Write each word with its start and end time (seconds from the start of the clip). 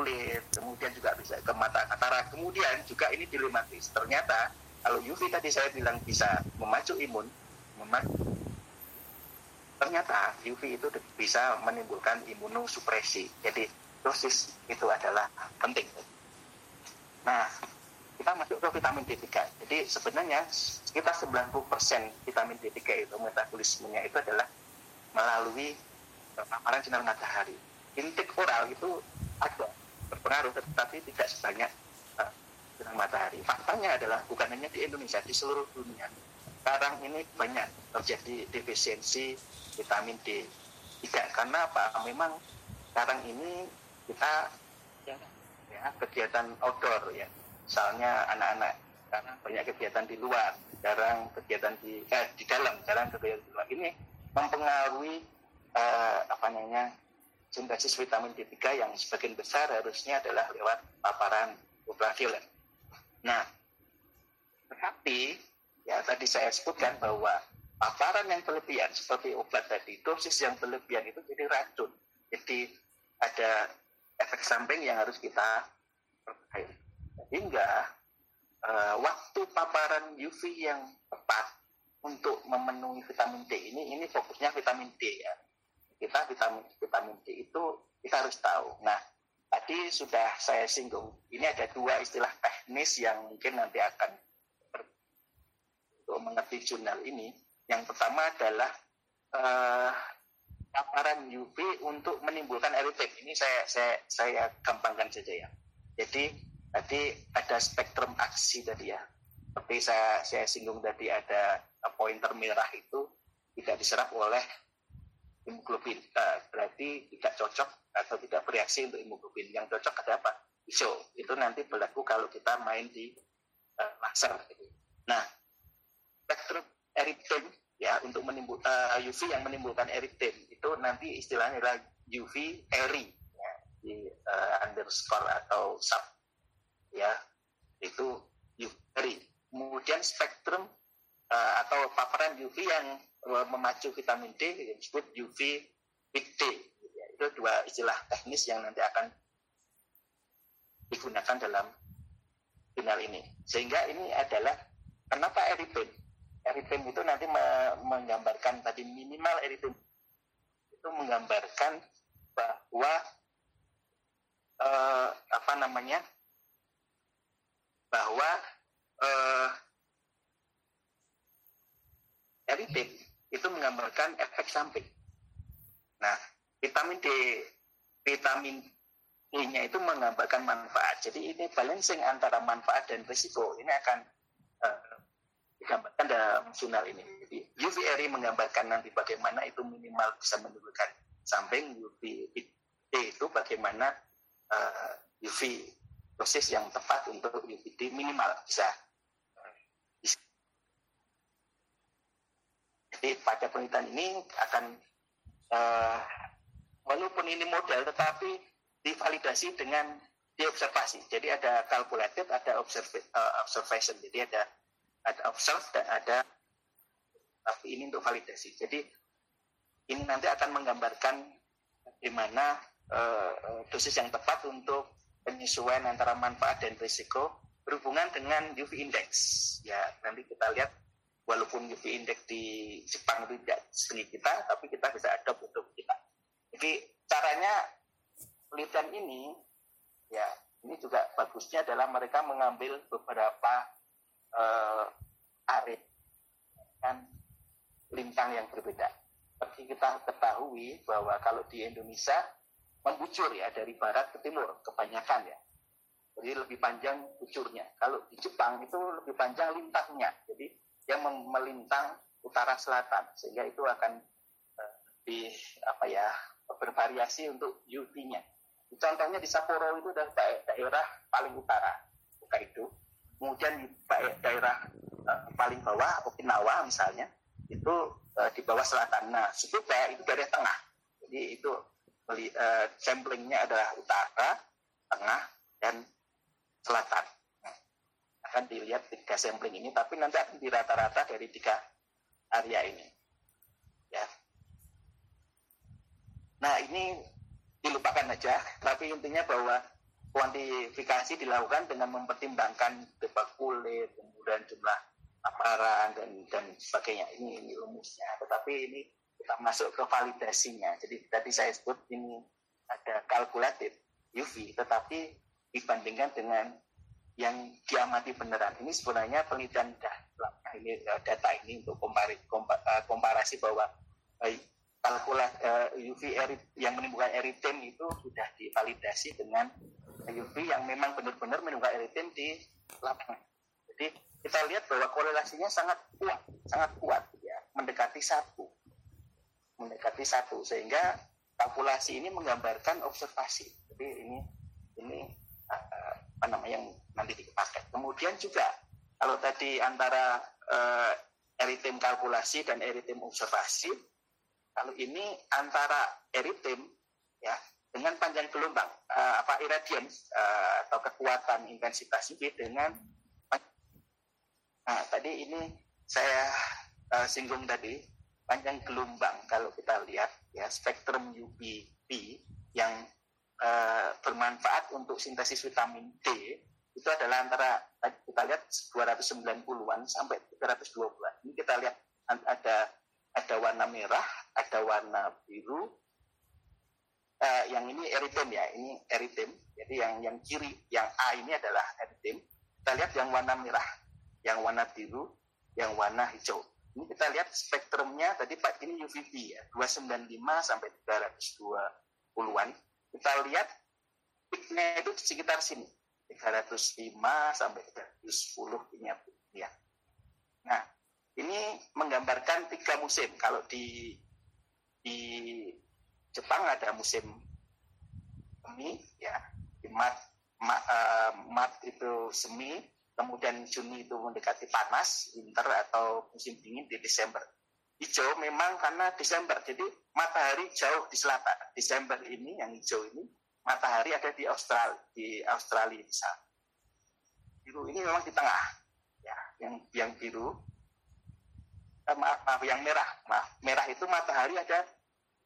kulit, 0.00 0.40
kemudian 0.56 0.88
juga 0.96 1.12
bisa 1.20 1.36
ke 1.44 1.52
mata 1.52 1.84
katarak. 1.92 2.32
Kemudian 2.32 2.80
juga 2.88 3.12
ini 3.12 3.28
dilematis. 3.28 3.92
Ternyata 3.92 4.48
kalau 4.80 4.96
UV 5.04 5.28
tadi 5.28 5.52
saya 5.52 5.68
bilang 5.76 6.00
bisa 6.08 6.40
memacu 6.56 6.96
imun, 6.96 7.28
memacu 7.76 8.08
ternyata 9.76 10.32
UV 10.44 10.80
itu 10.80 10.88
bisa 11.20 11.60
menimbulkan 11.68 12.24
imunosupresi. 12.24 13.28
Jadi 13.44 13.68
dosis 14.00 14.56
itu 14.72 14.88
adalah 14.88 15.28
penting. 15.60 15.84
Nah, 17.28 17.44
kita 18.16 18.32
masuk 18.36 18.56
ke 18.56 18.68
vitamin 18.80 19.04
D3. 19.04 19.28
Jadi 19.64 19.78
sebenarnya 19.84 20.40
sekitar 20.84 21.12
90% 21.12 21.52
vitamin 22.24 22.56
D3 22.60 23.04
itu 23.04 23.14
metabolismenya 23.20 24.00
itu 24.08 24.16
adalah 24.16 24.48
melalui 25.12 25.76
paparan 26.36 26.80
sinar 26.80 27.04
matahari. 27.04 27.56
Intake 27.96 28.32
oral 28.36 28.68
itu 28.72 29.00
ada 29.40 29.68
berpengaruh 30.10 30.52
tetapi 30.52 31.00
tidak 31.06 31.26
sebanyak 31.30 31.70
uh, 32.18 32.30
matahari. 32.98 33.40
Faktanya 33.46 33.96
adalah 33.96 34.20
bukan 34.26 34.50
hanya 34.50 34.68
di 34.68 34.84
Indonesia, 34.84 35.22
di 35.22 35.32
seluruh 35.32 35.64
dunia. 35.72 36.10
Sekarang 36.60 37.00
ini 37.00 37.24
banyak 37.38 37.66
terjadi 37.96 38.44
defisiensi 38.52 39.38
vitamin 39.80 40.18
D. 40.26 40.44
Tidak 41.00 41.32
karena 41.32 41.64
apa? 41.64 42.04
Memang 42.04 42.36
sekarang 42.92 43.24
ini 43.24 43.64
kita 44.04 44.52
ya, 45.08 45.16
ya 45.72 45.80
kegiatan 45.96 46.52
outdoor 46.60 47.16
ya. 47.16 47.24
Misalnya 47.64 48.28
anak-anak 48.36 48.74
karena 49.10 49.32
banyak 49.42 49.64
kegiatan 49.74 50.04
di 50.06 50.16
luar, 50.20 50.52
jarang 50.84 51.30
kegiatan 51.34 51.74
di 51.80 52.04
eh, 52.06 52.26
di 52.36 52.44
dalam, 52.44 52.76
jarang 52.84 53.08
kegiatan 53.08 53.40
di 53.40 53.50
luar. 53.54 53.66
Ini 53.70 53.88
mempengaruhi 54.36 55.16
eh, 55.74 56.20
apa 56.28 56.46
namanya 56.52 56.92
sintesis 57.50 57.98
vitamin 57.98 58.30
D3 58.38 58.54
yang 58.78 58.90
sebagian 58.94 59.34
besar 59.34 59.66
harusnya 59.74 60.22
adalah 60.22 60.46
lewat 60.54 60.78
paparan 61.02 61.58
ultraviolet. 61.90 62.46
Nah, 63.26 63.42
tetapi 64.70 65.34
ya 65.82 65.98
tadi 66.06 66.30
saya 66.30 66.54
sebutkan 66.54 66.94
bahwa 67.02 67.34
paparan 67.76 68.30
yang 68.30 68.40
berlebihan 68.46 68.94
seperti 68.94 69.34
obat 69.34 69.66
tadi, 69.66 69.98
dosis 70.06 70.38
yang 70.38 70.54
berlebihan 70.62 71.10
itu 71.10 71.18
jadi 71.26 71.50
racun. 71.50 71.90
Jadi 72.30 72.70
ada 73.18 73.66
efek 74.22 74.46
samping 74.46 74.86
yang 74.86 75.02
harus 75.02 75.18
kita 75.18 75.66
perhatikan. 76.22 76.70
Sehingga 77.30 77.68
uh, 78.62 78.94
waktu 79.02 79.40
paparan 79.50 80.14
UV 80.14 80.40
yang 80.54 80.86
tepat 81.10 81.46
untuk 82.06 82.40
memenuhi 82.46 83.02
vitamin 83.04 83.44
D 83.50 83.58
ini, 83.74 83.98
ini 83.98 84.06
fokusnya 84.06 84.54
vitamin 84.54 84.88
D 84.96 85.02
ya. 85.20 85.34
Kita 86.00 86.24
vitamin 86.24 86.64
vitamin 86.80 87.16
D 87.20 87.44
itu 87.44 87.62
kita 88.00 88.24
harus 88.24 88.40
tahu. 88.40 88.80
Nah, 88.80 88.96
tadi 89.52 89.92
sudah 89.92 90.32
saya 90.40 90.64
singgung. 90.64 91.12
Ini 91.28 91.44
ada 91.52 91.68
dua 91.76 92.00
istilah 92.00 92.32
teknis 92.40 92.96
yang 92.96 93.28
mungkin 93.28 93.60
nanti 93.60 93.76
akan 93.76 94.16
untuk 96.00 96.18
mengerti 96.24 96.64
jurnal 96.64 96.98
ini 97.04 97.30
yang 97.70 97.86
pertama 97.86 98.26
adalah 98.34 98.72
uh, 99.30 99.94
paparan 100.74 101.30
UV 101.30 101.86
untuk 101.86 102.18
menimbulkan 102.26 102.74
eritem. 102.74 103.06
Ini 103.22 103.30
saya 103.38 103.62
saya 103.70 103.94
saya 104.10 104.42
gampangkan 104.66 105.06
saja 105.06 105.46
ya. 105.46 105.48
Jadi 105.94 106.34
tadi 106.74 107.14
ada 107.30 107.62
spektrum 107.62 108.10
aksi 108.18 108.66
tadi 108.66 108.90
ya. 108.90 108.98
Seperti 109.54 109.76
saya 109.78 110.18
saya 110.26 110.44
singgung 110.50 110.82
tadi 110.82 111.14
ada 111.14 111.62
pointer 111.94 112.34
merah 112.34 112.66
itu 112.74 113.06
tidak 113.54 113.78
diserap 113.78 114.10
oleh 114.18 114.42
hemoglobin. 115.46 115.98
Uh, 116.16 116.36
berarti 116.52 117.08
tidak 117.16 117.32
cocok 117.36 117.68
atau 117.96 118.16
tidak 118.20 118.40
bereaksi 118.44 118.86
untuk 118.86 119.00
hemoglobin. 119.00 119.48
Yang 119.52 119.76
cocok 119.76 119.94
ada 120.06 120.12
apa? 120.20 120.30
Hijau. 120.68 120.92
Itu 121.16 121.32
nanti 121.36 121.64
berlaku 121.66 122.04
kalau 122.04 122.28
kita 122.28 122.60
main 122.62 122.88
di 122.92 123.12
uh, 123.80 123.92
laser. 124.04 124.36
Nah, 125.08 125.24
spektrum 126.30 126.62
eritem 126.94 127.50
ya 127.80 127.96
untuk 128.04 128.22
menimbul 128.22 128.60
uh, 128.60 129.00
eh, 129.00 129.08
UV 129.08 129.32
yang 129.32 129.42
menimbulkan 129.42 129.88
eritem 129.88 130.36
itu 130.52 130.68
nanti 130.78 131.16
istilahnya 131.16 131.58
adalah 131.58 131.80
UV 132.12 132.34
eri 132.68 133.08
ya, 133.10 133.52
di 133.80 133.94
uh, 134.06 134.68
underscore 134.68 135.24
atau 135.42 135.80
sub 135.80 136.04
ya 136.92 137.08
itu 137.80 138.20
UV 138.60 138.74
eri 139.00 139.16
kemudian 139.48 140.04
spektrum 140.04 140.68
uh, 141.32 141.52
atau 141.66 141.88
paparan 141.96 142.36
UV 142.36 142.56
yang 142.62 143.00
memacu 143.28 143.92
vitamin 143.92 144.32
D 144.40 144.72
yang 144.72 144.78
disebut 144.80 145.04
UV 145.12 145.38
big 146.14 146.26
D. 146.40 146.42
Itu 147.16 147.28
dua 147.36 147.64
istilah 147.68 147.96
teknis 148.08 148.48
yang 148.48 148.64
nanti 148.64 148.80
akan 148.80 149.12
digunakan 150.88 151.36
dalam 151.36 151.66
final 152.72 152.98
ini. 152.98 153.20
Sehingga 153.44 153.84
ini 153.92 154.08
adalah 154.16 154.56
kenapa 155.12 155.40
eritem 155.52 155.88
eritem 156.40 156.80
itu 156.88 157.00
nanti 157.04 157.28
me 157.28 157.44
menggambarkan 157.84 158.64
tadi 158.64 158.80
minimal 158.88 159.36
eritem 159.44 159.76
itu 160.72 160.88
menggambarkan 160.88 161.76
bahwa 162.32 162.92
uh, 164.64 165.08
apa 165.12 165.52
namanya? 165.60 166.00
Bahwa 167.92 168.30
uh, 169.02 169.48
eritem 172.48 173.09
itu 173.30 173.46
menggambarkan 173.46 174.18
efek 174.18 174.46
samping. 174.50 174.86
Nah, 176.02 176.16
vitamin 176.58 176.98
D, 176.98 177.08
vitamin 178.02 178.62
D-nya 179.30 179.70
itu 179.70 179.78
menggambarkan 179.78 180.42
manfaat. 180.42 180.98
Jadi 181.06 181.30
ini 181.30 181.46
balancing 181.54 182.02
antara 182.02 182.42
manfaat 182.42 182.90
dan 182.90 183.06
risiko. 183.06 183.54
Ini 183.62 183.70
akan 183.70 183.98
uh, 184.66 184.98
digambarkan 185.62 186.06
dalam 186.10 186.50
jurnal 186.50 186.82
ini. 186.90 187.06
Jadi 187.22 187.38
UVRI 187.62 188.10
menggambarkan 188.10 188.66
nanti 188.66 188.90
bagaimana 188.90 189.46
itu 189.46 189.62
minimal 189.62 190.10
bisa 190.18 190.42
menimbulkan 190.42 190.90
samping 191.22 191.78
UV 191.78 192.26
D 192.90 192.94
itu 193.14 193.24
bagaimana 193.30 193.94
uh, 194.50 194.92
eh, 195.22 195.28
UV 195.30 195.62
dosis 196.18 196.50
yang 196.50 196.66
tepat 196.74 197.06
untuk 197.06 197.30
UVD 197.46 197.94
minimal 197.94 198.34
bisa. 198.42 198.66
Jadi 203.00 203.16
pada 203.24 203.48
penelitian 203.48 203.88
ini 203.96 204.20
akan 204.20 204.76
uh, 205.56 205.98
walaupun 206.84 207.24
ini 207.24 207.48
model 207.48 207.80
tetapi 207.88 208.36
divalidasi 208.84 209.56
dengan 209.56 209.96
diobservasi. 210.36 211.08
Jadi 211.08 211.32
ada 211.32 211.64
calculated, 211.68 212.28
ada 212.28 212.60
eh, 212.60 213.32
observation. 213.40 213.96
Jadi 214.04 214.24
ada 214.24 214.44
ada 215.04 215.22
observe 215.32 215.64
dan 215.72 215.84
ada 215.88 216.24
tapi 217.40 217.72
ini 217.72 217.88
untuk 217.88 218.04
validasi. 218.04 218.52
Jadi 218.52 218.84
ini 219.90 220.04
nanti 220.04 220.28
akan 220.28 220.60
menggambarkan 220.60 221.24
bagaimana 221.82 222.60
uh, 222.92 223.64
dosis 223.72 223.96
yang 223.96 224.12
tepat 224.12 224.44
untuk 224.46 224.92
penyesuaian 225.24 225.82
antara 225.88 226.14
manfaat 226.14 226.62
dan 226.62 226.76
risiko 226.76 227.40
berhubungan 227.64 228.06
dengan 228.12 228.54
UV 228.54 228.76
index. 228.86 229.08
Ya, 229.66 229.80
nanti 230.04 230.22
kita 230.28 230.52
lihat 230.52 230.70
walaupun 231.30 231.70
UV 231.70 231.84
index 232.02 232.26
di 232.26 232.42
Jepang 232.90 233.22
itu 233.30 233.38
tidak 233.46 233.62
setinggi 233.70 234.18
kita, 234.18 234.50
tapi 234.50 234.66
kita 234.66 234.90
bisa 234.90 235.14
adopt 235.14 235.46
untuk 235.46 235.70
kita. 235.78 235.94
Jadi 236.50 236.82
caranya 237.06 237.54
penelitian 238.50 238.90
ini, 238.90 239.30
ya 240.10 240.26
ini 240.66 240.74
juga 240.82 241.06
bagusnya 241.14 241.62
adalah 241.62 241.86
mereka 241.86 242.26
mengambil 242.26 242.82
beberapa 242.90 243.54
uh, 244.34 244.90
arit 245.62 245.78
dan 246.82 247.06
lintang 247.94 248.34
yang 248.34 248.50
berbeda. 248.50 248.90
Seperti 249.38 249.70
kita 249.70 250.02
ketahui 250.02 250.82
bahwa 250.82 251.14
kalau 251.22 251.46
di 251.46 251.62
Indonesia 251.62 252.18
membujur 252.82 253.30
ya 253.38 253.54
dari 253.54 253.78
barat 253.78 254.10
ke 254.10 254.18
timur 254.18 254.58
kebanyakan 254.66 255.30
ya. 255.30 255.38
Jadi 256.18 256.36
lebih 256.36 256.58
panjang 256.58 257.06
bujurnya. 257.22 257.64
Kalau 257.78 258.02
di 258.10 258.18
Jepang 258.18 258.60
itu 258.60 258.76
lebih 258.76 259.14
panjang 259.14 259.56
lintangnya. 259.56 260.10
Jadi 260.28 260.50
yang 260.90 261.06
melintang 261.30 261.94
utara 262.26 262.58
selatan 262.58 263.06
sehingga 263.14 263.46
itu 263.46 263.62
akan 263.62 264.02
di 265.06 265.30
apa 265.64 265.84
ya 265.88 266.06
bervariasi 266.50 267.30
untuk 267.30 267.62
UV-nya. 267.70 268.20
Contohnya 268.74 269.18
di 269.18 269.26
Sapporo 269.26 269.78
itu 269.78 269.90
adalah 269.90 270.12
daerah 270.46 270.86
paling 271.10 271.34
utara 271.34 271.72
Hokkaido 272.22 272.70
kemudian 273.20 273.60
di 273.60 273.68
daerah 274.24 274.56
uh, 275.04 275.28
paling 275.36 275.60
bawah 275.60 276.08
Okinawa 276.08 276.64
misalnya 276.64 277.04
itu 277.52 277.74
uh, 278.16 278.30
di 278.32 278.40
bawah 278.40 278.64
selatan. 278.64 279.12
Nah, 279.12 279.28
Tsukuba 279.36 279.92
itu 279.92 280.00
dari 280.08 280.24
tengah. 280.32 280.58
Jadi 281.04 281.20
itu 281.36 281.52
uh, 281.52 282.64
samplingnya 282.80 283.44
adalah 283.44 283.76
utara, 283.76 284.40
tengah, 284.88 285.20
dan 285.60 285.84
selatan. 286.64 287.04
Akan 288.30 288.46
dilihat 288.46 288.86
tiga 288.86 289.18
sampling 289.18 289.58
ini, 289.58 289.74
tapi 289.74 289.98
nanti 289.98 290.14
akan 290.16 290.38
dirata-rata 290.38 291.02
dari 291.10 291.26
tiga 291.34 291.58
area 292.30 292.62
ini. 292.62 292.86
Ya. 293.90 294.06
Nah, 296.40 296.62
ini 296.62 297.02
dilupakan 297.60 298.06
aja, 298.06 298.38
tapi 298.62 298.94
intinya 298.94 299.26
bahwa 299.26 299.58
kuantifikasi 300.14 301.18
dilakukan 301.18 301.66
dengan 301.70 301.90
mempertimbangkan 301.90 302.86
debat 303.02 303.28
kulit, 303.34 303.90
kemudian 303.98 304.42
jumlah 304.46 304.78
aparan 305.26 305.92
dan 305.94 306.10
dan 306.32 306.44
sebagainya. 306.56 307.06
Ini 307.18 307.44
ini 307.44 307.52
rumusnya. 307.58 308.08
Tetapi 308.22 308.52
ini 308.70 308.80
kita 309.20 309.36
masuk 309.44 309.74
ke 309.76 309.82
validasinya. 309.84 310.74
Jadi 310.80 311.06
tadi 311.12 311.30
saya 311.30 311.52
sebut 311.52 311.76
ini 311.92 312.24
ada 312.70 313.04
kalkulatif 313.04 313.76
UV, 314.16 314.56
tetapi 314.56 315.14
dibandingkan 315.50 316.10
dengan 316.14 316.54
yang 317.20 317.52
diamati 317.68 318.16
beneran. 318.16 318.56
Ini 318.64 318.72
sebenarnya 318.72 319.28
penelitian 319.28 319.76
data 319.76 320.28
ini 320.56 320.80
eh, 320.80 321.00
data 321.04 321.30
ini 321.44 321.60
untuk 321.60 321.76
kompari, 321.76 322.16
eh, 322.16 322.82
komparasi 322.88 323.36
bahwa 323.36 323.68
kalkulat 324.80 325.32
UV 325.76 326.16
yang 326.56 326.72
menimbulkan 326.72 327.12
eritem 327.12 327.60
itu 327.60 327.84
sudah 328.00 328.24
divalidasi 328.36 329.12
dengan 329.16 329.52
UV 330.08 330.48
yang 330.48 330.64
memang 330.64 330.96
benar-benar 330.96 331.44
menimbulkan 331.44 331.76
eritem 331.76 332.08
di 332.16 332.40
lapangan. 332.80 333.20
Jadi 333.68 333.92
kita 334.24 334.40
lihat 334.48 334.64
bahwa 334.68 334.88
korelasinya 334.92 335.48
sangat 335.52 335.76
kuat, 336.00 336.20
sangat 336.48 336.70
kuat 336.80 337.04
ya, 337.20 337.36
mendekati 337.56 338.00
satu, 338.00 338.48
mendekati 339.60 340.04
satu 340.04 340.44
sehingga 340.44 340.96
kalkulasi 341.36 342.00
ini 342.00 342.08
menggambarkan 342.12 342.84
observasi. 342.84 343.48
Jadi 343.72 343.88
ini 344.04 344.18
ini 344.80 344.98
apa 346.20 346.36
namanya 346.36 346.60
yang 346.60 346.68
nanti 346.92 347.16
dipakai. 347.16 347.64
Kemudian 347.72 348.12
juga 348.20 348.44
kalau 349.00 349.16
tadi 349.16 349.56
antara 349.56 350.20
uh, 350.52 350.92
eritem 351.40 351.80
kalkulasi 351.80 352.44
dan 352.44 352.60
eritem 352.60 353.00
observasi, 353.00 353.72
kalau 354.52 354.76
ini 354.76 355.16
antara 355.32 356.04
eritem 356.12 356.60
ya 357.24 357.32
dengan 357.72 357.96
panjang 357.96 358.28
gelombang 358.28 358.68
uh, 358.92 359.14
apa 359.24 359.40
irradiance 359.40 360.12
uh, 360.12 360.68
atau 360.68 360.84
kekuatan 360.84 361.48
intensitas 361.48 362.12
UV 362.12 362.36
dengan 362.36 362.74
nah 364.60 364.86
tadi 364.92 365.24
ini 365.24 365.50
saya 365.88 366.30
uh, 366.94 367.06
singgung 367.08 367.48
tadi 367.48 367.80
panjang 368.28 368.60
gelombang 368.62 369.16
kalau 369.26 369.50
kita 369.56 369.82
lihat 369.88 370.10
ya 370.36 370.46
uh, 370.46 370.50
bermanfaat 374.02 374.72
untuk 374.76 374.96
sintesis 375.00 375.42
vitamin 375.44 375.92
D 376.00 376.38
itu 376.76 376.88
adalah 376.88 377.26
antara 377.26 377.60
kita 378.06 378.22
lihat 378.30 378.42
290-an 378.48 379.84
sampai 379.90 380.16
320-an. 380.38 381.14
Ini 381.26 381.32
kita 381.34 381.54
lihat 381.60 381.76
ada 382.08 382.70
ada 383.10 383.34
warna 383.42 383.66
merah, 383.66 384.06
ada 384.38 384.58
warna 384.62 385.10
biru, 385.26 385.66
uh, 387.20 387.44
yang 387.52 387.68
ini 387.68 387.90
eritem 387.90 388.28
ya, 388.32 388.44
ini 388.56 388.80
eritem. 388.88 389.30
Jadi 389.54 389.74
yang 389.76 389.94
yang 390.00 390.16
kiri, 390.24 390.50
yang 390.72 390.88
A 390.88 391.18
ini 391.20 391.36
adalah 391.36 391.62
eritem. 391.84 392.22
Kita 392.60 392.72
lihat 392.76 392.92
yang 392.96 393.08
warna 393.12 393.34
merah, 393.36 393.66
yang 394.24 394.40
warna 394.40 394.64
biru, 394.72 395.10
yang 395.56 395.76
warna 395.76 396.08
hijau. 396.16 396.40
Ini 396.70 396.86
kita 396.86 397.10
lihat 397.12 397.28
spektrumnya 397.34 398.14
tadi 398.14 398.38
Pak 398.38 398.62
ini 398.62 398.78
UVB 398.86 399.12
ya, 399.34 399.42
295 399.58 400.06
sampai 400.40 400.70
320-an. 400.86 402.48
Kita 402.94 403.10
lihat 403.26 403.48
peaknya 404.30 404.80
itu 404.80 404.90
di 404.94 405.02
sekitar 405.02 405.42
sini, 405.42 405.66
305 406.08 406.96
sampai 407.34 407.62
310 408.06 408.78
ini 408.78 408.86
ya. 409.34 409.50
Nah, 410.46 410.62
ini 411.18 411.60
menggambarkan 411.76 412.48
tiga 412.48 412.78
musim. 412.80 413.10
Kalau 413.18 413.42
di 413.50 413.98
di 414.80 414.96
Jepang 416.10 416.42
ada 416.48 416.72
musim 416.74 417.04
semi 418.40 418.80
ya 418.98 419.14
di 419.62 419.68
Maret 419.70 420.00
ma, 420.42 420.56
uh, 420.56 421.12
Maret 421.30 421.70
itu 421.70 422.10
semi 422.10 422.58
kemudian 422.98 423.46
Juni 423.46 423.86
itu 423.86 423.94
mendekati 423.94 424.50
panas 424.50 425.14
winter 425.14 425.46
atau 425.46 426.10
musim 426.10 426.34
dingin 426.42 426.66
di 426.66 426.80
Desember 426.82 427.22
hijau 427.80 428.18
memang 428.18 428.58
karena 428.58 428.90
Desember 428.98 429.38
jadi 429.40 429.62
matahari 429.94 430.50
jauh 430.52 430.84
di 430.90 430.96
selatan 430.98 431.38
Desember 431.54 431.96
ini 432.04 432.36
yang 432.42 432.50
hijau 432.52 432.82
ini 432.90 433.06
matahari 433.46 433.94
ada 433.96 434.10
di 434.12 434.24
Australia 434.28 434.78
di 434.92 435.22
Australia 435.24 435.82
di 435.82 435.94
sana 435.94 436.22
biru 437.40 437.66
ini 437.66 437.80
memang 437.82 438.04
di 438.04 438.12
tengah 438.12 438.44
ya 439.00 439.16
yang 439.40 439.54
yang 439.72 439.90
biru 439.96 440.34
eh, 441.88 441.96
maaf 441.96 442.20
maaf 442.26 442.42
yang 442.44 442.60
merah 442.60 442.88
maaf 443.08 443.28
merah 443.40 443.66
itu 443.68 443.84
matahari 443.88 444.36
ada 444.36 444.64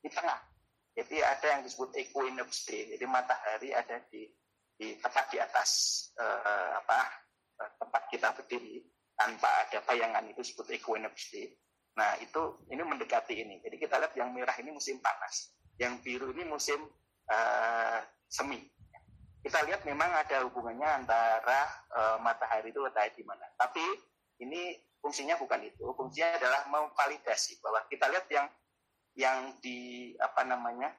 di 0.01 0.09
tengah 0.09 0.55
jadi 0.95 1.27
ada 1.27 1.47
yang 1.59 1.63
disebut 1.67 1.91
equinox 1.99 2.71
day. 2.71 2.95
Jadi 2.95 3.05
matahari 3.11 3.75
ada 3.75 3.99
di, 4.07 4.31
di 4.79 4.95
tepat 5.03 5.27
di 5.35 5.43
atas 5.43 5.71
uh, 6.15 6.79
apa 6.79 6.99
uh, 7.59 7.71
tempat 7.83 8.03
kita 8.15 8.31
berdiri 8.31 8.87
tanpa 9.19 9.51
ada 9.67 9.83
bayangan 9.83 10.23
itu 10.31 10.39
disebut 10.47 10.71
equinox 10.71 11.35
day. 11.35 11.51
Nah 11.99 12.15
itu 12.23 12.63
ini 12.71 12.83
mendekati 12.87 13.43
ini. 13.43 13.59
Jadi 13.59 13.77
kita 13.79 13.99
lihat 13.99 14.15
yang 14.15 14.31
merah 14.31 14.55
ini 14.63 14.71
musim 14.71 15.03
panas, 15.03 15.51
yang 15.83 15.99
biru 15.99 16.31
ini 16.31 16.47
musim 16.47 16.79
uh, 17.31 17.99
semi. 18.29 18.61
Kita 19.45 19.61
lihat 19.69 19.85
memang 19.85 20.09
ada 20.09 20.41
hubungannya 20.49 21.05
antara 21.05 21.69
uh, 21.93 22.17
matahari 22.25 22.73
itu 22.73 22.81
letaknya 22.81 23.13
di 23.21 23.25
mana. 23.29 23.45
Tapi 23.61 23.85
ini 24.41 24.73
fungsinya 25.05 25.37
bukan 25.37 25.61
itu. 25.69 25.85
Fungsinya 25.93 26.41
adalah 26.41 26.65
memvalidasi 26.73 27.61
bahwa 27.61 27.85
kita 27.93 28.09
lihat 28.09 28.27
yang 28.33 28.47
yang 29.15 29.55
di 29.63 30.11
apa 30.19 30.43
namanya 30.43 30.91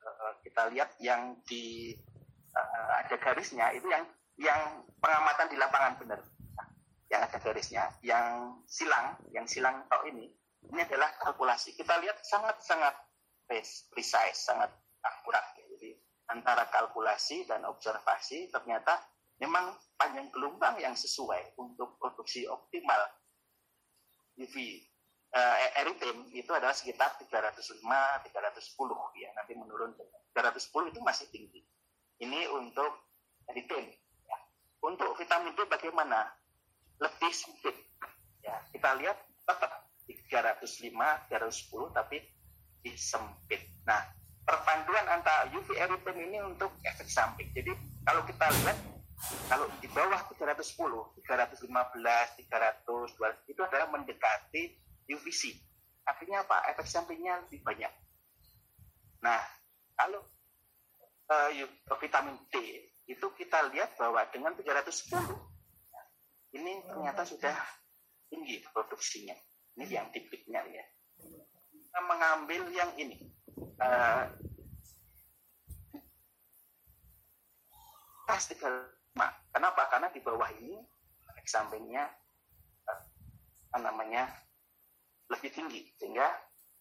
uh, 0.00 0.32
kita 0.40 0.72
lihat 0.72 0.96
yang 1.02 1.36
di 1.44 1.92
uh, 2.56 2.90
ada 3.04 3.16
garisnya 3.20 3.68
itu 3.76 3.84
yang 3.92 4.04
yang 4.40 4.84
pengamatan 5.00 5.48
di 5.52 5.56
lapangan 5.60 6.00
benar 6.00 6.20
nah, 6.56 6.68
yang 7.12 7.20
ada 7.20 7.36
garisnya 7.36 7.84
yang 8.00 8.56
silang 8.64 9.16
yang 9.32 9.44
silang 9.44 9.84
tok 9.92 10.08
ini 10.08 10.32
ini 10.72 10.80
adalah 10.80 11.12
kalkulasi 11.20 11.76
kita 11.76 12.00
lihat 12.00 12.16
sangat 12.24 12.64
sangat 12.64 12.96
precise 13.92 14.40
sangat 14.40 14.72
akurat. 15.06 15.44
Ya. 15.58 15.64
jadi 15.76 15.90
antara 16.32 16.66
kalkulasi 16.70 17.46
dan 17.46 17.62
observasi 17.66 18.50
ternyata 18.50 18.98
memang 19.38 19.76
panjang 19.94 20.32
gelombang 20.32 20.80
yang 20.80 20.96
sesuai 20.96 21.56
untuk 21.60 22.00
produksi 22.00 22.48
optimal 22.48 22.98
UV 24.36 24.56
uh, 25.32 25.56
eritem 25.80 26.28
itu 26.32 26.50
adalah 26.52 26.72
sekitar 26.76 27.16
305 27.20 27.80
310 27.80 29.22
ya 29.22 29.30
nanti 29.36 29.52
menurun 29.56 29.92
310 30.32 30.92
itu 30.92 31.00
masih 31.00 31.26
tinggi. 31.32 31.60
Ini 32.16 32.48
untuk 32.52 33.12
eritem 33.48 33.84
ya. 34.24 34.38
untuk 34.84 35.16
vitamin 35.20 35.52
D 35.56 35.60
bagaimana? 35.68 36.32
Lebih 36.96 37.32
sempit 37.32 37.76
ya 38.40 38.56
kita 38.72 38.96
lihat 39.00 39.16
tetap 39.44 39.72
305 40.08 41.28
310 41.28 41.96
tapi 41.96 42.16
lebih 42.80 42.96
sempit. 42.96 43.62
Nah 43.84 44.00
perpanduan 44.46 45.04
antara 45.10 45.50
UV 45.50 45.74
eritem 45.74 46.16
ini 46.22 46.38
untuk 46.46 46.70
efek 46.86 47.10
samping 47.10 47.50
jadi 47.50 47.74
kalau 48.06 48.22
kita 48.24 48.46
lihat 48.62 48.78
kalau 49.48 49.66
di 49.80 49.88
bawah 49.88 50.28
310, 50.28 50.76
315, 51.24 51.64
300, 51.64 53.16
200 53.16 53.48
itu 53.48 53.60
adalah 53.64 53.88
mendekati 53.88 54.76
UVC. 55.08 55.56
Artinya 56.04 56.44
apa? 56.44 56.68
Efek 56.76 56.86
sampingnya 56.86 57.40
lebih 57.48 57.64
banyak. 57.64 57.90
Nah, 59.24 59.40
kalau 59.96 60.20
uh, 61.32 61.50
vitamin 61.96 62.36
D 62.52 62.54
itu 63.08 63.26
kita 63.34 63.72
lihat 63.72 63.96
bahwa 63.96 64.20
dengan 64.28 64.52
310 64.52 65.16
ini 66.54 66.84
ternyata 66.84 67.24
sudah 67.24 67.56
tinggi 68.28 68.60
produksinya. 68.70 69.34
Ini 69.76 69.84
yang 69.88 70.08
tipiknya 70.12 70.60
ya. 70.68 70.84
Kita 71.72 72.00
mengambil 72.04 72.68
yang 72.70 72.92
ini. 73.00 73.16
Uh, 73.56 74.24
pas 78.26 78.44
Kenapa? 79.56 79.82
Karena 79.88 80.08
di 80.12 80.20
bawah 80.20 80.52
ini 80.60 80.76
sampingnya 81.46 82.04
uh, 82.90 83.80
namanya 83.80 84.28
lebih 85.30 85.48
tinggi 85.54 85.94
sehingga 85.96 86.26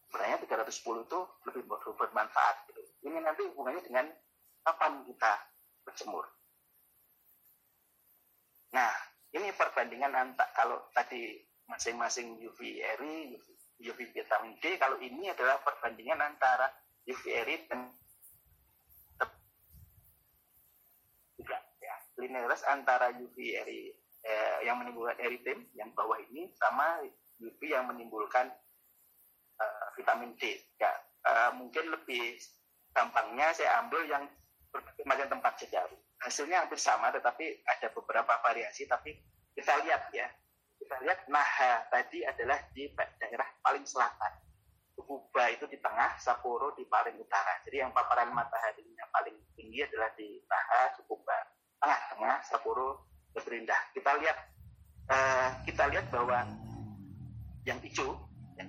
sebenarnya 0.09 0.41
310 0.65 1.05
itu 1.05 1.19
lebih 1.47 1.63
bermanfaat 1.69 2.55
gitu. 2.67 2.81
Ini 3.05 3.21
nanti 3.21 3.45
hubungannya 3.53 3.81
dengan 3.85 4.05
kapan 4.65 5.05
kita 5.05 5.33
berjemur. 5.85 6.25
Nah, 8.73 8.91
ini 9.31 9.53
perbandingan 9.53 10.11
antara 10.11 10.51
kalau 10.57 10.83
tadi 10.91 11.39
masing-masing 11.69 12.41
UV-RI, 12.41 13.37
UV 13.37 13.47
vitamin 13.79 14.55
D, 14.63 14.79
kalau 14.79 14.97
ini 15.03 15.29
adalah 15.29 15.59
perbandingan 15.61 16.19
antara 16.21 16.71
UV-RI 17.05 17.69
dan 17.69 17.91
juga 21.35 21.57
ya, 21.83 21.95
linearis 22.17 22.63
antara 22.65 23.11
UV-RI 23.13 23.93
eh, 24.25 24.57
yang 24.65 24.81
menimbulkan 24.81 25.19
eritem 25.21 25.69
yang 25.75 25.91
bawah 25.93 26.17
ini 26.31 26.49
sama 26.55 27.03
UV 27.43 27.59
yang 27.67 27.91
menimbulkan 27.91 28.47
uh, 29.59 29.85
vitamin 29.95 30.35
D. 30.39 30.55
Ya, 30.79 30.91
uh, 31.27 31.51
mungkin 31.55 31.91
lebih 31.91 32.39
gampangnya 32.95 33.51
saya 33.51 33.83
ambil 33.83 34.07
yang 34.07 34.23
macam 35.07 35.27
tempat 35.27 35.53
sejarah. 35.59 35.99
Hasilnya 36.23 36.63
hampir 36.63 36.79
sama, 36.79 37.11
tetapi 37.11 37.63
ada 37.67 37.87
beberapa 37.91 38.33
variasi. 38.39 38.87
Tapi 38.87 39.15
kita 39.55 39.83
lihat 39.83 40.11
ya, 40.15 40.27
kita 40.85 41.01
lihat 41.01 41.25
Naha 41.25 41.81
tadi 41.89 42.21
adalah 42.21 42.61
di 42.77 42.85
daerah 42.93 43.49
paling 43.65 43.81
selatan. 43.89 44.37
Kuba 44.93 45.49
itu 45.49 45.65
di 45.65 45.81
tengah, 45.81 46.13
Sapporo 46.21 46.77
di 46.77 46.85
paling 46.85 47.17
utara. 47.17 47.57
Jadi 47.65 47.81
yang 47.81 47.89
paparan 47.89 48.29
mataharinya 48.29 49.09
paling 49.09 49.33
tinggi 49.57 49.81
adalah 49.81 50.13
di 50.13 50.37
Naha, 50.45 50.93
Kuba. 51.09 51.37
Tengah-tengah, 51.81 52.37
Sapporo 52.45 53.09
lebih 53.33 53.65
rendah. 53.65 53.81
Kita 53.97 54.11
lihat, 54.21 54.37
uh, 55.09 55.49
kita 55.65 55.83
lihat 55.89 56.05
bahwa 56.13 56.45
yang 57.65 57.81
hijau, 57.81 58.13
ya, 58.57 58.65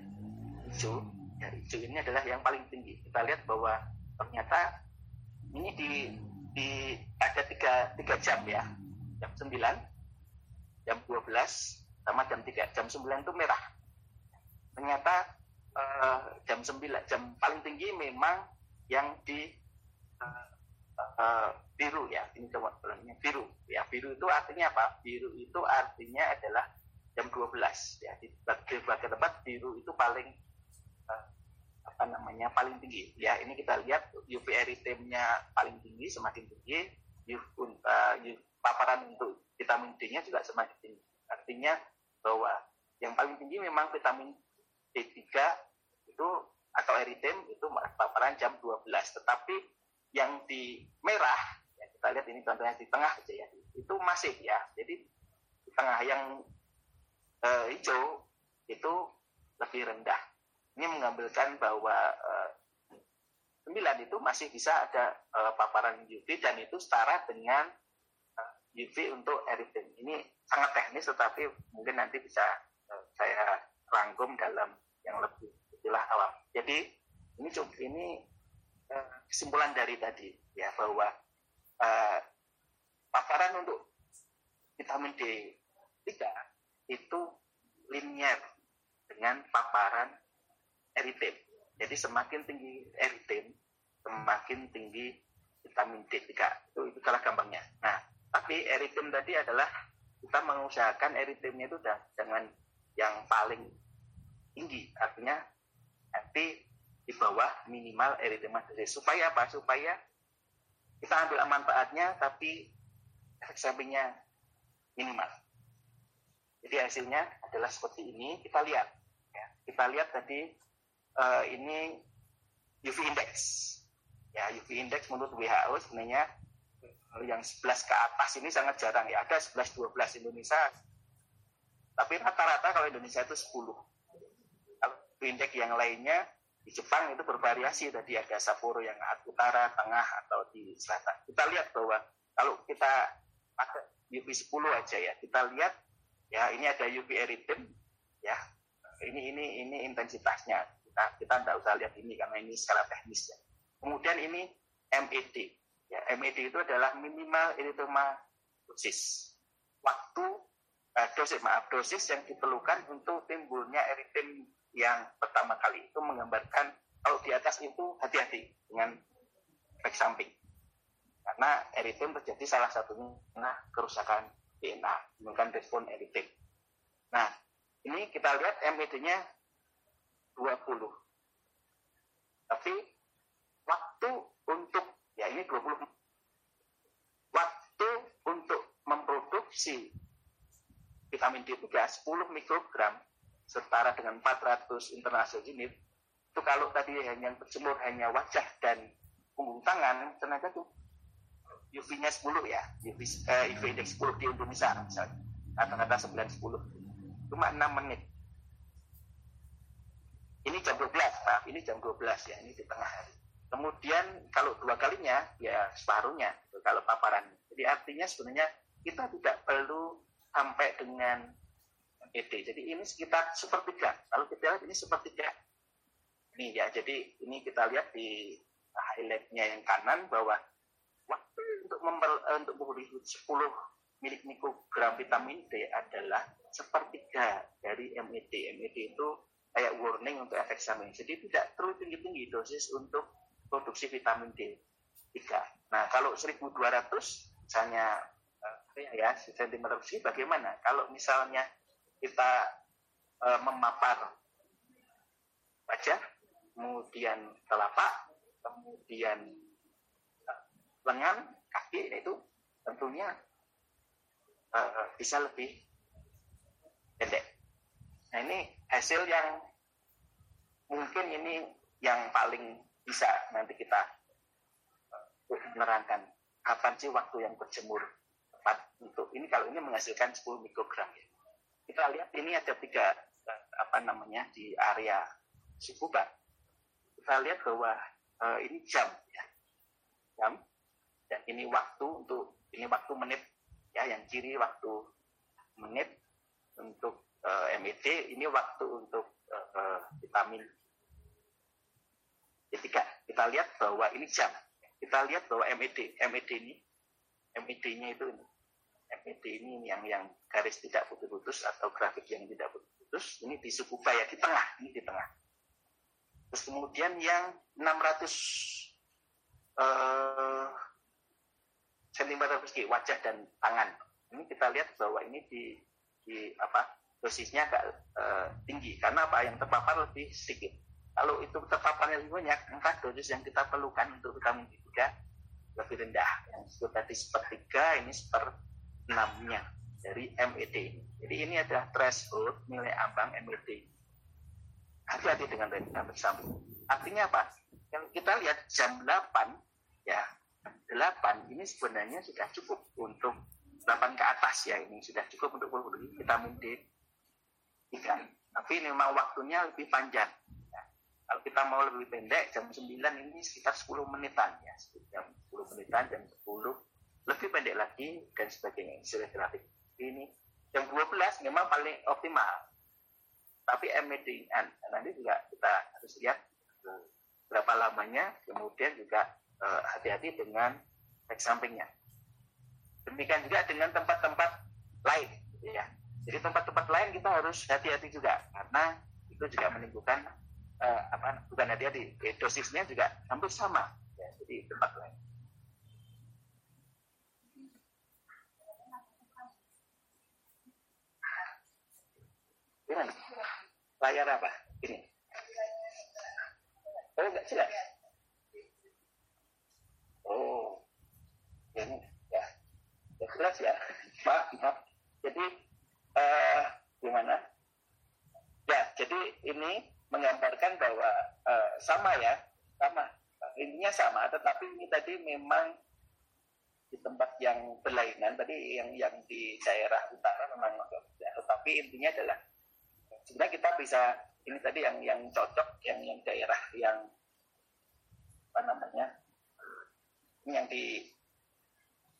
hijau, 0.72 1.04
ya, 1.36 1.48
hijau 1.52 1.80
ini 1.84 2.00
adalah 2.00 2.24
yang 2.24 2.40
paling 2.40 2.64
tinggi. 2.72 2.96
Kita 3.04 3.24
lihat 3.28 3.44
bahwa 3.44 3.76
ternyata 4.16 4.80
ini 5.52 5.70
di 5.76 5.90
di 6.56 6.68
ada 7.20 7.44
tiga, 7.44 7.92
tiga 8.00 8.16
jam 8.24 8.40
ya 8.48 8.64
jam 9.20 9.28
9 9.36 9.52
jam 10.88 10.98
12 11.04 11.85
sama 12.06 12.22
jam 12.30 12.38
3 12.46 12.70
jam 12.70 12.86
9 12.86 13.02
itu 13.02 13.32
merah. 13.34 13.62
Ternyata 14.78 15.14
uh, 15.74 16.22
jam 16.46 16.62
9 16.62 16.78
jam 17.10 17.34
paling 17.42 17.60
tinggi 17.66 17.90
memang 17.98 18.46
yang 18.86 19.18
di 19.26 19.50
uh, 20.22 20.46
uh, 21.18 21.50
biru 21.74 22.06
ya. 22.06 22.22
Ini 22.38 22.46
coba 22.54 22.78
biru. 23.18 23.50
Ya 23.66 23.82
biru 23.90 24.14
itu 24.14 24.26
artinya 24.30 24.70
apa? 24.70 25.02
Biru 25.02 25.34
itu 25.34 25.60
artinya 25.66 26.30
adalah 26.30 26.70
jam 27.18 27.26
12 27.26 27.58
ya 28.06 28.12
di 28.22 28.30
berbagai 28.46 29.08
tempat 29.10 29.42
biru 29.42 29.74
itu 29.80 29.90
paling 29.96 30.30
apa 31.96 32.12
namanya 32.12 32.52
paling 32.52 32.76
tinggi. 32.76 33.16
Ya 33.16 33.40
ini 33.40 33.56
kita 33.56 33.80
lihat 33.88 34.12
UV 34.28 34.46
erythemnya 34.52 35.48
paling 35.56 35.80
tinggi 35.80 36.12
semakin 36.12 36.44
tinggi. 36.44 36.92
UV, 37.26 37.72
uh, 37.82 38.14
paparan 38.62 39.10
untuk 39.10 39.42
vitamin 39.56 39.96
D-nya 39.96 40.20
juga 40.22 40.44
semakin 40.44 40.76
tinggi. 40.78 41.02
Artinya 41.26 41.74
bahwa 42.26 42.50
yang 42.98 43.14
paling 43.14 43.38
tinggi 43.38 43.62
memang 43.62 43.94
vitamin 43.94 44.34
D3 44.90 45.22
itu 46.10 46.28
atau 46.74 46.94
erythem 46.98 47.46
itu 47.46 47.66
paparan 47.94 48.34
jam 48.34 48.58
12 48.58 48.82
tetapi 48.90 49.54
yang 50.10 50.42
di 50.50 50.82
merah 51.06 51.62
ya 51.78 51.86
kita 51.94 52.06
lihat 52.18 52.26
ini 52.26 52.40
contohnya 52.42 52.74
di 52.74 52.86
tengah 52.90 53.12
aja 53.14 53.32
ya 53.32 53.46
itu 53.76 53.94
masih 54.00 54.32
ya. 54.40 54.56
Jadi 54.74 55.04
di 55.62 55.70
tengah 55.76 56.00
yang 56.02 56.40
uh, 57.44 57.64
hijau 57.68 58.24
itu 58.66 58.92
lebih 59.60 59.86
rendah. 59.86 60.20
Ini 60.76 60.88
mengambilkan 60.88 61.60
bahwa 61.60 61.96
uh, 62.16 62.48
9 63.68 63.76
itu 64.02 64.16
masih 64.20 64.48
bisa 64.50 64.72
ada 64.88 65.14
uh, 65.36 65.52
paparan 65.54 66.02
UV 66.08 66.26
dan 66.40 66.56
itu 66.56 66.80
setara 66.80 67.24
dengan 67.28 67.68
UV 68.76 68.96
untuk 69.16 69.40
erythem 69.48 69.86
ini 70.04 70.20
sangat 70.46 70.70
teknis 70.76 71.08
tetapi 71.08 71.48
mungkin 71.72 71.96
nanti 71.96 72.20
bisa 72.20 72.44
uh, 72.92 73.02
saya 73.16 73.64
rangkum 73.88 74.36
dalam 74.36 74.76
yang 75.02 75.16
lebih 75.18 75.48
istilah 75.72 76.04
awam 76.12 76.32
jadi 76.52 76.92
ini 77.40 77.48
ini 77.80 78.06
uh, 78.92 79.16
kesimpulan 79.28 79.72
dari 79.72 79.96
tadi 79.96 80.28
ya 80.52 80.68
bahwa 80.76 81.08
uh, 81.80 82.20
paparan 83.12 83.64
untuk 83.64 83.96
vitamin 84.76 85.12
D3 85.16 86.12
itu 86.92 87.20
linear 87.90 88.38
dengan 89.08 89.42
paparan 89.48 90.10
eritem. 90.96 91.34
Jadi 91.76 91.94
semakin 91.96 92.40
tinggi 92.48 92.88
eritem, 92.96 93.52
semakin 94.04 94.68
tinggi 94.72 95.16
vitamin 95.64 96.04
D3. 96.08 96.32
Itu, 96.72 96.80
itu 96.92 96.98
cara 97.04 97.20
gampangnya. 97.20 97.60
Nah, 97.84 98.00
tapi 98.36 98.68
eritem 98.68 99.08
tadi 99.08 99.32
adalah 99.32 99.64
kita 100.20 100.44
mengusahakan 100.44 101.16
eritemnya 101.16 101.72
itu 101.72 101.80
dengan 102.12 102.44
yang 102.92 103.24
paling 103.24 103.64
tinggi. 104.52 104.92
Artinya 105.00 105.40
nanti 106.12 106.60
di 107.08 107.12
bawah 107.16 107.48
minimal 107.72 108.20
eritema 108.20 108.60
Supaya 108.84 109.32
apa? 109.32 109.48
Supaya 109.48 109.96
kita 111.00 111.16
ambil 111.16 111.48
manfaatnya 111.48 112.12
tapi 112.20 112.68
efek 113.40 113.56
sampingnya 113.56 114.12
minimal. 115.00 115.28
Jadi 116.60 116.76
hasilnya 116.76 117.40
adalah 117.40 117.72
seperti 117.72 118.04
ini. 118.04 118.44
Kita 118.44 118.60
lihat, 118.68 118.88
ya. 119.32 119.46
kita 119.64 119.84
lihat 119.96 120.12
tadi 120.12 120.52
uh, 121.16 121.40
ini 121.48 122.04
UV 122.84 123.00
index. 123.00 123.32
Ya, 124.36 124.52
UV 124.52 124.68
index 124.76 125.08
menurut 125.08 125.32
WHO 125.32 125.72
sebenarnya 125.88 126.28
yang 127.24 127.40
11 127.40 127.62
ke 127.62 127.94
atas 127.94 128.30
ini 128.36 128.52
sangat 128.52 128.76
jarang 128.76 129.06
ya. 129.08 129.24
Ada 129.24 129.40
11 129.40 129.72
12 129.72 130.20
Indonesia. 130.20 130.60
Tapi 131.96 132.20
rata-rata 132.20 132.68
kalau 132.76 132.86
Indonesia 132.92 133.24
itu 133.24 133.36
10. 133.36 133.72
Kalau 134.76 134.96
indeks 135.24 135.56
yang 135.56 135.72
lainnya 135.72 136.28
di 136.66 136.74
Jepang 136.74 137.14
itu 137.14 137.22
bervariasi 137.22 137.94
tadi 137.94 138.18
ada 138.18 138.36
Sapporo 138.42 138.82
yang 138.82 138.98
utara, 139.24 139.70
tengah 139.78 140.06
atau 140.26 140.50
di 140.50 140.74
selatan. 140.76 141.14
Kita 141.24 141.46
lihat 141.54 141.70
bahwa 141.70 142.02
kalau 142.34 142.58
kita 142.66 142.90
pakai 143.54 143.82
UV 144.12 144.26
10 144.34 144.50
aja 144.74 144.98
ya, 144.98 145.12
kita 145.22 145.46
lihat 145.54 145.72
ya 146.28 146.50
ini 146.52 146.66
ada 146.66 146.84
UV 146.90 147.08
erythem 147.14 147.70
ya. 148.20 148.36
Ini 148.98 149.30
ini 149.30 149.44
ini 149.62 149.76
intensitasnya. 149.86 150.58
Kita 150.82 151.04
kita 151.22 151.34
tidak 151.44 151.54
usah 151.62 151.78
lihat 151.78 151.94
ini 151.96 152.18
karena 152.18 152.36
ini 152.42 152.58
secara 152.58 152.82
teknis 152.90 153.30
ya. 153.30 153.38
Kemudian 153.78 154.18
ini 154.18 154.50
MED. 154.90 155.36
Ya, 155.86 156.02
MED 156.18 156.50
itu 156.50 156.58
adalah 156.58 156.98
minimal 156.98 157.54
erythematosis. 157.62 159.32
Waktu 159.82 160.24
eh, 160.98 161.08
dosis 161.14 161.38
maaf 161.46 161.70
dosis 161.70 162.02
yang 162.10 162.26
diperlukan 162.26 162.90
untuk 162.90 163.22
timbulnya 163.30 163.82
erythem 163.94 164.50
yang 164.74 165.06
pertama 165.22 165.54
kali 165.62 165.86
itu 165.86 165.98
menggambarkan 166.02 166.74
kalau 167.06 167.18
di 167.22 167.30
atas 167.30 167.62
itu 167.62 167.94
hati-hati 168.02 168.50
dengan 168.66 168.98
efek 169.78 169.94
samping. 169.94 170.30
Karena 171.26 171.58
eritem 171.74 172.14
terjadi 172.18 172.44
salah 172.46 172.70
satunya 172.70 173.10
nah 173.34 173.54
kerusakan 173.74 174.30
DNA 174.62 174.94
menggunakan 175.20 175.52
respon 175.54 175.84
eritem 175.90 176.26
nah 177.12 177.28
ini 177.86 178.10
kita 178.10 178.34
lihat 178.38 178.56
MED-nya 178.74 179.16
20 180.38 180.50
tapi 182.46 182.74
waktu 183.66 184.10
untuk 184.46 184.86
ya 185.16 185.32
ini 185.32 185.42
20 185.48 185.64
waktu 187.32 187.90
untuk 188.28 188.62
memproduksi 188.84 189.90
vitamin 191.08 191.42
D3 191.48 191.64
10 191.64 192.04
mikrogram 192.36 193.00
setara 193.48 193.96
dengan 193.96 194.20
400 194.20 194.92
international 194.92 195.48
unit. 195.48 195.72
Itu 196.32 196.40
kalau 196.44 196.68
tadi 196.76 196.92
hanya 197.00 197.32
yang 197.32 197.36
berjemur 197.40 197.80
hanya 197.80 198.12
wajah 198.12 198.44
dan 198.60 198.92
punggung 199.32 199.64
tangan 199.64 200.12
tenaga 200.20 200.52
tuh 200.52 200.68
UV-nya 201.72 202.12
10 202.12 202.44
ya 202.48 202.62
UV, 202.84 203.00
uh, 203.28 203.44
UV 203.56 203.62
index 203.72 203.96
10 203.96 204.20
di 204.20 204.24
Indonesia 204.28 204.68
misalnya. 204.84 205.16
Kata-kata 205.56 206.12
9 206.12 206.28
10 206.36 207.32
cuma 207.32 207.46
6 207.48 207.78
menit. 207.80 208.00
Ini 210.46 210.60
jam 210.62 210.76
12 210.76 210.92
Pak. 210.92 211.48
Ini 211.48 211.58
jam 211.64 211.80
12 211.80 212.30
ya 212.30 212.36
ini 212.44 212.52
di 212.52 212.62
tengah 212.68 212.86
hari 212.86 213.15
kemudian 213.52 214.26
kalau 214.34 214.54
dua 214.58 214.74
kalinya 214.74 215.22
ya 215.38 215.70
separuhnya 215.78 216.34
kalau 216.66 216.82
paparan 216.82 217.24
jadi 217.52 217.72
artinya 217.72 218.04
sebenarnya 218.04 218.46
kita 218.84 219.08
tidak 219.10 219.42
perlu 219.48 219.98
sampai 220.30 220.76
dengan 220.76 221.26
ED. 222.12 222.32
Jadi 222.52 222.62
ini 222.72 222.84
sekitar 222.84 223.32
sepertiga. 223.36 223.92
Kalau 224.08 224.24
kita 224.28 224.56
lihat 224.56 224.62
ini 224.64 224.76
sepertiga. 224.76 225.28
Ini 226.36 226.52
ya, 226.52 226.68
jadi 226.68 227.16
ini 227.24 227.40
kita 227.40 227.68
lihat 227.72 227.96
di 227.96 228.36
highlightnya 228.76 229.56
yang 229.56 229.62
kanan 229.64 230.04
bahwa 230.12 230.36
waktu 231.08 231.42
untuk 231.64 231.80
memper, 231.80 232.12
untuk 232.36 232.56
memberi 232.60 232.84
10 232.92 233.00
milik 234.04 234.20
mikrogram 234.28 235.00
vitamin 235.00 235.48
D 235.48 235.64
adalah 235.72 236.20
sepertiga 236.52 237.40
dari 237.64 237.96
MED. 237.96 238.32
MED 238.60 238.76
itu 238.76 239.08
kayak 239.56 239.80
warning 239.80 240.28
untuk 240.28 240.36
efek 240.36 240.60
samping. 240.60 240.92
Jadi 240.92 241.24
tidak 241.28 241.56
terlalu 241.56 241.80
tinggi-tinggi 241.80 242.28
dosis 242.28 242.68
untuk 242.76 243.08
produksi 243.46 243.90
vitamin 243.90 244.32
D 244.34 244.58
3. 245.14 245.72
Nah, 245.72 245.88
kalau 245.90 246.14
1200 246.14 246.52
misalnya 247.46 247.86
eh, 248.76 248.90
ya 248.98 249.14
sentimeter 249.16 249.78
persegi 249.80 250.02
bagaimana? 250.02 250.58
Kalau 250.60 250.90
misalnya 250.92 251.46
kita 252.00 252.30
e, 253.24 253.28
memapar 253.40 254.12
wajah, 255.66 256.00
kemudian 256.54 257.18
telapak, 257.48 257.92
kemudian 258.44 259.18
e, 260.22 260.32
lengan, 260.84 261.24
kaki, 261.48 261.88
itu 261.88 262.12
tentunya 262.68 263.08
e, 264.52 264.58
bisa 265.00 265.24
lebih 265.24 265.56
pendek. 267.00 267.24
Nah 268.12 268.20
ini 268.24 268.38
hasil 268.72 269.04
yang 269.08 269.40
mungkin 270.68 271.06
ini 271.12 271.34
yang 271.84 272.10
paling 272.10 272.65
bisa 272.86 273.10
nanti 273.34 273.58
kita 273.58 273.82
untuk 275.26 275.42
menerangkan 275.58 276.06
kapan 276.46 276.74
sih 276.78 276.86
waktu 276.94 277.26
yang 277.26 277.34
berjemur 277.34 277.82
tepat 278.30 278.62
untuk 278.78 279.10
ini 279.10 279.26
kalau 279.26 279.50
ini 279.50 279.58
menghasilkan 279.58 280.14
10 280.14 280.46
mikrogram 280.46 280.86
ya. 280.94 281.04
Kita 281.66 281.90
lihat 281.90 282.14
ini 282.14 282.38
ada 282.38 282.54
tiga 282.54 282.94
eh, 283.26 283.42
apa 283.58 283.82
namanya 283.82 284.30
di 284.30 284.54
area 284.54 285.02
Shibuba. 285.58 286.06
Kita 286.94 287.18
lihat 287.26 287.42
bahwa 287.42 287.74
uh, 288.22 288.38
ini 288.44 288.62
jam 288.68 288.86
ya. 288.86 289.24
Jam 290.20 290.32
dan 291.10 291.20
ini 291.26 291.48
waktu 291.48 291.86
untuk 291.86 292.44
ini 292.54 292.66
waktu 292.70 292.92
menit 292.98 293.22
ya 293.74 293.88
yang 293.88 294.02
kiri 294.10 294.34
waktu 294.38 294.72
menit 295.58 295.88
untuk 296.60 297.08
uh, 297.24 297.46
eh, 297.52 297.58
MED 297.62 298.14
ini 298.14 298.26
waktu 298.28 298.64
untuk 298.66 299.20
uh, 299.32 299.80
vitamin 300.02 300.44
Ketika 302.76 303.08
kita 303.08 303.24
lihat 303.32 303.48
bahwa 303.56 303.86
ini 303.96 304.06
jam. 304.12 304.28
Kita 304.76 305.08
lihat 305.08 305.24
bahwa 305.32 305.44
MED 305.56 305.96
MED 305.96 306.30
ini 306.36 306.54
MED-nya 307.36 307.88
itu 307.96 308.04
ini. 308.12 308.24
MED 308.92 309.24
ini 309.24 309.52
yang 309.64 309.80
yang 309.88 310.04
garis 310.28 310.60
tidak 310.60 310.84
putus-putus 310.92 311.40
atau 311.48 311.72
grafik 311.72 312.04
yang 312.12 312.28
tidak 312.28 312.52
putus-putus 312.52 313.24
ini 313.24 313.40
di 313.40 313.48
suku 313.48 313.80
ya 313.80 314.04
di 314.04 314.16
tengah 314.20 314.44
ini 314.60 314.68
di 314.76 314.82
tengah. 314.84 315.08
Terus 316.28 316.42
kemudian 316.44 317.00
yang 317.00 317.32
600 317.56 317.64
uh, 319.56 320.52
cm 321.96 322.20
persegi 322.20 322.68
wajah 322.68 322.98
dan 323.00 323.24
tangan. 323.40 323.72
Ini 324.12 324.22
kita 324.28 324.52
lihat 324.52 324.76
bahwa 324.76 325.00
ini 325.08 325.24
di 325.32 325.56
di 326.04 326.36
apa 326.36 326.76
dosisnya 327.00 327.48
agak 327.48 327.64
uh, 327.96 328.28
tinggi. 328.44 328.76
Karena 328.76 329.08
apa? 329.08 329.24
Yang 329.24 329.40
terpapar 329.40 329.88
lebih 329.88 330.12
sedikit 330.12 330.65
kalau 330.96 331.20
itu 331.20 331.36
terpaparnya 331.44 332.00
lebih 332.00 332.24
banyak, 332.24 332.40
maka 332.56 332.80
dosis 332.80 333.12
yang 333.12 333.20
kita 333.20 333.44
perlukan 333.52 334.00
untuk 334.00 334.16
vitamin 334.16 334.48
D3 334.48 334.80
lebih 335.60 335.76
rendah. 335.84 336.12
Yang 336.32 336.42
disebut 336.48 336.70
tadi 336.72 336.94
sepertiga, 336.96 337.64
ini 337.84 337.92
seper 337.92 338.32
enamnya 338.88 339.44
dari 339.84 340.08
MED 340.16 340.56
ini. 340.56 340.82
Jadi 341.04 341.14
ini 341.20 341.34
adalah 341.36 341.68
threshold 341.68 342.48
nilai 342.48 342.72
ambang 342.80 343.12
MED. 343.28 343.68
Hati-hati 344.88 345.28
dengan 345.28 345.52
retina 345.52 345.84
bersambung. 345.84 346.40
Artinya 346.64 347.12
apa? 347.12 347.28
Yang 347.76 347.84
kita 347.92 348.12
lihat 348.24 348.38
jam 348.48 348.80
8, 348.80 349.36
ya 349.84 350.00
8 350.72 351.28
ini 351.28 351.44
sebenarnya 351.44 352.00
sudah 352.00 352.24
cukup 352.32 352.72
untuk 352.80 353.12
8 353.68 353.98
ke 353.98 354.04
atas 354.06 354.46
ya 354.48 354.56
ini 354.62 354.80
sudah 354.80 355.04
cukup 355.12 355.36
untuk 355.36 355.52
vitamin 355.92 356.32
D 356.40 356.56
3. 357.68 357.84
Tapi 358.32 358.54
memang 358.64 358.96
waktunya 358.96 359.44
lebih 359.44 359.68
panjang 359.68 360.08
kalau 361.06 361.20
kita 361.22 361.40
mau 361.46 361.62
lebih 361.62 361.86
pendek, 361.86 362.34
jam 362.34 362.50
9 362.50 362.66
ini 362.82 363.18
sekitar 363.22 363.54
10 363.54 363.86
menitan 363.94 364.34
ya. 364.42 364.54
Jam 364.90 365.06
10 365.30 365.54
menitan, 365.54 365.86
jam 365.86 366.02
10 366.02 367.06
lebih 367.06 367.28
pendek 367.30 367.54
lagi 367.54 368.02
dan 368.18 368.26
sebagainya. 368.26 368.82
Istilah 368.82 369.10
grafik 369.14 369.42
ini 369.78 370.10
jam 370.50 370.66
12 370.66 371.22
memang 371.22 371.46
paling 371.46 371.78
optimal. 371.86 372.50
Tapi 373.46 373.70
MED 373.86 374.26
nanti 374.74 374.90
juga 374.98 375.14
kita 375.30 375.52
harus 375.78 375.92
lihat 376.02 376.18
eh, 376.66 376.82
berapa 377.30 377.52
lamanya, 377.54 378.10
kemudian 378.26 378.74
juga 378.74 379.06
eh, 379.38 379.62
hati-hati 379.78 380.18
dengan 380.18 380.58
efek 381.06 381.22
sampingnya. 381.22 381.70
Demikian 382.82 383.22
juga 383.30 383.46
dengan 383.46 383.70
tempat-tempat 383.70 384.30
lain, 384.82 385.10
ya. 385.46 385.66
Jadi 386.06 386.18
tempat-tempat 386.22 386.66
lain 386.70 386.88
kita 386.98 387.08
harus 387.22 387.46
hati-hati 387.46 387.90
juga 387.90 388.22
karena 388.34 388.78
itu 389.10 389.26
juga 389.26 389.46
menimbulkan 389.54 390.06
uh, 390.60 390.80
apa 390.92 391.22
bukan 391.32 391.50
hati-hati 391.52 391.96
eh, 392.04 392.14
dosisnya 392.20 392.64
juga 392.68 392.92
hampir 393.08 393.30
sama. 393.32 393.72
Ya, 393.96 394.08
jadi 394.22 394.46
tempat 394.48 394.70
lain. 394.76 394.94
Gimana 402.66 402.92
layar 403.80 404.08
apa? 404.10 404.30
Ini. 404.64 404.78
Oh 406.96 407.04
enggak 407.04 407.28
jelas 407.28 407.52
oh 410.06 410.62
ini 411.58 411.78
ya. 412.12 412.24
Ya 413.02 413.06
jelas 413.12 413.36
ya. 413.42 413.54
Maaf 414.06 414.26
maaf. 414.38 414.56
Jadi 415.02 415.24
uh, 415.98 416.42
gimana? 416.80 417.16
Ya 418.46 418.60
jadi 418.78 419.00
ini 419.26 419.75
menggambarkan 419.90 420.52
bahwa 420.58 420.90
uh, 421.26 421.50
sama 421.62 421.94
ya, 422.02 422.14
sama. 422.58 422.86
Intinya 423.36 423.72
sama, 423.72 424.08
tetapi 424.08 424.44
ini 424.56 424.66
tadi 424.68 424.96
memang 425.00 425.52
di 426.72 426.76
tempat 426.80 427.16
yang 427.20 427.56
berlainan, 427.60 428.16
tadi 428.16 428.58
yang 428.58 428.72
yang 428.74 428.94
di 429.06 429.36
daerah 429.44 429.86
utara 429.92 430.24
memang 430.34 430.56
ya, 430.98 431.10
tetapi 431.14 431.50
intinya 431.62 431.92
adalah 431.94 432.18
sebenarnya 433.06 433.32
kita 433.38 433.50
bisa 433.60 433.80
ini 434.26 434.38
tadi 434.42 434.60
yang 434.66 434.76
yang 434.82 435.00
cocok 435.14 435.62
yang 435.62 435.78
yang 435.84 435.98
daerah 436.02 436.40
yang 436.58 436.78
apa 438.34 438.40
namanya 438.42 438.86
ini 440.26 440.32
yang 440.34 440.46
di 440.50 440.64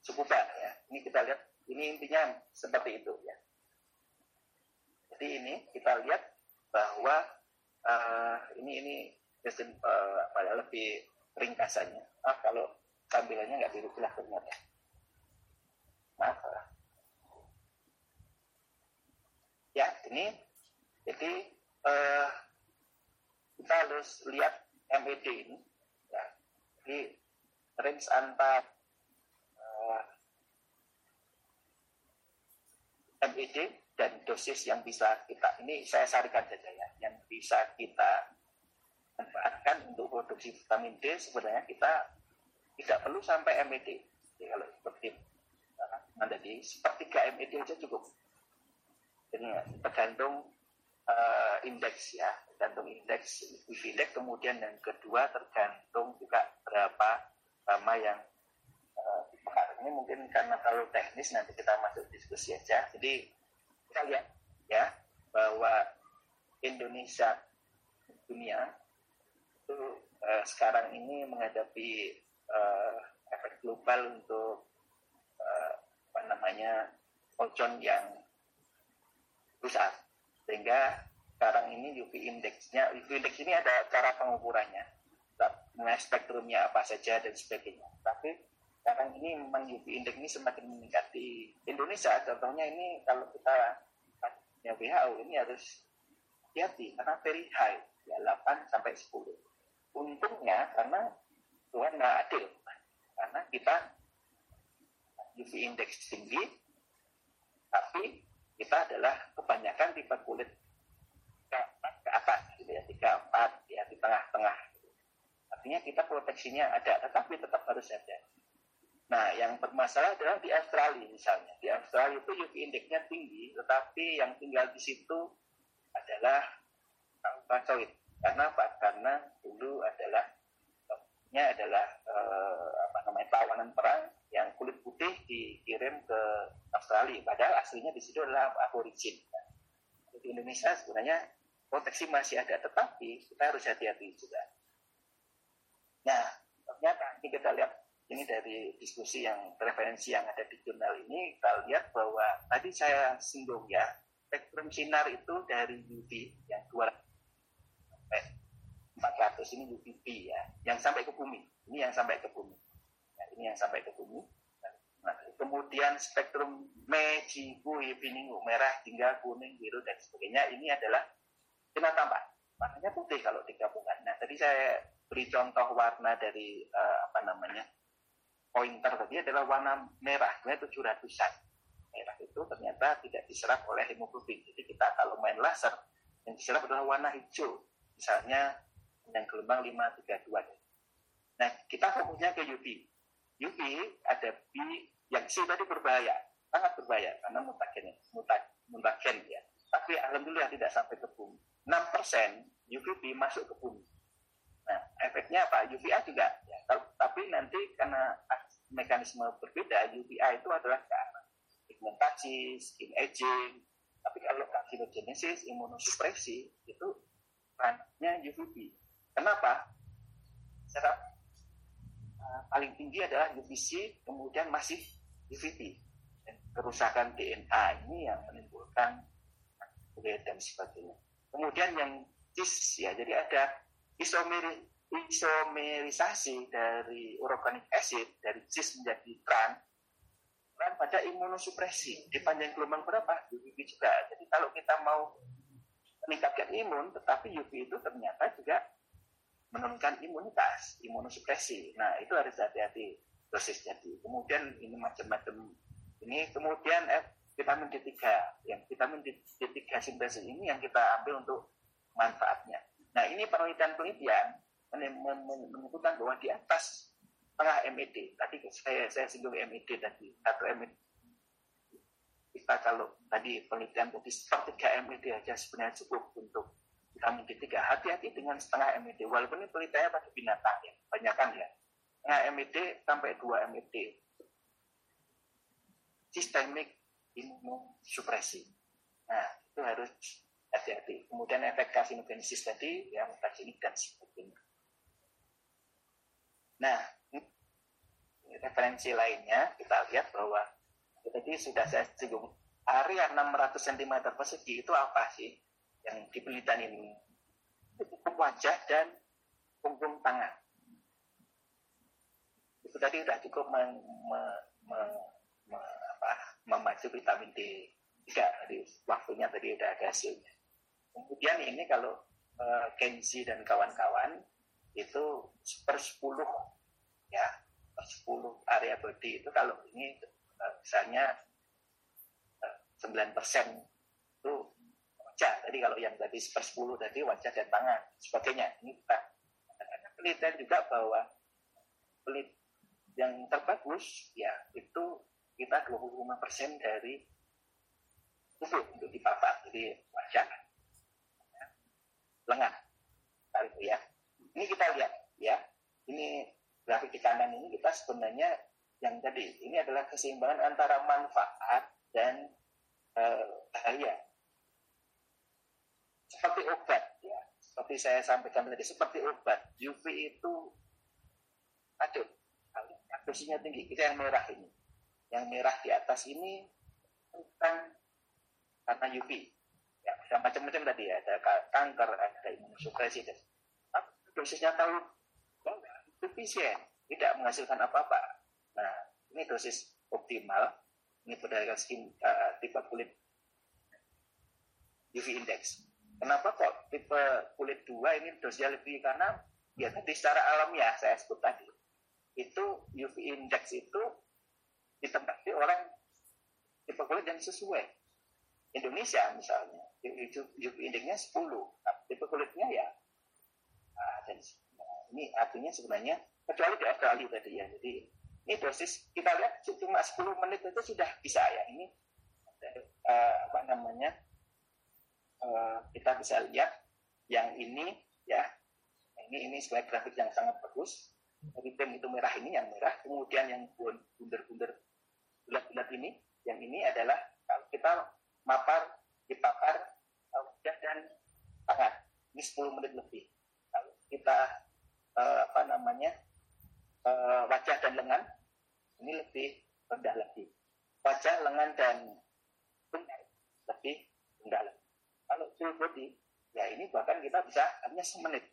Sukuba 0.06 0.38
ya. 0.38 0.70
Ini 0.86 1.02
kita 1.02 1.18
lihat 1.26 1.40
ini 1.66 1.98
intinya 1.98 2.30
seperti 2.54 3.02
itu 3.02 3.10
ya. 3.26 3.34
Jadi 5.10 5.26
ini 5.42 5.54
kita 5.74 5.98
lihat 6.06 6.22
bahwa 6.70 7.26
uh, 7.86 8.36
ini 8.58 8.72
ini 8.82 8.96
sistem 9.46 9.70
uh, 9.80 10.26
lebih 10.58 11.06
ringkasannya. 11.38 12.02
Ah 12.26 12.36
kalau 12.42 12.66
tampilannya 13.06 13.62
nggak 13.62 13.74
dirubah 13.74 14.10
ternyata. 14.18 14.54
Maaf. 16.18 16.40
Ya 19.76 19.92
ini 20.08 20.32
jadi 21.04 21.32
uh, 21.84 22.28
kita 23.60 23.74
harus 23.86 24.24
lihat 24.32 24.64
MED 25.04 25.26
ini. 25.28 25.56
Ya. 26.10 26.24
Jadi 26.82 26.98
range 27.76 28.08
antar 28.10 28.64
uh, 29.60 30.02
MED 33.30 33.85
dan 33.96 34.12
dosis 34.28 34.68
yang 34.68 34.84
bisa 34.84 35.24
kita 35.24 35.56
ini 35.64 35.80
saya 35.82 36.04
sarikan 36.04 36.44
saja 36.44 36.68
ya 36.68 36.88
yang 37.00 37.14
bisa 37.26 37.56
kita 37.80 38.36
manfaatkan 39.16 39.88
untuk 39.88 40.12
produksi 40.12 40.52
vitamin 40.52 41.00
D 41.00 41.16
sebenarnya 41.16 41.64
kita 41.64 41.92
tidak 42.76 42.98
perlu 43.00 43.24
sampai 43.24 43.64
MED 43.64 43.88
jadi 44.36 44.52
kalau 44.52 44.68
seperti 44.76 45.08
anda 46.16 46.36
di 46.40 46.64
sepertiga 46.64 47.28
MED 47.36 47.60
aja 47.60 47.76
cukup. 47.76 48.08
Jadi 49.32 49.52
tergantung 49.84 50.48
uh, 51.04 51.56
indeks 51.68 52.16
ya 52.16 52.30
tergantung 52.48 52.88
indeks 52.88 53.44
index 53.68 54.16
kemudian 54.16 54.56
yang 54.56 54.76
kedua 54.80 55.28
tergantung 55.28 56.16
juga 56.16 56.40
berapa 56.64 57.10
lama 57.68 57.94
yang 58.00 58.18
uh, 58.96 59.22
ini 59.84 59.90
mungkin 59.92 60.24
karena 60.32 60.56
terlalu 60.64 60.88
teknis 60.88 61.36
nanti 61.36 61.52
kita 61.52 61.76
masuk 61.84 62.08
diskusi 62.08 62.56
aja. 62.56 62.88
Jadi 62.96 63.28
lihat 64.04 64.26
ya 64.68 64.84
bahwa 65.32 65.72
Indonesia 66.60 67.36
dunia 68.26 68.58
itu 69.62 69.78
uh, 70.22 70.42
sekarang 70.46 70.94
ini 70.94 71.26
menghadapi 71.26 72.18
uh, 72.50 72.98
efek 73.30 73.62
global 73.62 74.14
untuk 74.14 74.66
uh, 75.38 75.72
apa 76.12 76.20
namanya 76.30 76.90
ozon 77.38 77.78
yang 77.82 78.02
besar. 79.62 79.92
Sehingga 80.46 81.06
sekarang 81.36 81.74
ini 81.74 82.00
UV 82.00 82.12
indexnya 82.16 82.88
UV 82.94 83.20
index 83.20 83.34
ini 83.42 83.52
ada 83.52 83.86
cara 83.90 84.14
pengukurannya. 84.16 84.84
Mengenai 85.76 86.00
spektrumnya 86.00 86.72
apa 86.72 86.80
saja 86.80 87.20
dan 87.20 87.36
sebagainya. 87.36 87.84
Tapi 88.00 88.32
sekarang 88.86 89.18
ini 89.18 89.34
memang 89.34 89.66
UV 89.66 89.82
index 89.98 90.14
ini 90.14 90.30
semakin 90.30 90.62
meningkat. 90.70 91.10
Di 91.10 91.50
Indonesia 91.66 92.22
contohnya 92.22 92.70
ini 92.70 93.02
kalau 93.02 93.26
kita 93.34 93.82
ya 94.62 94.78
WHO 94.78 95.26
ini 95.26 95.42
harus 95.42 95.82
hati-hati 96.46 96.94
karena 96.94 97.18
very 97.26 97.50
high 97.50 97.82
ya 98.06 98.14
8 98.22 98.70
sampai 98.70 98.94
10 98.94 99.10
untungnya 99.90 100.70
karena 100.78 101.10
Tuhan 101.74 101.98
nggak 101.98 102.14
adil 102.30 102.46
karena 103.18 103.40
kita 103.50 103.74
UV 105.34 105.52
index 105.66 106.06
tinggi 106.06 106.46
tapi 107.74 108.22
kita 108.54 108.86
adalah 108.86 109.18
kebanyakan 109.34 109.98
tipe 109.98 110.14
kulit 110.22 110.50
ke, 111.50 111.58
ke 111.82 112.10
atas 112.14 112.54
gitu 112.54 112.70
ya 112.70 112.86
tiga 112.86 113.18
empat 113.18 113.50
ya 113.66 113.82
di 113.90 113.98
tengah-tengah. 113.98 114.58
Artinya 115.58 115.78
kita 115.82 116.06
proteksinya 116.06 116.70
ada 116.70 117.02
tetapi 117.02 117.34
tetap 117.34 117.66
harus 117.66 117.90
ada 117.90 118.16
Nah, 119.06 119.30
yang 119.38 119.54
bermasalah 119.62 120.18
adalah 120.18 120.42
di 120.42 120.50
Australia 120.50 121.06
misalnya. 121.06 121.54
Di 121.62 121.70
Australia 121.70 122.18
itu 122.18 122.32
UV 122.34 122.54
indeksnya 122.58 123.06
tinggi, 123.06 123.54
tetapi 123.54 124.18
yang 124.18 124.34
tinggal 124.42 124.66
di 124.74 124.80
situ 124.82 125.30
adalah 125.94 126.42
ultraviolet. 127.46 127.94
Karena 128.18 128.50
apa? 128.50 128.64
Karena 128.82 129.12
dulu 129.42 129.82
adalah 129.86 130.26
nya 131.34 131.52
adalah 131.52 131.86
eh, 132.06 132.68
apa 132.86 132.98
namanya 133.06 133.28
tawanan 133.28 133.70
perang 133.74 134.08
yang 134.30 134.48
kulit 134.56 134.78
putih 134.80 135.10
dikirim 135.26 136.00
ke 136.06 136.20
Australia 136.72 137.20
padahal 137.26 137.60
aslinya 137.60 137.90
di 137.90 138.00
situ 138.00 138.22
adalah 138.22 138.54
aborigin 138.70 139.20
di 140.22 140.32
Indonesia 140.32 140.72
sebenarnya 140.80 141.18
proteksi 141.68 142.08
masih 142.08 142.40
ada 142.40 142.56
tetapi 142.62 143.26
kita 143.26 143.42
harus 143.52 143.62
hati-hati 143.68 144.16
juga 144.16 144.42
nah 146.06 146.24
ternyata 146.62 147.20
kita 147.20 147.50
lihat 147.52 147.72
ini 148.06 148.22
dari 148.22 148.78
diskusi 148.78 149.26
yang 149.26 149.58
referensi 149.58 150.14
yang 150.14 150.22
ada 150.26 150.46
di 150.46 150.56
jurnal 150.62 150.94
ini 151.06 151.34
kita 151.38 151.66
lihat 151.66 151.90
bahwa 151.90 152.26
tadi 152.46 152.70
saya 152.70 153.18
singgung 153.18 153.66
ya 153.66 153.82
spektrum 154.26 154.70
sinar 154.70 155.06
itu 155.10 155.34
dari 155.46 155.82
UV 155.86 156.10
yang 156.50 156.62
200 156.70 156.92
sampai 157.90 158.22
400 158.96 159.54
ini 159.54 159.64
UVB 159.76 160.06
ya 160.32 160.42
yang 160.66 160.78
sampai 160.80 161.04
ke 161.04 161.12
bumi. 161.12 161.40
Ini 161.66 161.88
yang 161.88 161.92
sampai 161.92 162.18
ke 162.22 162.28
bumi. 162.32 162.56
Nah, 163.16 163.26
ini 163.36 163.42
yang 163.52 163.58
sampai 163.58 163.84
ke 163.84 163.92
bumi. 163.92 164.22
Nah, 165.04 165.14
kemudian 165.38 165.94
spektrum 166.00 166.66
meji 166.88 167.60
kui 167.62 167.94
biningu 168.00 168.40
merah 168.42 168.82
hingga 168.82 169.22
kuning 169.22 169.58
biru 169.60 169.82
dan 169.84 169.98
sebagainya 170.00 170.50
ini 170.54 170.72
adalah 170.72 171.02
sinar 171.70 171.92
tampak. 171.94 172.22
Warnanya 172.56 172.90
putih 172.96 173.20
kalau 173.20 173.44
digabungkan. 173.44 174.00
Nah 174.02 174.16
tadi 174.16 174.32
saya 174.34 174.80
beri 175.06 175.28
contoh 175.28 175.76
warna 175.76 176.16
dari 176.16 176.64
uh, 176.72 176.98
apa 177.12 177.20
namanya 177.28 177.62
pointer 178.56 178.88
tadi 178.88 179.20
adalah 179.20 179.44
warna 179.44 179.84
merah, 180.00 180.32
sebenarnya 180.40 180.64
700-an. 180.64 181.32
Merah 181.92 182.16
itu 182.24 182.40
ternyata 182.48 182.96
tidak 183.04 183.28
diserap 183.28 183.68
oleh 183.68 183.84
hemoglobin. 183.92 184.40
Jadi 184.48 184.64
kita 184.64 184.96
kalau 184.96 185.20
main 185.20 185.36
laser, 185.36 185.76
yang 186.24 186.32
diserap 186.40 186.64
adalah 186.64 186.88
warna 186.88 187.12
hijau. 187.12 187.60
Misalnya 187.92 188.56
yang 189.12 189.28
gelombang 189.28 189.60
532. 189.60 190.40
Nah, 191.36 191.50
kita 191.68 191.92
fokusnya 192.00 192.32
ke 192.32 192.48
UV. 192.48 192.66
UV 193.44 193.60
ada 194.08 194.32
B 194.32 194.56
yang 195.12 195.28
C 195.28 195.44
tadi 195.44 195.60
berbahaya, 195.68 196.16
sangat 196.48 196.72
berbahaya 196.80 197.12
karena 197.20 197.44
mutagen, 197.44 197.92
mutagen 198.72 199.16
ya. 199.28 199.40
Tapi 199.68 200.00
alhamdulillah 200.00 200.48
tidak 200.48 200.72
sampai 200.72 200.96
ke 200.96 201.04
bumi. 201.12 201.36
6% 201.68 202.72
UVB 202.72 203.12
masuk 203.12 203.44
ke 203.44 203.54
bumi. 203.60 203.84
Nah, 204.66 204.80
efeknya 205.04 205.44
apa? 205.46 205.68
UVA 205.68 206.00
juga. 206.02 206.26
Ya. 206.48 206.58
Tapi 206.96 207.20
nanti 207.30 207.60
karena 207.78 208.16
mekanisme 208.76 209.24
berbeda 209.40 209.88
UVA 209.96 210.36
itu 210.36 210.48
adalah 210.52 210.78
ke 210.84 210.92
arah 210.92 211.24
pigmentasi, 211.66 212.60
skin 212.60 212.92
aging. 213.00 213.64
Tapi 214.04 214.18
kalau 214.22 214.46
karcinogenesis, 214.52 215.48
imunosupresi 215.48 216.52
itu 216.68 216.88
ranahnya 217.58 218.22
UVB. 218.22 218.76
Kenapa? 219.16 219.66
Secara 220.68 220.92
uh, 222.20 222.40
paling 222.52 222.76
tinggi 222.78 223.02
adalah 223.02 223.32
UVC, 223.34 223.98
kemudian 224.04 224.52
masih 224.52 224.78
UVB. 225.32 225.80
Dan 226.22 226.36
kerusakan 226.54 227.16
DNA 227.18 227.64
ini 227.88 228.06
yang 228.06 228.20
menimbulkan 228.30 229.02
dan 230.06 230.38
sebagainya. 230.38 230.94
Kemudian 231.34 231.74
yang 231.74 231.92
cis 232.36 232.78
ya, 232.78 232.94
jadi 232.94 233.26
ada 233.26 233.42
isomeri 233.98 234.62
isomerisasi 234.90 236.46
dari 236.50 237.18
organic 237.18 237.66
acid 237.74 238.18
dari 238.22 238.42
cis 238.46 238.78
menjadi 238.80 239.12
tran 239.26 239.52
dan 240.56 240.72
pada 240.80 241.04
imunosupresi 241.04 242.08
di 242.08 242.18
panjang 242.24 242.56
gelombang 242.56 242.86
berapa? 242.86 243.28
UV 243.28 243.56
juga. 243.66 243.92
Jadi 244.08 244.24
kalau 244.32 244.48
kita 244.56 244.74
mau 244.86 245.12
meningkatkan 246.06 246.48
imun 246.54 246.94
tetapi 246.96 247.34
UV 247.34 247.66
itu 247.68 247.76
ternyata 247.82 248.30
juga 248.38 248.62
menurunkan 249.50 250.02
imunitas 250.02 250.78
imunosupresi 250.82 251.74
nah 251.78 251.96
itu 252.02 252.12
harus 252.14 252.34
hati-hati 252.34 252.98
dosis 253.30 253.62
jadi 253.62 253.98
kemudian 254.02 254.54
ini 254.58 254.74
macam-macam 254.78 255.54
ini 256.02 256.30
kemudian 256.30 256.82
eh, 256.90 257.02
vitamin 257.36 257.68
D3 257.68 257.90
yang 258.48 258.60
vitamin 258.64 259.00
D3 259.04 259.60
sintesis 259.82 260.24
ini 260.24 260.48
yang 260.48 260.56
kita 260.56 260.80
ambil 261.00 261.20
untuk 261.20 261.40
manfaatnya. 261.92 262.60
Nah 262.96 263.04
ini 263.12 263.28
penelitian-penelitian 263.28 264.26
menyebutkan 264.78 265.96
bahwa 265.96 266.14
di 266.20 266.28
atas 266.28 266.92
tengah 267.36 267.68
MED 267.68 268.16
tadi 268.16 268.36
saya 268.48 268.88
saya 268.88 269.06
singgung 269.06 269.36
MED 269.36 269.68
tadi 269.76 270.08
satu 270.24 270.48
MED 270.56 270.72
kita 272.32 272.56
kalau 272.64 272.96
tadi 273.12 273.44
penelitian 273.44 273.92
tadi 273.92 274.10
sepertiga 274.12 274.80
MED 274.88 275.04
aja 275.12 275.36
sebenarnya 275.36 275.76
cukup 275.84 276.16
untuk 276.16 276.56
vitamin 276.96 277.28
D3 277.28 277.44
hati-hati 277.60 278.08
dengan 278.16 278.40
setengah 278.40 278.80
MED 278.80 279.04
walaupun 279.04 279.44
ini 279.44 279.52
penelitiannya 279.52 279.92
pada 279.92 280.08
binatang 280.16 280.58
ya 280.64 280.72
banyak 280.88 281.14
kan 281.14 281.30
ya. 281.36 281.48
Setengah 282.00 282.20
MED 282.32 282.56
sampai 282.88 283.10
2 283.20 283.52
MED 283.52 283.74
sistemik 286.08 286.72
imunosupresi 287.12 288.48
nah 289.06 289.28
itu 289.52 289.60
harus 289.60 289.92
hati-hati. 290.56 291.04
Kemudian 291.12 291.44
efek 291.52 291.68
karsinogenesis 291.68 292.48
tadi 292.48 292.88
yang 292.96 293.12
tadi 293.20 293.52
dan 293.60 293.76
sebagainya 293.76 294.45
Nah, 296.56 296.78
referensi 298.40 298.92
lainnya 298.92 299.52
kita 299.56 299.88
lihat 299.92 300.12
bahwa 300.12 300.42
tadi 301.06 301.38
sudah 301.38 301.64
saya 301.68 301.86
singgung 301.94 302.26
area 302.66 303.06
600 303.14 303.54
cm 303.56 303.94
persegi 304.18 304.66
itu 304.66 304.72
apa 304.74 305.06
sih 305.14 305.30
yang 305.86 306.02
di 306.10 306.18
penelitian 306.18 306.66
ini? 306.66 306.90
Cukup 307.78 308.16
wajah 308.18 308.56
dan 308.66 308.90
punggung 309.62 310.02
tangan. 310.02 310.32
Itu 312.66 312.76
tadi 312.82 313.06
sudah 313.06 313.18
cukup 313.22 313.46
me, 313.54 313.62
me, 314.10 314.22
me, 314.66 314.80
me, 315.46 315.60
apa, 315.94 316.10
memacu 316.50 316.90
vitamin 316.90 317.30
D. 317.36 317.70
Tidak, 318.06 318.30
jadi 318.46 318.58
waktunya 318.86 319.26
tadi 319.30 319.54
sudah 319.54 319.70
ada 319.70 319.86
hasilnya. 319.90 320.32
Kemudian 320.94 321.38
ini 321.42 321.62
kalau 321.66 321.94
uh, 322.38 322.66
Kenzi 322.78 323.26
dan 323.26 323.42
kawan-kawan 323.42 324.22
itu 324.76 325.04
per 325.64 325.80
10 325.80 325.96
ya 327.08 327.26
per 327.72 327.84
10 327.84 328.44
area 328.44 328.76
body 328.76 329.24
itu 329.24 329.28
kalau 329.32 329.56
ini 329.72 329.96
eh, 330.00 330.52
misalnya 330.60 331.16
9 332.84 332.92
eh, 332.92 333.10
persen 333.16 333.46
itu 334.20 334.34
wajah. 335.00 335.34
Tadi 335.48 335.58
kalau 335.64 335.76
yang 335.80 335.96
tadi 335.96 336.20
per 336.20 336.44
10 336.44 336.76
tadi 336.76 337.00
wajah 337.00 337.32
dan 337.32 337.48
tangan 337.48 337.80
sebagainya. 337.96 338.46
Ini 338.60 338.72
kita 338.76 338.98
ada 339.56 339.88
penelitian 339.96 340.34
juga 340.36 340.58
bahwa 340.68 341.00
pelit 342.04 342.28
yang 343.00 343.12
terbagus 343.32 344.12
ya 344.12 344.32
itu 344.52 344.84
kita 345.36 345.68
25 345.68 346.20
persen 346.20 346.56
dari 346.60 347.00
tubuh 348.36 348.60
untuk 348.76 348.88
dipapar 348.92 349.40
jadi 349.48 349.72
wajah 349.88 350.26
ya, 351.32 351.46
lengan. 352.28 352.52
Itu 353.36 353.60
ya 353.64 353.80
ini 354.36 354.44
kita 354.44 354.64
lihat 354.76 354.92
ya, 355.16 355.36
ini 355.88 356.28
grafik 356.68 356.92
di 356.92 357.00
kanan 357.00 357.32
ini 357.32 357.56
kita 357.56 357.72
sebenarnya 357.72 358.28
yang 358.84 359.00
tadi 359.00 359.24
ini 359.40 359.56
adalah 359.56 359.88
keseimbangan 359.88 360.52
antara 360.52 360.84
manfaat 360.84 361.64
dan 361.96 362.28
eh, 363.00 363.26
bahaya. 363.50 363.94
Seperti 366.06 366.44
obat 366.52 366.84
ya, 367.00 367.18
seperti 367.40 367.74
saya 367.80 368.00
sampaikan 368.04 368.46
tadi 368.52 368.62
seperti 368.62 369.00
obat 369.02 369.56
UV 369.56 369.84
itu 369.90 370.32
aduh 371.80 372.08
dosisnya 373.06 373.38
tinggi. 373.38 373.70
Kita 373.70 373.94
yang 373.94 373.96
merah 374.02 374.26
ini, 374.34 374.50
yang 375.14 375.30
merah 375.30 375.54
di 375.62 375.70
atas 375.70 376.10
ini 376.10 376.42
tentang 377.14 377.70
karena 378.66 378.86
UV. 378.98 379.10
Ya, 379.86 379.94
macam-macam 380.18 380.62
tadi 380.74 380.90
ya, 380.90 380.98
ada 380.98 381.14
kanker, 381.54 381.90
ada 381.94 382.28
imunosupresi 382.34 383.06
dan 383.06 383.14
dosisnya 384.16 384.56
tahu 384.56 384.72
efisien, 386.00 386.56
tidak 386.88 387.12
menghasilkan 387.20 387.60
apa-apa. 387.60 388.00
Nah, 388.56 388.72
ini 389.12 389.28
dosis 389.28 389.76
optimal. 389.92 390.56
Ini 391.06 391.14
berdasarkan 391.22 391.54
skin 391.54 391.86
uh, 392.02 392.34
tipe 392.42 392.58
kulit 392.66 392.90
UV 394.90 395.22
index. 395.22 395.62
Kenapa 396.02 396.34
kok 396.34 396.66
tipe 396.72 397.02
kulit 397.38 397.62
2 397.62 398.00
ini 398.02 398.08
dosisnya 398.18 398.58
lebih 398.58 398.82
karena 398.82 399.14
ya 399.54 399.70
tadi 399.70 399.94
secara 399.94 400.18
alamiah 400.34 400.74
saya 400.76 400.98
sebut 400.98 401.22
tadi 401.22 401.46
itu 402.18 402.44
UV 402.74 402.96
index 402.98 403.54
itu 403.54 403.82
ditempati 404.82 405.30
orang 405.30 405.70
tipe 406.66 406.82
kulit 406.82 407.06
yang 407.06 407.22
sesuai. 407.22 407.64
Indonesia 408.56 409.12
misalnya, 409.12 409.62
UV 409.84 410.56
indexnya 410.64 410.96
10, 410.96 411.12
tipe 411.86 412.04
kulitnya 412.08 412.46
ya 412.50 412.66
nah, 412.66 412.85
ini 414.96 415.12
artinya 415.12 415.52
sebenarnya 415.52 416.00
kecuali 416.24 416.56
di 416.56 416.64
Australia 416.64 417.08
tadi 417.12 417.30
ya. 417.36 417.46
Jadi 417.52 417.72
ini 418.26 418.34
dosis 418.40 418.88
kita 418.96 419.12
lihat 419.12 419.44
cuma 419.44 419.84
10 419.84 420.22
menit 420.24 420.40
itu 420.40 420.60
sudah 420.72 420.88
bisa 421.04 421.20
ya. 421.20 421.42
Ini 421.52 421.68
uh, 422.88 423.16
apa 423.28 423.40
namanya 423.44 423.92
uh, 425.20 425.68
kita 425.76 426.00
bisa 426.00 426.24
lihat 426.32 426.48
yang 427.12 427.36
ini 427.36 427.76
ya. 428.08 428.24
Ini 429.12 429.30
ini 429.30 429.36
sebagai 429.44 429.68
grafik 429.68 429.94
yang 430.00 430.08
sangat 430.16 430.40
bagus. 430.40 430.90
Tim 431.36 431.70
itu 431.76 431.86
merah 431.92 432.12
ini 432.16 432.34
yang 432.40 432.48
merah. 432.48 432.72
Kemudian 432.80 433.28
yang 433.28 433.42
bunder-bunder 433.54 434.56
bulat-bulat 435.28 435.68
ini 435.76 435.92
yang 436.24 436.40
ini 436.40 436.64
adalah 436.64 436.96
kalau 437.28 437.44
kita 437.52 437.72
mapar 438.24 438.80
dipapar 439.06 439.76
wajah 440.10 440.56
dan 440.62 440.78
tangan 441.46 441.72
ini 442.16 442.22
10 442.24 442.56
menit 442.56 442.72
lebih. 442.74 443.04
Kalau 443.52 443.72
kita 443.92 444.18
uh, 444.96 445.20
apa 445.30 445.40
namanya 445.48 445.92
uh, 446.84 447.28
wajah 447.28 447.56
dan 447.60 447.72
lengan 447.76 448.02
ini 448.80 448.92
lebih 448.96 449.28
rendah 449.68 449.94
lagi 449.96 450.24
wajah 450.82 451.14
lengan 451.24 451.50
dan 451.56 451.76
lengan 452.72 453.00
lebih 453.48 453.76
rendah 454.24 454.42
lagi 454.48 454.64
kalau 455.06 455.26
full 455.38 455.52
body 455.60 455.94
ya 456.36 456.44
ini 456.52 456.68
bahkan 456.68 457.00
kita 457.00 457.22
bisa 457.24 457.44
hanya 457.64 457.84
semenit 457.84 458.24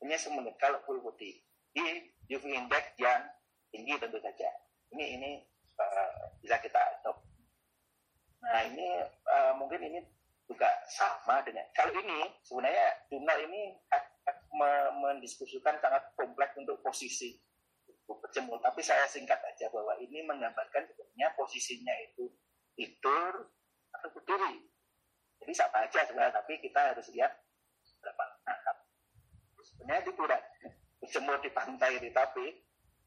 hanya 0.00 0.16
semenit 0.16 0.56
kalau 0.56 0.80
full 0.88 1.00
body 1.04 1.40
di 1.70 1.86
UV 2.30 2.44
index 2.50 2.94
yang 2.98 3.22
tinggi 3.70 3.94
tentu 3.98 4.18
saja. 4.18 4.50
Ini 4.90 5.04
ini 5.18 5.30
uh, 5.78 6.34
bisa 6.42 6.58
kita 6.58 6.78
adopt. 6.78 7.22
Nah 8.42 8.66
ini 8.66 8.86
uh, 9.30 9.52
mungkin 9.54 9.82
ini 9.86 10.00
juga 10.50 10.66
sama 10.90 11.38
dengan 11.46 11.62
kalau 11.76 11.94
ini 11.94 12.26
sebenarnya 12.42 12.86
jurnal 13.06 13.38
ini 13.46 13.78
mendiskusikan 14.50 15.78
sangat 15.78 16.10
kompleks 16.18 16.58
untuk 16.58 16.82
posisi 16.82 17.38
berjemur. 18.06 18.58
Tapi 18.58 18.82
saya 18.82 19.06
singkat 19.06 19.38
aja 19.38 19.70
bahwa 19.70 19.94
ini 20.02 20.26
menggambarkan 20.26 20.90
sebenarnya 20.90 21.28
posisinya 21.38 21.94
itu 22.10 22.26
tidur 22.74 23.54
atau 23.94 24.08
berdiri. 24.10 24.66
Jadi 25.40 25.52
sama 25.54 25.86
aja 25.86 26.04
sebenarnya, 26.04 26.34
tapi 26.34 26.58
kita 26.58 26.94
harus 26.94 27.06
lihat 27.14 27.32
berapa 28.02 28.24
langkah. 28.44 28.76
Sebenarnya 29.62 30.00
itu 30.02 30.12
kurang 30.18 30.44
berjemur 31.00 31.36
di 31.40 31.50
pantai 31.54 31.96
di 31.96 32.10
tapi 32.12 32.46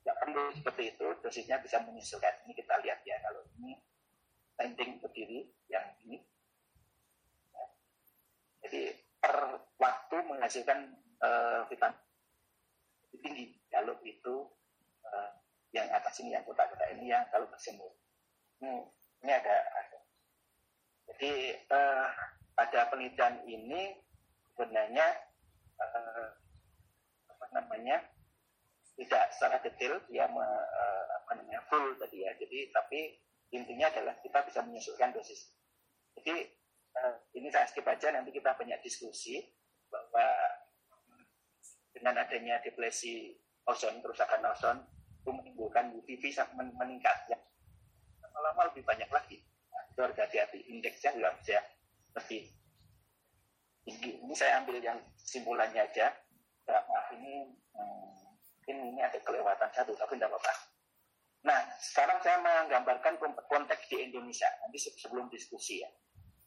nggak 0.04 0.18
perlu 0.20 0.44
seperti 0.52 0.84
itu 0.92 1.08
dosisnya 1.24 1.64
bisa 1.64 1.80
menyesuaikan 1.88 2.44
ini 2.44 2.54
kita 2.60 2.76
lihat 2.84 3.00
ya 3.08 3.16
kalau 3.24 3.40
ini 3.56 3.80
landing 4.60 5.00
berdiri 5.00 5.48
yang 5.72 5.88
ini 6.04 6.20
jadi 8.60 9.00
per 9.24 9.64
waktu 9.80 10.18
menghasilkan 10.28 10.92
uh, 11.24 11.64
vitamin 11.72 11.98
tinggi 13.24 13.56
kalau 13.72 13.96
itu 14.04 14.36
uh, 15.08 15.30
yang 15.72 15.88
atas 15.96 16.20
ini 16.20 16.36
yang 16.36 16.44
kotak-kotak 16.44 16.92
ini 17.00 17.10
yang 17.10 17.24
kalau 17.32 17.48
berjemur 17.48 17.96
hmm, 18.60 18.84
ini 19.24 19.32
ada, 19.32 19.56
ada. 19.80 20.00
jadi 21.08 21.32
uh, 21.72 22.08
pada 22.54 22.92
penelitian 22.92 23.42
ini 23.48 23.96
sebenarnya 24.54 25.08
uh, 25.82 26.28
namanya 27.54 28.02
tidak 28.98 29.24
secara 29.34 29.58
detail 29.62 30.02
dia 30.10 30.26
me, 30.30 30.42
uh, 30.42 31.06
apa 31.22 31.32
namanya 31.38 31.62
full 31.70 31.98
tadi 31.98 32.26
ya. 32.26 32.34
Jadi 32.38 32.70
tapi 32.74 33.00
intinya 33.54 33.90
adalah 33.90 34.18
kita 34.22 34.42
bisa 34.46 34.60
menyesuaikan 34.66 35.14
dosis. 35.14 35.54
Jadi 36.18 36.46
uh, 36.98 37.16
ini 37.38 37.50
saya 37.50 37.66
skip 37.70 37.86
aja 37.86 38.14
nanti 38.14 38.30
kita 38.34 38.54
banyak 38.54 38.78
diskusi 38.86 39.42
bahwa 39.90 40.26
dengan 42.04 42.20
adanya 42.20 42.60
depresi 42.60 43.32
ozon 43.64 44.04
kerusakan 44.04 44.44
ozon 44.52 44.78
itu 45.24 45.32
menimbulkan 45.32 45.96
UVB 45.96 46.36
men 46.60 46.76
meningkat 46.76 47.16
ya 47.32 47.40
lama 48.44 48.68
lebih 48.68 48.84
banyak 48.84 49.08
lagi 49.08 49.40
nah, 49.72 49.84
itu 49.88 50.00
harus 50.04 50.18
hati-hati 50.20 50.60
indeksnya 50.68 51.16
juga 51.16 51.32
bisa 51.40 51.64
lebih 52.20 52.44
tinggi 53.88 54.12
ini 54.20 54.36
saya 54.36 54.60
ambil 54.60 54.84
yang 54.84 55.00
simpulannya 55.16 55.80
aja 55.80 56.12
maaf 56.68 57.08
ini 57.16 57.56
mungkin 58.64 58.96
ini 58.96 59.02
ada 59.04 59.20
kelewatan 59.20 59.68
satu 59.76 59.92
tapi 60.00 60.16
tidak 60.16 60.32
apa-apa. 60.32 60.54
Nah, 61.44 61.60
sekarang 61.84 62.24
saya 62.24 62.40
menggambarkan 62.40 63.20
konteks 63.52 63.92
di 63.92 64.08
Indonesia 64.08 64.48
nanti 64.64 64.80
sebelum 64.80 65.28
diskusi 65.28 65.84
ya. 65.84 65.92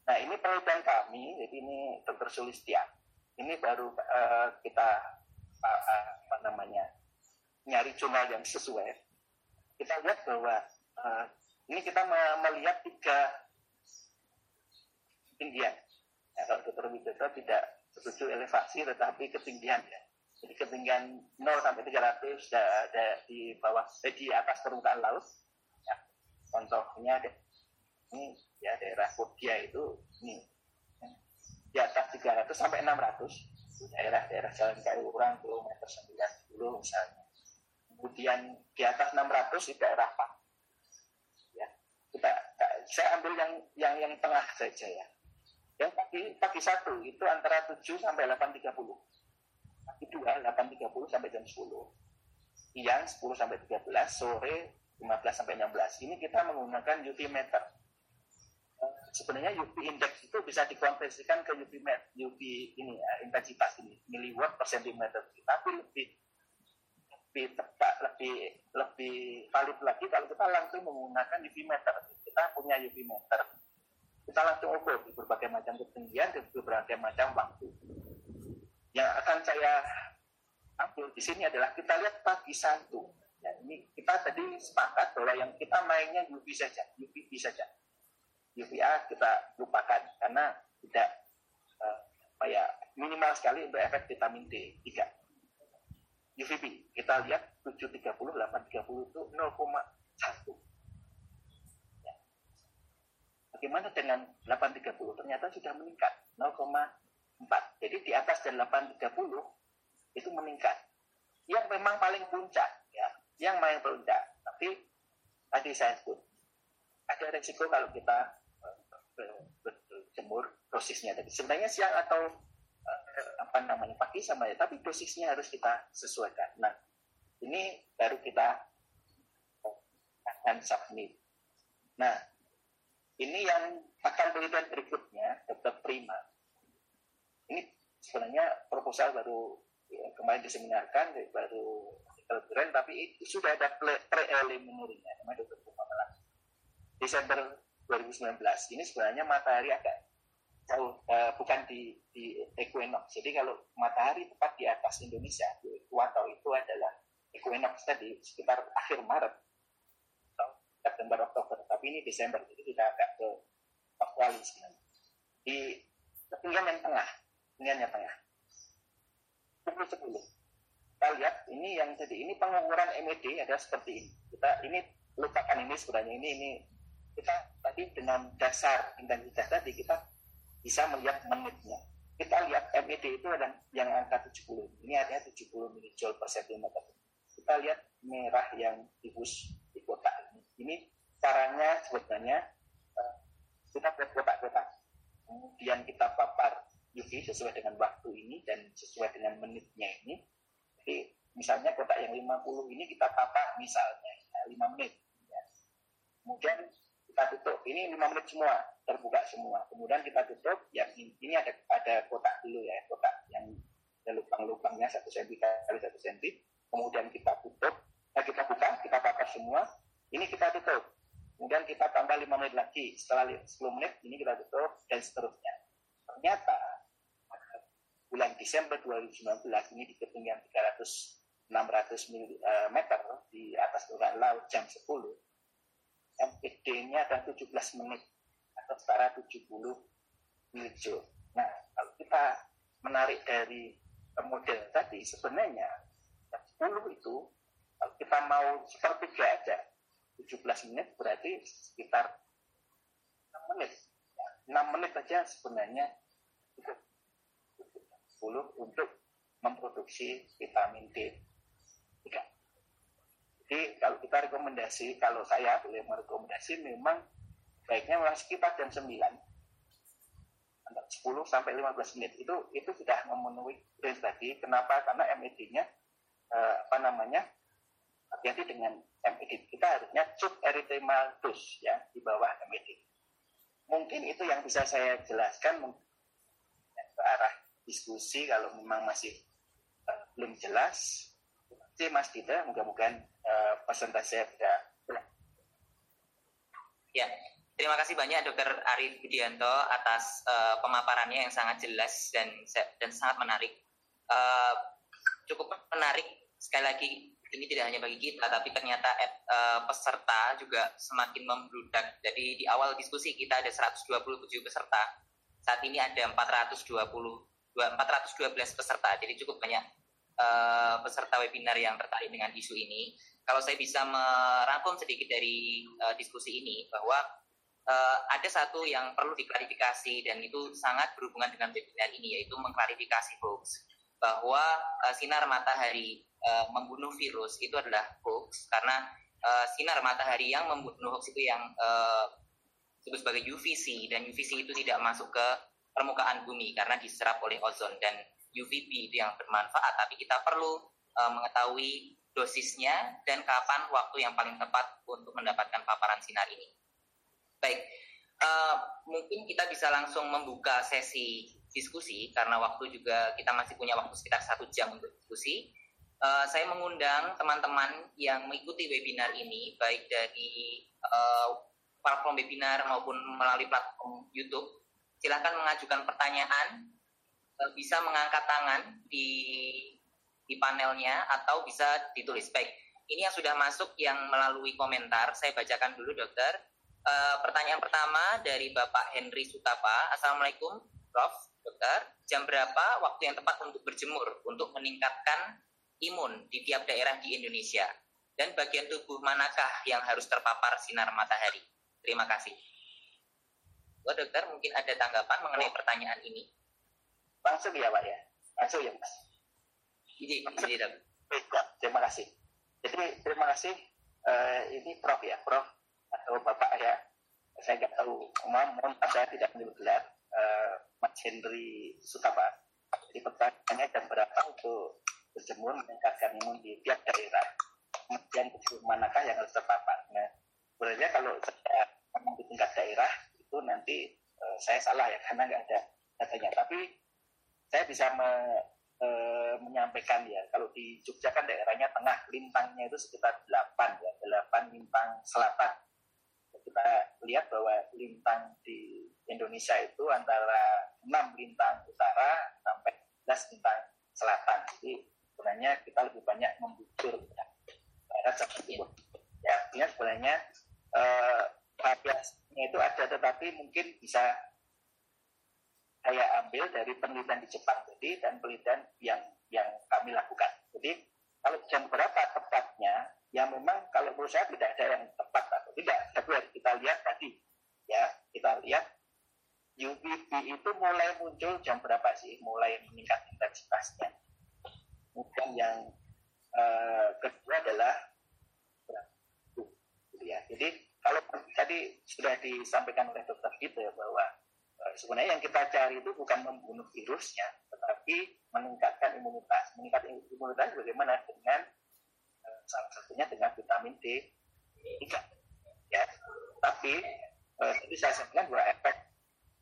Nah, 0.09 0.17
ini 0.17 0.33
penelitian 0.41 0.81
kami, 0.81 1.37
jadi 1.45 1.55
ini 1.61 2.01
Dr. 2.01 2.25
Sulistia. 2.33 2.81
Ini 3.37 3.61
baru 3.61 3.93
uh, 3.93 4.49
kita 4.65 5.16
apa 5.61 6.35
namanya 6.45 6.85
nyari 7.67 7.91
jurnal 7.99 8.25
yang 8.31 8.43
sesuai. 8.45 8.87
Kita 9.77 10.01
lihat 10.01 10.25
bahwa 10.25 10.55
uh, 11.03 11.25
ini 11.67 11.83
kita 11.83 12.01
melihat 12.41 12.81
tiga 12.81 13.19
ketinggian. 15.35 15.75
Ya, 16.37 16.41
kalau 16.49 16.61
Dr. 16.65 16.89
Widodo 16.89 17.27
tidak 17.33 17.63
setuju 17.93 18.33
elevasi, 18.33 18.85
tetapi 18.85 19.29
ketinggian 19.33 19.81
ya. 19.85 20.01
Jadi 20.37 20.53
ketinggian 20.53 21.17
0 21.41 21.65
sampai 21.65 21.81
300 21.81 22.53
ada 22.53 23.05
di 23.25 23.57
bawah, 23.57 23.85
eh, 24.05 24.13
di 24.13 24.29
atas 24.29 24.61
permukaan 24.61 25.01
laut. 25.01 25.25
Ya. 25.81 25.97
Contohnya 26.53 27.21
ini 28.13 28.37
ya 28.61 28.77
daerah 28.77 29.09
Kobia 29.17 29.65
itu 29.65 29.97
ini 30.21 30.41
di 31.73 31.77
atas 31.81 32.09
300 32.13 32.53
sampai 32.53 32.85
600 32.85 33.56
daerah-daerah 33.85 34.51
jalan 34.57 34.77
kayu 34.81 35.13
kurang 35.13 35.37
kilometer 35.45 35.85
90 35.85 36.81
misalnya. 36.81 37.23
Kemudian 37.87 38.39
di 38.73 38.83
atas 38.85 39.13
600 39.13 39.69
di 39.69 39.73
daerah 39.77 40.09
Pak. 40.17 40.31
Ya, 41.53 41.67
kita 42.13 42.29
saya 42.89 43.21
ambil 43.21 43.33
yang 43.37 43.51
yang 43.77 43.93
yang 44.01 44.13
tengah 44.17 44.45
saja 44.57 44.87
ya. 44.89 45.05
Yang 45.77 45.91
pagi 45.93 46.21
pagi 46.41 46.61
satu 46.61 47.05
itu 47.05 47.21
antara 47.29 47.61
7 47.69 47.81
sampai 48.01 48.25
830 48.25 48.73
itu 50.01 50.17
2 50.19 50.45
8.30 50.45 51.09
sampai 51.09 51.29
jam 51.31 51.43
10 51.45 51.53
siang 52.77 53.03
10 53.05 53.17
sampai 53.33 53.57
13 53.65 53.89
sore 54.09 54.55
15 55.01 55.37
sampai 55.37 55.53
16 55.57 56.05
ini 56.05 56.15
kita 56.21 56.45
menggunakan 56.45 57.05
UV 57.05 57.19
meter 57.29 57.61
sebenarnya 59.11 59.57
UV 59.59 59.75
index 59.87 60.23
itu 60.23 60.37
bisa 60.43 60.67
dikonversikan 60.67 61.43
ke 61.43 61.51
UV 61.55 61.73
met, 61.83 62.11
UV 62.15 62.39
ini 62.75 62.97
ya, 62.97 63.11
intensitas 63.23 63.79
ini 63.81 63.99
miliwatt 64.11 64.55
per 64.59 64.67
sentimeter 64.67 65.21
tapi 65.43 65.69
lebih 65.79 66.07
lebih 67.07 67.45
tepat 67.53 67.93
lebih 68.01 68.33
lebih 68.73 69.17
valid 69.53 69.79
lagi 69.85 70.05
kalau 70.09 70.25
kita 70.25 70.45
langsung 70.49 70.81
menggunakan 70.83 71.37
UV 71.43 71.57
meter 71.65 71.93
kita 72.25 72.41
punya 72.57 72.75
UV 72.81 72.97
meter 73.05 73.41
kita 74.27 74.41
langsung 74.43 74.75
ukur 74.75 74.99
di 75.07 75.11
berbagai 75.15 75.47
macam 75.47 75.79
ketinggian 75.79 76.29
dan 76.35 76.43
berbagai 76.51 76.97
macam 76.99 77.31
waktu 77.37 77.67
yang 78.97 79.07
akan 79.21 79.37
saya 79.45 79.85
ambil 80.77 81.09
di 81.13 81.21
sini 81.21 81.45
adalah 81.45 81.73
kita 81.73 81.93
lihat 82.01 82.25
pagi 82.25 82.53
satu. 82.53 83.13
Ya, 83.37 83.53
ini 83.61 83.85
kita 83.93 84.25
tadi 84.25 84.57
sepakat 84.57 85.13
bahwa 85.13 85.33
yang 85.37 85.51
kita 85.61 85.77
mainnya 85.85 86.25
UV 86.33 86.49
saja, 86.53 86.81
UVB 86.97 87.29
saja. 87.37 87.65
UVA 88.57 89.05
kita 89.05 89.31
lupakan 89.61 90.01
karena 90.17 90.49
tidak 90.81 91.07
uh, 91.81 91.97
ya 92.49 92.65
minimal 92.97 93.31
sekali 93.37 93.65
untuk 93.69 93.77
efek 93.77 94.09
vitamin 94.09 94.49
D 94.49 94.81
3. 94.81 95.05
UVB 96.37 96.93
kita 96.93 97.25
lihat 97.25 97.41
730, 97.65 98.13
830 98.13 99.09
itu 99.09 99.21
0,1. 99.33 99.37
Ya. 102.05 102.13
Bagaimana 103.53 103.87
dengan 103.93 104.19
830? 104.45 105.17
Ternyata 105.17 105.45
sudah 105.53 105.73
meningkat 105.77 106.13
0,1 106.37 107.07
4. 107.45 107.81
Jadi 107.85 107.97
di 108.01 108.11
atas 108.13 108.41
dan 108.41 108.57
830 108.57 108.97
itu 110.17 110.29
meningkat. 110.33 110.77
Yang 111.45 111.65
memang 111.69 111.95
paling 112.01 112.25
puncak, 112.27 112.67
ya, 112.91 113.07
yang 113.39 113.61
paling 113.61 113.79
puncak. 113.79 114.19
Tapi 114.43 114.73
tadi 115.47 115.71
saya 115.71 115.95
sebut, 116.01 116.17
ada 117.07 117.25
resiko 117.31 117.69
kalau 117.69 117.87
kita 117.93 118.36
berjemur 120.27 120.51
dosisnya 120.67 121.15
tadi. 121.15 121.31
Sebenarnya 121.31 121.71
siang 121.71 121.95
atau 121.95 122.27
uh, 122.83 123.31
apa 123.47 123.63
namanya 123.63 123.95
pagi 123.95 124.19
sama 124.19 124.51
ya, 124.51 124.59
tapi 124.59 124.83
dosisnya 124.83 125.31
harus 125.31 125.47
kita 125.47 125.87
sesuaikan. 125.95 126.59
Nah, 126.59 126.75
ini 127.39 127.79
baru 127.95 128.19
kita 128.19 128.59
akan 130.27 130.59
submit. 130.59 131.15
Nah, 132.03 132.13
ini 133.23 133.47
yang 133.47 133.79
akan 134.03 134.27
penelitian 134.35 134.67
berikutnya, 134.67 135.47
Dr. 135.47 135.79
Prima 135.81 136.19
ini 137.47 137.63
sebenarnya 138.03 138.67
proposal 138.67 139.15
baru 139.15 139.55
ya, 139.87 140.11
kemarin 140.19 140.43
diseminarkan 140.43 141.15
baru 141.31 141.95
keren 142.27 142.75
tapi 142.75 143.15
itu 143.15 143.39
sudah 143.39 143.55
ada 143.55 143.71
preliminary-nya 144.11 145.11
namanya 145.23 145.47
dokter 145.47 145.71
Malang 145.71 146.11
Desember 146.99 147.39
2019 147.87 148.35
ini 148.75 148.83
sebenarnya 148.83 149.23
matahari 149.23 149.71
agak 149.71 150.06
jauh 150.67 150.99
uh, 151.07 151.31
bukan 151.39 151.63
di 151.65 151.95
di 152.11 152.43
equinox 152.59 153.15
jadi 153.15 153.39
kalau 153.39 153.55
matahari 153.79 154.27
tepat 154.27 154.51
di 154.59 154.65
atas 154.67 154.99
Indonesia 154.99 155.47
di 155.63 155.79
ekuator 155.87 156.27
itu 156.27 156.49
adalah 156.51 156.91
equinox 157.31 157.87
tadi 157.87 158.19
sekitar 158.19 158.67
akhir 158.75 158.99
Maret 159.07 159.33
September 160.83 161.23
Oktober 161.23 161.63
tapi 161.67 161.83
ini 161.91 161.99
Desember 162.03 162.43
jadi 162.43 162.63
kita 162.63 162.83
agak 162.83 163.09
ke 163.15 163.27
aktualis 163.97 164.49
di 165.47 165.79
ketinggian 166.27 166.67
yang 166.67 166.79
tengah 166.83 167.07
ketinggiannya 167.57 167.89
tengah. 167.89 168.15
Pukul 169.65 169.85
10. 169.89 169.97
kita 170.97 171.07
lihat 171.17 171.35
ini 171.49 171.77
yang 171.77 171.93
jadi 171.97 172.15
ini 172.25 172.33
pengukuran 172.37 172.89
MED 173.01 173.25
ada 173.41 173.57
seperti 173.57 174.01
ini. 174.01 174.11
Kita 174.29 174.61
ini 174.61 174.79
lupakan 175.17 175.57
ini 175.61 175.73
sebenarnya 175.73 176.13
ini 176.13 176.29
ini 176.37 176.49
kita 177.17 177.33
tadi 177.65 177.89
dengan 177.97 178.29
dasar 178.37 178.93
intensitas 179.01 179.49
tadi 179.49 179.73
kita 179.73 179.97
bisa 180.67 180.83
melihat 180.91 181.23
menitnya. 181.31 181.79
Kita 182.19 182.43
lihat 182.51 182.75
MED 182.83 183.23
itu 183.23 183.27
ada 183.31 183.55
yang 183.71 183.87
angka 183.87 184.19
70. 184.27 184.83
Ini 184.83 184.99
artinya 184.99 185.23
70 185.31 185.79
milijoule 185.79 186.19
per 186.19 186.27
centimeter. 186.27 186.83
Kita 187.31 187.55
lihat 187.63 187.79
merah 188.03 188.51
yang 188.59 188.83
dibus 188.99 189.47
di 189.71 189.79
kotak 189.87 190.11
ini. 190.27 190.43
Ini 190.59 190.75
caranya 191.23 191.79
sebenarnya 191.87 192.43
eh, 192.99 193.15
kita 193.71 193.95
buat 193.95 194.11
kotak-kotak. 194.11 194.67
Kemudian 195.23 195.87
kita 195.87 196.11
papar 196.19 196.67
UV 196.91 197.11
sesuai 197.31 197.55
dengan 197.55 197.79
waktu 197.79 198.09
ini 198.11 198.43
dan 198.43 198.67
sesuai 198.75 199.15
dengan 199.15 199.39
menitnya 199.39 199.87
ini. 200.03 200.19
Jadi 200.83 201.15
misalnya 201.39 201.71
kotak 201.79 201.95
yang 202.03 202.11
50 202.11 202.75
ini 202.75 202.83
kita 202.91 203.07
papar 203.15 203.55
misalnya 203.55 204.11
5 204.43 204.51
ya, 204.51 204.67
menit. 204.75 204.91
Kemudian 206.27 206.59
kita 207.17 207.33
tutup. 207.33 207.57
Ini 207.65 207.89
lima 207.97 208.13
menit 208.13 208.29
semua 208.29 208.53
terbuka 208.85 209.17
semua. 209.25 209.65
Kemudian 209.73 210.05
kita 210.05 210.21
tutup 210.29 210.69
ya 210.69 210.85
ini 210.93 211.33
ada 211.33 211.49
ada 211.73 212.05
kotak 212.13 212.45
dulu 212.45 212.61
ya 212.61 212.77
kotak 212.85 213.25
yang 213.33 213.57
ada 214.05 214.21
lubang-lubangnya 214.21 214.85
satu 214.85 215.09
senti 215.09 215.33
kali 215.41 215.81
satu 215.81 215.97
senti. 215.97 216.37
Kemudian 216.69 217.09
kita 217.09 217.33
tutup 217.41 217.73
nah 218.13 218.21
kita 218.21 218.45
buka 218.45 218.69
kita 218.85 219.01
bakar 219.01 219.25
semua. 219.33 219.65
Ini 220.13 220.29
kita 220.29 220.53
tutup. 220.61 220.93
Kemudian 221.41 221.65
kita 221.65 221.89
tambah 221.89 222.21
lima 222.21 222.37
menit 222.37 222.53
lagi. 222.53 222.93
Setelah 222.93 223.33
10 223.33 223.49
menit 223.73 223.97
ini 224.05 224.21
kita 224.21 224.37
tutup 224.37 224.77
dan 224.85 225.01
seterusnya. 225.01 225.53
Ternyata 226.05 226.57
bulan 228.13 228.37
Desember 228.37 228.77
2019 228.85 229.41
ini 229.73 229.83
di 229.89 229.97
ketinggian 229.97 230.37
300 230.53 231.17
600 231.49 232.11
meter 232.75 232.99
di 233.31 233.55
atas 233.55 233.87
permukaan 233.87 234.19
laut 234.19 234.43
jam 234.51 234.67
10 234.67 234.83
MPD-nya 236.67 237.07
adalah 237.07 237.23
17 237.23 237.79
menit 237.79 238.03
atau 238.59 238.75
setara 238.75 239.15
70 239.15 239.47
milijoule. 240.51 241.07
Nah, 241.31 241.47
kalau 241.71 241.91
kita 241.95 242.23
menarik 242.83 243.23
dari 243.23 243.71
model 244.27 244.59
tadi, 244.75 244.99
sebenarnya 245.07 245.87
10 246.59 246.91
itu, 246.91 247.15
kalau 247.79 247.93
kita 247.95 248.17
mau 248.27 248.67
sepertiga 248.67 249.25
aja, 249.31 249.57
17 250.19 250.67
menit 250.67 250.91
berarti 250.99 251.39
sekitar 251.47 252.19
6 253.31 253.55
menit. 253.55 253.71
Ya, 254.19 254.27
6 254.59 254.73
menit 254.75 254.91
aja 254.91 255.23
sebenarnya 255.23 255.87
cukup 256.59 256.83
10 258.19 258.43
untuk 258.59 258.89
memproduksi 259.39 260.27
vitamin 260.35 260.91
D 260.91 261.15
kita 264.07 264.31
rekomendasi, 264.31 264.95
kalau 265.03 265.21
saya 265.27 265.59
boleh 265.59 265.83
merekomendasi 265.83 266.63
memang 266.63 267.03
baiknya 267.67 267.99
memang 267.99 268.15
sekitar 268.15 268.55
jam 268.55 268.71
9 268.71 268.87
antara 270.67 270.87
10 270.87 271.03
sampai 271.27 271.51
15 271.59 271.95
menit 271.99 272.15
itu 272.15 272.35
itu 272.55 272.69
sudah 272.71 273.03
memenuhi 273.11 273.59
range 273.83 273.99
tadi. 273.99 274.39
Kenapa? 274.39 274.83
Karena 274.87 275.03
MED-nya 275.19 275.63
eh, 276.31 276.55
apa 276.67 276.77
namanya 276.79 277.27
hati-hati 278.11 278.47
dengan 278.47 278.79
MED. 279.03 279.47
Kita 279.51 279.67
harusnya 279.67 280.03
erythema 280.43 281.19
dose 281.19 281.59
ya 281.63 281.75
di 281.91 281.99
bawah 281.99 282.31
MED. 282.47 282.67
Mungkin 283.67 284.07
itu 284.07 284.23
yang 284.23 284.39
bisa 284.43 284.63
saya 284.63 284.95
jelaskan 285.03 285.59
ke 286.71 287.03
arah 287.03 287.33
diskusi 287.67 288.23
kalau 288.25 288.55
memang 288.55 288.87
masih 288.87 289.11
uh, 289.91 290.01
belum 290.15 290.39
jelas. 290.39 291.11
Oke 291.51 291.91
Mas 291.93 292.09
Dita, 292.09 292.47
mudah-mudahan 292.47 293.03
uh, 293.27 293.53
pesan 293.67 293.91
saya 293.99 294.23
tidak 294.31 294.57
Ya, 296.95 297.05
terima 297.53 297.77
kasih 297.77 297.93
banyak 297.93 298.25
Dokter 298.25 298.47
Arif 298.73 298.97
Budianto 299.05 299.45
atas 299.69 300.25
uh, 300.25 300.57
pemaparannya 300.65 301.29
yang 301.29 301.33
sangat 301.33 301.61
jelas 301.61 302.09
dan 302.09 302.25
dan 302.81 302.89
sangat 302.89 303.21
menarik. 303.21 303.53
Uh, 304.09 304.55
cukup 305.29 305.53
menarik 305.69 306.07
sekali 306.41 306.63
lagi 306.65 306.89
ini 307.37 307.45
tidak 307.45 307.69
hanya 307.69 307.83
bagi 307.83 307.99
kita 307.99 308.25
tapi 308.31 308.49
ternyata 308.55 308.87
uh, 309.29 309.59
peserta 309.69 310.41
juga 310.41 310.73
semakin 310.79 311.23
membludak. 311.27 312.01
Jadi 312.01 312.41
di 312.41 312.45
awal 312.49 312.73
diskusi 312.79 313.13
kita 313.13 313.45
ada 313.45 313.51
127 313.51 313.93
peserta. 314.41 314.97
Saat 315.43 315.61
ini 315.69 315.77
ada 315.77 316.09
420 316.17 316.73
412 317.53 318.57
peserta. 318.57 318.89
Jadi 318.97 319.13
cukup 319.21 319.37
banyak 319.37 319.63
uh, 320.17 320.81
peserta 320.81 321.19
webinar 321.21 321.57
yang 321.59 321.75
tertarik 321.75 322.09
dengan 322.09 322.31
isu 322.33 322.57
ini. 322.57 322.95
Kalau 323.27 323.43
saya 323.43 323.59
bisa 323.59 323.83
merangkum 323.83 324.79
sedikit 324.79 325.11
dari 325.11 325.67
uh, 325.83 325.91
diskusi 325.99 326.39
ini 326.39 326.63
bahwa 326.71 326.95
uh, 327.67 327.97
ada 328.07 328.29
satu 328.31 328.63
yang 328.63 328.95
perlu 328.95 329.11
diklarifikasi 329.19 330.07
dan 330.07 330.23
itu 330.23 330.55
sangat 330.55 330.95
berhubungan 330.95 331.27
dengan 331.35 331.51
webinar 331.51 331.91
ini 331.91 332.19
yaitu 332.19 332.39
mengklarifikasi 332.39 333.19
hoax. 333.19 333.67
Bahwa 333.99 334.39
uh, 334.87 334.93
sinar 334.95 335.27
matahari 335.27 336.07
uh, 336.23 336.47
membunuh 336.55 336.95
virus 336.95 337.35
itu 337.43 337.53
adalah 337.59 337.83
hoax 337.99 338.47
karena 338.47 338.87
uh, 339.19 339.45
sinar 339.59 339.83
matahari 339.83 340.31
yang 340.31 340.47
membunuh 340.47 340.95
hoax 340.95 341.11
itu 341.11 341.27
yang 341.27 341.43
uh, 341.59 342.07
disebut 342.79 343.03
sebagai 343.03 343.23
UVC 343.27 343.91
dan 343.91 344.07
UVC 344.07 344.47
itu 344.47 344.55
tidak 344.63 344.79
masuk 344.79 345.11
ke 345.11 345.27
permukaan 345.75 346.23
bumi 346.23 346.55
karena 346.55 346.79
diserap 346.79 347.19
oleh 347.19 347.35
ozon 347.43 347.75
dan 347.83 347.99
UVB 348.31 348.71
itu 348.91 348.95
yang 349.01 349.11
bermanfaat, 349.17 349.73
tapi 349.75 349.97
kita 349.97 350.21
perlu 350.23 350.61
uh, 350.97 351.11
mengetahui 351.11 351.96
dosisnya 352.17 352.97
dan 353.05 353.21
kapan 353.21 353.69
waktu 353.69 354.01
yang 354.01 354.17
paling 354.17 354.41
tepat 354.41 354.81
untuk 354.89 355.13
mendapatkan 355.13 355.61
paparan 355.61 356.01
sinar 356.01 356.25
ini. 356.33 356.49
Baik, 357.37 357.61
uh, 358.17 358.57
mungkin 358.89 359.29
kita 359.29 359.45
bisa 359.45 359.69
langsung 359.69 360.09
membuka 360.09 360.65
sesi 360.65 361.29
diskusi 361.53 362.09
karena 362.09 362.41
waktu 362.41 362.73
juga 362.73 363.13
kita 363.13 363.29
masih 363.37 363.53
punya 363.53 363.77
waktu 363.77 363.93
sekitar 363.93 364.17
satu 364.25 364.49
jam 364.49 364.73
untuk 364.73 364.89
diskusi. 364.97 365.53
Uh, 365.97 366.25
saya 366.29 366.49
mengundang 366.49 367.13
teman-teman 367.17 367.89
yang 367.97 368.25
mengikuti 368.25 368.69
webinar 368.69 369.13
ini 369.13 369.57
baik 369.57 369.85
dari 369.89 370.61
uh, 370.81 371.37
platform 371.81 372.17
webinar 372.17 372.65
maupun 372.65 372.97
melalui 373.17 373.45
platform 373.45 374.09
YouTube. 374.13 374.65
Silahkan 374.97 375.37
mengajukan 375.37 375.85
pertanyaan 375.85 376.73
bisa 377.53 377.77
mengangkat 377.85 378.25
tangan 378.25 378.81
di 378.89 379.05
di 380.27 380.35
panelnya 380.37 381.07
atau 381.07 381.41
bisa 381.47 381.65
ditulis. 381.95 382.27
Baik, 382.35 382.51
ini 382.91 383.07
yang 383.07 383.15
sudah 383.15 383.33
masuk 383.39 383.73
yang 383.79 383.95
melalui 384.11 384.53
komentar. 384.59 385.15
Saya 385.15 385.31
bacakan 385.31 385.73
dulu, 385.79 385.95
dokter. 385.95 386.35
E, 386.83 386.93
pertanyaan 387.23 387.63
pertama 387.63 388.19
dari 388.21 388.51
Bapak 388.51 388.93
Henry 388.93 389.23
Sutapa. 389.23 389.95
Assalamualaikum, 389.95 390.59
Prof. 390.91 391.15
Dokter. 391.47 391.95
Jam 392.03 392.27
berapa 392.27 392.83
waktu 392.83 393.07
yang 393.07 393.15
tepat 393.15 393.39
untuk 393.47 393.63
berjemur 393.63 394.19
untuk 394.27 394.51
meningkatkan 394.51 395.39
imun 395.79 396.27
di 396.27 396.43
tiap 396.43 396.67
daerah 396.67 396.99
di 396.99 397.15
Indonesia? 397.15 397.63
Dan 398.17 398.35
bagian 398.35 398.67
tubuh 398.67 398.99
manakah 398.99 399.63
yang 399.63 399.79
harus 399.87 400.09
terpapar 400.11 400.59
sinar 400.59 400.91
matahari? 400.91 401.39
Terima 401.79 402.03
kasih. 402.03 402.35
Oh, 403.87 403.95
dokter, 403.95 404.27
mungkin 404.27 404.51
ada 404.51 404.73
tanggapan 404.75 405.19
mengenai 405.23 405.47
pertanyaan 405.55 406.03
ini? 406.03 406.27
Langsung 407.23 407.55
ya 407.55 407.71
Pak 407.71 407.83
ya? 407.87 407.97
Langsung 408.43 408.59
ya 408.65 408.75
Mas? 408.75 409.06
Ini, 409.97 410.21
ini 410.21 410.55
Baik, 411.07 411.25
terima 411.57 411.81
kasih. 411.89 412.05
Jadi 412.61 413.01
terima 413.01 413.25
kasih 413.33 413.53
uh, 414.05 414.41
ini 414.53 414.77
Prof 414.77 415.01
ya, 415.01 415.17
Prof 415.25 415.45
atau 415.89 416.19
Bapak 416.21 416.51
ya. 416.61 416.75
Saya 417.41 417.61
nggak 417.61 417.73
tahu, 417.77 418.09
mohon 418.29 418.49
maaf 418.57 418.89
saya 418.89 419.05
tidak 419.09 419.29
menyebut 419.33 419.53
gelar 419.61 419.81
uh, 420.13 420.53
Mas 420.81 420.97
Henry 421.01 421.77
Sutapa. 421.81 422.25
Jadi 422.89 422.99
pertanyaannya 423.01 423.65
jam 423.73 423.85
berapa 423.87 424.19
untuk 424.25 424.81
berjemur 425.13 425.53
meningkatkan 425.53 426.17
imun 426.21 426.41
di 426.41 426.57
tiap 426.65 426.81
daerah. 426.85 427.27
Kemudian 427.87 428.27
manakah 428.67 429.01
yang 429.05 429.15
harus 429.17 429.31
terpapar. 429.31 429.79
Nah, 429.95 430.09
sebenarnya 430.53 430.89
kalau 430.91 431.13
saya 431.23 431.63
di 432.17 432.23
tingkat 432.27 432.51
daerah 432.53 432.91
itu 433.17 433.37
nanti 433.45 433.77
uh, 434.21 434.37
saya 434.41 434.59
salah 434.61 434.85
ya 434.89 434.99
karena 435.09 435.29
nggak 435.29 435.41
ada 435.49 435.59
datanya. 436.03 436.29
Tapi 436.43 436.57
saya 437.47 437.63
bisa 437.63 437.85
me, 437.95 438.09
e, 438.81 438.87
menyampaikan 439.41 440.05
ya. 440.07 440.21
Kalau 440.29 440.49
di 440.53 440.79
Jogja 440.81 441.09
kan 441.13 441.25
daerahnya 441.25 441.69
tengah 441.73 441.97
lintangnya 442.09 442.69
itu 442.69 442.77
sekitar 442.77 443.21
8 443.25 443.83
ya 443.83 443.91
8 444.01 444.53
lintang 444.53 444.89
selatan. 445.03 445.53
Kita 446.37 446.67
lihat 447.03 447.27
bahwa 447.27 447.53
lintang 447.75 448.31
di 448.45 448.87
Indonesia 449.09 449.57
itu 449.59 449.83
antara 449.91 450.71
6 450.85 451.19
lintang 451.19 451.65
utara 451.67 452.31
sampai 452.39 452.71
11 453.05 453.31
lintang 453.35 453.59
selatan. 453.91 454.39
Jadi 454.57 454.71
sebenarnya 455.17 455.51
kita 455.65 455.79
lebih 455.89 456.05
banyak 456.05 456.31
membujur 456.37 456.93
ya, 456.93 457.25
barat 457.89 458.15
sampai 458.15 458.41
timur 458.45 458.69
ya 459.27 459.33
artinya 459.43 459.67
sebenarnya 459.75 460.15
eh, 460.77 461.23
variasinya 461.57 462.43
itu 462.47 462.57
ada 462.61 462.83
tetapi 462.85 463.27
mungkin 463.35 463.65
bisa 463.81 464.13
saya 465.87 466.03
ambil 466.19 466.43
dari 466.51 466.75
penelitian 466.83 467.23
di 467.23 467.31
Jepang 467.31 467.63
tadi 467.63 467.95
dan 468.03 468.19
penelitian 468.19 468.59
yang 468.83 468.99
yang 469.31 469.47
kami 469.71 469.95
lakukan. 469.95 470.27
Jadi 470.51 470.83
kalau 471.23 471.39
jam 471.47 471.63
berapa 471.71 472.01
tepatnya, 472.11 472.91
ya 473.15 473.23
memang 473.31 473.71
kalau 473.71 473.95
menurut 473.95 474.11
saya 474.11 474.27
tidak 474.27 474.51
ada 474.59 474.75
yang 474.75 474.83
tepat 474.99 475.23
atau 475.31 475.51
tidak. 475.55 475.79
Tapi 475.95 476.09
harus 476.11 476.29
kita 476.35 476.51
lihat 476.59 476.83
tadi, 476.83 477.15
ya 477.71 477.83
kita 478.11 478.31
lihat 478.43 478.67
UVB 479.55 480.11
itu 480.27 480.49
mulai 480.59 480.91
muncul 480.99 481.39
jam 481.39 481.55
berapa 481.63 481.89
sih? 481.95 482.19
Mulai 482.19 482.67
meningkat 482.67 483.07
intensitasnya. 483.07 483.87
Kemudian 484.91 485.29
yang 485.39 485.57
uh, 486.35 486.91
kedua 486.99 487.35
adalah 487.47 487.73
gitu 489.31 490.03
ya. 490.03 490.19
Jadi 490.27 490.51
kalau 490.83 490.99
tadi 491.31 491.79
sudah 491.87 492.11
disampaikan 492.19 492.91
oleh 492.91 493.07
dokter 493.07 493.31
gitu 493.39 493.63
ya 493.63 493.71
bahwa 493.71 494.03
sebenarnya 494.77 495.17
yang 495.17 495.23
kita 495.23 495.41
cari 495.53 495.81
itu 495.81 495.91
bukan 495.93 496.19
membunuh 496.25 496.65
virusnya, 496.73 497.27
tetapi 497.49 498.17
meningkatkan 498.33 498.97
imunitas. 498.97 499.45
Meningkatkan 499.57 499.97
imunitas 500.11 500.49
bagaimana 500.53 500.97
dengan 501.05 501.39
uh, 502.25 502.41
salah 502.45 502.71
satunya 502.73 503.05
dengan 503.09 503.29
vitamin 503.33 503.73
D 503.81 504.01
3 504.81 505.73
ya. 505.73 505.83
Tapi 506.41 506.73
tadi 507.37 507.75
saya 507.77 507.93
sampaikan 507.93 508.33
bahwa 508.33 508.43
efek 508.49 508.75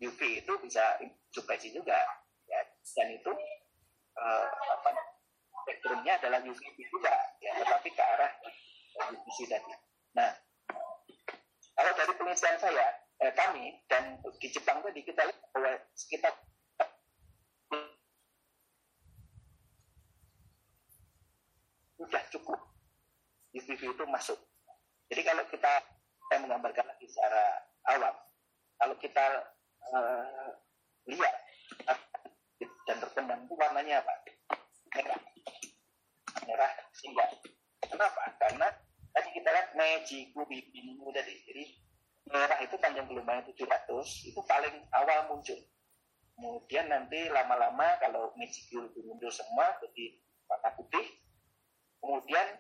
UV 0.04 0.44
itu 0.44 0.54
bisa 0.60 1.00
supresi 1.32 1.72
juga 1.72 1.96
ya 2.46 2.60
dan 3.00 3.08
itu 3.16 3.32
uh, 4.20 4.48
apa 4.52 4.90
spektrumnya 5.64 6.20
adalah 6.20 6.44
UVB 6.44 6.78
juga 6.92 7.16
ya 7.40 7.56
tetapi 7.64 7.90
ke 7.96 8.04
arah 8.04 8.32
UVC 9.16 9.48
tadi. 9.48 9.72
Nah 10.20 10.32
kalau 11.76 11.92
dari 11.96 12.14
penelitian 12.20 12.60
saya 12.60 12.88
eh, 13.22 13.34
kami 13.34 13.80
dan 13.88 14.20
di 14.42 14.48
Jepang 14.52 14.84
tadi 14.84 15.02
kita 15.06 15.22
lihat 15.24 15.44
bahwa 15.54 15.72
sekitar 15.96 16.34
sudah 21.96 22.24
cukup 22.30 22.60
UVB 23.56 23.82
itu 23.96 24.04
masuk. 24.06 24.38
Jadi 25.08 25.22
kalau 25.24 25.44
kita 25.48 25.74
saya 26.28 26.40
menggambarkan 26.44 26.86
lagi 26.86 27.06
secara 27.08 27.66
awam, 27.88 28.16
kalau 28.78 28.96
kita 29.00 29.26
uh, 29.94 30.50
lihat 31.08 31.36
dan 32.86 32.98
terpendam 33.02 33.40
itu 33.46 33.54
warnanya 33.58 34.04
apa? 34.06 34.14
Merah. 34.94 35.20
Merah 36.46 36.72
sehingga. 36.94 37.26
Kenapa? 37.82 38.22
Karena 38.38 38.68
tadi 39.16 39.30
kita 39.34 39.50
lihat 39.50 39.70
Meiji 39.74 40.30
Kubi 40.36 40.70
Binu 40.70 41.10
tadi. 41.10 41.34
Jadi 41.48 41.64
merah 42.30 42.60
itu 42.62 42.76
panjang 42.82 43.06
gelombang 43.06 43.46
700 43.46 44.30
itu 44.30 44.40
paling 44.46 44.76
awal 44.94 45.30
muncul. 45.30 45.60
Kemudian 46.36 46.92
nanti 46.92 47.32
lama-lama 47.32 47.96
kalau 48.04 48.36
Meiji 48.36 48.68
Kubi 48.68 49.00
muncul 49.08 49.32
semua 49.32 49.78
jadi 49.80 50.20
warna 50.50 50.70
putih. 50.76 51.06
Kemudian 52.02 52.60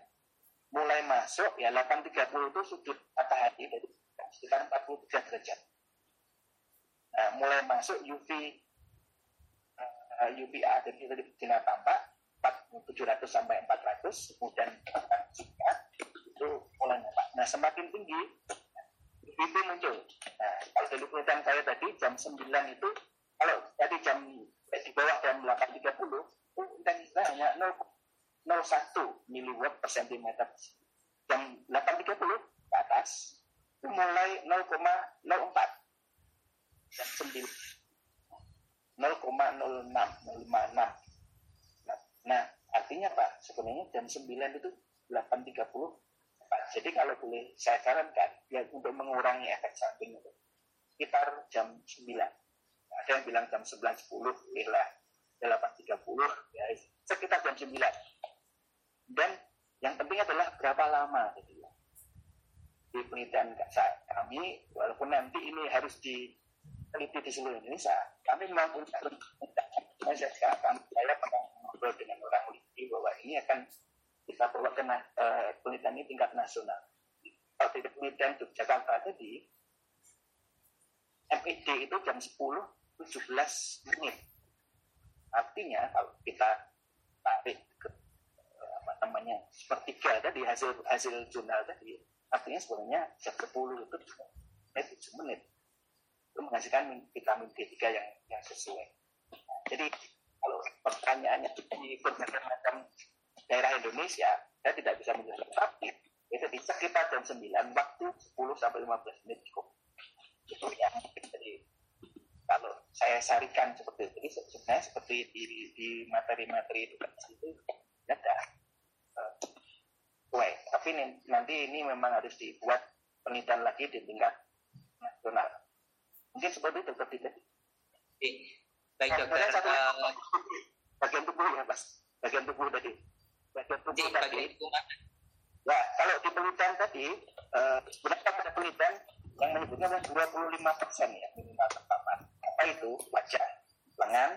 mulai 0.71 1.03
masuk 1.07 1.55
ya 1.59 1.69
830 1.71 2.11
itu 2.51 2.61
sudut 2.65 2.97
matahari 3.15 3.67
dari 3.67 3.87
sekitar 4.35 4.67
43 4.67 5.27
derajat 5.31 5.59
Nah, 7.15 7.27
mulai 7.39 7.63
masuk 7.63 7.95
UV 8.03 8.27
uh, 9.79 10.27
eh, 10.27 10.31
UVA 10.35 10.83
jadi 10.83 10.99
tadi 11.07 11.23
sinar 11.39 11.63
tampak 11.63 12.11
700 12.43 13.23
sampai 13.23 13.63
400 13.63 14.35
kemudian 14.35 14.69
juga 15.31 15.69
itu 16.27 16.49
mulai 16.77 16.99
nampak. 16.99 17.27
Nah 17.39 17.47
semakin 17.47 17.87
tinggi 17.89 18.21
UV 19.35 19.55
muncul. 19.67 19.95
Nah 20.39 20.53
kalau 20.71 20.87
dari 20.91 21.05
penelitian 21.05 21.41
saya 21.43 21.61
tadi 21.63 21.87
jam 21.99 22.13
9 22.15 22.75
itu 22.75 22.89
kalau 23.35 23.55
tadi 23.75 23.95
jam 24.03 24.17
eh, 24.71 24.81
di 24.83 24.91
bawah 24.95 25.15
jam 25.19 25.35
8.30 25.43 25.83
itu 25.83 26.63
intensitasnya 26.79 27.23
hanya 27.35 27.47
0,01 28.47 29.31
miliwatt 29.31 29.73
per 29.83 29.89
centimeter. 29.91 30.47
Jam 31.27 31.41
8.30 31.67 32.15
ke 32.15 32.75
atas 32.75 33.39
itu 33.85 33.87
mulai 33.91 34.41
0,04 34.47 35.29
dan 36.95 37.07
9 37.21 37.43
0,06 38.95 39.91
nah, 40.71 40.89
nah 42.23 42.43
artinya 42.71 43.07
apa 43.11 43.25
sebenarnya 43.43 43.85
jam 43.91 44.07
9 44.07 44.31
itu 44.55 44.69
8.30 45.11 46.04
jadi 46.73 46.89
kalau 46.91 47.13
boleh 47.19 47.55
saya 47.55 47.79
sarankan 47.81 48.29
ya 48.51 48.61
untuk 48.71 48.91
mengurangi 48.91 49.47
efek 49.49 49.73
samping 49.75 50.15
itu 50.15 50.31
sekitar 50.95 51.27
jam 51.51 51.67
9 51.83 52.15
ada 52.95 53.09
yang 53.11 53.23
bilang 53.27 53.45
jam 53.51 53.61
11.10 53.61 54.07
lah 54.71 54.87
8.30 55.43 55.91
ya 56.55 56.63
sekitar 57.05 57.39
jam 57.43 57.55
9 57.55 57.75
dan 59.13 59.31
yang 59.83 59.93
penting 60.01 60.17
adalah 60.17 60.49
berapa 60.57 60.83
lama 60.89 61.29
gitu 61.37 61.61
ya. 61.61 61.69
Di 62.95 62.99
penelitian 63.11 63.53
kami 64.09 64.65
walaupun 64.71 65.13
nanti 65.13 65.37
ini 65.37 65.67
harus 65.69 65.99
di 66.01 66.33
peneliti 66.89 67.19
di 67.21 67.31
seluruh 67.31 67.59
Indonesia, 67.59 67.93
kami 68.23 68.49
memang 68.49 68.71
punya 68.71 68.87
saya 70.15 70.29
sekarang 70.31 70.79
saya 70.79 71.15
pernah 71.19 71.41
ngobrol 71.59 71.93
dengan 71.99 72.17
orang 72.23 72.55
bahwa 72.87 73.11
ini 73.21 73.33
akan 73.41 73.59
kita 74.25 74.49
bawa 74.49 74.73
ke 74.73 74.81
uh, 74.81 75.49
penelitian 75.61 75.95
ini 75.95 76.05
tingkat 76.09 76.33
nasional. 76.33 76.77
Kalau 77.55 77.71
di 77.71 77.87
penelitian 77.87 78.35
Yogyakarta 78.41 79.05
tadi, 79.05 79.47
MED 81.31 81.67
itu 81.87 81.95
jam 82.03 82.17
10 82.19 82.35
17 82.35 83.91
menit. 83.95 84.15
Artinya 85.31 85.81
kalau 85.91 86.11
kita 86.23 86.49
tarik 87.21 87.59
ke 87.79 87.89
apa 88.55 88.91
namanya 89.03 89.35
sepertiga 89.51 90.21
tadi 90.21 90.41
hasil 90.45 90.71
hasil 90.87 91.27
jurnal 91.31 91.59
tadi, 91.67 91.99
artinya 92.31 92.59
sebenarnya 92.59 93.01
jam 93.19 93.35
10 93.35 93.51
itu 93.83 93.97
7 94.75 95.19
menit 95.21 95.39
itu 96.35 96.43
menghasilkan 96.43 96.91
vitamin 97.15 97.47
D3 97.55 97.79
yang 97.95 98.07
yang 98.27 98.43
sesuai. 98.43 98.91
jadi 99.71 99.87
kalau 100.43 100.59
pertanyaannya 100.83 101.49
di 101.55 101.95
berbagai 102.03 102.43
macam 102.43 102.83
daerah 103.45 103.77
Indonesia, 103.77 104.29
saya 104.61 104.73
tidak 104.73 104.97
bisa 105.01 105.11
menjelaskan 105.13 105.49
tapi 105.53 105.89
itu 106.33 106.45
di 106.49 106.59
sekitar 106.59 107.07
jam 107.13 107.21
9 107.21 107.37
waktu 107.77 108.05
10 108.09 108.61
sampai 108.61 108.79
15 108.83 109.23
menit 109.29 109.39
cukup. 109.49 109.65
Itu 110.49 110.67
yang 110.77 110.93
jadi 111.15 111.53
kalau 112.45 112.73
saya 112.93 113.17
sarikan 113.21 113.73
seperti 113.73 114.09
itu, 114.13 114.41
sebenarnya 114.41 114.83
seperti 114.85 115.29
di, 115.33 115.43
di 115.73 115.89
materi-materi 116.09 116.89
itu 116.89 116.95
kan 117.01 117.09
itu 117.33 117.49
ada 118.05 118.35
uh, 119.17 119.33
tapi 120.69 120.89
nanti 121.25 121.53
ini 121.65 121.81
memang 121.81 122.21
harus 122.21 122.37
dibuat 122.37 122.77
penelitian 123.25 123.65
lagi 123.65 123.89
di 123.89 124.05
tingkat 124.05 124.33
nasional 125.01 125.49
Mungkin 126.35 126.51
seperti 126.51 126.77
itu 126.83 126.91
dokter 126.91 127.07
Tidak. 127.07 127.35
Baik 128.99 129.11
nah, 129.15 129.17
dokter. 129.23 129.49
Uh, 129.63 130.11
bagian 130.99 131.23
tubuh 131.23 131.47
ya 131.47 131.63
mas. 131.63 132.03
Bagian 132.19 132.43
tubuh 132.43 132.67
tadi. 132.67 132.91
Bagian 133.55 133.79
tubuh 133.87 133.95
di, 133.95 134.11
tadi. 134.11 134.43
Ya, 135.65 135.79
kalau 135.97 136.15
di 136.21 136.29
penelitian 136.29 136.73
tadi, 136.75 137.05
uh, 137.55 137.79
sebenarnya 137.87 138.29
ada 138.35 138.51
penelitian 138.51 138.93
yang 139.39 139.51
menyebutnya 139.55 139.87
25 140.03 140.81
persen 140.83 141.09
ya 141.15 141.27
minimal 141.39 141.67
terpapar. 141.71 142.17
Apa 142.21 142.61
itu? 142.67 142.91
Wajah, 143.09 143.47
lengan, 143.97 144.31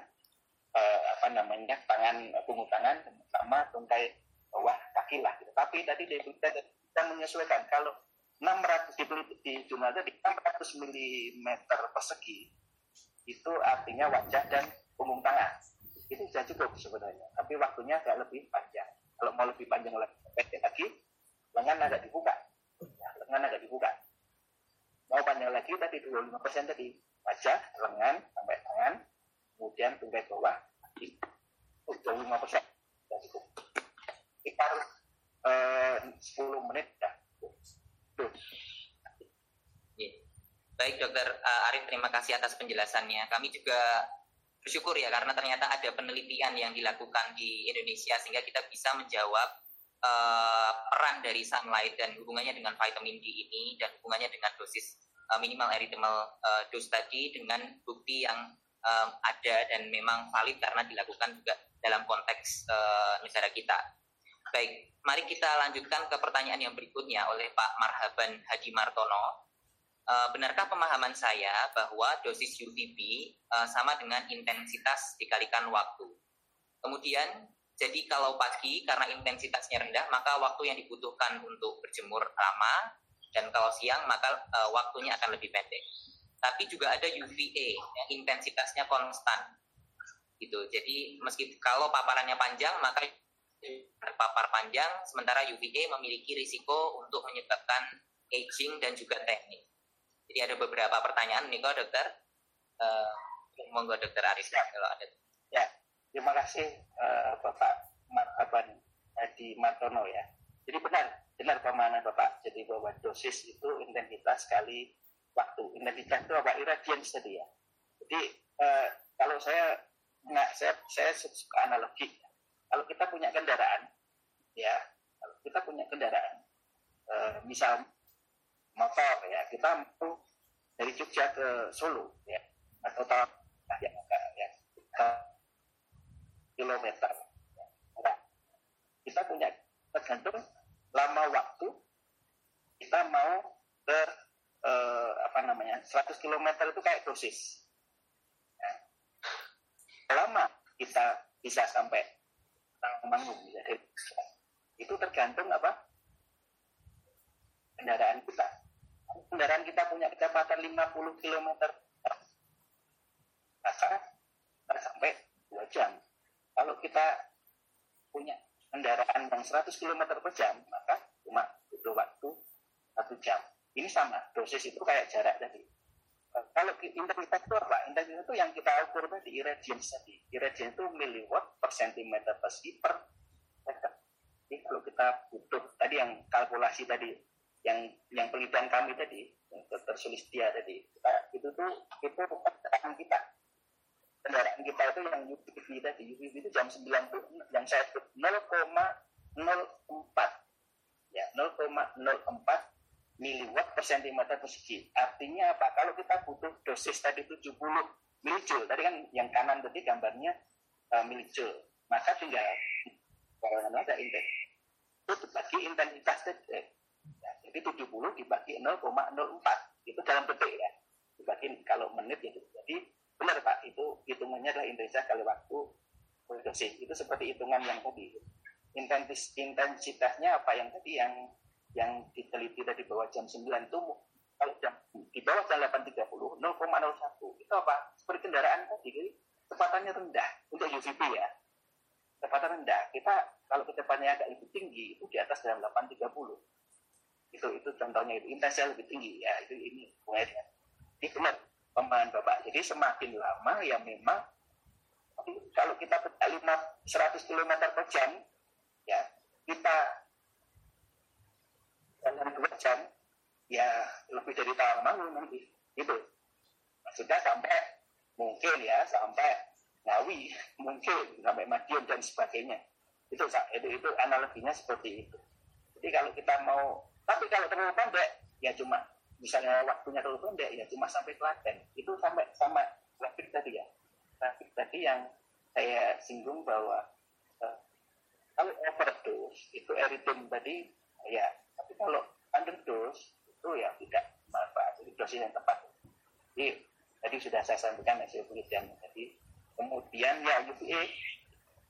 uh, 0.72 1.00
apa 1.18 1.26
namanya, 1.34 1.76
tangan, 1.84 2.30
punggung 2.46 2.70
tangan, 2.70 2.96
sama 3.34 3.66
tungkai 3.74 4.14
bawah 4.54 4.78
kaki 4.94 5.20
lah. 5.20 5.34
Gitu. 5.42 5.50
Tapi 5.52 5.82
tadi 5.82 6.02
di 6.06 6.16
penelitian 6.22 6.54
kita 6.62 7.02
menyesuaikan 7.10 7.62
kalau 7.68 7.92
600 8.38 8.94
di, 8.94 9.04
di 9.42 9.52
jumlah 9.66 9.90
tadi 9.90 10.14
600 10.22 10.78
mm 10.78 11.48
persegi 11.90 12.46
itu 13.26 13.52
artinya 13.66 14.06
wajah 14.08 14.44
dan 14.46 14.64
punggung 14.94 15.18
tangan 15.20 15.58
itu 16.08 16.22
sudah 16.30 16.46
cukup 16.46 16.70
sebenarnya 16.78 17.26
tapi 17.34 17.58
waktunya 17.58 17.98
agak 18.00 18.24
lebih 18.24 18.46
panjang 18.48 18.88
kalau 19.18 19.34
mau 19.34 19.46
lebih 19.50 19.66
panjang 19.66 19.94
lagi 19.98 20.14
pendek 20.38 20.62
lagi 20.62 20.86
lengan 21.58 21.78
agak 21.90 22.00
dibuka. 22.06 22.34
Ya, 22.78 23.08
lengan 23.26 23.50
agak 23.50 23.60
dibuka. 23.66 23.90
Mau 25.10 25.22
panjang 25.26 25.50
lagi 25.50 25.72
tadi 25.74 25.98
25 26.06 26.38
persen 26.38 26.64
tadi 26.70 26.94
wajah 27.26 27.58
lengan 27.82 28.14
sampai 28.32 28.56
tangan 28.62 28.92
kemudian 29.58 29.92
tungkai 29.98 30.22
bawah 30.30 30.54
itu 31.02 31.18
25 31.90 32.42
persen. 32.42 32.62
Sudah 33.04 33.18
cukup. 33.26 33.44
Sekitar 34.38 34.72
eh, 35.44 35.96
10 36.14 36.68
menit 36.70 36.86
dah 37.02 37.14
Baik 40.78 40.94
dokter 41.02 41.26
uh, 41.26 41.68
Arif, 41.74 41.90
terima 41.90 42.06
kasih 42.06 42.38
atas 42.38 42.54
penjelasannya. 42.54 43.26
Kami 43.26 43.50
juga 43.50 44.06
bersyukur 44.68 44.92
ya 45.00 45.08
karena 45.08 45.32
ternyata 45.32 45.64
ada 45.64 45.88
penelitian 45.96 46.52
yang 46.52 46.76
dilakukan 46.76 47.32
di 47.32 47.72
Indonesia 47.72 48.20
sehingga 48.20 48.44
kita 48.44 48.60
bisa 48.68 48.92
menjawab 49.00 49.48
uh, 50.04 50.72
peran 50.92 51.24
dari 51.24 51.40
sunlight 51.40 51.96
dan 51.96 52.12
hubungannya 52.20 52.52
dengan 52.52 52.76
vitamin 52.76 53.16
D 53.16 53.24
ini 53.24 53.80
dan 53.80 53.88
hubungannya 53.96 54.28
dengan 54.28 54.52
dosis 54.60 55.00
uh, 55.32 55.40
minimal 55.40 55.72
erythemal 55.72 56.28
uh, 56.44 56.62
dose 56.68 56.92
tadi 56.92 57.32
dengan 57.32 57.64
bukti 57.88 58.28
yang 58.28 58.52
um, 58.84 59.08
ada 59.24 59.56
dan 59.72 59.88
memang 59.88 60.28
valid 60.28 60.60
karena 60.60 60.84
dilakukan 60.84 61.40
juga 61.40 61.56
dalam 61.80 62.04
konteks 62.04 62.68
uh, 62.68 63.24
negara 63.24 63.48
kita. 63.48 63.78
Baik, 64.52 65.00
mari 65.00 65.24
kita 65.24 65.48
lanjutkan 65.64 66.12
ke 66.12 66.16
pertanyaan 66.20 66.60
yang 66.60 66.74
berikutnya 66.76 67.24
oleh 67.32 67.48
Pak 67.56 67.70
Marhaban 67.80 68.36
Hadi 68.52 68.68
Martono. 68.76 69.47
Uh, 70.08 70.32
benarkah 70.32 70.64
pemahaman 70.64 71.12
saya 71.12 71.52
bahwa 71.76 72.08
dosis 72.24 72.56
UVB 72.64 72.96
uh, 73.52 73.68
sama 73.68 73.92
dengan 74.00 74.24
intensitas 74.32 75.20
dikalikan 75.20 75.68
waktu? 75.68 76.08
Kemudian, 76.80 77.44
jadi 77.76 78.08
kalau 78.08 78.40
pagi 78.40 78.88
karena 78.88 79.04
intensitasnya 79.12 79.84
rendah, 79.84 80.08
maka 80.08 80.40
waktu 80.40 80.72
yang 80.72 80.80
dibutuhkan 80.80 81.44
untuk 81.44 81.84
berjemur 81.84 82.24
lama, 82.24 82.74
dan 83.36 83.52
kalau 83.52 83.68
siang 83.68 84.08
maka 84.08 84.48
uh, 84.48 84.72
waktunya 84.72 85.12
akan 85.20 85.36
lebih 85.36 85.52
pendek. 85.52 85.84
Tapi 86.40 86.64
juga 86.70 86.94
ada 86.94 87.04
UVA 87.04 87.68
yang 87.76 88.08
intensitasnya 88.22 88.88
konstan 88.88 89.58
gitu. 90.38 90.64
Jadi 90.70 91.18
meski 91.20 91.50
kalau 91.58 91.90
paparannya 91.90 92.38
panjang 92.38 92.78
maka 92.78 93.04
terpapar 93.98 94.46
panjang, 94.54 95.02
sementara 95.04 95.42
UVA 95.50 95.90
memiliki 95.98 96.38
risiko 96.38 97.02
untuk 97.02 97.26
menyebabkan 97.26 97.98
aging 98.30 98.78
dan 98.78 98.94
juga 98.94 99.18
teknik. 99.26 99.66
Jadi 100.28 100.38
ada 100.44 100.54
beberapa 100.60 100.96
pertanyaan 101.00 101.48
nih 101.48 101.58
kok 101.60 101.76
dokter. 101.76 102.06
Uh, 102.78 103.12
monggo 103.74 103.98
dokter 103.98 104.22
Arif 104.22 104.46
ya. 104.48 104.62
kalau 104.70 104.88
ada. 104.92 105.06
Ya, 105.50 105.64
terima 106.14 106.30
kasih 106.38 106.68
uh, 107.00 107.32
Bapak 107.42 107.74
Marhaban 108.12 108.78
Hadi 109.18 109.58
Martono 109.58 110.06
ya. 110.06 110.24
Jadi 110.68 110.78
benar, 110.78 111.06
benar 111.34 111.56
pemahaman 111.64 112.04
Bapak. 112.04 112.44
Jadi 112.46 112.68
bahwa 112.68 112.94
dosis 113.02 113.50
itu 113.50 113.68
intensitas 113.82 114.46
kali 114.46 114.94
waktu. 115.34 115.64
Intensitas 115.74 116.22
itu 116.22 116.34
apa? 116.36 116.54
Irradiance 116.60 117.18
tadi 117.18 117.34
ya. 117.34 117.46
Jadi 117.98 118.20
uh, 118.62 118.88
kalau 119.18 119.36
saya 119.42 119.74
nggak 120.28 120.50
saya 120.54 120.72
saya 120.90 121.10
suka 121.14 121.58
analogi 121.68 122.10
kalau 122.68 122.84
kita 122.84 123.04
punya 123.08 123.32
kendaraan 123.32 123.88
ya 124.52 124.76
kalau 125.18 125.34
kita 125.40 125.58
punya 125.64 125.84
kendaraan 125.88 126.36
e, 127.08 127.14
misal 127.48 127.80
motor 128.78 129.16
ya. 129.26 129.42
Kita 129.50 129.82
mau 130.00 130.14
dari 130.78 130.94
Jogja 130.94 131.26
ke 131.34 131.74
Solo 131.74 132.22
ya. 132.24 132.38
Atau 132.86 133.02
tahun 133.04 133.28
ya, 133.82 133.90
ya, 134.38 134.48
kilometer 136.54 137.12
ya. 137.58 137.66
Nah, 138.02 138.16
kita 139.02 139.20
punya 139.26 139.50
tergantung 139.90 140.38
lama 140.94 141.22
waktu 141.34 141.68
kita 142.78 143.10
mau 143.10 143.42
ke 143.82 144.00
e, 144.62 144.72
apa 145.26 145.38
namanya 145.42 145.82
100 145.82 146.14
km 146.22 146.46
itu 146.46 146.82
kayak 146.82 147.02
dosis. 147.02 147.66
Lama 150.08 150.48
kita 150.80 151.20
bisa 151.42 151.66
sampai 151.68 152.00
manggung 153.04 153.38
jadi 153.50 153.76
itu 154.78 154.94
tergantung 154.94 155.50
apa? 155.50 155.74
Kendaraan 157.78 158.22
kita 158.26 158.46
kendaraan 159.28 159.64
kita 159.64 159.82
punya 159.88 160.06
kecepatan 160.12 160.58
50 160.64 161.22
km 161.22 161.48
maka 163.58 164.78
sampai 164.78 165.10
dua 165.48 165.64
jam 165.72 165.90
kalau 166.52 166.74
kita 166.80 167.06
punya 168.12 168.36
kendaraan 168.72 169.28
yang 169.28 169.42
100 169.44 169.68
km 169.80 170.02
per 170.06 170.32
jam 170.36 170.54
maka 170.68 170.96
cuma 171.24 171.44
butuh 171.72 171.94
waktu 171.96 172.28
satu 172.96 173.14
jam 173.20 173.40
ini 173.76 173.88
sama 173.88 174.20
dosis 174.32 174.68
itu 174.68 174.80
kayak 174.84 175.08
jarak 175.08 175.36
tadi 175.40 175.64
kalau 176.54 176.72
intensitas 176.82 177.40
itu 177.42 177.54
apa? 177.56 177.76
Intensitas 177.90 178.22
itu 178.22 178.34
yang 178.36 178.50
kita 178.54 178.70
ukur 178.90 179.10
tadi 179.10 179.30
irradiance 179.40 179.94
tadi. 179.94 180.14
Irradiance 180.30 180.74
itu 180.76 180.84
miliwatt 180.94 181.58
per 181.58 181.70
centimeter 181.72 182.34
per 182.38 182.50
per 182.52 182.92
meter. 183.66 183.92
Jadi 184.48 184.56
kalau 184.64 184.80
kita 184.84 185.06
butuh 185.32 185.62
tadi 185.76 185.94
yang 185.98 186.10
kalkulasi 186.30 186.88
tadi, 186.88 187.12
yang 187.68 187.78
yang 188.16 188.26
penelitian 188.32 188.72
kami 188.72 188.96
tadi, 188.96 189.28
yang 189.52 189.60
dokter 189.68 189.92
Sulistia 190.00 190.48
tadi, 190.56 190.80
kita, 190.88 191.12
itu 191.36 191.48
tuh 191.52 191.70
itu 192.00 192.22
kendaraan 192.24 192.92
kita. 192.96 193.18
Kendaraan 194.24 194.60
kita 194.64 194.82
itu 194.88 195.00
yang 195.04 195.22
UVB 195.28 195.68
tadi, 195.84 196.02
UVB 196.16 196.34
itu 196.40 196.50
jam 196.50 196.64
9 196.64 197.12
tuh 197.12 197.22
yang 197.52 197.64
saya 197.68 197.84
0,04 197.92 198.16
ya 201.12 201.24
0,04 201.36 202.00
miliwatt 203.18 203.68
per 203.74 203.84
centimeter 203.84 204.36
persegi. 204.38 204.88
Artinya 204.94 205.52
apa? 205.52 205.74
Kalau 205.74 205.92
kita 205.98 206.14
butuh 206.24 206.52
dosis 206.62 206.98
tadi 207.02 207.26
70 207.26 207.58
milijoule, 208.22 208.66
tadi 208.66 208.82
kan 208.82 208.94
yang 209.14 209.28
kanan 209.30 209.62
tadi 209.62 209.82
gambarnya 209.82 210.32
uh, 210.94 211.04
milijoule, 211.06 211.68
maka 211.90 212.14
tinggal 212.18 212.46
kalau 213.38 213.58
ada 213.70 213.94
intensitas 213.98 214.48
itu 215.08 215.14
dibagi 215.24 215.58
intensitas 215.64 216.18
detik. 216.26 216.64
Ya, 217.24 217.32
jadi 217.58 217.90
70 217.90 217.90
dibagi 218.22 218.54
0,04 218.62 219.90
itu 219.90 220.00
dalam 220.06 220.22
detik 220.30 220.54
ya. 220.54 220.70
Dibagi 221.18 221.58
kalau 221.66 221.90
menit 221.98 222.22
ya. 222.22 222.30
Jadi 222.30 222.86
benar 223.18 223.34
Pak, 223.42 223.66
itu 223.66 223.98
hitungannya 224.06 224.54
adalah 224.54 224.62
intensitas 224.62 225.10
kali 225.10 225.26
waktu 225.26 225.58
dosis. 226.46 226.78
Itu 226.78 226.94
seperti 226.94 227.34
hitungan 227.34 227.58
yang 227.66 227.82
tadi. 227.82 228.14
Intensitas 228.78 229.34
intensitasnya 229.34 230.38
apa 230.38 230.54
yang 230.54 230.70
tadi 230.70 231.02
yang 231.02 231.12
yang 231.74 232.06
diteliti 232.14 232.62
tadi 232.62 232.86
bahwa 232.86 233.10
jam 233.10 233.26
9 233.26 233.42
itu 233.42 233.78
kalau 234.38 234.54
jam 234.62 234.70
di 235.10 235.18
bawah 235.26 235.42
jam 235.50 235.58
8.30 235.58 235.98
0,01 236.14 237.42
itu 237.42 237.52
apa 237.58 237.74
seperti 237.98 238.30
kendaraan 238.30 238.70
tadi 238.70 238.88
jadi 238.94 239.10
rendah 239.98 240.28
untuk 240.48 240.70
UVP 240.70 241.00
ya 241.12 241.28
kecepatan 242.18 242.62
rendah 242.62 242.82
kita 242.94 243.14
kalau 243.50 243.66
kecepatannya 243.68 244.10
agak 244.16 244.28
lebih 244.32 244.48
tinggi 244.48 244.96
itu 244.96 245.04
di 245.10 245.18
atas 245.20 245.44
jam 245.44 245.60
8.30 245.60 246.08
itu 247.32 247.48
itu 247.54 247.70
contohnya 247.76 248.16
itu. 248.16 248.26
Intensitas 248.32 248.72
lebih 248.72 248.86
tinggi. 248.88 249.22
Ya 249.22 249.32
itu 249.44 249.54
ini 249.54 249.88
pengairnya 250.04 250.42
ini 250.98 251.08
benar 251.14 251.34
pemahaman 251.74 252.10
bapak. 252.10 252.42
Jadi 252.50 252.60
semakin 252.62 253.10
lama 253.14 253.54
ya 253.62 253.78
memang 253.82 254.18
kalau 255.54 255.74
kita 255.78 255.98
5 255.98 256.42
100 256.42 257.28
km 257.28 257.52
per 257.58 257.84
jam 257.90 258.10
ya 258.86 259.00
kita 259.46 259.76
dalam 262.02 262.30
dua 262.32 262.50
jam 262.56 262.78
ya 263.50 263.66
lebih 264.10 264.34
dari 264.34 264.52
tahun 264.54 264.84
lalu 264.84 265.06
nanti. 265.14 265.40
Itu 265.78 265.94
maksudnya 266.82 267.18
sampai 267.22 267.58
mungkin 268.18 268.56
ya 268.62 268.82
sampai 268.88 269.48
Ngawi 269.86 270.34
mungkin 270.66 271.22
sampai 271.22 271.44
Madiun 271.46 271.84
dan 271.86 272.00
sebagainya. 272.02 272.58
Itu 273.08 273.24
itu 273.54 273.66
itu 273.70 273.88
analoginya 274.02 274.52
seperti 274.52 275.06
itu. 275.06 275.18
Jadi 275.78 275.88
kalau 275.94 276.10
kita 276.12 276.34
mau 276.42 276.90
tapi 277.08 277.24
kalau 277.32 277.48
terlalu 277.48 277.72
pendek 277.72 278.08
ya 278.44 278.52
cuma 278.52 278.76
misalnya 279.16 279.64
waktunya 279.64 280.04
terlalu 280.04 280.20
pendek 280.28 280.50
ya 280.52 280.64
cuma 280.68 280.84
sampai 280.84 281.16
Klaten 281.16 281.56
itu 281.72 281.90
sampai 281.96 282.28
sama 282.36 282.60
traffic 283.00 283.32
tadi 283.32 283.56
ya 283.56 283.64
traffic 284.20 284.52
tadi 284.52 284.84
yang 284.84 285.08
saya 285.56 285.96
singgung 286.04 286.44
bahwa 286.44 286.84
uh, 287.40 287.56
kalau 288.36 288.52
overdose 288.68 289.48
itu 289.56 289.72
eritin 289.72 290.28
tadi 290.28 290.68
ya 291.08 291.24
tapi 291.56 291.72
kalau 291.80 292.04
underdose 292.36 293.18
itu 293.26 293.48
ya 293.56 293.70
tidak 293.78 294.04
manfaat. 294.30 294.72
Jadi 294.82 294.90
dosis 294.98 295.20
yang 295.22 295.32
tepat. 295.32 295.56
Jadi 296.34 296.46
tadi 297.00 297.16
sudah 297.22 297.40
saya 297.46 297.58
sampaikan 297.58 298.02
hasil 298.02 298.26
penelitian. 298.26 298.66
Jadi 298.82 299.14
kemudian 299.58 300.14
ya 300.22 300.36
UVA, 300.46 300.82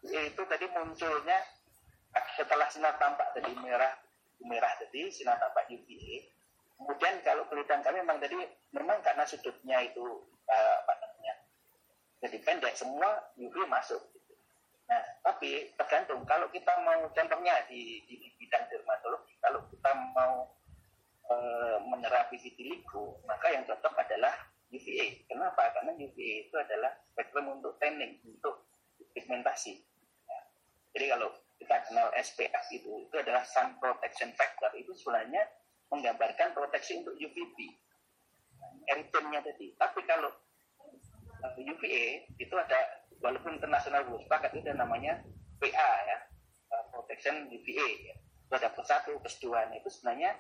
UVA 0.04 0.20
itu 0.28 0.42
tadi 0.44 0.66
munculnya 0.72 1.38
setelah 2.34 2.66
sinar 2.72 2.96
tampak 2.96 3.36
tadi 3.36 3.52
merah 3.60 3.92
merah 4.44 4.70
tadi 4.78 5.10
sinar 5.10 5.40
tampak 5.40 5.70
UVA. 5.70 6.16
Kemudian 6.78 7.14
kalau 7.26 7.42
penelitian 7.50 7.82
kami 7.82 8.02
memang 8.02 8.18
tadi 8.22 8.38
memang 8.70 9.02
karena 9.02 9.26
sudutnya 9.26 9.82
itu 9.82 10.04
uh, 10.46 10.74
apa 10.86 10.92
namanya 11.02 11.34
jadi 12.22 12.38
pendek 12.42 12.74
semua 12.78 13.18
UV 13.34 13.66
masuk 13.66 13.98
Nah, 14.88 15.04
tapi 15.20 15.68
tergantung 15.76 16.24
kalau 16.24 16.48
kita 16.48 16.72
mau 16.80 17.04
contohnya 17.12 17.60
di, 17.68 18.00
di, 18.08 18.32
bidang 18.40 18.64
dermatologi, 18.72 19.36
kalau 19.36 19.60
kita 19.68 19.92
mau 20.16 20.48
e, 21.28 21.36
menerapi 21.84 22.40
vitiligo, 22.40 23.20
maka 23.28 23.52
yang 23.52 23.68
cocok 23.68 23.92
adalah 24.00 24.32
UVA. 24.72 25.28
Kenapa? 25.28 25.76
Karena 25.76 25.92
UVA 25.92 26.48
itu 26.48 26.56
adalah 26.56 26.96
spektrum 27.12 27.60
untuk 27.60 27.76
tanning, 27.76 28.16
untuk 28.24 28.64
pigmentasi. 29.12 29.76
Ya. 30.24 30.40
Jadi 30.96 31.06
kalau 31.12 31.36
kita 31.58 31.76
kenal 31.90 32.08
SPF 32.14 32.64
itu, 32.70 33.06
itu 33.06 33.14
adalah 33.18 33.42
sun 33.42 33.74
protection 33.82 34.30
factor. 34.38 34.70
Itu 34.78 34.94
sebenarnya 34.94 35.42
menggambarkan 35.90 36.54
proteksi 36.54 37.02
untuk 37.02 37.18
UVB. 37.18 37.56
Eritinnya 38.88 39.42
tadi. 39.42 39.74
Tapi 39.74 40.00
kalau 40.06 40.30
UVA 41.58 42.26
itu 42.38 42.54
ada 42.54 42.78
walaupun 43.22 43.58
internasional 43.58 44.06
belum 44.06 44.22
sepakat 44.26 44.50
itu 44.58 44.70
namanya 44.74 45.22
PA 45.58 45.92
ya 46.06 46.18
uh, 46.74 46.84
protection 46.90 47.50
UVA 47.50 47.88
ya. 48.10 48.14
itu 48.18 48.54
ada 48.54 48.70
plus 48.72 48.88
satu 48.88 49.18
plus 49.20 49.36
dua 49.42 49.66
nah, 49.68 49.76
itu 49.76 49.90
sebenarnya 49.90 50.34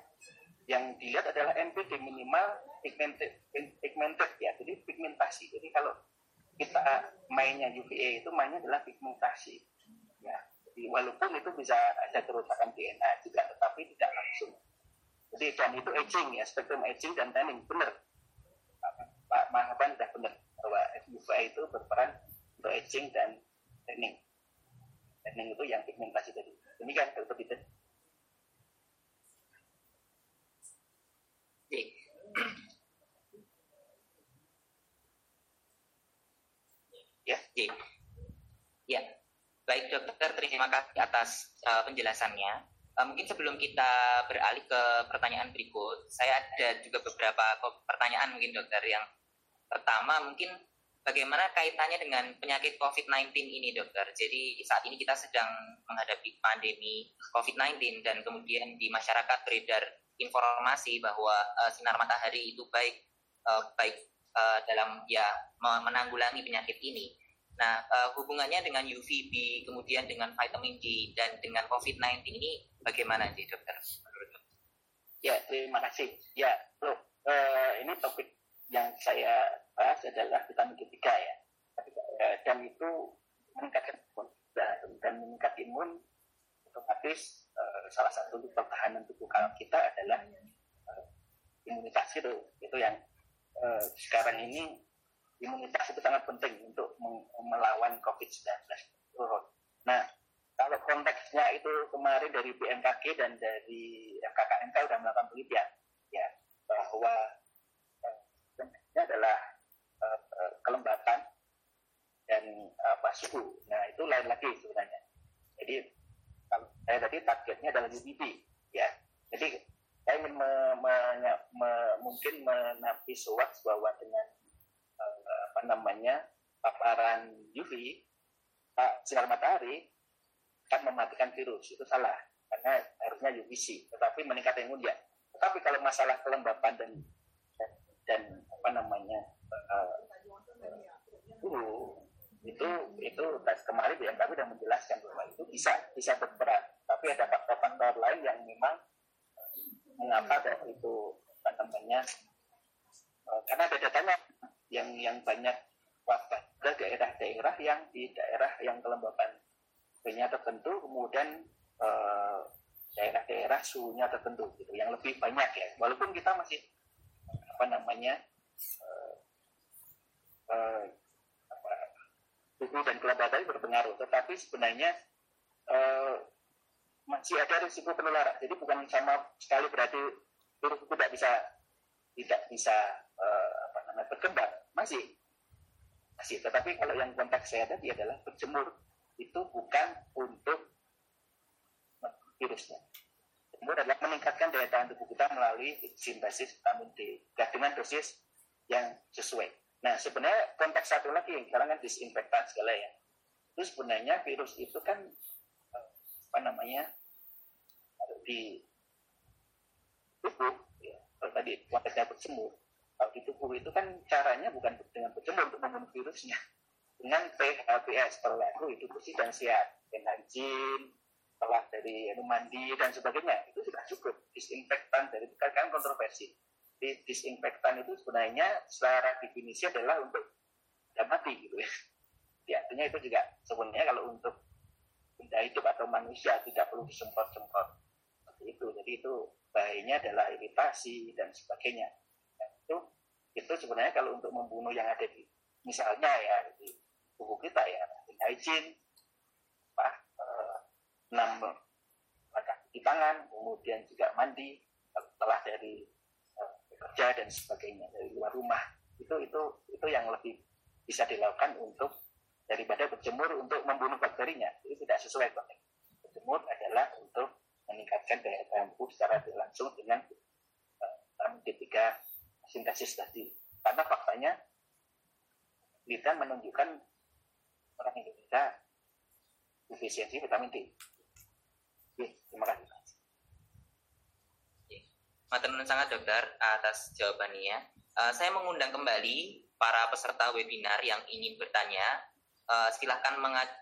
yang 0.68 0.94
dilihat 1.00 1.24
adalah 1.32 1.56
NPD 1.56 1.96
minimal 1.96 2.46
pigmented, 2.84 3.40
pigmented 3.80 4.30
ya 4.38 4.52
jadi 4.60 4.78
pigmentasi 4.84 5.48
jadi 5.50 5.68
kalau 5.74 5.94
kita 6.58 7.14
mainnya 7.30 7.70
UVA 7.70 8.22
itu 8.22 8.30
mainnya 8.34 8.58
adalah 8.62 8.82
pigmentasi 8.82 9.62
ya 10.22 10.38
jadi 10.78 10.94
walaupun 10.94 11.34
itu 11.34 11.50
bisa 11.58 11.74
ada 11.74 12.22
kerusakan 12.22 12.70
DNA 12.70 13.10
juga 13.26 13.42
tetapi 13.50 13.82
tidak 13.98 14.14
langsung. 14.14 14.54
Jadi 15.34 15.46
dan 15.58 15.74
itu 15.74 15.90
aging 15.90 16.38
ya 16.38 16.46
spektrum 16.46 16.86
aging 16.86 17.18
dan 17.18 17.34
tanning 17.34 17.66
benar. 17.66 17.90
Pak 19.26 19.50
Mahaban 19.50 19.98
sudah 19.98 20.06
benar 20.14 20.38
bahwa 20.38 20.82
UVA 21.10 21.50
itu 21.50 21.66
berperan 21.66 22.14
untuk 22.62 22.70
aging 22.70 23.10
dan 23.10 23.42
tanning. 23.90 24.22
Tanning 25.26 25.50
itu 25.50 25.66
yang 25.66 25.82
pigmentasi 25.82 26.30
tadi. 26.30 26.54
Demikian 26.78 27.10
dokter 27.18 27.34
Peter 27.34 27.58
Ya. 37.26 37.36
Ya. 37.58 37.66
Baik 39.68 39.92
dokter, 39.92 40.32
terima 40.32 40.64
kasih 40.72 40.96
atas 40.96 41.52
uh, 41.68 41.84
penjelasannya. 41.84 42.64
Uh, 42.96 43.04
mungkin 43.12 43.28
sebelum 43.28 43.60
kita 43.60 44.24
beralih 44.24 44.64
ke 44.64 44.82
pertanyaan 45.12 45.52
berikut, 45.52 46.08
saya 46.08 46.40
ada 46.40 46.80
juga 46.80 47.04
beberapa 47.04 47.60
pertanyaan 47.84 48.32
mungkin 48.32 48.56
dokter. 48.56 48.80
Yang 48.88 49.04
pertama 49.68 50.24
mungkin 50.24 50.56
bagaimana 51.04 51.52
kaitannya 51.52 52.00
dengan 52.00 52.32
penyakit 52.40 52.80
COVID-19 52.80 53.36
ini 53.36 53.76
dokter? 53.76 54.08
Jadi 54.16 54.56
saat 54.64 54.88
ini 54.88 54.96
kita 54.96 55.12
sedang 55.12 55.52
menghadapi 55.84 56.40
pandemi 56.40 57.12
COVID-19 57.36 58.00
dan 58.00 58.24
kemudian 58.24 58.72
di 58.80 58.88
masyarakat 58.88 59.44
beredar 59.44 59.84
informasi 60.16 60.96
bahwa 61.04 61.44
uh, 61.60 61.68
sinar 61.76 62.00
matahari 62.00 62.56
itu 62.56 62.64
baik 62.72 63.04
uh, 63.44 63.68
baik 63.76 64.00
uh, 64.32 64.64
dalam 64.64 65.04
ya 65.12 65.28
menanggulangi 65.60 66.40
penyakit 66.40 66.80
ini. 66.80 67.27
Nah, 67.58 67.82
uh, 67.90 68.08
hubungannya 68.14 68.62
dengan 68.62 68.86
UVB, 68.86 69.66
kemudian 69.66 70.06
dengan 70.06 70.30
vitamin 70.30 70.78
D, 70.78 71.10
dan 71.18 71.34
dengan 71.42 71.66
COVID-19 71.66 72.22
ini 72.30 72.62
bagaimana 72.86 73.26
sih 73.34 73.50
dokter? 73.50 73.74
Menurut 74.06 74.28
Ya, 75.18 75.34
terima 75.50 75.82
kasih. 75.82 76.14
Ya, 76.38 76.54
bro, 76.78 76.94
uh, 76.94 77.72
ini 77.82 77.90
topik 77.98 78.30
yang 78.70 78.86
saya 79.02 79.42
bahas 79.74 79.98
adalah 80.06 80.38
vitamin 80.46 80.78
D3 80.78 80.96
ya. 81.02 81.34
Uh, 81.82 82.34
dan 82.46 82.62
itu 82.62 82.88
meningkatkan 83.58 83.98
imun. 83.98 84.26
Dan 85.02 85.14
meningkat 85.18 85.54
imun 85.58 85.98
otomatis 86.70 87.50
uh, 87.58 87.86
salah 87.90 88.10
satu 88.14 88.38
pertahanan 88.54 89.02
tubuh 89.10 89.26
kita 89.58 89.78
adalah 89.78 90.22
uh, 90.94 91.04
imunitas 91.66 92.14
itu. 92.14 92.34
Itu 92.62 92.78
yang 92.78 92.94
uh, 93.58 93.82
sekarang 93.98 94.46
ini 94.46 94.78
imunitas 95.38 95.84
itu 95.94 96.00
sangat 96.02 96.22
penting 96.26 96.54
untuk 96.66 96.98
melawan 97.38 97.94
COVID-19 98.02 98.48
Nah, 99.88 100.02
kalau 100.58 100.78
konteksnya 100.84 101.44
itu 101.56 101.70
kemarin 101.88 102.28
dari 102.28 102.52
BMKG 102.52 103.04
dan 103.16 103.38
dari 103.40 104.18
FKKNK 104.20 104.76
sudah 104.84 104.98
melakukan 105.00 105.26
penelitian, 105.32 105.68
ya 106.12 106.26
bahwa 106.68 107.14
konteksnya 108.58 109.02
adalah 109.08 109.36
uh, 110.04 110.52
kelembapan 110.66 111.18
dan 112.28 112.44
apa 112.98 113.08
suhu. 113.16 113.56
Nah, 113.72 113.82
itu 113.88 114.02
lain 114.04 114.28
lagi 114.28 114.50
sebenarnya. 114.60 115.00
Jadi 115.62 115.74
kalau 116.52 116.68
saya 116.84 116.98
tadi 117.00 117.16
targetnya 117.24 117.68
adalah 117.72 117.88
UVB, 117.88 118.20
ya. 118.76 118.88
Jadi 119.32 119.56
saya 120.04 120.24
ingin 120.24 120.36
me, 120.36 120.50
me, 120.80 120.94
me, 121.56 121.70
mungkin 122.00 122.34
menapis 122.44 123.28
bahwa 123.64 123.92
dengan 124.00 124.26
apa 125.58 125.74
namanya 125.74 126.22
paparan 126.62 127.34
UV 127.50 127.98
sinar 129.02 129.26
matahari 129.26 129.90
akan 130.70 130.94
mematikan 130.94 131.34
virus 131.34 131.74
itu 131.74 131.82
salah. 131.82 132.14
Karena 132.46 132.78
harusnya 133.02 133.42
UVC 133.42 133.90
tetapi 133.90 134.22
meningkatkan 134.22 134.70
ya 134.78 134.94
tetapi 135.34 135.58
kalau 135.60 135.82
masalah 135.82 136.16
kelembapan 136.22 136.74
dan 136.78 136.90
dan, 138.08 138.22
apa 138.48 138.68
namanya 138.72 139.20
uh, 139.68 139.98
itu 142.40 142.70
itu 143.04 143.24
kemarin 143.68 143.96
BMKG 144.00 144.32
sudah 144.32 144.48
menjelaskan 144.48 144.98
bahwa 145.04 145.22
itu 145.28 145.42
bisa 145.52 145.76
bisa 145.92 146.16
berperan 146.16 146.62
tapi 146.88 147.12
ada 147.12 147.28
faktor-faktor 147.28 148.00
lain 148.00 148.24
yang 148.24 148.38
memang 148.48 148.80
mengapa 150.00 150.40
itu 150.64 150.94
apa 151.44 151.50
namanya 151.60 152.00
uh, 153.28 153.40
karena 153.44 153.62
ada 153.68 153.76
datanya 153.76 154.14
yang 154.68 154.88
yang 154.96 155.16
banyak 155.24 155.56
ke 156.58 156.70
daerah-daerah 156.80 157.54
yang 157.60 157.80
di 157.92 158.08
daerah 158.16 158.48
yang 158.64 158.80
kelembapan 158.80 159.36
suhunya 160.00 160.24
tertentu 160.32 160.72
kemudian 160.80 161.44
daerah 161.78 162.40
daerah-daerah 162.98 163.60
suhunya 163.62 164.10
tertentu 164.10 164.50
gitu 164.58 164.74
yang 164.74 164.90
lebih 164.90 165.14
banyak 165.22 165.50
ya. 165.54 165.68
Walaupun 165.78 166.10
kita 166.10 166.34
masih 166.34 166.58
apa 167.28 167.64
namanya 167.70 168.18
uh, 168.82 169.14
uh, 170.50 170.82
apa, 171.46 171.70
suhu 172.58 172.82
dan 172.82 172.98
kelembapan 172.98 173.46
berpengaruh. 173.46 173.94
Tetapi 174.02 174.34
sebenarnya 174.34 174.90
uh, 175.70 176.26
masih 177.06 177.38
ada 177.38 177.62
risiko 177.62 177.94
penularan. 177.94 178.34
Jadi 178.42 178.54
bukan 178.58 178.82
sama 178.90 179.14
sekali 179.38 179.70
berarti 179.70 180.00
virus 180.58 180.82
tidak 180.90 181.10
bisa 181.14 181.30
tidak 182.18 182.40
bisa 182.50 182.74
apa 183.18 183.67
namanya 183.88 184.08
berkembang 184.12 184.52
masih. 184.76 185.16
Masih 186.18 186.42
tetapi 186.42 186.76
kalau 186.76 186.94
yang 186.98 187.14
konteks 187.14 187.54
saya 187.54 187.66
tadi 187.70 187.94
adalah 187.94 188.18
berjemur 188.26 188.74
itu 189.18 189.40
bukan 189.50 189.88
untuk 190.18 190.74
virusnya. 192.38 192.78
Berjemur 193.50 193.74
adalah 193.74 193.98
meningkatkan 194.02 194.50
daya 194.54 194.68
tahan 194.70 194.90
tubuh 194.94 195.06
kita 195.10 195.26
melalui 195.34 195.78
sintesis 195.98 196.58
vitamin 196.58 196.90
D. 196.94 197.22
Dengan 197.34 197.74
dosis 197.74 198.18
yang 198.70 198.94
sesuai. 199.10 199.48
Nah 199.82 199.94
sebenarnya 199.98 200.58
konteks 200.58 200.90
satu 200.90 201.10
lagi 201.10 201.34
yang 201.34 201.46
sekarang 201.46 201.70
kan 201.70 201.80
disinfektan 201.82 202.44
segala 202.50 202.74
ya. 202.74 202.90
Itu 203.54 203.62
sebenarnya 203.74 204.22
virus 204.22 204.54
itu 204.58 204.78
kan 204.82 204.98
apa 206.28 206.38
namanya 206.44 206.86
di 208.28 208.60
tubuh 210.20 210.52
ya, 210.84 210.98
kalau 211.16 211.32
tadi 211.32 211.52
konteksnya 211.72 212.04
berjemur 212.04 212.52
kalau 212.98 213.14
di 213.14 213.22
tubuh 213.22 213.54
itu 213.54 213.70
kan 213.70 213.86
caranya 214.10 214.50
bukan 214.50 214.74
dengan 214.90 215.14
berjemur 215.14 215.46
untuk 215.46 215.62
membunuh 215.62 215.86
virusnya. 215.94 216.34
Dengan 216.98 217.30
PHPS 217.38 218.18
perilaku 218.18 218.74
hidup 218.74 218.90
bersih 218.90 219.14
dan 219.14 219.30
sehat 219.30 219.86
dengan 219.86 220.18
hygiene 220.18 220.98
setelah 221.30 221.62
dari 221.70 222.10
anu 222.10 222.26
mandi 222.26 222.74
dan 222.74 222.90
sebagainya. 222.90 223.54
Itu 223.54 223.62
sudah 223.62 223.86
cukup. 223.86 224.18
Disinfektan 224.34 225.14
dari 225.14 225.30
kan 225.38 225.70
kontroversi. 225.70 226.34
Di 226.74 226.98
disinfektan 227.06 227.86
itu 227.86 227.94
sebenarnya 228.02 228.66
secara 228.66 229.14
definisi 229.22 229.70
adalah 229.70 230.02
untuk 230.02 230.34
tidak 230.90 231.06
mati 231.06 231.38
gitu 231.38 231.54
ya. 231.54 231.70
Ya 232.50 232.56
artinya 232.66 232.90
itu 232.90 232.98
juga 233.06 233.22
sebenarnya 233.46 233.94
kalau 233.94 234.02
untuk 234.10 234.34
benda 235.14 235.38
hidup 235.46 235.62
atau 235.70 235.86
manusia 235.86 236.42
tidak 236.42 236.66
perlu 236.66 236.82
disemprot-semprot. 236.82 237.68
Seperti 238.18 238.44
itu. 238.58 238.66
Jadi 238.74 238.90
itu 238.90 239.12
bahayanya 239.54 240.02
adalah 240.02 240.26
iritasi 240.34 241.14
dan 241.14 241.30
sebagainya 241.30 241.86
itu 242.68 242.76
itu 243.32 243.52
sebenarnya 243.64 243.96
kalau 243.96 244.20
untuk 244.20 244.28
membunuh 244.28 244.68
yang 244.76 244.84
ada 244.84 245.08
di 245.08 245.24
misalnya 245.64 246.12
ya 246.20 246.36
di 246.60 246.68
tubuh 247.16 247.40
kita 247.40 247.64
ya 247.64 247.80
hygiene 248.28 248.76
apa 249.72 249.88
eh, 250.20 250.56
enam 251.16 251.40
di 252.68 252.80
tangan 252.84 253.24
kemudian 253.32 253.80
juga 253.88 254.12
mandi 254.14 254.60
setelah 254.92 255.40
dari 255.42 255.82
uh, 256.36 256.52
bekerja 256.68 257.16
dan 257.16 257.28
sebagainya 257.32 257.88
dari 257.90 258.12
luar 258.12 258.30
rumah 258.36 258.60
itu 259.00 259.14
itu 259.24 259.42
itu 259.72 259.86
yang 259.88 260.06
lebih 260.12 260.36
bisa 260.84 261.02
dilakukan 261.08 261.56
untuk 261.58 261.90
daripada 262.46 262.86
berjemur 262.86 263.28
untuk 263.40 263.64
membunuh 263.64 263.96
bakterinya 263.98 264.46
itu 264.62 264.78
tidak 264.84 265.00
sesuai 265.00 265.28
banget 265.32 265.58
berjemur 266.04 266.44
adalah 266.44 266.86
untuk 267.00 267.40
meningkatkan 267.66 268.20
daya 268.20 268.44
tahan 268.46 268.68
tubuh 268.76 268.88
secara 268.92 269.18
langsung 269.32 269.72
dengan 269.74 269.98
uh, 270.84 270.98
sintesis 272.48 272.96
tadi. 272.96 273.28
Karena 273.60 273.84
faktanya 273.84 274.32
kita 275.84 276.16
menunjukkan 276.16 276.68
orang 277.78 277.94
Indonesia 277.96 278.42
defisiensi 279.68 280.16
vitamin 280.18 280.48
D. 280.48 280.56
Oke, 281.94 282.06
terima 282.32 282.44
kasih. 282.48 282.66
Matur 285.28 285.52
sangat 285.68 285.92
dokter 285.92 286.24
atas 286.40 286.96
jawabannya. 286.96 287.68
Uh, 287.92 288.12
saya 288.16 288.32
mengundang 288.32 288.72
kembali 288.72 289.44
para 289.60 289.84
peserta 289.92 290.32
webinar 290.32 290.80
yang 290.80 291.04
ingin 291.12 291.36
bertanya. 291.36 292.08
Uh, 292.48 292.72
silahkan 292.72 293.12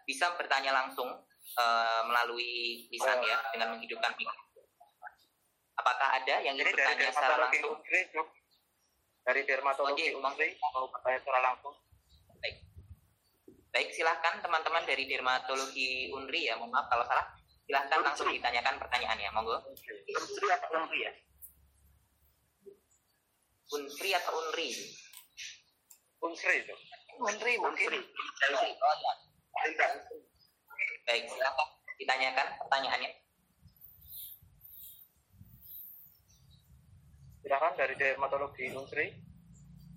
bisa 0.07 0.31
bertanya 0.39 0.71
langsung 0.71 1.11
uh, 1.59 2.03
melalui 2.07 2.87
lisan 2.87 3.19
oh. 3.19 3.27
ya 3.27 3.43
dengan 3.51 3.75
menghidupkan 3.75 4.15
mikrofon. 4.15 4.63
Apakah 5.75 6.23
ada 6.23 6.39
yang 6.39 6.55
ingin 6.55 6.71
bertanya 6.71 7.11
secara 7.11 7.51
langsung? 7.51 7.83
Dari 9.27 9.43
dermatologi 9.43 10.15
Unsri 10.15 10.55
mau 10.63 10.87
bertanya 10.87 11.19
secara 11.19 11.41
langsung. 11.43 11.75
Baik. 12.39 12.63
Baik, 13.75 13.89
silahkan 13.91 14.39
teman-teman 14.39 14.87
dari 14.87 15.11
dermatologi 15.11 16.15
UNRI 16.15 16.47
ya, 16.47 16.55
mohon 16.55 16.71
maaf 16.71 16.87
kalau 16.87 17.03
salah. 17.11 17.27
Silahkan 17.67 17.99
langsung 17.99 18.31
ditanyakan 18.31 18.79
pertanyaannya, 18.79 19.29
monggo. 19.35 19.59
Unri 20.15 20.47
atau 20.55 20.71
Unri 20.79 20.99
ya? 21.03 21.13
Unri 23.75 24.11
atau 24.15 24.33
Unri? 24.39 24.69
Unsri 26.23 26.63
itu. 26.63 26.75
Menteri 27.19 27.59
mungkin. 27.59 27.99
Unri, 27.99 28.71
oh 28.79 28.95
ya. 29.03 29.13
Baik, 31.11 31.27
silahkan 31.27 31.69
ditanyakan 31.99 32.47
pertanyaannya. 32.63 33.11
Silakan 37.47 37.79
dari 37.79 37.95
dermatologi 37.95 38.75
Unsri 38.75 39.07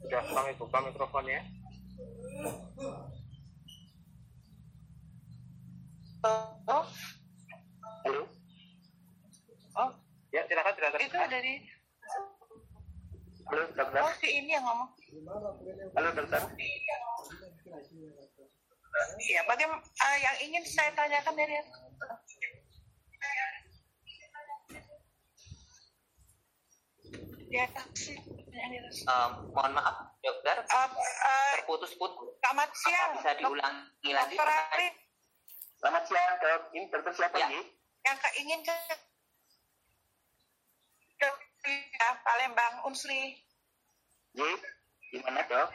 sudah 0.05 0.21
kami 0.21 0.53
buka 0.61 0.85
mikrofonnya 0.85 1.41
Oh, 6.69 6.85
Halo? 8.05 8.21
oh, 9.81 9.89
ya 10.29 10.45
silakan 10.45 10.73
tidak 10.77 11.01
itu 11.01 11.17
dari 11.25 11.53
Halo, 13.49 13.63
dokter? 13.73 14.01
oh 14.05 14.13
si 14.21 14.27
ini 14.29 14.53
yang 14.53 14.61
ngomong. 14.61 14.93
Halo, 15.97 16.09
dokter? 16.13 16.41
Iya, 19.25 19.41
bagaimana 19.49 19.81
yang 20.21 20.37
ingin 20.45 20.63
saya 20.69 20.91
tanyakan 20.93 21.33
dari 21.33 21.55
Ya. 27.49 27.65
Um, 29.09 29.31
mohon 29.51 29.73
maaf, 29.73 30.13
dokter, 30.21 30.53
Uh, 30.61 30.85
uh, 30.85 31.53
terputus-putus. 31.57 32.29
selamat 32.37 32.69
siang. 32.75 33.11
Bisa 33.17 33.31
diulangi 33.35 34.11
lagi 34.11 34.35
Dokter? 34.37 34.53
Arif, 34.69 34.95
Selamat 35.79 36.03
siang, 36.05 36.33
dok. 36.37 36.61
Ini 36.69 36.85
dokter 36.87 37.13
siapa 37.15 37.35
Ya. 37.35 37.47
nih? 37.49 37.65
yang 37.99 38.15
ke 38.15 38.29
ingin 38.37 38.59
ke 38.63 38.75
ke 41.19 41.27
ya, 41.67 42.09
Palembang 42.21 42.85
Unsri. 42.85 43.37
J, 44.31 44.39
gimana, 45.09 45.41
dok? 45.43 45.69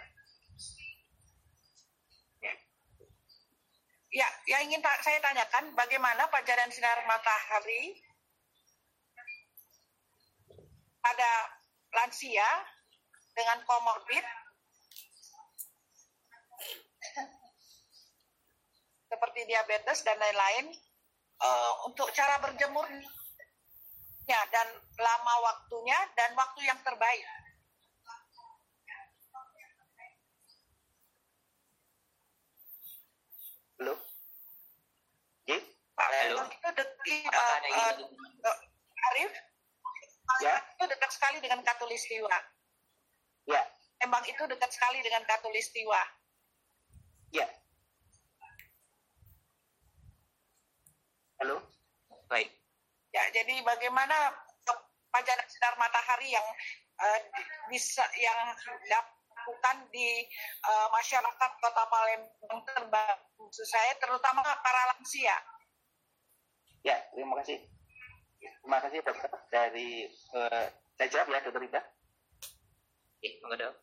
Ya, 4.15 4.29
yang 4.47 4.63
ingin 4.65 4.79
ta- 4.79 5.03
saya 5.03 5.19
tanyakan 5.19 5.75
bagaimana 5.75 6.31
pajaran 6.31 6.71
sinar 6.71 7.03
matahari 7.03 7.99
pada 11.03 11.31
lansia 11.95 12.49
dengan 13.35 13.59
komorbid 13.67 14.25
seperti 19.07 19.41
diabetes 19.47 20.03
dan 20.03 20.19
lain-lain 20.19 20.75
eh, 21.39 21.73
untuk 21.87 22.11
cara 22.11 22.43
berjemurnya 22.43 24.41
dan 24.51 24.69
lama 24.99 25.35
waktunya 25.45 25.99
dan 26.19 26.35
waktu 26.35 26.61
yang 26.67 26.81
terbaik. 26.83 27.27
Halo? 33.75 33.95
J? 35.45 35.51
Pak, 35.95 36.09
Halo. 36.09 36.43
itu 36.49 36.67
ada 36.71 36.85
yang 37.69 38.01
ingin 38.01 38.43
Arif, 39.13 39.33
Ya. 40.43 40.57
itu 40.77 40.85
dekat 40.89 41.11
sekali 41.13 41.39
dengan 41.41 41.61
Katulistiwa. 41.63 42.37
Ya, 43.45 43.61
Emang 44.01 44.25
itu 44.25 44.41
dekat 44.49 44.71
sekali 44.73 45.01
dengan 45.05 45.23
Katulistiwa. 45.29 46.01
ya. 47.35 47.49
Halo? 51.43 51.61
Baik, 52.31 52.49
Ya, 53.13 53.23
jadi 53.31 53.63
bagaimana 53.63 54.33
pajanan 55.13 55.47
sinar 55.47 55.75
matahari 55.79 56.35
yang 56.35 56.47
eh, 56.99 57.21
bisa 57.71 58.03
yang 58.19 58.39
dilakukan 58.83 59.77
di 59.95 60.27
eh, 60.43 60.89
masyarakat 60.91 61.51
Kota 61.63 61.85
Palembang 61.87 62.59
terbang 62.67 63.19
maksud 63.39 63.67
saya 63.71 63.95
terutama 64.03 64.43
para 64.43 64.83
lansia. 64.95 65.37
Ya, 66.83 66.99
terima 67.15 67.39
kasih. 67.45 67.74
Terima 68.61 68.79
kasih, 68.81 69.01
dokter. 69.05 69.31
Dari, 69.49 69.89
eh, 70.11 70.65
saya 70.99 71.09
jawab 71.11 71.29
ya, 71.33 71.39
dokter 71.45 71.63
Ida. 71.65 71.83
Oke, 73.25 73.29
monggo 73.41 73.57
dok. 73.57 73.75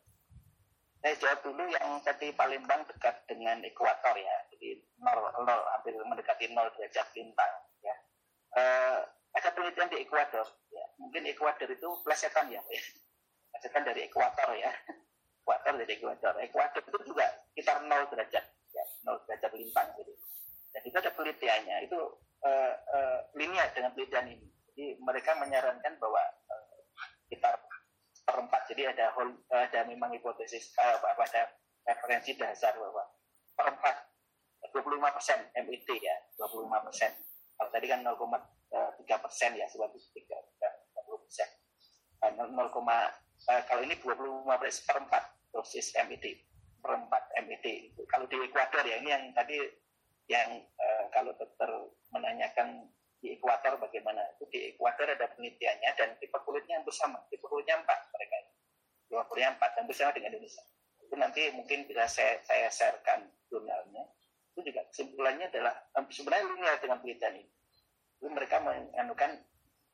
Saya 1.02 1.14
jawab 1.18 1.38
dulu 1.42 1.66
yang 1.66 1.98
tadi 2.06 2.30
Palembang 2.30 2.86
dekat 2.86 3.26
dengan 3.26 3.58
ekuator 3.66 4.14
ya, 4.14 4.36
jadi 4.54 4.78
nol, 5.02 5.34
nol 5.42 5.60
hampir 5.74 5.98
mendekati 5.98 6.54
nol 6.54 6.70
derajat 6.78 7.10
lintang 7.18 7.54
ya. 7.82 7.94
Eh, 8.54 8.98
ada 9.34 9.48
penelitian 9.50 9.90
di 9.90 9.98
Ekuador, 10.06 10.46
ya. 10.70 10.84
mungkin 11.02 11.26
Ekuador 11.26 11.66
itu 11.66 11.88
plesetan 12.06 12.52
ya, 12.54 12.62
ya. 12.70 12.82
plesetan 13.50 13.82
dari 13.82 14.06
ekuator 14.06 14.54
ya, 14.54 14.70
ekuator 15.42 15.74
dari 15.74 15.92
Ekuador. 15.98 16.38
Ekuador 16.38 16.82
itu 16.86 16.98
juga 17.02 17.26
sekitar 17.50 17.82
nol 17.82 18.06
derajat, 18.06 18.44
ya, 18.70 18.84
nol 19.02 19.18
derajat 19.26 19.50
lintang 19.58 19.88
gitu. 19.98 20.14
Dan 20.70 20.82
itu 20.86 20.96
ada 21.02 21.10
penelitiannya, 21.18 21.76
itu 21.82 21.98
eh, 22.46 22.72
eh, 22.78 23.18
linear 23.34 23.74
dengan 23.74 23.90
penelitian 23.96 24.38
ini. 24.38 24.48
Jadi 24.72 24.96
mereka 25.04 25.36
menyarankan 25.36 26.00
bahwa 26.00 26.22
eh, 26.24 26.64
sekitar 27.28 27.60
perempat. 28.24 28.62
Jadi 28.72 28.82
ada 28.88 29.12
whole, 29.12 29.36
ada 29.52 29.84
memang 29.84 30.16
hipotesis 30.16 30.72
apa, 30.80 31.12
ada 31.12 31.52
referensi 31.84 32.32
dasar 32.38 32.72
bahwa 32.78 33.04
perempat 33.52 33.96
25 34.72 35.16
persen 35.16 35.38
MIT 35.52 35.88
ya 36.00 36.16
25 36.40 36.86
persen. 36.88 37.12
Kalau 37.58 37.70
tadi 37.70 37.86
kan 37.90 38.00
0,3 38.00 39.24
persen 39.24 39.50
ya 39.58 39.66
sebagai 39.68 40.00
30 40.00 41.22
persen. 41.28 41.48
Eh, 42.24 42.32
0, 42.32 42.48
eh, 42.48 43.62
kalau 43.68 43.82
ini 43.84 43.94
25 44.00 44.56
persen 44.56 44.82
perempat 44.88 45.24
dosis 45.52 45.92
MIT 46.00 46.52
perempat 46.82 47.22
MIT. 47.38 47.94
Kalau 48.10 48.26
di 48.26 48.36
Ekuador 48.42 48.82
ya 48.82 48.98
ini 48.98 49.10
yang 49.14 49.24
tadi 49.36 49.58
yang 50.26 50.58
eh, 50.58 51.04
kalau 51.14 51.30
dokter 51.38 51.70
menanyakan 52.10 52.90
di 53.22 53.38
Ekuador 53.38 53.78
bagaimana? 53.78 54.20
Itu 54.34 54.50
di 54.50 54.74
Ekuador 54.74 55.14
ada 55.14 55.30
penelitiannya 55.30 55.90
dan 55.94 56.18
tipe 56.18 56.34
kulitnya 56.42 56.82
hampir 56.82 56.90
sama. 56.90 57.22
Tipe 57.30 57.46
kulitnya 57.46 57.78
empat 57.78 58.10
mereka 58.10 58.36
tipe 59.06 59.22
kulitnya 59.30 59.54
empat 59.54 59.70
dan 59.78 59.84
bersama 59.86 60.10
dengan 60.10 60.34
Indonesia. 60.34 60.64
Itu 60.98 61.14
nanti 61.14 61.42
mungkin 61.54 61.86
bisa 61.86 62.10
saya 62.10 62.42
saya 62.42 62.66
sharekan 62.66 63.30
jurnalnya. 63.46 64.02
Itu 64.52 64.66
juga 64.66 64.82
kesimpulannya 64.90 65.46
adalah 65.54 65.72
eh, 65.94 66.04
sebenarnya 66.10 66.44
linear 66.50 66.76
dengan 66.82 66.98
penelitian 66.98 67.38
ini 67.38 67.52
itu 68.22 68.30
mereka 68.30 68.62
menganukan 68.62 69.34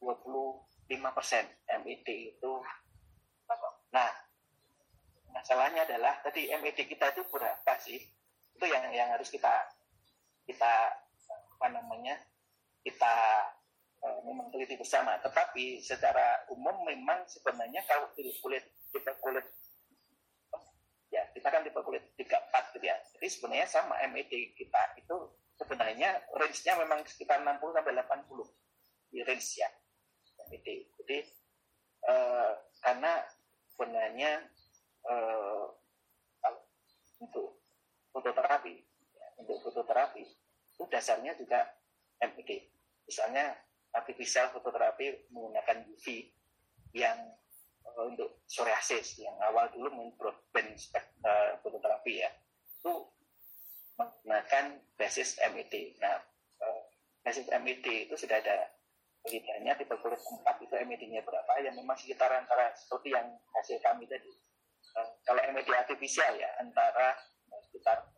25 0.04 1.16
persen 1.16 1.48
MIT 1.80 2.36
itu. 2.36 2.52
Nah 3.88 4.12
masalahnya 5.32 5.88
adalah 5.88 6.20
tadi 6.20 6.52
MIT 6.52 6.92
kita 6.92 7.08
itu 7.16 7.24
berapa 7.32 7.72
sih? 7.80 7.96
Itu 8.52 8.68
yang 8.68 8.84
yang 8.92 9.08
harus 9.16 9.32
kita 9.32 9.48
kita 10.44 10.72
apa 11.56 11.66
namanya 11.72 12.20
kita 12.82 13.14
eh, 14.04 14.18
memang 14.26 14.48
teliti 14.54 14.78
bersama. 14.78 15.18
Tetapi 15.22 15.82
secara 15.82 16.48
umum 16.52 16.86
memang 16.86 17.26
sebenarnya 17.26 17.82
kalau 17.86 18.10
tipe 18.14 18.32
kulit 18.42 18.64
tipe 18.90 19.12
kulit 19.20 19.46
ya 21.08 21.24
kita 21.32 21.48
kan 21.48 21.64
tipe 21.64 21.80
kulit 21.80 22.04
34 22.16 22.74
gitu 22.76 22.86
ya. 22.86 22.96
Jadi 23.16 23.26
sebenarnya 23.28 23.66
sama 23.68 23.96
MED 24.12 24.32
kita 24.54 24.82
itu 25.00 25.16
sebenarnya 25.58 26.22
range-nya 26.38 26.78
memang 26.78 27.02
sekitar 27.08 27.42
60 27.42 27.58
sampai 27.74 27.92
80 27.96 29.12
di 29.12 29.18
range 29.24 29.50
ya 29.58 29.68
MED. 30.52 30.68
Jadi 31.02 31.18
eh, 32.08 32.52
karena 32.78 33.12
sebenarnya 33.74 34.42
kalau 36.42 36.60
untuk 37.16 37.64
fototerapi 38.12 38.74
ya, 39.16 39.28
untuk 39.40 39.56
fototerapi 39.64 40.26
itu 40.78 40.84
dasarnya 40.90 41.32
juga 41.38 41.77
MED. 42.22 42.50
Misalnya 43.06 43.56
artificial 43.94 44.52
fototerapi 44.52 45.32
menggunakan 45.32 45.86
UV 45.88 46.28
yang 46.92 47.18
uh, 47.84 48.04
untuk 48.06 48.44
psoriasis 48.48 49.20
yang 49.22 49.34
awal 49.44 49.68
dulu 49.72 49.90
broadband 50.16 50.76
uh, 51.24 51.56
fototerapi 51.64 52.24
ya 52.24 52.30
itu 52.78 52.94
menggunakan 53.98 54.78
basis 54.94 55.40
MED. 55.50 55.98
Nah, 55.98 56.22
uh, 56.62 56.80
basis 57.24 57.48
MED 57.50 58.06
itu 58.08 58.14
sudah 58.14 58.38
ada 58.38 58.70
penelitiannya 59.22 59.72
tipe 59.76 59.94
kulit 59.98 60.20
4 60.22 60.64
itu 60.64 60.74
MED-nya 60.86 61.20
berapa 61.26 61.52
yang 61.60 61.74
memang 61.74 61.98
sekitar 61.98 62.30
antara 62.30 62.70
seperti 62.78 63.12
yang 63.12 63.26
hasil 63.58 63.82
kami 63.82 64.06
tadi. 64.06 64.30
Kalau 65.26 65.42
MED 65.52 65.68
artificial 65.74 66.32
ya 66.38 66.48
antara 66.62 67.18
sekitar 67.68 68.08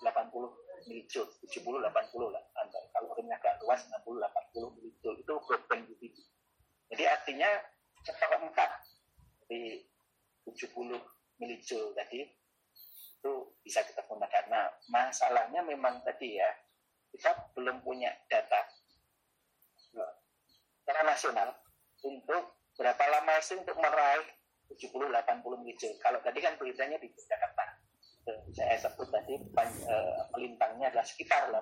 80 0.00 0.69
milijoule, 0.88 1.32
70 1.44 1.80
80 1.82 2.32
lah. 2.32 2.44
Antara 2.56 2.86
kalau 2.94 3.12
ringnya 3.18 3.36
agak 3.40 3.60
luas 3.64 3.80
60 3.88 4.20
80 4.20 4.76
milijoule 4.78 5.18
itu 5.20 5.34
broadband 5.44 5.82
UVB. 5.90 6.16
Jadi 6.90 7.04
artinya 7.06 7.50
seperempat 8.04 8.70
dari 9.46 9.84
70 10.46 10.96
milijoule 11.40 11.92
tadi 11.96 12.20
itu 13.20 13.32
bisa 13.60 13.84
kita 13.84 14.00
gunakan. 14.08 14.44
Nah, 14.48 14.66
masalahnya 14.88 15.60
memang 15.60 16.00
tadi 16.00 16.40
ya, 16.40 16.50
kita 17.12 17.52
belum 17.52 17.84
punya 17.84 18.08
data 18.32 18.64
secara 19.76 21.04
nasional 21.04 21.48
untuk 22.00 22.56
berapa 22.80 23.04
lama 23.12 23.36
sih 23.44 23.60
untuk 23.60 23.76
meraih 23.76 24.24
70-80 24.72 25.66
micil. 25.66 25.92
Kalau 26.00 26.22
tadi 26.24 26.38
kan 26.40 26.56
beritanya 26.56 26.96
di 26.96 27.10
Jakarta. 27.12 27.79
Saya 28.52 28.76
sebut 28.76 29.08
tadi 29.08 29.34
pelintangnya 30.30 30.92
adalah 30.92 31.06
sekitar 31.06 31.48
8, 31.48 31.60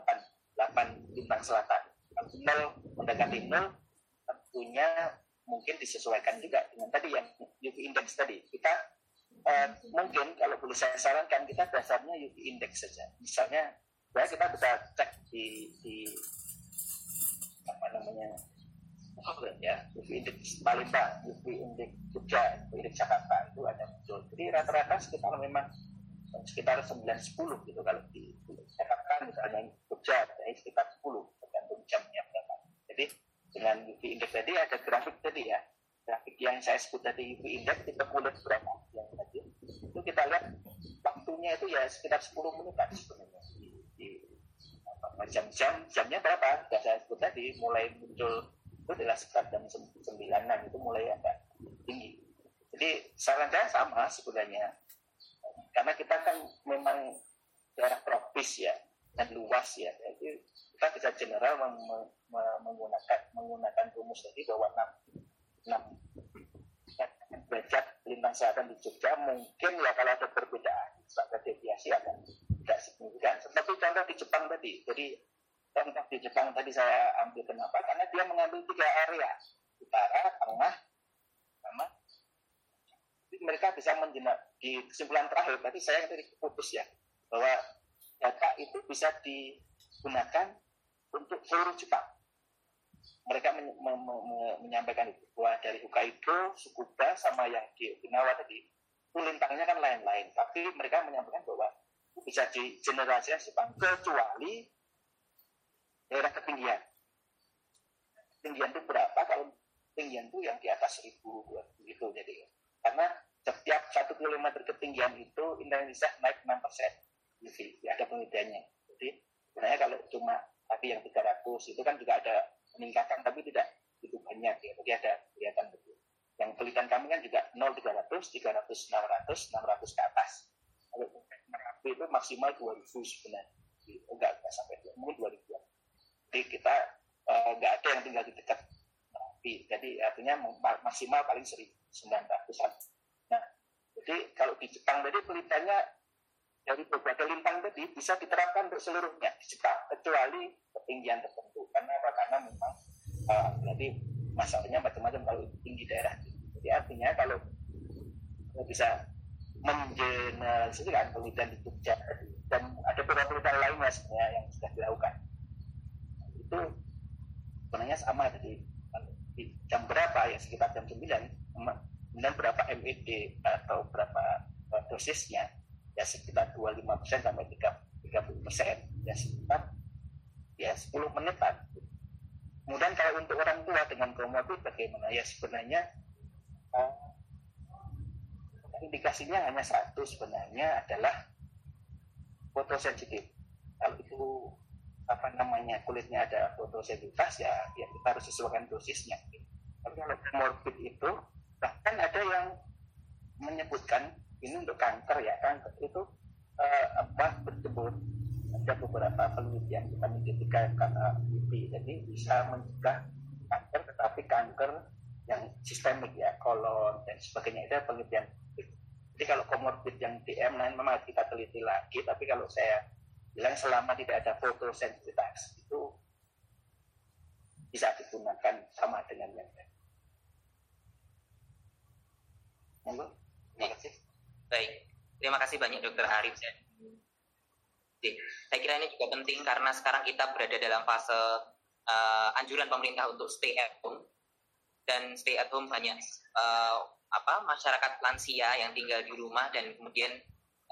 8 0.58 1.14
lintang 1.14 1.42
selatan. 1.42 1.82
Kalau 2.12 2.34
nol 2.42 2.60
mendekati 2.98 3.46
nol, 3.46 3.70
tentunya 4.26 5.14
mungkin 5.48 5.74
disesuaikan 5.80 6.42
juga 6.42 6.60
dengan 6.68 6.90
tadi 6.92 7.08
yang 7.14 7.26
UV 7.40 7.76
index 7.78 8.18
tadi. 8.18 8.42
Kita 8.50 8.72
eh, 9.48 9.68
mungkin 9.94 10.36
kalau 10.36 10.58
boleh 10.60 10.76
saya 10.76 10.98
sarankan 10.98 11.46
kita 11.46 11.70
dasarnya 11.72 12.14
UV 12.26 12.36
index 12.36 12.84
saja. 12.84 13.06
Misalnya, 13.22 13.72
ya 14.12 14.26
kita 14.26 14.44
bisa 14.52 14.68
cek 14.98 15.10
di, 15.30 15.72
di 15.80 15.96
apa 17.68 17.86
namanya 17.96 18.34
ya 19.58 19.76
UV 19.94 20.08
index 20.24 20.62
Palembang, 20.62 21.22
UV 21.26 21.44
index 21.54 21.90
Jogja, 22.14 22.42
UV 22.68 22.82
index 22.82 22.94
Jakarta 22.98 23.36
itu 23.50 23.60
ada 23.66 23.84
muncul. 23.88 24.20
Jadi 24.34 24.44
rata-rata 24.52 24.96
sekitar 25.00 25.34
memang 25.38 25.66
sekitar 26.44 26.84
9-10 26.84 27.68
gitu 27.68 27.80
kalau 27.80 28.02
di, 28.12 28.36
Jakarta 28.76 29.24
misalnya 29.24 29.68
Jogja 29.88 30.28
sekitar 30.54 30.86
10 31.00 31.04
tergantung 31.40 31.80
jamnya 31.88 32.22
berapa. 32.30 32.54
Jadi 32.92 33.04
dengan 33.52 33.76
UV 33.88 34.02
index 34.04 34.30
tadi 34.32 34.52
ada 34.54 34.76
grafik 34.80 35.16
tadi 35.24 35.48
ya. 35.48 35.60
Grafik 36.04 36.36
yang 36.40 36.56
saya 36.60 36.80
sebut 36.80 37.04
tadi 37.04 37.36
UV 37.36 37.44
index 37.64 37.84
kita 37.84 38.04
mulai 38.12 38.32
berapa 38.44 38.72
yang 38.94 39.08
tadi. 39.12 39.38
Itu 39.64 40.00
kita 40.04 40.22
lihat 40.28 40.44
waktunya 41.02 41.50
itu 41.56 41.66
ya 41.72 41.82
sekitar 41.88 42.20
10 42.20 42.36
menit 42.60 42.76
sebenarnya. 42.96 43.40
Di, 43.56 43.68
di 43.96 44.08
jam-jam 45.32 45.84
jamnya 45.90 46.18
berapa? 46.22 46.68
Sudah 46.68 46.80
saya 46.80 46.98
sebut 47.04 47.18
tadi 47.18 47.56
mulai 47.58 47.92
muncul 47.98 48.52
itu 48.88 48.90
adalah 48.96 49.16
sekitar 49.20 49.44
jam 49.52 49.68
sembilanan 50.00 50.64
itu 50.64 50.78
mulai 50.80 51.12
agak 51.12 51.44
tinggi. 51.84 52.16
Jadi 52.72 53.12
saran 53.20 53.52
saya 53.52 53.68
sama 53.68 54.08
sebenarnya 54.08 54.72
karena 55.78 55.94
kita 55.94 56.18
kan 56.26 56.34
memang 56.66 57.14
daerah 57.78 58.02
tropis 58.02 58.66
ya 58.66 58.74
dan 59.14 59.30
luas 59.30 59.78
ya. 59.78 59.94
Jadi 59.94 60.42
kita 60.74 60.90
bisa 60.90 61.08
general 61.14 61.54
menggunakan 62.66 63.20
menggunakan 63.30 63.86
rumus 63.94 64.26
tadi 64.26 64.42
bahwa 64.42 64.66
6, 65.70 65.70
6 65.70 67.46
derajat 67.46 67.84
lintang 68.10 68.34
selatan 68.34 68.66
di 68.66 68.76
Jogja 68.82 69.14
mungkin 69.22 69.72
ya 69.78 69.94
kalau 69.94 70.10
ada 70.18 70.26
perbedaan 70.34 70.90
ada 70.98 71.38
deviasi 71.46 71.94
agak 71.94 72.26
tidak 72.26 72.78
signifikan. 72.82 73.38
Seperti 73.38 73.78
contoh 73.78 74.04
di 74.10 74.14
Jepang 74.18 74.44
tadi. 74.50 74.72
Jadi 74.82 75.06
contoh 75.70 76.04
di 76.10 76.18
Jepang 76.18 76.50
tadi 76.58 76.74
saya 76.74 77.14
ambil 77.22 77.46
kenapa? 77.46 77.78
Karena 77.86 78.02
dia 78.10 78.26
mengambil 78.26 78.66
tiga 78.66 78.88
area. 79.06 79.30
Utara 79.78 80.26
tengah 80.42 80.74
sama 81.62 81.86
mereka 83.36 83.76
bisa 83.76 83.92
menjenak 84.00 84.40
di 84.56 84.80
kesimpulan 84.88 85.28
terakhir 85.28 85.60
tadi 85.60 85.78
saya 85.78 86.08
tadi 86.08 86.24
putus 86.40 86.72
ya 86.72 86.84
bahwa 87.28 87.52
data 88.18 88.48
itu 88.56 88.80
bisa 88.88 89.12
digunakan 89.20 90.56
untuk 91.12 91.40
seluruh 91.44 91.76
Jepang. 91.76 92.04
Mereka 93.28 93.52
men 93.52 93.68
men 93.84 93.96
men 94.00 94.18
menyampaikan 94.64 95.12
itu 95.12 95.24
bahwa 95.36 95.60
dari 95.60 95.78
Hokkaido, 95.84 96.56
Tsukuba, 96.56 97.12
sama 97.14 97.44
yang 97.44 97.64
di 97.76 97.92
Okinawa 97.92 98.32
tadi, 98.40 98.64
lintangnya 99.12 99.64
kan 99.68 99.78
lain-lain. 99.78 100.32
Tapi 100.32 100.64
mereka 100.72 101.04
menyampaikan 101.04 101.44
bahwa 101.44 101.68
bisa 102.24 102.48
di 102.50 102.80
generasi 102.80 103.36
Jepang 103.36 103.76
kecuali 103.76 104.64
daerah 106.08 106.32
ketinggian. 106.32 106.80
Ketinggian 108.40 108.72
itu 108.72 108.80
berapa? 108.88 109.20
Kalau 109.28 109.52
ketinggian 109.92 110.32
itu 110.32 110.38
yang 110.42 110.56
di 110.58 110.68
atas 110.72 111.04
1000 111.04 111.20
gitu 111.84 112.06
jadi 112.14 112.34
karena 112.84 113.06
setiap 113.42 113.82
satu 113.94 114.12
kilometer 114.18 114.60
ketinggian 114.66 115.16
itu 115.16 115.44
Indonesia 115.62 116.08
naik 116.20 116.44
6 116.44 116.64
persen. 116.64 116.92
UV 117.38 117.78
ya, 117.86 117.94
ada 117.94 118.04
penelitiannya. 118.10 118.62
Jadi 118.90 119.08
sebenarnya 119.54 119.78
kalau 119.78 119.98
cuma 120.10 120.34
tapi 120.66 120.90
yang 120.90 121.00
300 121.06 121.70
itu 121.70 121.80
kan 121.86 121.94
juga 121.96 122.18
ada 122.18 122.34
peningkatan 122.74 123.22
tapi 123.22 123.46
tidak 123.46 123.66
itu 124.02 124.18
banyak 124.20 124.56
ya. 124.58 124.72
Jadi 124.74 124.90
ada 124.90 125.12
kelihatan 125.32 125.66
betul 125.70 125.94
yang 126.38 126.50
penelitian 126.54 126.86
kami 126.86 127.06
kan 127.10 127.20
juga 127.22 127.40
0 127.54 127.74
300 127.78 128.10
300 128.10 128.66
600 128.66 129.54
600 129.54 129.96
ke 129.96 130.02
atas. 130.02 130.30
Kalau 130.90 131.06
Merapi 131.48 131.96
itu 131.96 132.04
maksimal 132.12 132.52
2000 132.60 132.84
sebenarnya. 132.84 133.56
Enggak, 133.88 134.36
enggak 134.36 134.52
sampai 134.52 134.76
mungkin 135.00 135.16
2000 135.16 135.48
jadi 136.28 136.44
kita 136.44 136.74
eh, 137.28 137.50
enggak 137.56 137.72
ada 137.80 137.88
yang 137.96 138.02
tinggal 138.04 138.24
di 138.24 138.32
dekat 138.36 138.58
Merapi 139.38 139.70
jadi 139.70 139.90
artinya 140.02 140.34
maksimal 140.82 141.22
paling 141.22 141.46
1900an 141.46 142.70
nah 143.30 143.42
jadi 143.94 144.34
kalau 144.34 144.58
di 144.58 144.66
Jepang 144.66 145.06
tadi 145.06 145.14
penelitiannya 145.22 145.78
dari 146.66 146.82
berbagai 146.84 147.24
lintang 147.30 147.62
tadi 147.62 147.86
bisa 147.94 148.18
diterapkan 148.18 148.68
untuk 148.68 148.82
seluruhnya 148.82 149.30
di 149.40 149.46
Jepang 149.48 149.88
kecuali 149.88 150.52
ketinggian 150.76 151.16
tertentu. 151.24 151.64
Karena 151.72 151.96
apa? 151.96 152.10
Karena 152.12 152.36
memang 152.44 152.72
uh, 153.24 153.50
berarti 153.64 153.88
masalahnya 154.36 154.84
macam-macam 154.84 155.22
kalau 155.24 155.42
tinggi 155.64 155.88
daerah. 155.88 156.12
Jadi 156.60 156.68
artinya 156.68 157.08
kalau 157.16 157.40
bisa 158.68 159.00
mengeneralisasikan 159.64 161.08
penelitian 161.16 161.48
di 161.56 161.58
Jogja 161.64 161.96
dan 162.52 162.68
ada 162.84 163.00
beberapa 163.00 163.32
penelitian 163.32 163.56
lainnya 163.64 163.88
sebenarnya 163.88 164.28
yang 164.36 164.44
sudah 164.52 164.70
dilakukan. 164.76 165.14
Itu 166.36 166.60
sebenarnya 167.64 167.96
sama 167.96 168.28
tadi. 168.28 168.60
di 168.60 168.67
jam 169.68 169.84
berapa 169.84 170.20
ya? 170.32 170.38
Sekitar 170.40 170.72
jam 170.72 170.84
9 170.88 170.98
kemudian 172.18 172.34
berapa 172.34 172.62
MED 172.74 173.38
atau 173.44 173.86
berapa 173.92 174.48
dosisnya? 174.90 175.46
Ya 175.94 176.02
sekitar 176.02 176.50
25 176.56 176.82
persen 176.82 177.20
sampai 177.22 177.46
30 177.46 178.42
persen. 178.42 178.76
Ya 179.06 179.14
sekitar 179.14 179.70
ya 180.58 180.72
10 180.74 181.14
menitan. 181.14 181.54
Kemudian 182.66 182.92
kalau 182.98 183.22
untuk 183.22 183.38
orang 183.38 183.64
tua 183.64 183.80
dengan 183.88 184.10
komorbid 184.12 184.60
bagaimana? 184.60 185.08
Ya 185.08 185.24
sebenarnya 185.24 185.80
uh, 186.74 186.92
indikasinya 188.84 189.40
hanya 189.48 189.64
satu 189.64 190.04
sebenarnya 190.04 190.84
adalah 190.84 191.26
fotosensitif. 192.52 193.24
Kalau 193.78 193.96
itu 193.96 194.20
apa 195.08 195.32
namanya 195.38 195.80
kulitnya 195.88 196.28
ada 196.28 196.52
fotosensitivitas 196.60 197.40
ya 197.40 197.48
ya 197.80 197.88
kita 197.88 198.06
harus 198.12 198.28
sesuaikan 198.28 198.68
dosisnya 198.68 199.16
tapi 199.84 199.96
kalau 200.00 200.16
komorbid 200.30 200.76
itu 200.80 201.10
bahkan 201.58 201.94
ada 201.98 202.20
yang 202.22 202.46
menyebutkan 203.38 204.02
ini 204.42 204.62
untuk 204.62 204.78
kanker 204.78 205.18
ya 205.22 205.34
kanker 205.42 205.72
itu 205.82 206.02
uh, 206.58 206.86
apa 207.02 207.42
berjemur 207.42 207.94
ada 208.54 208.72
beberapa 208.78 209.22
penelitian 209.36 209.90
kita 209.92 210.06
ketika 210.26 210.60
karena 210.74 211.06
IP 211.30 211.70
jadi 211.70 211.92
bisa 212.06 212.34
mencegah 212.50 213.06
kanker 213.48 213.80
tetapi 213.94 214.20
kanker 214.28 214.70
yang 215.28 215.44
sistemik 215.60 216.10
ya 216.16 216.32
kolon 216.40 217.04
dan 217.04 217.16
sebagainya. 217.20 217.68
Itu 217.68 217.76
penelitian. 217.84 218.24
Jadi 219.14 219.24
kalau 219.28 219.44
komorbid 219.44 220.00
yang 220.00 220.16
DM 220.24 220.56
lain 220.56 220.74
memang 220.74 221.04
kita 221.04 221.28
teliti 221.28 221.60
lagi. 221.60 222.00
Tapi 222.00 222.24
kalau 222.24 222.48
saya 222.48 222.88
bilang 223.36 223.54
selama 223.54 223.92
tidak 223.94 224.24
ada 224.24 224.32
fotosensitivitas 224.40 225.60
itu 225.60 225.92
bisa 227.68 227.92
digunakan 228.00 228.64
sama 228.72 229.04
dengan 229.04 229.28
yang 229.36 229.48
lain. 229.52 229.67
Terima 232.88 233.68
kasih. 233.76 233.92
Baik, 234.48 234.70
terima 235.20 235.38
kasih 235.44 235.56
banyak 235.60 235.80
Dokter 235.84 236.08
Arif. 236.08 236.32
Saya 238.48 238.58
kira 238.62 238.80
ini 238.80 238.88
juga 238.96 239.12
penting 239.12 239.44
karena 239.44 239.68
sekarang 239.76 240.06
kita 240.08 240.32
berada 240.32 240.56
dalam 240.56 240.86
fase 240.88 241.12
uh, 241.84 242.30
anjuran 242.40 242.70
pemerintah 242.70 243.12
untuk 243.12 243.28
stay 243.28 243.58
at 243.60 243.76
home 243.84 244.08
dan 244.88 245.12
stay 245.20 245.36
at 245.36 245.52
home 245.52 245.68
banyak 245.68 246.00
uh, 246.32 246.80
apa 247.12 247.44
masyarakat 247.44 247.92
lansia 248.00 248.48
yang 248.56 248.72
tinggal 248.72 249.04
di 249.04 249.12
rumah 249.12 249.52
dan 249.52 249.76
kemudian 249.76 250.08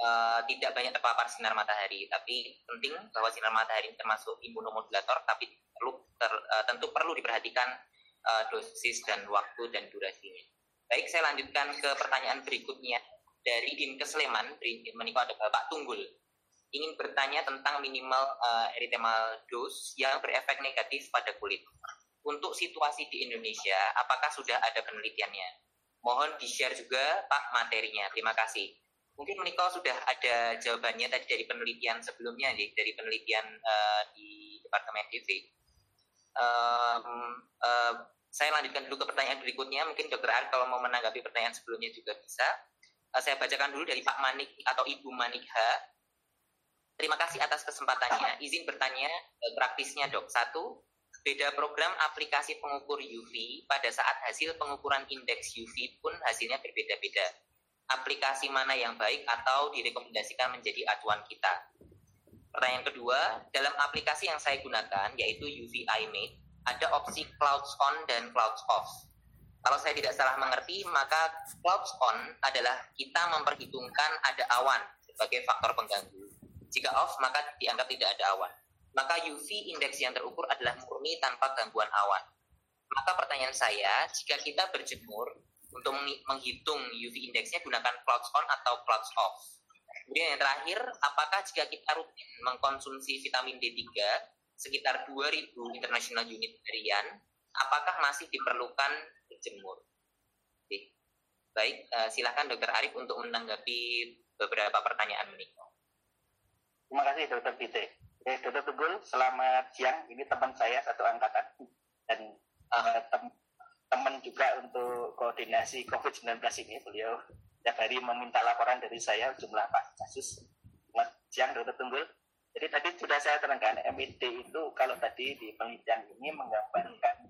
uh, 0.00 0.40
tidak 0.48 0.72
banyak 0.72 0.96
terpapar 0.96 1.28
sinar 1.28 1.52
matahari. 1.52 2.08
Tapi 2.08 2.64
penting 2.64 2.96
bahwa 3.12 3.28
sinar 3.28 3.52
matahari 3.52 3.92
termasuk 3.92 4.40
imunomodulator, 4.40 5.20
tapi 5.28 5.52
perlu 5.76 6.00
ter, 6.16 6.32
uh, 6.32 6.64
tentu 6.64 6.88
perlu 6.96 7.12
diperhatikan 7.12 7.76
uh, 8.24 8.42
dosis 8.48 9.04
dan 9.04 9.20
waktu 9.28 9.68
dan 9.68 9.84
durasinya. 9.92 10.55
Baik, 10.87 11.11
saya 11.11 11.34
lanjutkan 11.34 11.74
ke 11.82 11.91
pertanyaan 11.99 12.47
berikutnya 12.47 13.03
dari 13.43 13.74
Dinkes 13.74 14.14
Sleman, 14.14 14.55
menikah 14.95 15.26
ada 15.26 15.34
Bapak 15.34 15.66
Tunggul, 15.66 15.99
ingin 16.70 16.95
bertanya 16.95 17.43
tentang 17.43 17.82
minimal 17.82 18.22
uh, 18.39 18.70
erythemal 18.78 19.43
dose 19.51 19.99
yang 19.99 20.18
berefek 20.22 20.62
negatif 20.62 21.11
pada 21.11 21.34
kulit. 21.43 21.62
Untuk 22.26 22.55
situasi 22.55 23.07
di 23.11 23.26
Indonesia, 23.26 23.78
apakah 23.99 24.30
sudah 24.34 24.59
ada 24.59 24.82
penelitiannya? 24.82 25.49
Mohon 26.03 26.39
di-share 26.39 26.74
juga 26.74 27.22
Pak 27.26 27.55
materinya. 27.55 28.07
Terima 28.14 28.34
kasih. 28.34 28.70
mungkin 29.16 29.41
Meniko 29.41 29.64
sudah 29.72 29.97
ada 30.05 30.61
jawabannya 30.61 31.09
tadi 31.09 31.24
dari 31.24 31.49
penelitian 31.49 32.05
sebelumnya 32.05 32.53
dari 32.53 32.93
penelitian 32.93 33.49
uh, 33.49 34.03
di 34.12 34.61
Departemen 34.61 35.09
DV. 35.09 35.28
Um, 36.37 37.41
uh, 37.64 37.95
saya 38.37 38.53
lanjutkan 38.53 38.84
dulu 38.84 39.01
ke 39.01 39.07
pertanyaan 39.09 39.41
berikutnya. 39.41 39.89
Mungkin 39.89 40.12
Dokter 40.12 40.28
Arif 40.28 40.53
kalau 40.53 40.68
mau 40.68 40.76
menanggapi 40.84 41.24
pertanyaan 41.24 41.57
sebelumnya 41.57 41.89
juga 41.97 42.12
bisa. 42.20 42.45
Uh, 43.16 43.22
saya 43.24 43.41
bacakan 43.41 43.72
dulu 43.72 43.89
dari 43.89 44.05
Pak 44.05 44.20
Manik 44.20 44.53
atau 44.68 44.84
Ibu 44.84 45.09
Manik 45.16 45.41
H. 45.49 45.57
Terima 47.01 47.16
kasih 47.16 47.41
atas 47.41 47.64
kesempatannya. 47.64 48.37
Izin 48.45 48.68
bertanya 48.68 49.09
uh, 49.09 49.53
praktisnya 49.57 50.12
dok. 50.12 50.28
Satu, 50.28 50.84
beda 51.24 51.57
program 51.57 51.97
aplikasi 52.12 52.61
pengukur 52.61 53.01
UV 53.01 53.64
pada 53.64 53.89
saat 53.89 54.20
hasil 54.28 54.61
pengukuran 54.61 55.09
indeks 55.09 55.57
UV 55.57 55.97
pun 56.05 56.12
hasilnya 56.28 56.61
berbeda-beda 56.61 57.24
aplikasi 57.87 58.51
mana 58.51 58.74
yang 58.74 58.99
baik 58.99 59.22
atau 59.24 59.70
direkomendasikan 59.70 60.51
menjadi 60.51 60.82
acuan 60.91 61.22
kita. 61.24 61.70
Pertanyaan 62.51 62.84
kedua, 62.89 63.20
dalam 63.55 63.70
aplikasi 63.78 64.26
yang 64.26 64.43
saya 64.43 64.59
gunakan 64.59 65.14
yaitu 65.14 65.47
UV 65.47 65.87
iMate, 65.87 66.45
ada 66.66 66.86
opsi 66.98 67.26
clouds 67.38 67.72
on 67.78 67.94
dan 68.10 68.30
clouds 68.34 68.62
off. 68.70 69.06
Kalau 69.62 69.78
saya 69.82 69.98
tidak 69.98 70.14
salah 70.14 70.38
mengerti, 70.38 70.86
maka 70.86 71.34
clouds 71.62 71.90
on 71.98 72.34
adalah 72.46 72.86
kita 72.94 73.22
memperhitungkan 73.34 74.10
ada 74.22 74.44
awan 74.62 74.78
sebagai 75.02 75.42
faktor 75.42 75.74
pengganggu. 75.74 76.22
Jika 76.70 76.90
off, 76.94 77.18
maka 77.18 77.42
dianggap 77.58 77.86
tidak 77.90 78.14
ada 78.18 78.36
awan. 78.38 78.52
Maka 78.94 79.26
UV 79.26 79.74
indeks 79.74 79.98
yang 79.98 80.14
terukur 80.14 80.46
adalah 80.46 80.78
murni 80.86 81.18
tanpa 81.18 81.50
gangguan 81.58 81.90
awan. 81.90 82.22
Maka 82.86 83.18
pertanyaan 83.18 83.54
saya, 83.54 84.06
jika 84.14 84.38
kita 84.38 84.70
berjemur, 84.70 85.34
untuk 85.76 85.92
menghitung 86.30 86.80
UV 86.94 87.14
indeksnya 87.28 87.60
gunakan 87.60 87.94
clouds 88.06 88.28
on 88.32 88.44
atau 88.48 88.80
clouds 88.88 89.10
off. 89.20 89.36
Kemudian 90.06 90.36
yang 90.36 90.40
terakhir, 90.40 90.78
apakah 91.02 91.40
jika 91.42 91.66
kita 91.66 91.90
rutin 91.98 92.28
mengkonsumsi 92.46 93.20
vitamin 93.20 93.58
D3 93.58 93.82
sekitar 94.57 95.04
2000 95.09 95.52
international 95.76 96.24
unit 96.26 96.57
harian, 96.64 97.20
apakah 97.52 98.00
masih 98.00 98.26
diperlukan 98.32 98.92
berjemur? 99.28 99.84
Oke. 100.64 100.96
Baik, 101.52 101.88
uh, 101.92 102.09
silakan 102.09 102.52
Dokter 102.52 102.72
Arif 102.72 102.92
untuk 102.96 103.20
menanggapi 103.20 103.78
beberapa 104.36 104.80
pertanyaan 104.80 105.32
ini. 105.36 105.48
Terima 106.86 107.02
kasih 107.12 107.24
Dokter 107.28 107.54
Bite. 107.57 107.84
Eh, 108.26 108.36
Dokter 108.42 108.62
Tugul, 108.66 108.98
selamat 109.04 109.72
siang. 109.76 110.09
Ini 110.11 110.26
teman 110.26 110.52
saya 110.57 110.82
satu 110.82 111.04
angkatan 111.07 111.46
dan 112.11 112.20
uh, 112.72 113.00
tem 113.12 113.24
teman 113.86 114.18
juga 114.18 114.46
untuk 114.59 115.14
koordinasi 115.14 115.86
COVID-19 115.86 116.42
ini 116.66 116.82
beliau 116.82 117.22
setiap 117.62 117.76
hari 117.78 117.98
meminta 118.02 118.42
laporan 118.42 118.82
dari 118.82 118.98
saya 118.98 119.30
jumlah 119.38 119.66
kasus 119.98 120.42
selamat 120.90 121.09
siang 121.30 121.50
dokter 121.54 121.74
Tunggul 121.78 122.02
jadi 122.57 122.72
tadi 122.72 122.88
sudah 122.96 123.20
saya 123.20 123.36
terangkan 123.36 123.84
MED 123.92 124.16
itu 124.16 124.62
kalau 124.72 124.96
tadi 124.96 125.36
di 125.36 125.52
penelitian 125.61 126.09
ini 126.16 126.32
menggambarkan 126.32 127.28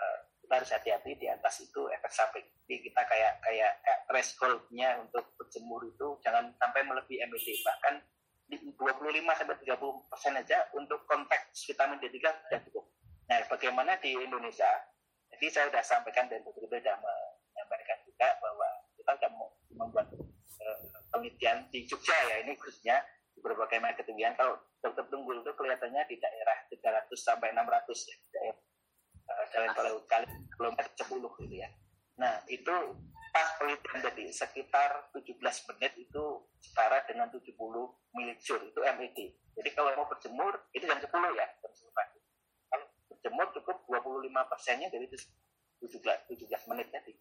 uh, 0.00 0.18
kita 0.40 0.52
harus 0.56 0.72
hati-hati 0.72 1.20
di 1.20 1.28
atas 1.28 1.68
itu 1.68 1.84
efek 1.92 2.08
samping. 2.08 2.48
Jadi 2.64 2.88
kita 2.88 3.04
kayak 3.04 3.44
kayak, 3.44 3.76
kayak 3.84 4.00
thresholdnya 4.08 5.04
untuk 5.04 5.36
berjemur 5.36 5.84
itu 5.84 6.16
jangan 6.24 6.48
sampai 6.56 6.80
melebihi 6.80 7.28
MED 7.28 7.48
bahkan 7.60 8.00
di 8.48 8.56
25 8.72 8.80
sampai 9.36 9.56
30 9.68 10.08
persen 10.08 10.32
aja 10.40 10.58
untuk 10.72 11.04
konteks 11.04 11.68
vitamin 11.68 12.00
D3 12.00 12.16
sudah 12.16 12.60
cukup. 12.72 12.84
Nah, 13.28 13.44
bagaimana 13.52 14.00
di 14.00 14.16
Indonesia? 14.16 14.72
Jadi 15.28 15.52
saya 15.52 15.68
sudah 15.68 15.84
sampaikan 15.84 16.24
dan 16.32 16.40
betul 16.40 16.64
sudah 16.64 16.96
menyampaikan 16.96 18.00
juga 18.08 18.32
bahwa 18.40 18.68
kita 18.96 19.12
akan 19.12 19.32
membuat 19.76 20.08
uh, 20.64 20.78
penelitian 21.12 21.68
di 21.68 21.84
Jogja 21.84 22.16
ya 22.32 22.48
ini 22.48 22.56
khususnya 22.56 23.04
berbagai 23.48 23.80
macam 23.80 23.96
ketinggian. 24.04 24.36
Kalau 24.36 24.60
dokter 24.84 25.04
Tunggul 25.08 25.40
itu 25.40 25.52
kelihatannya 25.56 26.04
di 26.04 26.16
daerah 26.20 26.58
300 26.68 27.08
sampai 27.16 27.56
600 27.56 27.64
ya, 28.04 28.16
daerah 28.36 28.58
uh, 29.32 29.44
jalan 29.56 29.70
tol 29.72 29.88
kali 30.04 30.26
kilometer 30.52 30.86
10 30.92 31.08
gitu 31.48 31.56
ya. 31.56 31.68
Nah 32.20 32.44
itu 32.52 32.76
pas 33.32 33.48
penelitian 33.56 33.98
jadi 34.12 34.24
sekitar 34.32 35.12
17 35.16 35.40
menit 35.72 35.92
itu 35.96 36.24
setara 36.60 37.04
dengan 37.08 37.32
70 37.32 37.56
milijoule 38.12 38.64
itu 38.68 38.80
MED. 38.84 39.18
Jadi 39.58 39.70
kalau 39.72 39.90
mau 39.96 40.06
berjemur 40.06 40.52
itu 40.76 40.84
jam 40.84 41.00
10 41.00 41.08
ya, 41.34 41.46
jam 41.64 41.72
10 41.72 41.96
pagi 41.96 42.18
berjemur 43.18 43.50
cukup 43.50 43.76
25 43.90 44.30
persennya 44.30 44.88
dari 44.94 45.10
17, 45.10 45.90
17 45.90 46.70
menit 46.70 46.86
tadi 46.94 47.12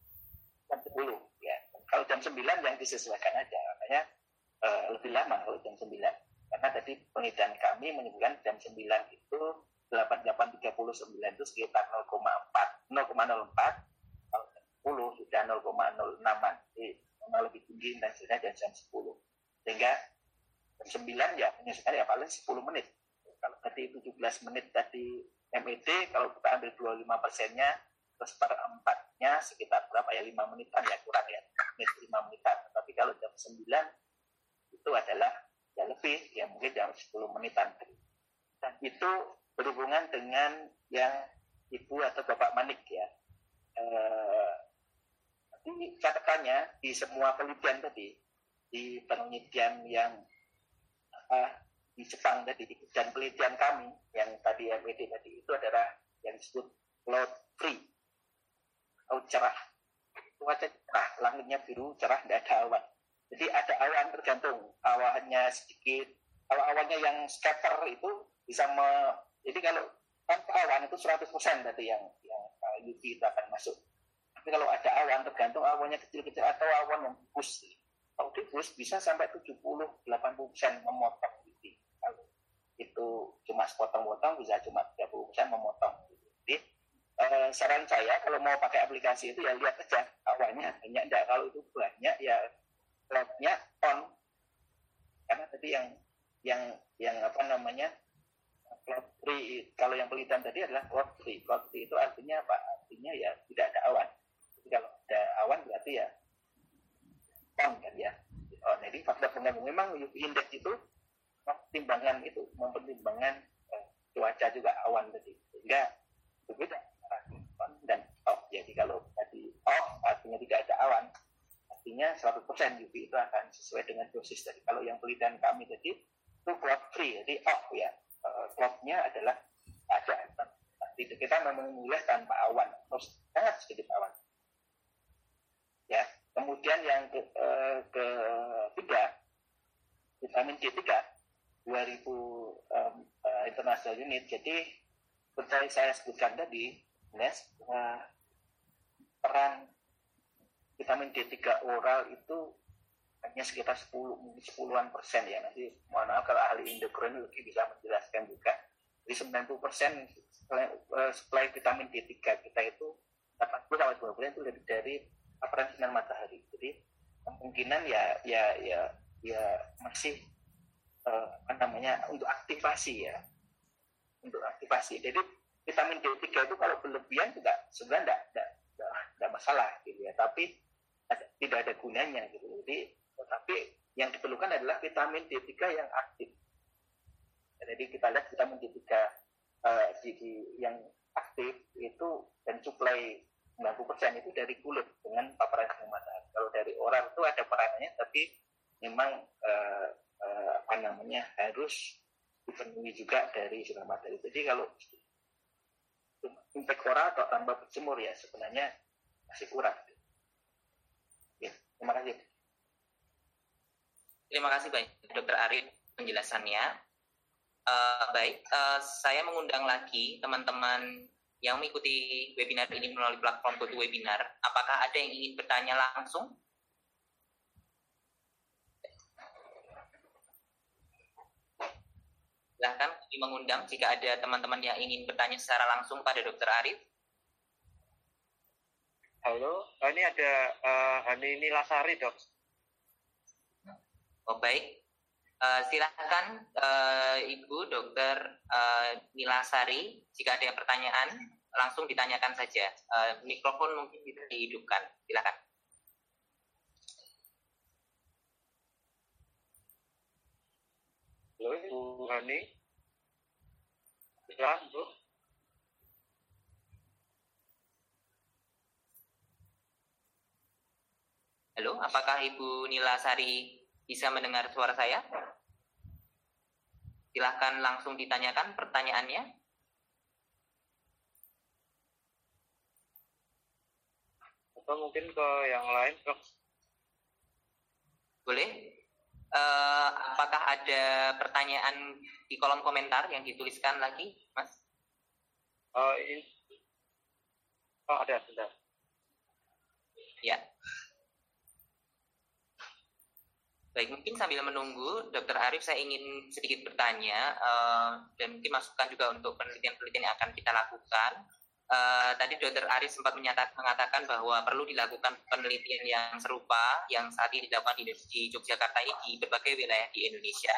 jam 0.70 0.78
10 0.78 0.94
ya 1.42 1.58
kalau 1.90 2.04
jam 2.06 2.20
9 2.22 2.38
yang 2.38 2.78
disesuaikan 2.78 3.34
aja 3.34 3.60
makanya 3.74 4.02
uh, 4.62 4.94
lebih 4.94 5.10
lama 5.10 5.42
kalau 5.42 5.58
jam 5.66 5.74
9 5.74 5.90
karena 6.48 6.68
tadi 6.70 6.94
penelitian 7.12 7.52
kami 7.88 8.04
menyebutkan 8.04 8.36
jam 8.44 8.60
9 8.60 8.76
itu 9.16 9.42
8839 9.88 10.60
itu 11.24 11.44
sekitar 11.48 11.88
0,4 11.88 12.92
0,04 12.92 13.08
kalau 14.28 14.46
jam 14.52 14.64
10 14.84 15.24
sudah 15.24 15.42
0,06 15.48 16.20
jadi 16.76 16.88
memang 17.24 17.42
lebih 17.48 17.64
tinggi 17.64 17.96
intensitasnya 17.96 18.44
dari 18.44 18.56
jam 18.60 18.72
10 18.76 18.92
sehingga 19.64 19.92
jam 20.84 21.00
9 21.00 21.40
ya 21.40 21.48
menyesuaikan 21.64 21.96
ya 21.96 22.04
paling 22.04 22.28
10 22.28 22.68
menit. 22.68 22.92
Kalau 23.40 23.56
tadi 23.64 23.88
17 23.96 24.20
menit 24.52 24.66
tadi 24.76 25.24
MED 25.56 25.88
kalau 26.12 26.28
kita 26.36 26.48
ambil 26.60 26.70
25 26.76 27.24
persennya 27.24 27.72
terus 28.20 28.36
per 28.36 28.52
empatnya 28.52 29.40
sekitar 29.40 29.88
berapa 29.88 30.12
ya 30.12 30.28
5 30.28 30.52
menitan 30.52 30.84
ya 30.84 31.00
kurang 31.08 31.28
ya 31.32 31.40
menit 31.56 31.90
5 32.04 32.12
menitan 32.28 32.58
tapi 32.76 32.92
kalau 32.92 33.16
jam 33.16 33.32
9 33.32 33.64
itu 34.76 34.90
adalah 34.92 35.32
ya 35.78 35.86
lebih 35.86 36.20
ya 36.34 36.50
mungkin 36.50 36.74
jam 36.74 36.90
10 36.90 37.14
menitan 37.38 37.70
dan 38.58 38.74
itu 38.82 39.12
berhubungan 39.54 40.10
dengan 40.10 40.66
yang 40.90 41.14
ibu 41.70 42.02
atau 42.02 42.26
bapak 42.26 42.58
manik 42.58 42.82
ya 42.90 43.06
eh, 43.78 44.52
tapi 45.54 45.94
catatannya 46.02 46.82
di 46.82 46.87
semua 46.98 47.38
penelitian 47.38 47.78
tadi 47.86 48.18
di 48.74 48.98
penelitian 49.06 49.86
yang 49.86 50.18
apa, 51.14 51.62
di 51.94 52.02
Jepang 52.02 52.42
tadi 52.42 52.66
dan 52.90 53.14
penelitian 53.14 53.54
kami 53.54 53.94
yang 54.18 54.34
tadi 54.42 54.74
MED 54.74 55.06
tadi 55.06 55.30
itu 55.38 55.52
adalah 55.54 55.86
yang 56.26 56.34
disebut 56.42 56.66
cloud 57.06 57.32
free. 57.62 57.78
Laut 59.14 59.30
cerah. 59.30 59.54
Cuaca 60.42 60.66
cerah 60.66 61.10
langitnya 61.22 61.62
biru 61.62 61.94
cerah 62.02 62.18
tidak 62.26 62.42
ada 62.50 62.66
awan. 62.66 62.84
Jadi 63.30 63.46
ada 63.54 63.74
awan 63.78 64.08
tergantung 64.18 64.60
awannya 64.82 65.42
sedikit. 65.54 66.10
Kalau 66.50 66.64
awannya 66.74 66.98
yang 66.98 67.18
scatter 67.30 67.76
itu 67.88 68.10
bisa 68.48 68.64
me, 68.72 69.14
jadi 69.44 69.60
kalau 69.60 69.84
tanpa 70.24 70.52
awan 70.64 70.88
itu 70.88 70.96
100% 70.96 71.28
tadi 71.68 71.84
yang 71.92 72.04
yang 72.24 72.44
UV 72.88 73.20
itu 73.20 73.24
akan 73.24 73.52
masuk 73.52 73.76
tapi 74.48 74.64
kalau 74.64 74.72
ada 74.72 74.90
awan 75.04 75.28
tergantung 75.28 75.60
awannya 75.60 76.00
kecil-kecil 76.08 76.40
atau 76.40 76.64
awan 76.88 77.12
yang 77.12 77.16
difus 77.20 77.68
kalau 78.58 78.66
difus 78.66 78.74
bisa 78.74 78.98
sampai 78.98 79.30
70-80% 79.30 80.10
memotong 80.82 81.36
itu 82.82 83.08
cuma 83.46 83.70
sepotong-potong 83.70 84.42
bisa 84.42 84.58
cuma 84.66 84.82
30% 84.98 85.54
memotong. 85.54 85.94
Jadi 86.42 86.58
eh, 87.22 87.50
saran 87.54 87.86
saya 87.86 88.18
kalau 88.26 88.42
mau 88.42 88.58
pakai 88.58 88.90
aplikasi 88.90 89.38
itu 89.38 89.46
ya 89.46 89.54
lihat 89.54 89.78
aja 89.78 90.02
awalnya 90.26 90.74
banyak 90.82 91.04
enggak 91.06 91.30
kalau 91.30 91.46
itu 91.54 91.62
banyak 91.70 92.18
ya 92.18 92.38
cloudnya 93.06 93.54
on 93.86 94.10
karena 95.30 95.46
tadi 95.54 95.68
yang 95.70 95.86
yang 96.42 96.62
yang 96.98 97.18
apa 97.22 97.38
namanya 97.46 97.94
cloud 98.90 99.06
free 99.22 99.70
kalau 99.78 99.94
yang 99.94 100.10
penelitian 100.10 100.42
tadi 100.42 100.66
adalah 100.66 100.82
cloud 100.90 101.14
free 101.22 101.46
cloud 101.46 101.62
free 101.70 101.86
itu 101.86 101.94
artinya 101.94 102.42
apa 102.42 102.58
artinya 102.78 103.14
ya 103.14 103.38
tidak 103.54 103.74
ada 103.74 103.80
awan 103.94 104.10
jadi 104.58 104.68
kalau 104.78 104.90
ada 104.90 105.22
awan 105.46 105.60
berarti 105.66 105.92
ya 106.02 106.08
on 107.66 107.74
kan 107.82 107.94
ya 107.98 108.14
oh, 108.68 108.78
jadi 108.84 109.00
faktor 109.08 109.30
pengganggu 109.32 109.62
memang 109.64 109.96
UV 109.96 110.14
index 110.20 110.48
itu 110.52 110.72
mempertimbangkan 111.48 112.20
itu 112.28 112.44
mempertimbangkan 112.60 113.40
uh, 113.72 113.86
cuaca 114.12 114.48
juga 114.52 114.72
awan 114.88 115.08
tadi 115.16 115.32
sehingga 115.56 115.88
berbeda 116.52 116.78
on 117.64 117.72
dan 117.88 118.04
off 118.28 118.46
jadi 118.52 118.72
kalau 118.76 119.00
tadi 119.16 119.56
off 119.64 119.88
artinya 120.04 120.38
tidak 120.44 120.68
ada 120.68 120.76
awan 120.84 121.06
artinya 121.72 122.08
100% 122.20 122.84
UV 122.84 122.94
itu 123.08 123.16
akan 123.16 123.44
sesuai 123.56 123.88
dengan 123.88 124.06
dosis 124.12 124.44
tadi 124.44 124.60
kalau 124.68 124.84
yang 124.84 125.00
penelitian 125.00 125.40
kami 125.40 125.64
tadi 125.66 125.96
itu 125.96 126.52
cloud 126.60 126.84
free 126.92 127.16
jadi 127.24 127.34
off 127.48 127.72
ya 127.72 127.90
uh, 128.28 128.52
cloudnya 128.60 129.08
adalah 129.08 129.36
ada 129.88 130.16
itu 130.98 131.14
kita 131.14 131.38
memang 131.46 131.78
mulai 131.78 132.02
tanpa 132.10 132.34
awan 132.50 132.68
terus 132.90 133.22
sangat 133.30 133.56
sedikit 133.62 133.86
awan 133.94 134.10
ya 135.88 136.02
kemudian 136.38 136.80
yang 136.86 137.10
ke, 137.10 137.22
uh, 137.34 137.80
ketiga 138.78 139.10
vitamin 140.22 140.56
D3 140.62 140.80
2000 141.66 142.06
um, 142.06 142.96
uh, 143.26 143.44
international 143.50 144.00
unit. 144.00 144.24
Jadi 144.30 144.64
seperti 145.36 145.68
saya 145.68 145.92
sebutkan 145.98 146.38
tadi, 146.40 146.80
Nes, 147.18 147.52
uh, 147.68 148.00
peran 149.20 149.66
vitamin 150.88 151.12
D3 151.12 151.68
oral 151.68 152.08
itu 152.16 152.56
hanya 153.28 153.44
sekitar 153.44 153.76
10 153.76 153.92
mungkin 154.24 154.40
10-an 154.40 154.88
persen 154.96 155.28
ya. 155.28 155.44
Nanti 155.44 155.68
mohon 155.92 156.08
maaf 156.08 156.24
kalau 156.24 156.40
ahli 156.40 156.80
endokrinologi 156.80 157.44
bisa 157.44 157.68
menjelaskan 157.68 158.24
juga. 158.32 158.56
Jadi 159.04 159.28
90 159.28 159.60
persen 159.60 160.08
supply, 160.32 160.64
supply 161.12 161.46
vitamin 161.52 161.92
D3 161.92 162.16
kita 162.24 162.62
itu 162.64 162.88
80 163.36 163.68
sampai 163.68 164.00
20 164.00 164.32
itu 164.32 164.42
lebih 164.48 164.64
dari 164.64 165.04
paparan 165.44 165.76
sinar 165.76 165.92
matahari. 165.92 166.40
Jadi 166.56 166.80
kemungkinan 167.28 167.84
ya 167.84 168.24
ya 168.24 168.44
ya 168.64 168.80
ya 169.20 169.44
masih 169.84 170.24
uh, 171.04 171.28
apa 171.52 171.68
namanya 171.68 172.00
untuk 172.08 172.32
aktivasi 172.32 173.12
ya. 173.12 173.20
Untuk 174.24 174.40
aktivasi. 174.40 175.04
Jadi 175.04 175.20
vitamin 175.68 176.00
D3 176.00 176.32
itu 176.32 176.56
kalau 176.56 176.80
berlebihan 176.80 177.36
juga 177.36 177.52
sebenarnya 177.76 178.16
tidak 178.32 178.48
tidak 179.20 179.32
masalah 179.36 179.68
gitu 179.84 180.00
ya. 180.00 180.16
Tapi 180.16 180.67
tidak 181.40 181.60
ada 181.68 181.74
gunanya 181.80 182.28
gitu 182.36 182.46
jadi 182.64 182.92
tetapi 183.18 183.56
yang 183.98 184.10
diperlukan 184.14 184.54
adalah 184.54 184.78
vitamin 184.84 185.26
D3 185.26 185.52
yang 185.74 185.90
aktif 185.90 186.30
jadi 187.68 187.84
kita 187.90 188.08
lihat 188.14 188.26
vitamin 188.32 188.58
D3 188.62 188.80
uh, 189.66 189.86
di, 190.02 190.34
yang 190.62 190.78
aktif 191.18 191.54
itu 191.76 192.10
dan 192.46 192.62
suplai 192.62 193.20
90% 193.58 194.22
itu 194.22 194.30
dari 194.38 194.54
kulit 194.62 194.86
dengan 195.02 195.34
paparan 195.34 195.66
sinar 195.74 195.90
matahari. 195.90 196.30
Kalau 196.30 196.50
dari 196.54 196.74
orang 196.78 197.10
itu 197.10 197.22
ada 197.26 197.42
peranannya, 197.42 197.90
tapi 197.98 198.22
memang 198.86 199.12
uh, 199.42 199.88
uh, 200.22 200.52
apa 200.62 200.76
namanya 200.78 201.26
harus 201.42 201.98
dipenuhi 202.46 202.94
juga 202.94 203.26
dari 203.34 203.66
sinar 203.66 203.90
matahari. 203.90 204.22
Jadi 204.22 204.40
kalau 204.46 204.70
impact 206.54 206.86
oral 206.86 207.14
atau 207.14 207.26
tambah 207.30 207.56
berjemur 207.66 207.98
ya 207.98 208.14
sebenarnya 208.14 208.70
masih 209.26 209.50
kurang. 209.50 209.76
Terima 211.78 211.94
kasih. 211.94 212.16
Terima 214.28 214.50
kasih 214.52 214.70
banyak 214.74 215.12
Dokter 215.14 215.38
Arif 215.38 215.66
penjelasannya. 215.96 216.64
Uh, 217.68 218.06
baik, 218.16 218.44
uh, 218.48 218.80
saya 218.80 219.24
mengundang 219.28 219.68
lagi 219.68 220.20
teman-teman 220.24 221.08
yang 221.44 221.62
mengikuti 221.62 222.32
webinar 222.34 222.66
ini 222.74 222.96
melalui 222.96 223.22
platform 223.22 223.60
GoToWebinar. 223.62 224.20
Apakah 224.42 224.88
ada 224.90 224.98
yang 224.98 225.12
ingin 225.14 225.38
bertanya 225.38 225.76
langsung? 225.78 226.34
Silahkan 232.58 232.90
kami 232.90 233.16
mengundang 233.22 233.70
jika 233.70 233.94
ada 233.94 234.18
teman-teman 234.18 234.58
yang 234.66 234.82
ingin 234.82 235.06
bertanya 235.06 235.38
secara 235.38 235.78
langsung 235.78 236.02
pada 236.02 236.26
Dokter 236.26 236.50
Arif. 236.50 236.82
Halo, 239.28 239.68
ini 239.92 240.08
ada 240.08 240.56
uh, 240.64 241.00
Hani 241.04 241.36
Nilasari, 241.44 242.00
dok. 242.00 242.16
Oh 244.32 244.40
baik, 244.40 244.88
uh, 245.44 245.68
silahkan 245.68 246.48
uh, 246.56 247.20
Ibu 247.20 247.68
Dokter 247.68 248.24
uh, 248.48 248.96
Nilasari, 249.20 250.00
jika 250.16 250.40
ada 250.40 250.56
pertanyaan 250.56 251.28
langsung 251.60 251.92
ditanyakan 251.92 252.40
saja. 252.40 252.72
Uh, 252.88 253.20
mikrofon 253.28 253.76
mungkin 253.76 254.00
bisa 254.08 254.24
dihidupkan, 254.32 254.96
silakan. 255.04 255.36
Halo, 261.36 261.52
Ibu 261.68 261.80
Hani. 262.16 262.40
Silakan, 264.32 264.72
Bu. 264.72 264.97
Halo, 271.58 271.82
apakah 271.82 272.22
Ibu 272.22 272.70
Nilasari 272.70 273.58
bisa 273.90 274.14
mendengar 274.14 274.46
suara 274.54 274.78
saya? 274.78 275.02
Silahkan 277.10 277.58
langsung 277.66 277.98
ditanyakan 277.98 278.54
pertanyaannya. 278.54 279.26
Atau 284.54 284.76
mungkin 284.86 285.10
ke 285.10 285.28
yang 285.50 285.66
lain, 285.66 285.98
dok. 286.06 286.22
Boleh? 288.22 288.78
Uh, 289.34 290.14
apakah 290.14 290.62
ada 290.62 291.18
pertanyaan 291.18 291.98
di 292.30 292.38
kolom 292.38 292.62
komentar 292.62 293.10
yang 293.10 293.26
dituliskan 293.26 293.82
lagi, 293.82 294.14
Mas? 294.38 294.62
Uh, 295.74 295.98
ini... 296.06 296.22
Oh, 297.90 297.98
ada, 297.98 298.22
sudah. 298.30 298.46
Ya. 300.22 300.38
Baik, 303.78 303.94
mungkin 303.94 304.18
sambil 304.18 304.42
menunggu, 304.42 305.14
Dokter 305.14 305.38
Arif, 305.38 305.62
saya 305.62 305.78
ingin 305.78 306.26
sedikit 306.34 306.66
bertanya 306.66 307.38
uh, 307.38 308.02
dan 308.18 308.34
mungkin 308.34 308.58
masukan 308.58 308.90
juga 308.90 309.14
untuk 309.14 309.38
penelitian-penelitian 309.38 310.02
yang 310.02 310.18
akan 310.18 310.34
kita 310.34 310.50
lakukan. 310.50 311.12
Uh, 311.70 312.10
tadi 312.18 312.42
Dokter 312.42 312.66
Arif 312.74 312.90
sempat 312.90 313.14
menyatakan, 313.14 313.54
mengatakan 313.54 314.02
bahwa 314.10 314.42
perlu 314.42 314.66
dilakukan 314.66 315.22
penelitian 315.30 315.86
yang 315.86 316.10
serupa 316.18 316.90
yang 316.90 317.06
saat 317.14 317.30
ini 317.38 317.46
dilakukan 317.46 317.78
di, 317.78 317.94
di 318.10 318.22
Yogyakarta 318.34 318.82
ini 318.82 318.94
di 319.06 319.12
berbagai 319.22 319.54
wilayah 319.54 319.88
di 319.94 320.10
Indonesia. 320.10 320.58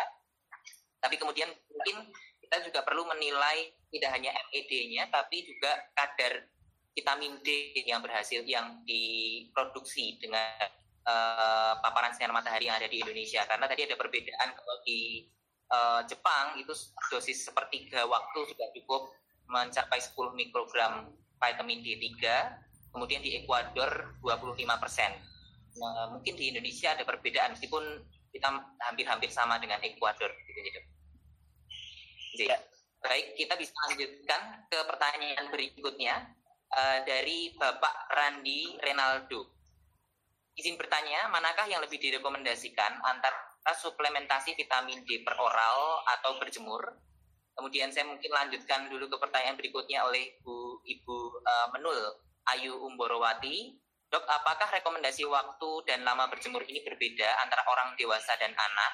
Tapi 1.03 1.20
kemudian 1.20 1.51
mungkin 1.76 2.07
kita 2.39 2.72
juga 2.72 2.88
perlu 2.88 3.03
menilai 3.03 3.67
tidak 3.91 4.15
hanya 4.15 4.32
MED-nya, 4.47 5.11
tapi 5.11 5.43
juga 5.43 5.76
kadar 5.91 6.47
vitamin 6.95 7.36
D 7.43 7.76
yang 7.84 7.99
berhasil 7.99 8.47
yang 8.47 8.80
diproduksi 8.88 10.15
dengan 10.24 10.72
uh, 11.06 11.74
paparan 11.80 12.12
sinar 12.16 12.34
matahari 12.34 12.68
yang 12.68 12.78
ada 12.80 12.89
di 12.89 13.00
Indonesia 13.00 13.45
karena 13.47 13.66
tadi 13.70 13.88
ada 13.88 13.95
perbedaan 13.95 14.50
kalau 14.56 14.76
di 14.84 15.30
uh, 15.72 16.02
Jepang 16.10 16.58
itu 16.60 16.74
dosis 17.12 17.45
sepertiga 17.45 18.04
waktu 18.10 18.39
sudah 18.50 18.68
cukup 18.76 19.14
mencapai 19.50 19.97
10 19.97 20.14
mikrogram 20.36 21.10
vitamin 21.39 21.80
D3 21.82 22.20
kemudian 22.91 23.22
di 23.22 23.39
Ekuador 23.43 24.18
25 24.22 24.66
persen 24.82 25.12
nah, 25.78 26.14
mungkin 26.14 26.34
di 26.36 26.52
Indonesia 26.52 26.93
ada 26.93 27.06
perbedaan 27.06 27.56
meskipun 27.56 27.84
kita 28.30 28.47
hampir-hampir 28.86 29.30
sama 29.34 29.58
dengan 29.58 29.82
Ekuador 29.82 30.30
gitu, 30.45 30.60
gitu. 30.62 30.80
Ya. 32.45 32.62
Baik, 33.00 33.39
kita 33.39 33.56
bisa 33.56 33.72
lanjutkan 33.88 34.68
ke 34.68 34.80
pertanyaan 34.84 35.47
berikutnya 35.50 36.36
uh, 36.76 37.00
dari 37.08 37.56
Bapak 37.56 38.12
Randi 38.12 38.76
Renaldo 38.84 39.59
izin 40.60 40.76
bertanya, 40.76 41.32
manakah 41.32 41.64
yang 41.72 41.80
lebih 41.80 41.95
direkomendasikan 41.97 42.99
antara 43.07 43.40
suplementasi 43.80 44.60
vitamin 44.60 45.07
D 45.07 45.23
per 45.23 45.40
oral 45.40 46.03
atau 46.19 46.36
berjemur? 46.36 46.84
Kemudian 47.56 47.91
saya 47.91 48.07
mungkin 48.07 48.31
lanjutkan 48.31 48.88
dulu 48.91 49.07
ke 49.07 49.18
pertanyaan 49.19 49.56
berikutnya 49.60 50.03
oleh 50.03 50.40
Bu 50.44 50.80
Ibu 50.84 51.18
uh, 51.44 51.68
Menul 51.76 51.99
Ayu 52.56 52.76
Umborowati. 52.88 53.76
Dok, 54.10 54.26
apakah 54.26 54.68
rekomendasi 54.80 55.27
waktu 55.27 55.72
dan 55.86 56.02
lama 56.02 56.31
berjemur 56.31 56.65
ini 56.65 56.81
berbeda 56.81 57.30
antara 57.45 57.61
orang 57.68 57.94
dewasa 57.99 58.34
dan 58.41 58.56
anak? 58.56 58.94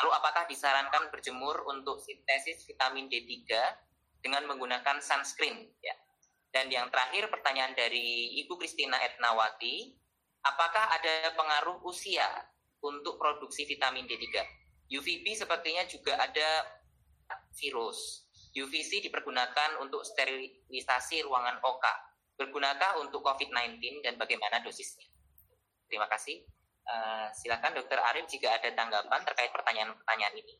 Lalu 0.00 0.10
apakah 0.16 0.48
disarankan 0.48 1.12
berjemur 1.12 1.60
untuk 1.70 2.00
sintesis 2.02 2.66
vitamin 2.66 3.06
D3 3.06 3.46
dengan 4.24 4.48
menggunakan 4.48 4.98
sunscreen? 4.98 5.70
Ya. 5.84 5.94
Dan 6.50 6.66
yang 6.72 6.90
terakhir 6.90 7.30
pertanyaan 7.30 7.78
dari 7.78 8.34
Ibu 8.42 8.58
Kristina 8.58 8.98
Etnawati, 8.98 9.99
apakah 10.44 10.84
ada 10.96 11.32
pengaruh 11.36 11.84
usia 11.84 12.26
untuk 12.80 13.20
produksi 13.20 13.68
vitamin 13.68 14.08
D3? 14.08 14.40
UVB 14.90 15.38
sepertinya 15.38 15.86
juga 15.86 16.18
ada 16.18 16.66
virus. 17.54 18.26
UVC 18.50 19.06
dipergunakan 19.06 19.78
untuk 19.78 20.02
sterilisasi 20.02 21.22
ruangan 21.22 21.62
OK. 21.62 21.84
Bergunakah 22.34 22.98
untuk 22.98 23.22
COVID-19 23.22 24.02
dan 24.02 24.18
bagaimana 24.18 24.58
dosisnya? 24.64 25.06
Terima 25.86 26.10
kasih. 26.10 26.42
Uh, 26.90 27.30
silakan 27.30 27.78
Dokter 27.78 28.00
Arif 28.02 28.26
jika 28.26 28.50
ada 28.50 28.66
tanggapan 28.74 29.22
terkait 29.22 29.54
pertanyaan-pertanyaan 29.54 30.34
ini. 30.34 30.54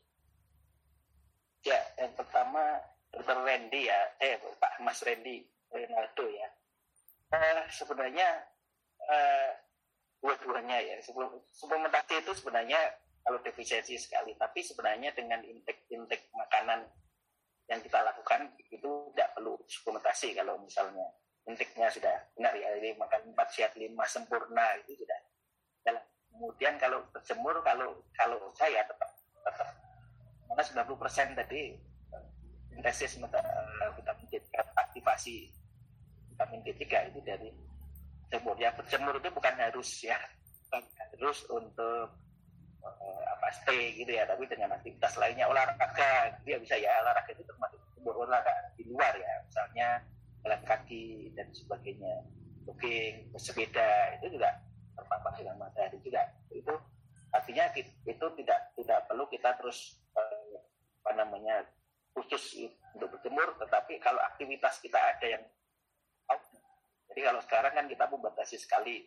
Ya, 1.67 1.79
yang 1.99 2.15
pertama 2.15 2.79
Dokter 3.11 3.35
Randy 3.35 3.91
ya, 3.91 3.99
eh 4.23 4.39
Pak 4.39 4.79
Mas 4.79 5.03
Randy 5.03 5.43
Ronaldo 5.67 6.25
ya. 6.31 6.47
Uh, 7.31 7.63
sebenarnya 7.67 8.47
uh, 9.07 9.51
dua-duanya 10.21 10.77
ya. 10.79 10.95
Suplementasi 11.51 12.21
itu 12.21 12.31
sebenarnya 12.37 12.79
kalau 13.25 13.41
defisiensi 13.41 13.97
sekali. 13.97 14.37
Tapi 14.37 14.61
sebenarnya 14.61 15.11
dengan 15.17 15.41
intake 15.41 15.89
intake 15.89 16.29
makanan 16.37 16.85
yang 17.69 17.79
kita 17.81 17.99
lakukan 18.05 18.53
itu 18.57 18.91
tidak 19.13 19.29
perlu 19.33 19.57
suplementasi 19.65 20.37
kalau 20.37 20.61
misalnya 20.61 21.07
intake-nya 21.49 21.89
sudah 21.89 22.15
benar 22.37 22.53
ya. 22.53 22.69
Jadi 22.77 22.95
makan 23.01 23.33
empat 23.33 23.47
sehat 23.49 23.73
lima 23.75 24.05
sempurna 24.05 24.77
itu 24.85 25.01
sudah. 25.01 25.19
Kemudian 26.31 26.79
kalau 26.79 27.03
berjemur 27.11 27.59
kalau 27.59 27.99
kalau 28.15 28.39
saya 28.55 28.87
tetap 28.87 29.09
tetap. 29.43 29.67
Karena 30.47 30.83
90 30.83 30.95
persen 30.99 31.27
tadi 31.35 31.75
sintesis 32.71 33.19
vitamin 33.19 34.25
D 34.31 34.35
aktivasi 34.79 35.51
vitamin 36.33 36.59
D3 36.63 36.83
itu 37.11 37.19
dari 37.23 37.51
berjemur. 38.31 38.55
Ya 38.55 38.71
berjemur 38.71 39.19
itu 39.19 39.27
bukan 39.35 39.55
harus 39.59 39.89
ya. 40.07 40.15
Bukan 40.71 40.83
harus 40.87 41.43
untuk 41.51 42.07
uh, 42.79 43.21
apa 43.27 43.47
stay 43.51 43.91
gitu 43.99 44.15
ya 44.15 44.23
tapi 44.23 44.47
dengan 44.47 44.71
aktivitas 44.79 45.19
lainnya 45.19 45.51
olahraga. 45.51 46.31
Dia 46.47 46.55
bisa 46.63 46.79
ya 46.79 47.03
olahraga 47.03 47.35
itu 47.35 47.43
termasuk 47.43 47.79
olahraga 48.07 48.55
di 48.79 48.87
luar 48.87 49.11
ya. 49.19 49.33
Misalnya 49.43 49.87
jalan 50.47 50.61
kaki 50.63 51.35
dan 51.35 51.51
sebagainya. 51.51 52.23
Jogging 52.61 53.33
bersepeda 53.35 54.21
itu 54.21 54.37
juga 54.39 54.53
terpapar 54.95 55.33
dengan 55.35 55.59
matahari 55.59 55.99
juga. 55.99 56.23
Itu 56.55 56.71
artinya 57.35 57.67
itu 57.75 58.25
tidak 58.39 58.59
tidak 58.79 58.99
perlu 59.11 59.27
kita 59.27 59.59
terus 59.59 59.99
uh, 60.15 60.55
apa 61.03 61.11
namanya 61.19 61.67
khusus 62.15 62.69
untuk 62.95 63.11
berjemur. 63.11 63.59
Tetapi 63.59 63.99
kalau 63.99 64.23
aktivitas 64.23 64.79
kita 64.79 64.95
ada 64.95 65.25
yang 65.25 65.43
jadi 67.11 67.27
kalau 67.27 67.41
sekarang 67.43 67.73
kan 67.75 67.85
kita 67.91 68.07
membatasi 68.07 68.55
sekali. 68.55 69.03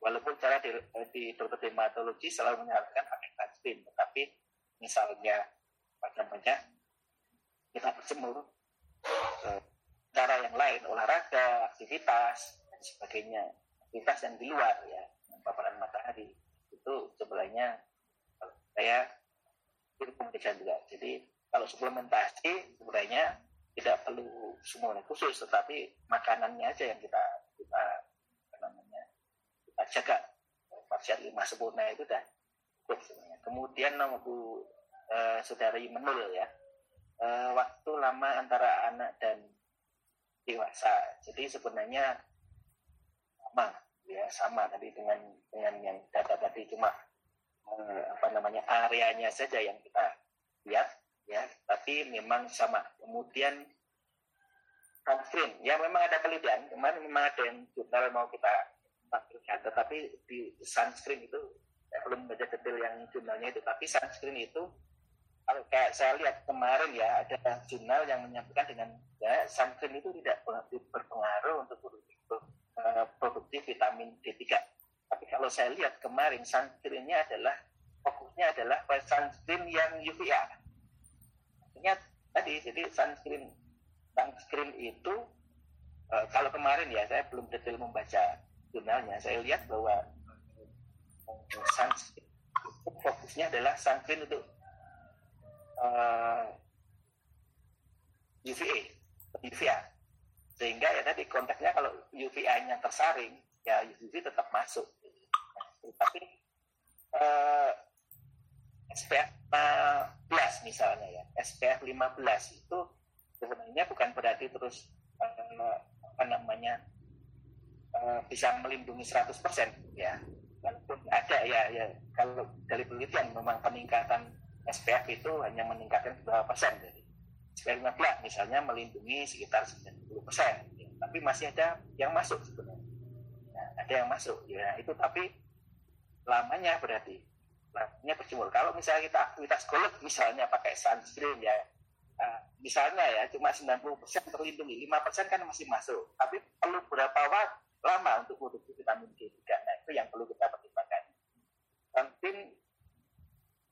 Walaupun 0.00 0.38
cara 0.38 0.62
di, 0.62 0.70
di 1.10 1.22
dermatologi 1.36 2.30
selalu 2.30 2.64
menyarankan 2.64 3.02
pakai 3.02 3.30
sunscreen 3.34 3.82
tetapi 3.82 4.22
misalnya 4.78 5.42
apa 6.02 6.22
namanya 6.22 6.54
kita 7.74 7.90
berjemur 7.94 8.46
eh, 9.46 9.60
cara 10.14 10.34
yang 10.42 10.54
lain 10.54 10.82
olahraga 10.86 11.70
aktivitas 11.74 12.62
dan 12.70 12.80
sebagainya. 12.80 13.44
Aktivitas 13.86 14.18
yang 14.24 14.34
di 14.38 14.46
luar 14.48 14.76
ya 14.88 15.02
paparan 15.44 15.76
matahari. 15.76 16.30
Itu 16.70 17.12
sebenarnya 17.18 17.76
saya 18.72 19.04
rekomendasikan 20.00 20.56
juga. 20.62 20.78
Jadi 20.88 21.26
kalau 21.52 21.66
suplementasi 21.68 22.78
sebenarnya 22.80 23.36
tidak 23.72 24.04
perlu 24.04 24.56
semuanya 24.60 25.00
khusus 25.08 25.32
tetapi 25.40 25.88
makanannya 26.08 26.68
aja 26.68 26.92
yang 26.92 27.00
kita 27.00 27.22
kita 27.56 27.82
namanya 28.60 29.02
kita 29.64 29.82
jaga. 30.00 30.18
Pasien 30.92 31.24
lima 31.24 31.40
sempurna 31.48 31.88
itu 31.88 32.04
dah 32.04 32.20
kemudian 33.42 33.96
nomor 33.96 34.20
bu 34.20 34.36
eh, 35.08 35.40
saudari 35.40 35.88
menul 35.88 36.20
ya. 36.36 36.46
Eh, 37.22 37.50
waktu 37.56 37.90
lama 37.96 38.28
antara 38.38 38.92
anak 38.92 39.16
dan 39.22 39.40
dewasa. 40.44 40.92
Jadi 41.24 41.48
sebenarnya 41.48 42.18
sama 43.38 43.72
ya 44.04 44.26
sama 44.28 44.66
tadi 44.68 44.90
dengan 44.92 45.18
dengan 45.48 45.74
yang 45.80 45.98
data 46.12 46.36
tadi. 46.36 46.68
Cuma 46.68 46.92
eh, 47.72 48.02
apa 48.12 48.26
namanya 48.36 48.62
areanya 48.68 49.32
saja 49.32 49.58
yang 49.58 49.78
kita 49.80 50.04
lihat 50.68 50.88
ya. 51.32 51.42
Tapi 51.64 52.12
memang 52.12 52.46
sama. 52.52 52.84
Kemudian 53.00 53.64
sunscreen 55.02 55.58
ya 55.66 55.74
memang 55.82 55.98
ada 56.06 56.22
penelitian 56.22 56.70
kemarin 56.70 57.02
memang 57.02 57.26
ada 57.26 57.42
yang 57.42 57.58
jurnal 57.74 58.06
mau 58.14 58.30
kita 58.30 58.54
tampilkan 59.10 59.58
tetapi 59.66 60.14
di 60.30 60.54
sunscreen 60.62 61.26
itu 61.26 61.40
saya 61.90 62.00
belum 62.06 62.30
baca 62.30 62.44
detail 62.46 62.76
yang 62.76 62.94
jurnalnya 63.10 63.48
itu. 63.50 63.60
Tapi 63.64 63.84
sunscreen 63.88 64.36
itu 64.36 64.62
kalau 65.42 65.62
kayak 65.72 65.90
saya 65.96 66.14
lihat 66.20 66.44
kemarin 66.46 66.92
ya 66.94 67.24
ada 67.24 67.58
jurnal 67.66 68.04
yang 68.06 68.22
menyampaikan 68.22 68.68
dengan 68.68 68.88
ya 69.18 69.48
sunscreen 69.48 69.98
itu 69.98 70.12
tidak 70.22 70.44
berpengaruh 70.92 71.66
untuk 71.66 71.80
produktif, 71.82 72.18
produktif 73.18 73.60
vitamin 73.66 74.14
D3 74.22 74.72
tapi 75.12 75.28
kalau 75.28 75.44
saya 75.52 75.68
lihat 75.76 76.00
kemarin 76.00 76.40
sunscreennya 76.40 77.20
adalah 77.28 77.52
fokusnya 78.00 78.48
adalah 78.56 78.80
sunscreen 79.04 79.68
yang 79.68 80.00
UVA 80.00 80.40
ingat 81.82 81.98
tadi 82.30 82.62
jadi 82.62 82.86
sunscreen 82.94 83.50
sunscreen 84.14 84.70
itu 84.78 85.14
uh, 86.14 86.24
kalau 86.30 86.48
kemarin 86.54 86.88
ya 86.94 87.02
saya 87.10 87.26
belum 87.28 87.50
detail 87.50 87.76
membaca 87.76 88.38
jurnalnya 88.70 89.18
saya 89.18 89.42
lihat 89.42 89.66
bahwa 89.66 89.98
uh, 91.26 91.66
sunscreen 91.74 92.26
fokusnya 93.02 93.50
adalah 93.50 93.74
sunscreen 93.74 94.22
untuk 94.22 94.46
uh, 95.82 96.46
UVA 98.46 98.80
UVA 99.42 99.78
sehingga 100.54 100.86
ya 100.86 101.02
tadi 101.02 101.26
konteksnya 101.26 101.74
kalau 101.74 101.90
UVA-nya 102.14 102.78
tersaring 102.78 103.34
ya 103.66 103.82
UV 103.98 104.14
tetap 104.22 104.46
masuk. 104.54 104.86
Nah, 105.02 105.94
tapi 105.98 106.22
uh, 107.14 107.70
SPF 108.92 109.28
15 109.52 110.68
misalnya 110.68 111.08
ya. 111.08 111.24
SPF 111.40 111.80
15 111.84 112.60
itu 112.60 112.78
sebenarnya 113.36 113.84
bukan 113.88 114.08
berarti 114.12 114.46
terus 114.52 114.92
uh, 115.18 115.76
apa 116.04 116.22
namanya 116.28 116.78
uh, 117.96 118.20
bisa 118.28 118.52
melindungi 118.60 119.04
100% 119.04 119.32
ya. 119.96 120.20
Walaupun 120.62 120.98
ada 121.10 121.38
ya 121.42 121.68
ya. 121.72 121.84
Kalau 122.14 122.46
dari 122.68 122.84
penelitian 122.86 123.32
memang 123.34 123.58
peningkatan 123.64 124.30
SPF 124.68 125.04
itu 125.10 125.30
hanya 125.42 125.66
meningkatkan 125.66 126.14
beberapa 126.22 126.54
persen. 126.54 126.76
Jadi 126.78 127.02
SPF 127.58 127.82
15 127.82 128.24
misalnya 128.24 128.58
melindungi 128.62 129.26
sekitar 129.28 129.66
90 129.66 130.26
persen 130.28 130.54
ya. 130.78 130.88
tapi 131.02 131.18
masih 131.18 131.50
ada 131.50 131.80
yang 131.98 132.14
masuk 132.14 132.38
sebenarnya. 132.46 132.88
Nah, 133.52 133.68
ada 133.80 133.92
yang 133.92 134.08
masuk 134.08 134.38
ya. 134.46 134.78
Itu 134.78 134.94
tapi 134.94 135.34
lamanya 136.22 136.78
berarti 136.78 137.31
Nah, 137.72 137.88
berjemur. 138.04 138.52
Kalau 138.52 138.76
misalnya 138.76 139.08
kita 139.08 139.20
aktivitas 139.32 139.64
golf, 139.64 139.92
misalnya 140.04 140.44
pakai 140.44 140.76
sunscreen 140.76 141.40
ya, 141.40 141.56
uh, 142.20 142.40
misalnya 142.60 143.00
ya 143.00 143.24
cuma 143.32 143.48
90% 143.48 144.28
terlindungi, 144.28 144.84
5% 144.84 145.32
kan 145.32 145.40
masih 145.48 145.64
masuk. 145.72 146.12
Tapi 146.20 146.36
perlu 146.60 146.84
berapa 146.92 147.20
waktu 147.32 147.60
lama 147.82 148.22
untuk 148.22 148.36
produksi 148.38 148.76
vitamin 148.76 149.08
D3. 149.16 149.40
Nah, 149.48 149.74
itu 149.80 149.90
yang 149.96 150.06
perlu 150.12 150.28
kita 150.28 150.46
pertimbangkan. 150.52 151.02
Mungkin 151.92 152.36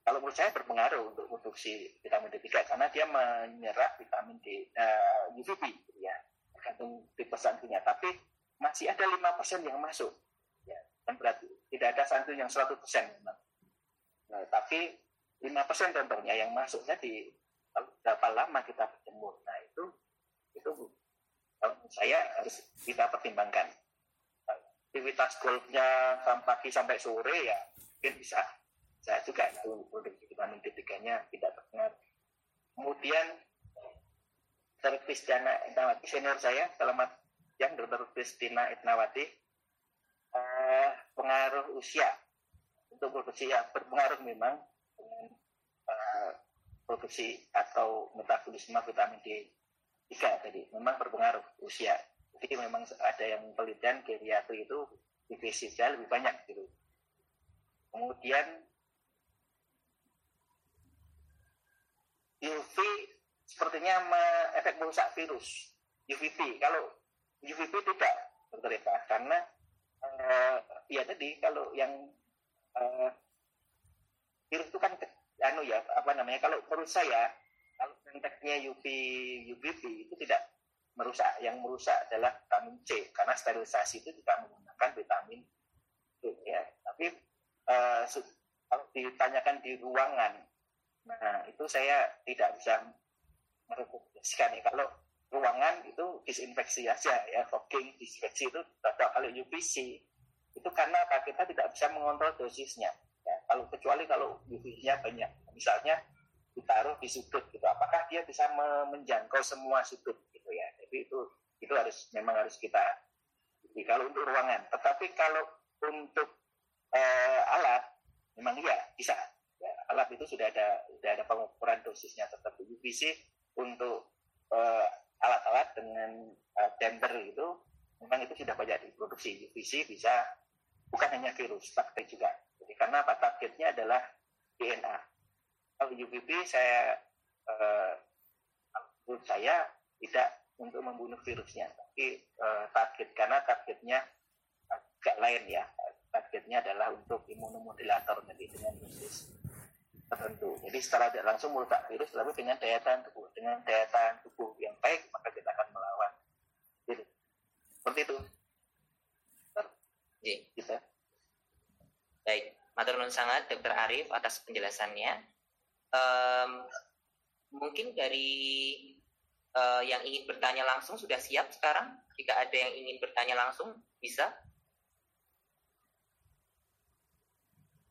kalau 0.01 0.19
menurut 0.19 0.37
saya 0.37 0.51
berpengaruh 0.51 1.13
untuk 1.13 1.29
produksi 1.29 1.93
vitamin 2.01 2.33
D3 2.33 2.49
karena 2.67 2.87
dia 2.89 3.05
menyerap 3.05 4.01
vitamin 4.01 4.41
D 4.41 4.73
uh, 4.75 5.29
eh, 5.29 5.39
UVB 5.39 5.63
gitu 5.71 6.01
ya, 6.01 6.17
tergantung 6.57 7.05
tipe 7.15 7.37
santunya. 7.37 7.85
Tapi 7.85 8.09
masih 8.57 8.89
ada 8.91 9.05
5% 9.05 9.69
yang 9.69 9.77
masuk. 9.77 10.11
Ya, 10.65 10.81
kan 11.05 11.21
berarti 11.21 11.47
tidak 11.69 11.95
ada 11.97 12.05
santu 12.09 12.33
yang 12.33 12.49
100% 12.49 12.81
memang 13.21 13.37
Nah, 14.31 14.47
tapi 14.47 14.95
5% 15.43 15.97
contohnya 15.97 16.35
yang 16.39 16.55
masuknya 16.55 16.95
di 17.03 17.27
berapa 17.75 18.29
lama 18.35 18.61
kita 18.63 18.87
berjemur. 18.87 19.39
Nah, 19.43 19.57
itu 19.63 19.85
itu 20.55 20.71
saya 21.91 22.23
harus 22.39 22.63
kita 22.83 23.11
pertimbangkan. 23.11 23.67
Aktivitas 24.91 25.39
golfnya 25.39 26.19
sampai 26.27 26.47
pagi 26.47 26.71
sampai 26.71 26.99
sore 26.99 27.37
ya 27.47 27.59
mungkin 28.01 28.17
bisa 28.17 28.41
saya 29.01 29.21
juga 29.23 29.45
itu 29.53 29.87
produksi 29.93 30.25
vitamin 30.29 30.61
D3-nya 30.65 31.31
tidak 31.31 31.53
terpengaruh. 31.53 32.01
Kemudian 32.75 33.27
Dr. 34.81 34.97
Kristiana 35.05 35.61
Etnawati 35.69 36.09
senior 36.09 36.41
saya, 36.41 36.73
selamat 36.81 37.13
yang 37.61 37.77
Dr. 37.77 38.09
Kristina 38.17 38.73
Etnawati, 38.73 39.25
eh, 40.33 40.91
pengaruh 41.13 41.77
usia 41.77 42.09
untuk 43.01 43.17
produksi 43.17 43.49
ya 43.49 43.65
berpengaruh 43.73 44.21
memang 44.21 44.61
dengan 44.93 45.25
uh, 45.89 46.31
produksi 46.85 47.41
atau 47.57 48.13
metabolisme 48.13 48.77
vitamin 48.77 49.17
D3 49.25 50.21
tadi 50.45 50.69
memang 50.77 51.01
berpengaruh 51.01 51.41
usia. 51.65 51.97
Jadi 52.37 52.61
memang 52.61 52.85
ada 53.01 53.25
yang 53.25 53.41
penelitian 53.57 54.05
geriatri 54.05 54.69
itu 54.69 54.85
divisinya 55.33 55.97
lebih 55.97 56.13
banyak 56.13 56.35
gitu. 56.45 56.69
Kemudian 57.89 58.47
UV 62.45 62.77
sepertinya 63.49 63.97
efek 64.61 64.77
merusak 64.77 65.09
virus 65.17 65.73
UVB. 66.05 66.61
Kalau 66.61 66.85
UVB 67.41 67.73
tidak 67.81 68.15
dokter 68.53 68.77
karena 69.09 69.39
uh, 70.05 70.57
ya 70.93 71.01
tadi 71.09 71.41
kalau 71.41 71.73
yang 71.73 72.13
uh, 72.77 73.11
virus 74.51 74.69
itu 74.69 74.79
kan 74.79 74.93
anu 75.41 75.65
ya 75.65 75.81
apa 75.97 76.11
namanya 76.13 76.43
kalau 76.43 76.61
menurut 76.69 76.91
saya 76.91 77.33
kalau 77.81 77.97
konteksnya 78.05 78.61
UV 78.69 78.85
UVB 79.57 79.83
itu 80.05 80.15
tidak 80.21 80.53
merusak 80.99 81.33
yang 81.41 81.57
merusak 81.65 81.97
adalah 82.11 82.35
vitamin 82.45 82.77
C 82.85 83.09
karena 83.17 83.33
sterilisasi 83.33 84.05
itu 84.05 84.13
juga 84.13 84.37
menggunakan 84.45 84.91
vitamin 84.93 85.41
C 86.21 86.29
ya. 86.45 86.61
Tapi 86.85 87.09
uh, 87.73 88.05
kalau 88.69 88.85
ditanyakan 88.93 89.57
di 89.65 89.81
ruangan 89.81 90.35
nah 91.09 91.41
itu 91.49 91.65
saya 91.65 92.05
tidak 92.29 92.61
bisa 92.61 92.77
merekomendasikan 93.73 94.53
ya 94.53 94.63
kalau 94.69 94.87
ruangan 95.33 95.81
itu 95.89 96.07
disinfeksi 96.29 96.85
aja 96.85 97.17
ya 97.33 97.47
fogging 97.49 97.97
disinfeksi 97.97 98.53
itu 98.53 98.61
kalau 98.99 99.31
UVC 99.33 99.97
itu 100.55 100.69
karena 100.75 100.99
kita 101.23 101.47
tidak 101.47 101.67
bisa 101.73 101.87
mengontrol 101.93 102.35
dosisnya. 102.37 102.91
Ya, 103.21 103.37
kalau 103.47 103.69
kecuali 103.69 104.09
kalau 104.09 104.41
UV-nya 104.49 104.99
banyak, 105.05 105.31
misalnya 105.55 106.01
ditaruh 106.57 106.99
di 106.99 107.07
sudut 107.07 107.47
gitu, 107.53 107.63
apakah 107.63 108.09
dia 108.11 108.27
bisa 108.27 108.49
menjangkau 108.91 109.41
semua 109.45 109.85
sudut 109.87 110.19
gitu 110.35 110.51
ya? 110.51 110.67
Jadi 110.83 111.07
itu 111.07 111.19
itu 111.61 111.73
harus 111.77 112.09
memang 112.17 112.41
harus 112.41 112.57
kita 112.57 112.81
jadi 113.71 113.87
kalau 113.87 114.11
untuk 114.11 114.27
ruangan. 114.27 114.67
Tetapi 114.67 115.15
kalau 115.15 115.47
untuk 115.87 116.29
uh, 116.91 117.41
alat, 117.55 117.83
memang 118.35 118.59
iya 118.59 118.77
bisa 118.99 119.15
ya, 119.63 119.73
alat 119.95 120.11
itu 120.11 120.27
sudah 120.27 120.51
ada 120.51 120.85
sudah 120.91 121.11
ada 121.15 121.25
pengukuran 121.25 121.79
dosisnya 121.87 122.27
tertentu 122.27 122.67
UVC 122.67 123.15
untuk 123.55 124.11
uh, 124.51 124.87
alat-alat 125.23 125.69
dengan 125.79 126.11
uh, 126.59 126.71
damper 126.83 127.15
itu 127.23 127.47
memang 128.01 128.25
itu 128.25 128.35
sudah 128.43 128.57
banyak 128.57 128.91
diproduksi 128.91 129.49
UVC 129.49 129.87
bisa 129.87 130.25
bukan 130.91 131.09
hanya 131.17 131.31
virus 131.35 131.71
bakteri 131.73 132.07
juga 132.11 132.31
jadi 132.63 132.73
karena 132.77 133.03
apa 133.07 133.15
targetnya 133.19 133.73
adalah 133.73 134.03
DNA 134.61 134.97
kalau 135.81 135.97
UVB 135.97 136.29
saya 136.45 136.99
menurut 139.11 139.27
saya 139.27 139.67
tidak 139.99 140.29
untuk 140.61 140.85
membunuh 140.87 141.19
virusnya 141.27 141.67
tapi 141.75 142.23
uh, 142.39 142.71
target 142.71 143.11
karena 143.17 143.43
targetnya 143.43 143.99
agak 144.71 145.17
lain 145.19 145.43
ya 145.51 145.65
targetnya 146.15 146.63
adalah 146.63 146.95
untuk 146.95 147.27
imunomodulator 147.27 148.23
jadi 148.27 148.45
dengan 148.55 148.75
dosis 148.79 149.31
tertentu. 150.11 150.59
Jadi 150.67 150.79
secara 150.83 151.07
tidak 151.15 151.27
langsung 151.35 151.55
merusak 151.55 151.87
virus, 151.87 152.11
tapi 152.11 152.35
dengan 152.35 152.59
daya 152.59 152.83
tahan 152.83 153.07
tubuh, 153.07 153.31
dengan 153.31 153.63
daya 153.63 153.87
tahan 153.95 154.19
tubuh 154.27 154.59
yang 154.59 154.75
baik 154.83 155.07
maka 155.15 155.31
kita 155.31 155.47
akan 155.55 155.67
melawan. 155.71 156.13
Jadi 156.91 157.03
seperti 157.79 158.01
itu. 158.11 158.17
Jadi, 160.21 160.45
Kita. 160.53 160.77
Baik, 162.21 162.53
matur 162.77 163.01
nuwun 163.01 163.09
sangat 163.09 163.49
Dr. 163.49 163.73
Arif 163.73 164.13
atas 164.13 164.45
penjelasannya. 164.45 165.25
Um, 165.91 166.63
mungkin 167.57 167.97
dari 167.97 168.77
uh, 169.57 169.83
yang 169.83 170.05
ingin 170.05 170.29
bertanya 170.29 170.69
langsung 170.69 171.01
sudah 171.01 171.17
siap 171.17 171.49
sekarang. 171.51 171.97
Jika 172.21 172.37
ada 172.37 172.53
yang 172.53 172.73
ingin 172.77 173.01
bertanya 173.01 173.49
langsung, 173.49 173.73
bisa. 173.99 174.29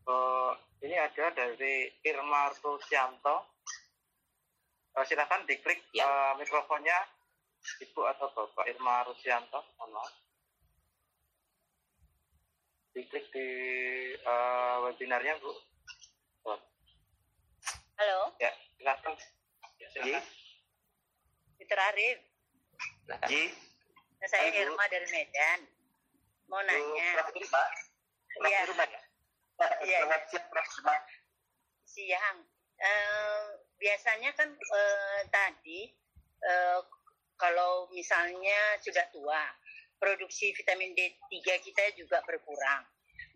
Uh, 0.06 0.53
ini 0.85 0.95
ada 0.95 1.34
dari 1.34 1.89
Irma 2.06 2.53
Rusianto. 2.53 3.57
Uh, 4.93 5.06
silakan 5.06 5.49
diklik 5.49 5.81
ya. 5.97 6.06
uh, 6.06 6.34
mikrofonnya 6.38 6.97
Ibu 7.81 8.01
atau 8.06 8.30
Bapak 8.31 8.69
Irma 8.69 9.01
Rusianto. 9.10 9.73
Mohon 9.81 10.06
Diklik 12.99 13.31
di 13.31 13.47
uh, 14.27 14.84
webinarnya, 14.84 15.39
Bu. 15.39 15.55
Oh. 16.51 16.59
Halo. 17.95 18.35
Ya, 18.43 18.51
silakan. 18.76 19.15
Ya, 19.80 19.88
silakan. 19.95 20.23
Mitra 21.55 21.84
Arif. 21.95 22.19
Ji. 23.31 23.55
Saya 24.27 24.51
Hai, 24.51 24.67
Irma 24.67 24.84
dari 24.91 25.07
Medan. 25.15 25.63
Mau 26.51 26.59
nanya. 26.59 27.23
Bu, 27.23 27.39
Pak. 27.39 27.69
Iya. 28.43 28.67
Ya? 28.67 28.99
Iya. 29.80 29.99
siang, 30.27 30.99
Siang. 31.88 32.38
Uh, 32.84 33.63
biasanya 33.80 34.35
kan 34.35 34.51
uh, 34.51 35.19
tadi 35.31 35.88
uh, 36.43 36.84
kalau 37.39 37.88
misalnya 37.95 38.76
sudah 38.84 39.07
tua, 39.15 39.55
produksi 39.99 40.55
vitamin 40.55 40.95
D3 40.95 41.35
kita 41.61 41.84
juga 41.99 42.23
berkurang. 42.26 42.84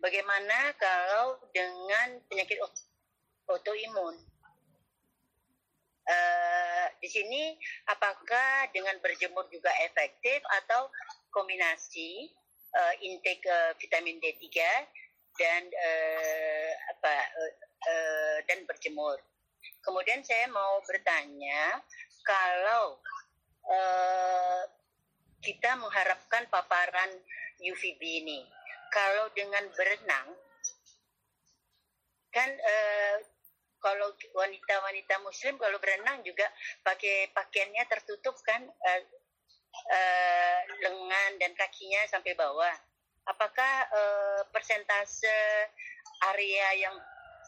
Bagaimana 0.00 0.72
kalau 0.80 1.38
dengan 1.52 2.20
penyakit 2.28 2.58
autoimun? 3.48 4.16
Uh, 6.04 6.86
di 7.00 7.08
sini 7.08 7.56
apakah 7.88 8.68
dengan 8.76 9.00
berjemur 9.00 9.48
juga 9.48 9.72
efektif 9.88 10.36
atau 10.60 10.92
kombinasi 11.32 12.28
uh, 12.76 12.94
intake 13.00 13.40
uh, 13.48 13.72
vitamin 13.80 14.20
D3 14.20 14.44
dan 15.40 15.62
uh, 15.64 16.70
apa 16.92 17.14
uh, 17.40 17.52
uh, 17.88 18.36
dan 18.44 18.68
berjemur. 18.68 19.16
Kemudian 19.80 20.20
saya 20.20 20.44
mau 20.52 20.84
bertanya 20.84 21.80
kalau 22.24 23.00
uh, 23.68 24.62
kita 25.44 25.76
mengharapkan 25.76 26.48
paparan 26.48 27.12
UVB 27.60 28.00
ini, 28.00 28.40
kalau 28.88 29.28
dengan 29.36 29.68
berenang 29.76 30.32
kan 32.34 32.50
uh, 32.50 33.16
kalau 33.78 34.10
wanita-wanita 34.34 35.22
muslim 35.22 35.54
kalau 35.54 35.78
berenang 35.78 36.18
juga 36.26 36.50
pakai 36.82 37.30
pakaiannya 37.30 37.84
tertutup 37.86 38.34
kan 38.42 38.58
uh, 38.66 39.02
uh, 39.86 40.60
lengan 40.82 41.30
dan 41.38 41.54
kakinya 41.54 42.02
sampai 42.10 42.34
bawah 42.34 42.74
apakah 43.30 43.74
uh, 43.86 44.40
persentase 44.50 45.30
area 46.34 46.88
yang 46.88 46.96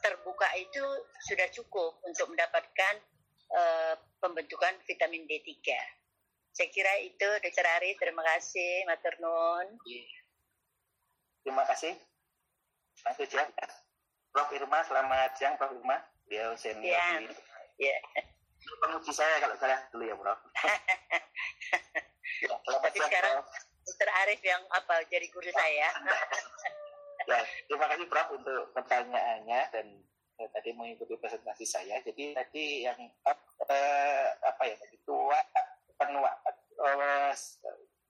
terbuka 0.00 0.46
itu 0.54 0.84
sudah 1.26 1.48
cukup 1.50 1.98
untuk 2.06 2.30
mendapatkan 2.30 2.94
uh, 3.50 3.94
pembentukan 4.20 4.76
vitamin 4.84 5.24
D3. 5.26 5.72
Saya 6.56 6.72
kira 6.72 6.88
itu 7.04 7.28
Dr. 7.44 7.68
Ari, 7.68 8.00
terima 8.00 8.24
kasih, 8.24 8.88
Matur 8.88 9.12
Nun. 9.20 9.76
Terima 11.44 11.68
kasih. 11.68 11.92
Lanjut 13.04 13.28
ya. 13.28 13.44
Prof 14.32 14.48
Irma, 14.56 14.80
selamat 14.88 15.36
siang 15.36 15.60
Prof 15.60 15.76
Irma. 15.76 16.00
Dia 16.24 16.56
senior 16.56 16.96
ya. 16.96 17.28
Ya. 17.76 17.96
Penguji 18.80 19.12
saya 19.12 19.36
kalau 19.44 19.52
saya 19.60 19.84
dulu 19.92 20.08
ya 20.08 20.16
Prof. 20.16 20.40
ya, 22.48 22.56
selamat 22.64 22.90
siang 22.96 23.12
Prof. 23.12 23.46
Dr. 23.92 24.10
Arif 24.24 24.40
yang 24.40 24.64
apa 24.72 25.04
jadi 25.12 25.28
guru 25.28 25.52
saya. 25.52 25.92
ya, 27.36 27.40
terima 27.68 27.84
kasih 27.92 28.08
Prof 28.08 28.32
untuk 28.32 28.72
pertanyaannya 28.72 29.60
dan 29.76 29.86
eh, 30.40 30.48
tadi 30.56 30.72
mengikuti 30.72 31.20
presentasi 31.20 31.68
saya. 31.68 32.00
Jadi 32.00 32.32
tadi 32.32 32.88
yang 32.88 32.96
eh, 32.96 34.26
apa 34.40 34.62
ya 34.64 34.74
tadi 34.80 34.96
tua 35.04 35.36
penua 35.96 36.30
eh, 36.76 37.32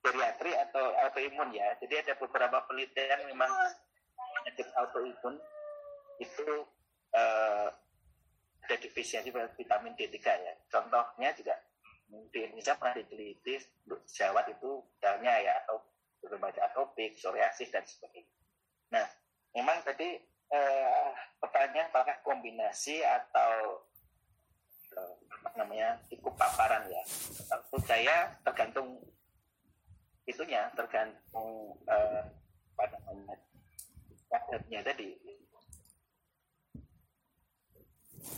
geriatri 0.02 0.52
atau 0.54 0.84
autoimun 1.06 1.50
ya. 1.54 1.74
Jadi 1.82 1.94
ada 2.06 2.14
beberapa 2.18 2.62
penelitian 2.66 3.26
memang 3.26 3.50
penyakit 4.14 4.68
autoimun 4.78 5.34
itu 6.22 6.48
eh, 7.14 7.68
ada 8.66 8.76
defisiensi 8.82 9.30
vitamin 9.30 9.94
D3 9.94 10.18
ya. 10.18 10.54
Contohnya 10.70 11.30
juga 11.38 11.54
di 12.06 12.38
Indonesia 12.38 12.78
pernah 12.78 12.94
diteliti 12.94 13.58
jawat 14.14 14.46
itu 14.50 14.82
misalnya 14.94 15.32
ya 15.42 15.52
atau 15.66 15.82
berbagai 16.22 16.62
atopik, 16.62 17.18
psoriasis 17.18 17.70
dan 17.70 17.82
sebagainya. 17.86 18.30
Nah, 18.94 19.06
memang 19.54 19.82
tadi 19.82 20.18
eh, 20.50 21.10
pertanyaan 21.38 21.90
apakah 21.90 22.22
kombinasi 22.22 23.02
atau 23.02 23.82
namanya 25.56 25.98
cukup 26.12 26.36
paparan 26.36 26.84
ya? 26.88 27.02
Menurut 27.72 27.84
saya 27.88 28.16
tergantung 28.44 29.00
itunya, 30.28 30.68
tergantung 30.76 31.76
eh, 31.88 32.22
apa 32.76 32.84
namanya 32.92 33.36
padatnya 34.28 34.80
tadi. 34.84 35.16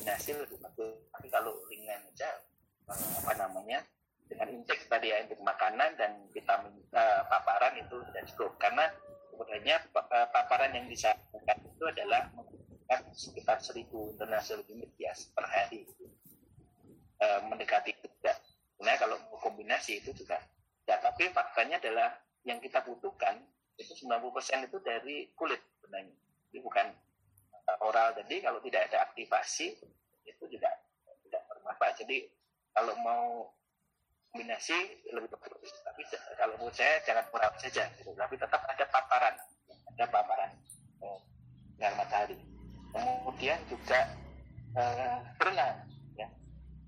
Bagus, 0.09 1.05
tapi 1.13 1.29
kalau 1.29 1.53
ringan 1.69 2.01
aja 2.15 2.31
apa 2.89 3.33
namanya 3.37 3.85
dengan 4.29 4.49
intake 4.53 4.89
tadi 4.89 5.13
ya 5.13 5.25
intake 5.25 5.41
makanan 5.41 5.97
dan 5.97 6.25
vitamin 6.33 6.73
uh, 6.93 7.25
paparan 7.29 7.77
itu 7.77 7.97
tidak 8.13 8.25
cukup 8.33 8.53
karena 8.61 8.85
sebenarnya 9.33 9.77
paparan 10.33 10.73
yang 10.73 10.87
disarankan 10.89 11.59
itu 11.65 11.85
adalah 11.85 12.33
sekitar 13.13 13.61
1000 13.61 13.85
international 14.17 14.65
unit 14.73 14.93
ya 14.97 15.13
per 15.37 15.45
hari 15.45 15.85
uh, 17.23 17.41
mendekati 17.47 17.95
itu 17.95 18.07
tidak 18.21 18.39
nah 18.79 18.95
kalau 18.95 19.19
kombinasi 19.43 19.99
itu 19.99 20.15
juga 20.15 20.39
ya 20.87 20.99
tapi 21.03 21.29
faktanya 21.35 21.83
adalah 21.83 22.15
yang 22.47 22.63
kita 22.63 22.81
butuhkan 22.87 23.43
itu 23.79 23.95
90% 23.95 24.67
itu 24.67 24.79
dari 24.83 25.17
kulit 25.39 25.63
sebenarnya. 25.79 26.15
Itu 26.51 26.67
bukan 26.67 26.87
oral. 27.87 28.11
Jadi 28.19 28.43
kalau 28.43 28.59
tidak 28.65 28.91
ada 28.91 29.07
aktivasi 29.07 29.79
itu 30.27 30.45
juga 30.51 30.69
tidak 31.23 31.43
bermanfaat. 31.47 31.95
Jadi 32.03 32.27
kalau 32.75 32.95
mau 33.01 33.47
kombinasi 34.35 34.77
lebih 35.15 35.31
bagus. 35.31 35.71
Tapi 35.87 36.03
kalau 36.37 36.55
menurut 36.59 36.75
saya 36.75 36.99
jangan 37.07 37.25
kurang 37.31 37.55
saja 37.63 37.87
gitu. 37.97 38.11
tapi 38.19 38.35
tetap 38.35 38.61
ada 38.67 38.85
paparan. 38.91 39.35
Ada 39.95 40.05
paparan. 40.11 40.51
Sinar 41.79 41.95
matahari. 41.95 42.37
Kemudian 42.91 43.59
juga 43.71 44.11
eh, 44.75 45.19
berenang. 45.39 45.77
oh, 45.79 45.88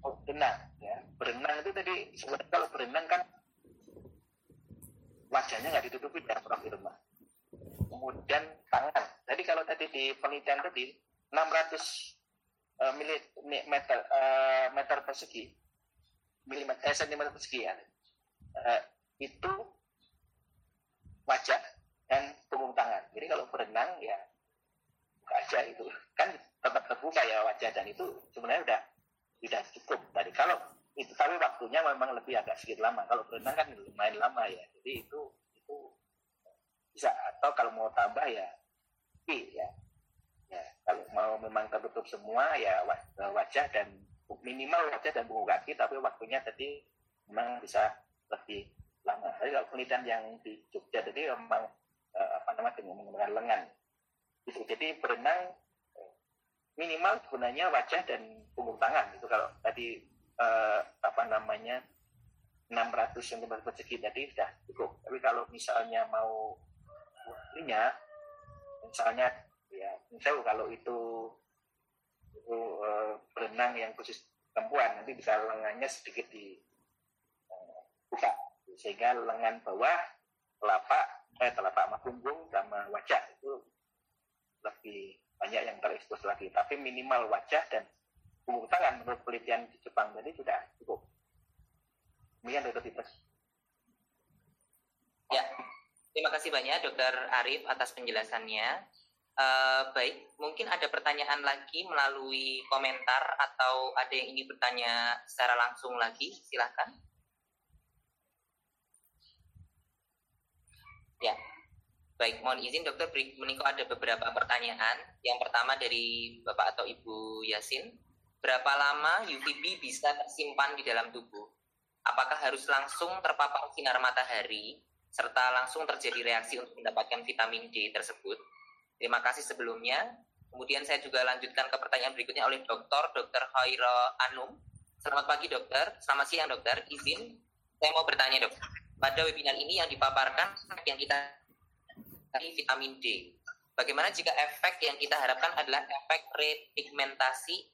berenang 0.01 0.59
ya. 0.81 0.97
Berenang 1.21 1.55
itu 1.61 1.71
tadi 1.77 1.95
sebenarnya 2.17 2.49
kalau 2.49 2.69
berenang 2.73 3.07
kan 3.07 3.23
wajahnya 5.31 5.69
nggak 5.71 5.87
ditutupi 5.87 6.25
ya 6.27 6.41
Prof 6.43 6.65
Irma 6.67 6.93
kemudian 8.01 8.45
tangan. 8.73 9.05
Tadi 9.29 9.43
kalau 9.45 9.63
tadi 9.69 9.85
di 9.93 10.05
penelitian 10.17 10.65
tadi 10.65 10.89
600 11.29 12.81
uh, 12.81 12.95
milimeter 12.97 13.99
uh, 14.09 14.67
meter 14.73 15.05
persegi. 15.05 15.53
Milimeter 16.49 16.89
eh, 16.89 16.97
sentimeter 16.97 17.37
sekian 17.37 17.77
uh, 18.57 18.81
itu 19.21 19.53
wajah 21.29 21.61
dan 22.09 22.33
punggung 22.49 22.73
tangan. 22.73 23.05
Jadi 23.13 23.27
kalau 23.29 23.45
berenang 23.53 24.01
ya 24.01 24.17
aja 25.31 25.61
itu. 25.69 25.85
Kan 26.17 26.33
tetap 26.65 26.89
terbuka 26.89 27.21
ya 27.29 27.45
wajah. 27.45 27.71
Dan 27.77 27.85
itu 27.93 28.03
sebenarnya 28.33 28.65
udah 28.65 28.81
sudah 29.41 29.63
cukup 29.73 30.01
tadi. 30.13 30.31
Kalau 30.37 30.57
itu 30.95 31.13
tapi 31.17 31.35
waktunya 31.41 31.81
memang 31.81 32.13
lebih 32.13 32.37
agak 32.37 32.61
sedikit 32.61 32.85
lama. 32.85 33.09
Kalau 33.09 33.25
berenang 33.27 33.57
kan 33.57 33.69
lumayan 33.73 34.21
lama 34.21 34.45
ya. 34.47 34.65
Jadi 34.81 35.05
itu 35.07 35.21
itu 35.57 35.77
bisa. 36.93 37.09
Atau 37.37 37.51
kalau 37.57 37.73
mau 37.73 37.89
tambah 37.97 38.25
ya 38.29 38.49
ya 39.31 39.69
ya 40.51 40.63
kalau 40.83 41.07
mau 41.15 41.39
memang 41.39 41.71
tertutup 41.71 42.03
semua 42.11 42.51
ya 42.59 42.83
wajah 43.15 43.67
dan 43.71 43.87
minimal 44.43 44.91
wajah 44.91 45.15
dan 45.15 45.23
buku 45.31 45.47
kaki 45.47 45.73
tapi 45.79 45.95
waktunya 46.03 46.43
tadi 46.43 46.83
memang 47.31 47.63
bisa 47.63 47.95
lebih 48.31 48.67
lama. 49.07 49.31
Tapi 49.39 49.55
kalau 49.55 49.67
penelitian 49.71 50.03
yang 50.07 50.23
di 50.43 50.59
Jogja 50.75 51.03
jadi 51.07 51.35
memang 51.39 51.67
eh, 52.15 52.31
apa 52.43 52.51
namanya 52.59 52.75
dengan 52.79 52.95
menggunakan 52.99 53.33
lengan. 53.39 53.63
Itu 54.47 54.67
jadi 54.67 54.99
berenang 54.99 55.55
minimal 56.79 57.19
gunanya 57.31 57.71
wajah 57.71 58.03
dan 58.07 58.23
punggung 58.55 58.79
tangan 58.79 59.11
itu 59.15 59.27
kalau 59.27 59.49
tadi 59.63 59.99
eh, 60.39 60.81
apa 61.03 61.23
namanya 61.27 61.83
600 62.71 63.19
cm 63.19 63.51
persegi 63.67 63.99
tadi 63.99 64.31
sudah 64.31 64.51
cukup. 64.71 64.91
Tapi 65.03 65.19
kalau 65.19 65.43
misalnya 65.51 66.07
mau 66.07 66.55
ininya, 67.59 67.91
misalnya 68.87 69.27
ya 69.71 69.91
misalnya 70.15 70.43
kalau 70.47 70.71
itu 70.71 70.99
itu 72.31 72.59
eh, 72.87 73.13
berenang 73.35 73.75
yang 73.75 73.91
khusus 73.99 74.23
perempuan 74.55 74.99
nanti 74.99 75.15
bisa 75.15 75.35
lengannya 75.39 75.87
sedikit 75.91 76.27
di 76.31 76.59
eh, 77.51 77.83
sehingga 78.79 79.19
lengan 79.19 79.61
bawah 79.67 80.01
telapak 80.61 81.05
eh 81.41 81.53
telapak 81.57 81.85
sama 81.89 81.99
punggung 82.05 82.41
sama 82.53 82.85
wajah 82.93 83.23
itu 83.33 83.65
lebih 84.61 85.17
banyak 85.41 85.63
yang 85.65 85.79
terekspos 85.81 86.21
lagi 86.29 86.53
tapi 86.53 86.77
minimal 86.77 87.33
wajah 87.33 87.65
dan 87.73 87.89
punggung 88.45 88.69
tangan 88.69 89.01
menurut 89.01 89.25
penelitian 89.25 89.65
di 89.73 89.81
Jepang 89.81 90.13
jadi 90.13 90.31
sudah 90.37 90.59
cukup. 90.83 91.01
Demikian 92.45 92.65
dokter 92.69 92.85
Titus. 92.89 93.11
Ya, 95.31 95.47
terima 96.11 96.35
kasih 96.35 96.51
banyak 96.51 96.83
dokter 96.83 97.15
Arif 97.41 97.63
atas 97.71 97.95
penjelasannya. 97.95 98.91
Uh, 99.39 99.95
baik, 99.97 100.27
mungkin 100.37 100.69
ada 100.69 100.91
pertanyaan 100.91 101.41
lagi 101.41 101.87
melalui 101.87 102.61
komentar 102.69 103.39
atau 103.39 103.95
ada 103.97 104.13
yang 104.13 104.37
ingin 104.37 104.51
bertanya 104.51 105.17
secara 105.25 105.57
langsung 105.57 105.97
lagi, 105.97 106.35
silahkan. 106.45 106.93
Ya, 111.21 111.37
baik, 112.21 112.45
mohon 112.45 112.61
izin 112.61 112.85
dokter 112.85 113.09
Meniko 113.41 113.65
ada 113.65 113.81
beberapa 113.89 114.29
pertanyaan. 114.37 115.01
Yang 115.25 115.39
pertama 115.41 115.73
dari 115.81 116.37
Bapak 116.45 116.77
atau 116.77 116.85
Ibu 116.85 117.49
Yasin 117.49 117.97
Berapa 118.41 118.73
lama 118.73 119.29
UVB 119.29 119.85
bisa 119.85 120.17
tersimpan 120.17 120.73
di 120.73 120.81
dalam 120.81 121.13
tubuh? 121.13 121.45
Apakah 122.01 122.41
harus 122.41 122.65
langsung 122.65 123.13
terpapar 123.21 123.69
sinar 123.77 124.01
matahari 124.01 124.81
serta 125.13 125.53
langsung 125.53 125.85
terjadi 125.85 126.25
reaksi 126.25 126.57
untuk 126.57 126.73
mendapatkan 126.81 127.21
vitamin 127.21 127.69
D 127.69 127.93
tersebut? 127.93 128.41
Terima 128.97 129.21
kasih 129.21 129.45
sebelumnya. 129.45 130.17
Kemudian 130.49 130.89
saya 130.89 131.05
juga 131.05 131.21
lanjutkan 131.21 131.69
ke 131.69 131.77
pertanyaan 131.77 132.17
berikutnya 132.17 132.49
oleh 132.49 132.65
Dr. 132.65 133.13
Dr. 133.13 133.45
Khaira 133.53 134.17
Anum. 134.33 134.57
Selamat 134.97 135.29
pagi 135.29 135.53
dokter, 135.53 136.01
selamat 136.01 136.27
siang 136.33 136.49
dokter. 136.49 136.81
Izin, 136.89 137.37
saya 137.77 137.91
mau 137.93 138.09
bertanya 138.09 138.49
dok. 138.49 138.57
Pada 138.97 139.21
webinar 139.29 139.57
ini 139.61 139.85
yang 139.85 139.89
dipaparkan 139.93 140.57
yang 140.89 140.97
kita 140.97 141.17
vitamin 142.39 143.03
D. 143.03 143.35
Bagaimana 143.75 144.13
jika 144.13 144.31
efek 144.31 144.79
yang 144.85 144.97
kita 145.01 145.17
harapkan 145.17 145.57
adalah 145.57 145.83
efek 145.83 146.29
repigmentasi 146.37 147.73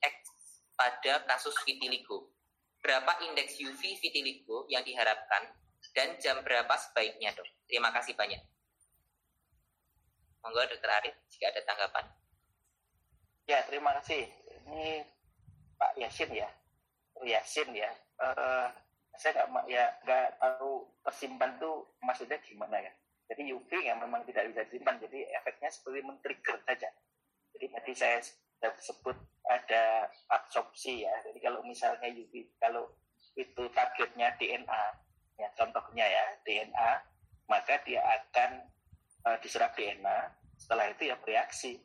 pada 0.77 1.25
kasus 1.27 1.57
vitiligo. 1.67 2.31
Berapa 2.79 3.19
indeks 3.27 3.59
UV 3.59 3.97
vitiligo 3.99 4.69
yang 4.71 4.85
diharapkan 4.85 5.51
dan 5.91 6.15
jam 6.21 6.39
berapa 6.45 6.71
sebaiknya 6.77 7.33
dok? 7.33 7.45
Terima 7.67 7.91
kasih 7.91 8.15
banyak. 8.15 8.39
Monggo 10.45 10.63
dokter 10.69 10.87
Arif 10.87 11.15
jika 11.33 11.51
ada 11.51 11.61
tanggapan. 11.65 12.05
Ya 13.49 13.59
terima 13.67 13.91
kasih. 13.99 14.31
Ini 14.63 15.03
Pak 15.75 15.91
Yasin 15.99 16.31
ya, 16.31 16.49
Yasin 17.25 17.69
ya. 17.75 17.91
Uh, 18.17 18.71
saya 19.17 19.43
nggak 19.43 19.65
ya 19.65 19.85
nggak 20.05 20.27
tahu 20.37 20.85
tersimpan 21.03 21.57
tuh 21.57 21.89
maksudnya 22.05 22.37
gimana 22.45 22.77
ya. 22.79 22.93
Jadi 23.27 23.51
UV 23.51 23.71
yang 23.83 23.99
memang 23.99 24.23
tidak 24.23 24.47
bisa 24.51 24.63
disimpan, 24.71 24.95
jadi 25.03 25.19
efeknya 25.35 25.67
seperti 25.67 25.99
men-trigger 25.99 26.57
saja. 26.63 26.89
Jadi 27.51 27.65
tadi 27.75 27.91
saya 27.91 28.17
saya 28.57 28.71
sebut 28.79 29.17
ada 29.47 30.07
absorpsi 30.31 31.03
ya. 31.03 31.13
Jadi 31.27 31.39
kalau 31.43 31.59
misalnya 31.67 32.07
UV, 32.07 32.55
kalau 32.57 32.87
itu 33.37 33.63
targetnya 33.75 34.33
DNA, 34.39 34.83
ya 35.37 35.47
contohnya 35.53 36.05
ya 36.07 36.25
DNA, 36.41 36.91
maka 37.51 37.77
dia 37.85 38.01
akan 38.01 38.65
uh, 39.27 39.37
diserap 39.43 39.75
DNA. 39.77 40.33
Setelah 40.57 40.89
itu 40.89 41.11
ya 41.11 41.15
bereaksi. 41.21 41.77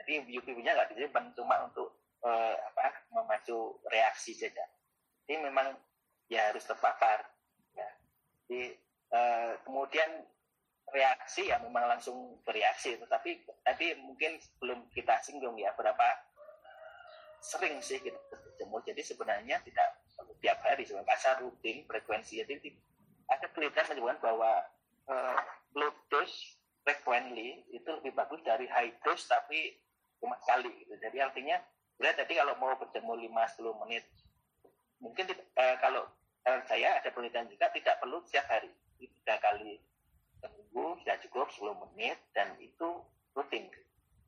Jadi 0.00 0.26
UV-nya 0.32 0.74
nggak 0.74 0.96
disimpan 0.96 1.28
cuma 1.36 1.68
untuk 1.68 1.92
uh, 2.24 2.56
apa 2.56 3.04
memacu 3.12 3.78
reaksi 3.92 4.32
saja. 4.32 4.64
Jadi 5.28 5.44
memang 5.44 5.76
ya 6.26 6.50
harus 6.50 6.64
terpapar. 6.64 7.22
Ya. 7.76 7.90
Jadi 8.48 8.62
uh, 9.12 9.52
kemudian 9.62 10.26
reaksi 10.90 11.50
ya 11.50 11.58
memang 11.62 11.86
langsung 11.86 12.38
bereaksi 12.42 12.98
tetapi 12.98 13.46
tadi 13.62 13.94
mungkin 14.02 14.38
belum 14.58 14.90
kita 14.90 15.18
singgung 15.22 15.54
ya 15.56 15.70
berapa 15.78 16.06
sering 17.40 17.80
sih 17.80 18.02
kita 18.02 18.18
berjemur 18.30 18.84
jadi 18.84 19.00
sebenarnya 19.00 19.62
tidak 19.64 19.88
tiap 20.44 20.60
hari 20.60 20.84
sebenarnya 20.84 21.08
pasar 21.08 21.40
rutin 21.40 21.86
frekuensi 21.88 22.44
jadi 22.44 22.54
ada 23.30 23.46
penelitian 23.54 23.86
menyebutkan 23.94 24.20
bahwa 24.20 24.52
uh, 25.08 25.38
low 25.78 25.92
dose 26.10 26.58
frequently 26.82 27.62
itu 27.70 27.88
lebih 27.88 28.12
bagus 28.12 28.42
dari 28.42 28.66
high 28.68 28.92
dose 29.06 29.24
tapi 29.30 29.78
cuma 30.20 30.36
sekali 30.44 30.68
gitu. 30.84 30.94
jadi 31.00 31.30
artinya 31.30 31.56
berat 31.96 32.16
tadi 32.20 32.36
kalau 32.36 32.56
mau 32.60 32.76
berjemur 32.76 33.16
5-10 33.16 33.82
menit 33.86 34.04
mungkin 35.00 35.24
uh, 35.32 35.76
kalau 35.80 36.04
uh, 36.44 36.60
saya 36.68 37.00
ada 37.00 37.08
penelitian 37.12 37.48
juga 37.48 37.72
tidak 37.72 37.96
perlu 38.00 38.20
setiap 38.28 38.48
hari 38.52 38.68
tiga 39.00 39.40
kali 39.40 39.80
seminggu 40.40 40.96
sudah 41.04 41.16
cukup 41.28 41.46
10 41.52 41.82
menit 41.86 42.18
dan 42.32 42.56
itu 42.58 42.88
rutin. 43.36 43.68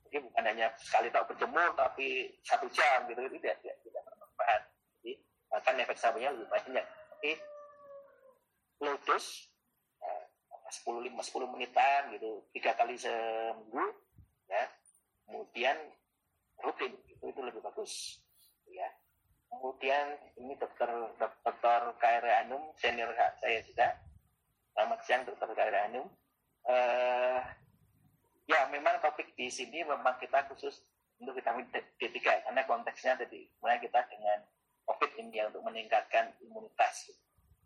Jadi 0.06 0.16
bukan 0.28 0.44
hanya 0.44 0.68
sekali 0.76 1.08
tak 1.08 1.24
berjemur 1.24 1.72
tapi 1.72 2.28
satu 2.44 2.68
jam 2.68 3.08
gitu 3.08 3.24
itu 3.24 3.40
tidak 3.40 3.64
tidak, 3.64 3.76
tidak 3.80 4.02
bermanfaat. 4.06 4.62
Jadi 5.00 5.12
bahkan 5.48 5.80
efek 5.80 5.96
sampingnya 5.96 6.36
lebih 6.36 6.48
banyak. 6.52 6.84
Tapi 6.84 7.30
eh, 7.32 7.38
sepuluh 10.72 11.04
lima 11.04 11.20
sepuluh 11.20 11.44
menitan 11.52 12.08
gitu 12.16 12.48
tiga 12.56 12.72
kali 12.72 12.96
seminggu 12.96 13.92
ya 14.48 14.64
kemudian 15.28 15.76
rutin 16.64 16.96
itu 17.12 17.24
itu 17.28 17.40
lebih 17.44 17.60
bagus 17.60 18.24
ya 18.72 18.88
kemudian 19.52 20.16
ini 20.40 20.56
dokter 20.56 20.88
dokter 21.20 21.80
KR 22.00 22.24
Anum 22.44 22.72
senior 22.80 23.12
saya 23.12 23.60
juga 23.68 24.00
selamat 24.72 24.98
siang 25.04 25.22
dokter 25.28 25.41
KR 25.54 25.76
Anum 25.88 26.06
uh, 26.66 27.40
ya 28.46 28.60
memang 28.68 28.98
topik 29.00 29.32
di 29.38 29.48
sini 29.48 29.86
memang 29.86 30.18
kita 30.18 30.46
khusus 30.50 30.82
untuk 31.22 31.38
vitamin 31.38 31.66
D3 31.70 32.18
karena 32.18 32.62
konteksnya 32.66 33.14
tadi 33.14 33.46
mulai 33.62 33.78
kita 33.78 34.02
dengan 34.10 34.42
COVID 34.82 35.10
ini 35.22 35.38
ya 35.38 35.46
untuk 35.46 35.62
meningkatkan 35.62 36.34
imunitas. 36.42 37.14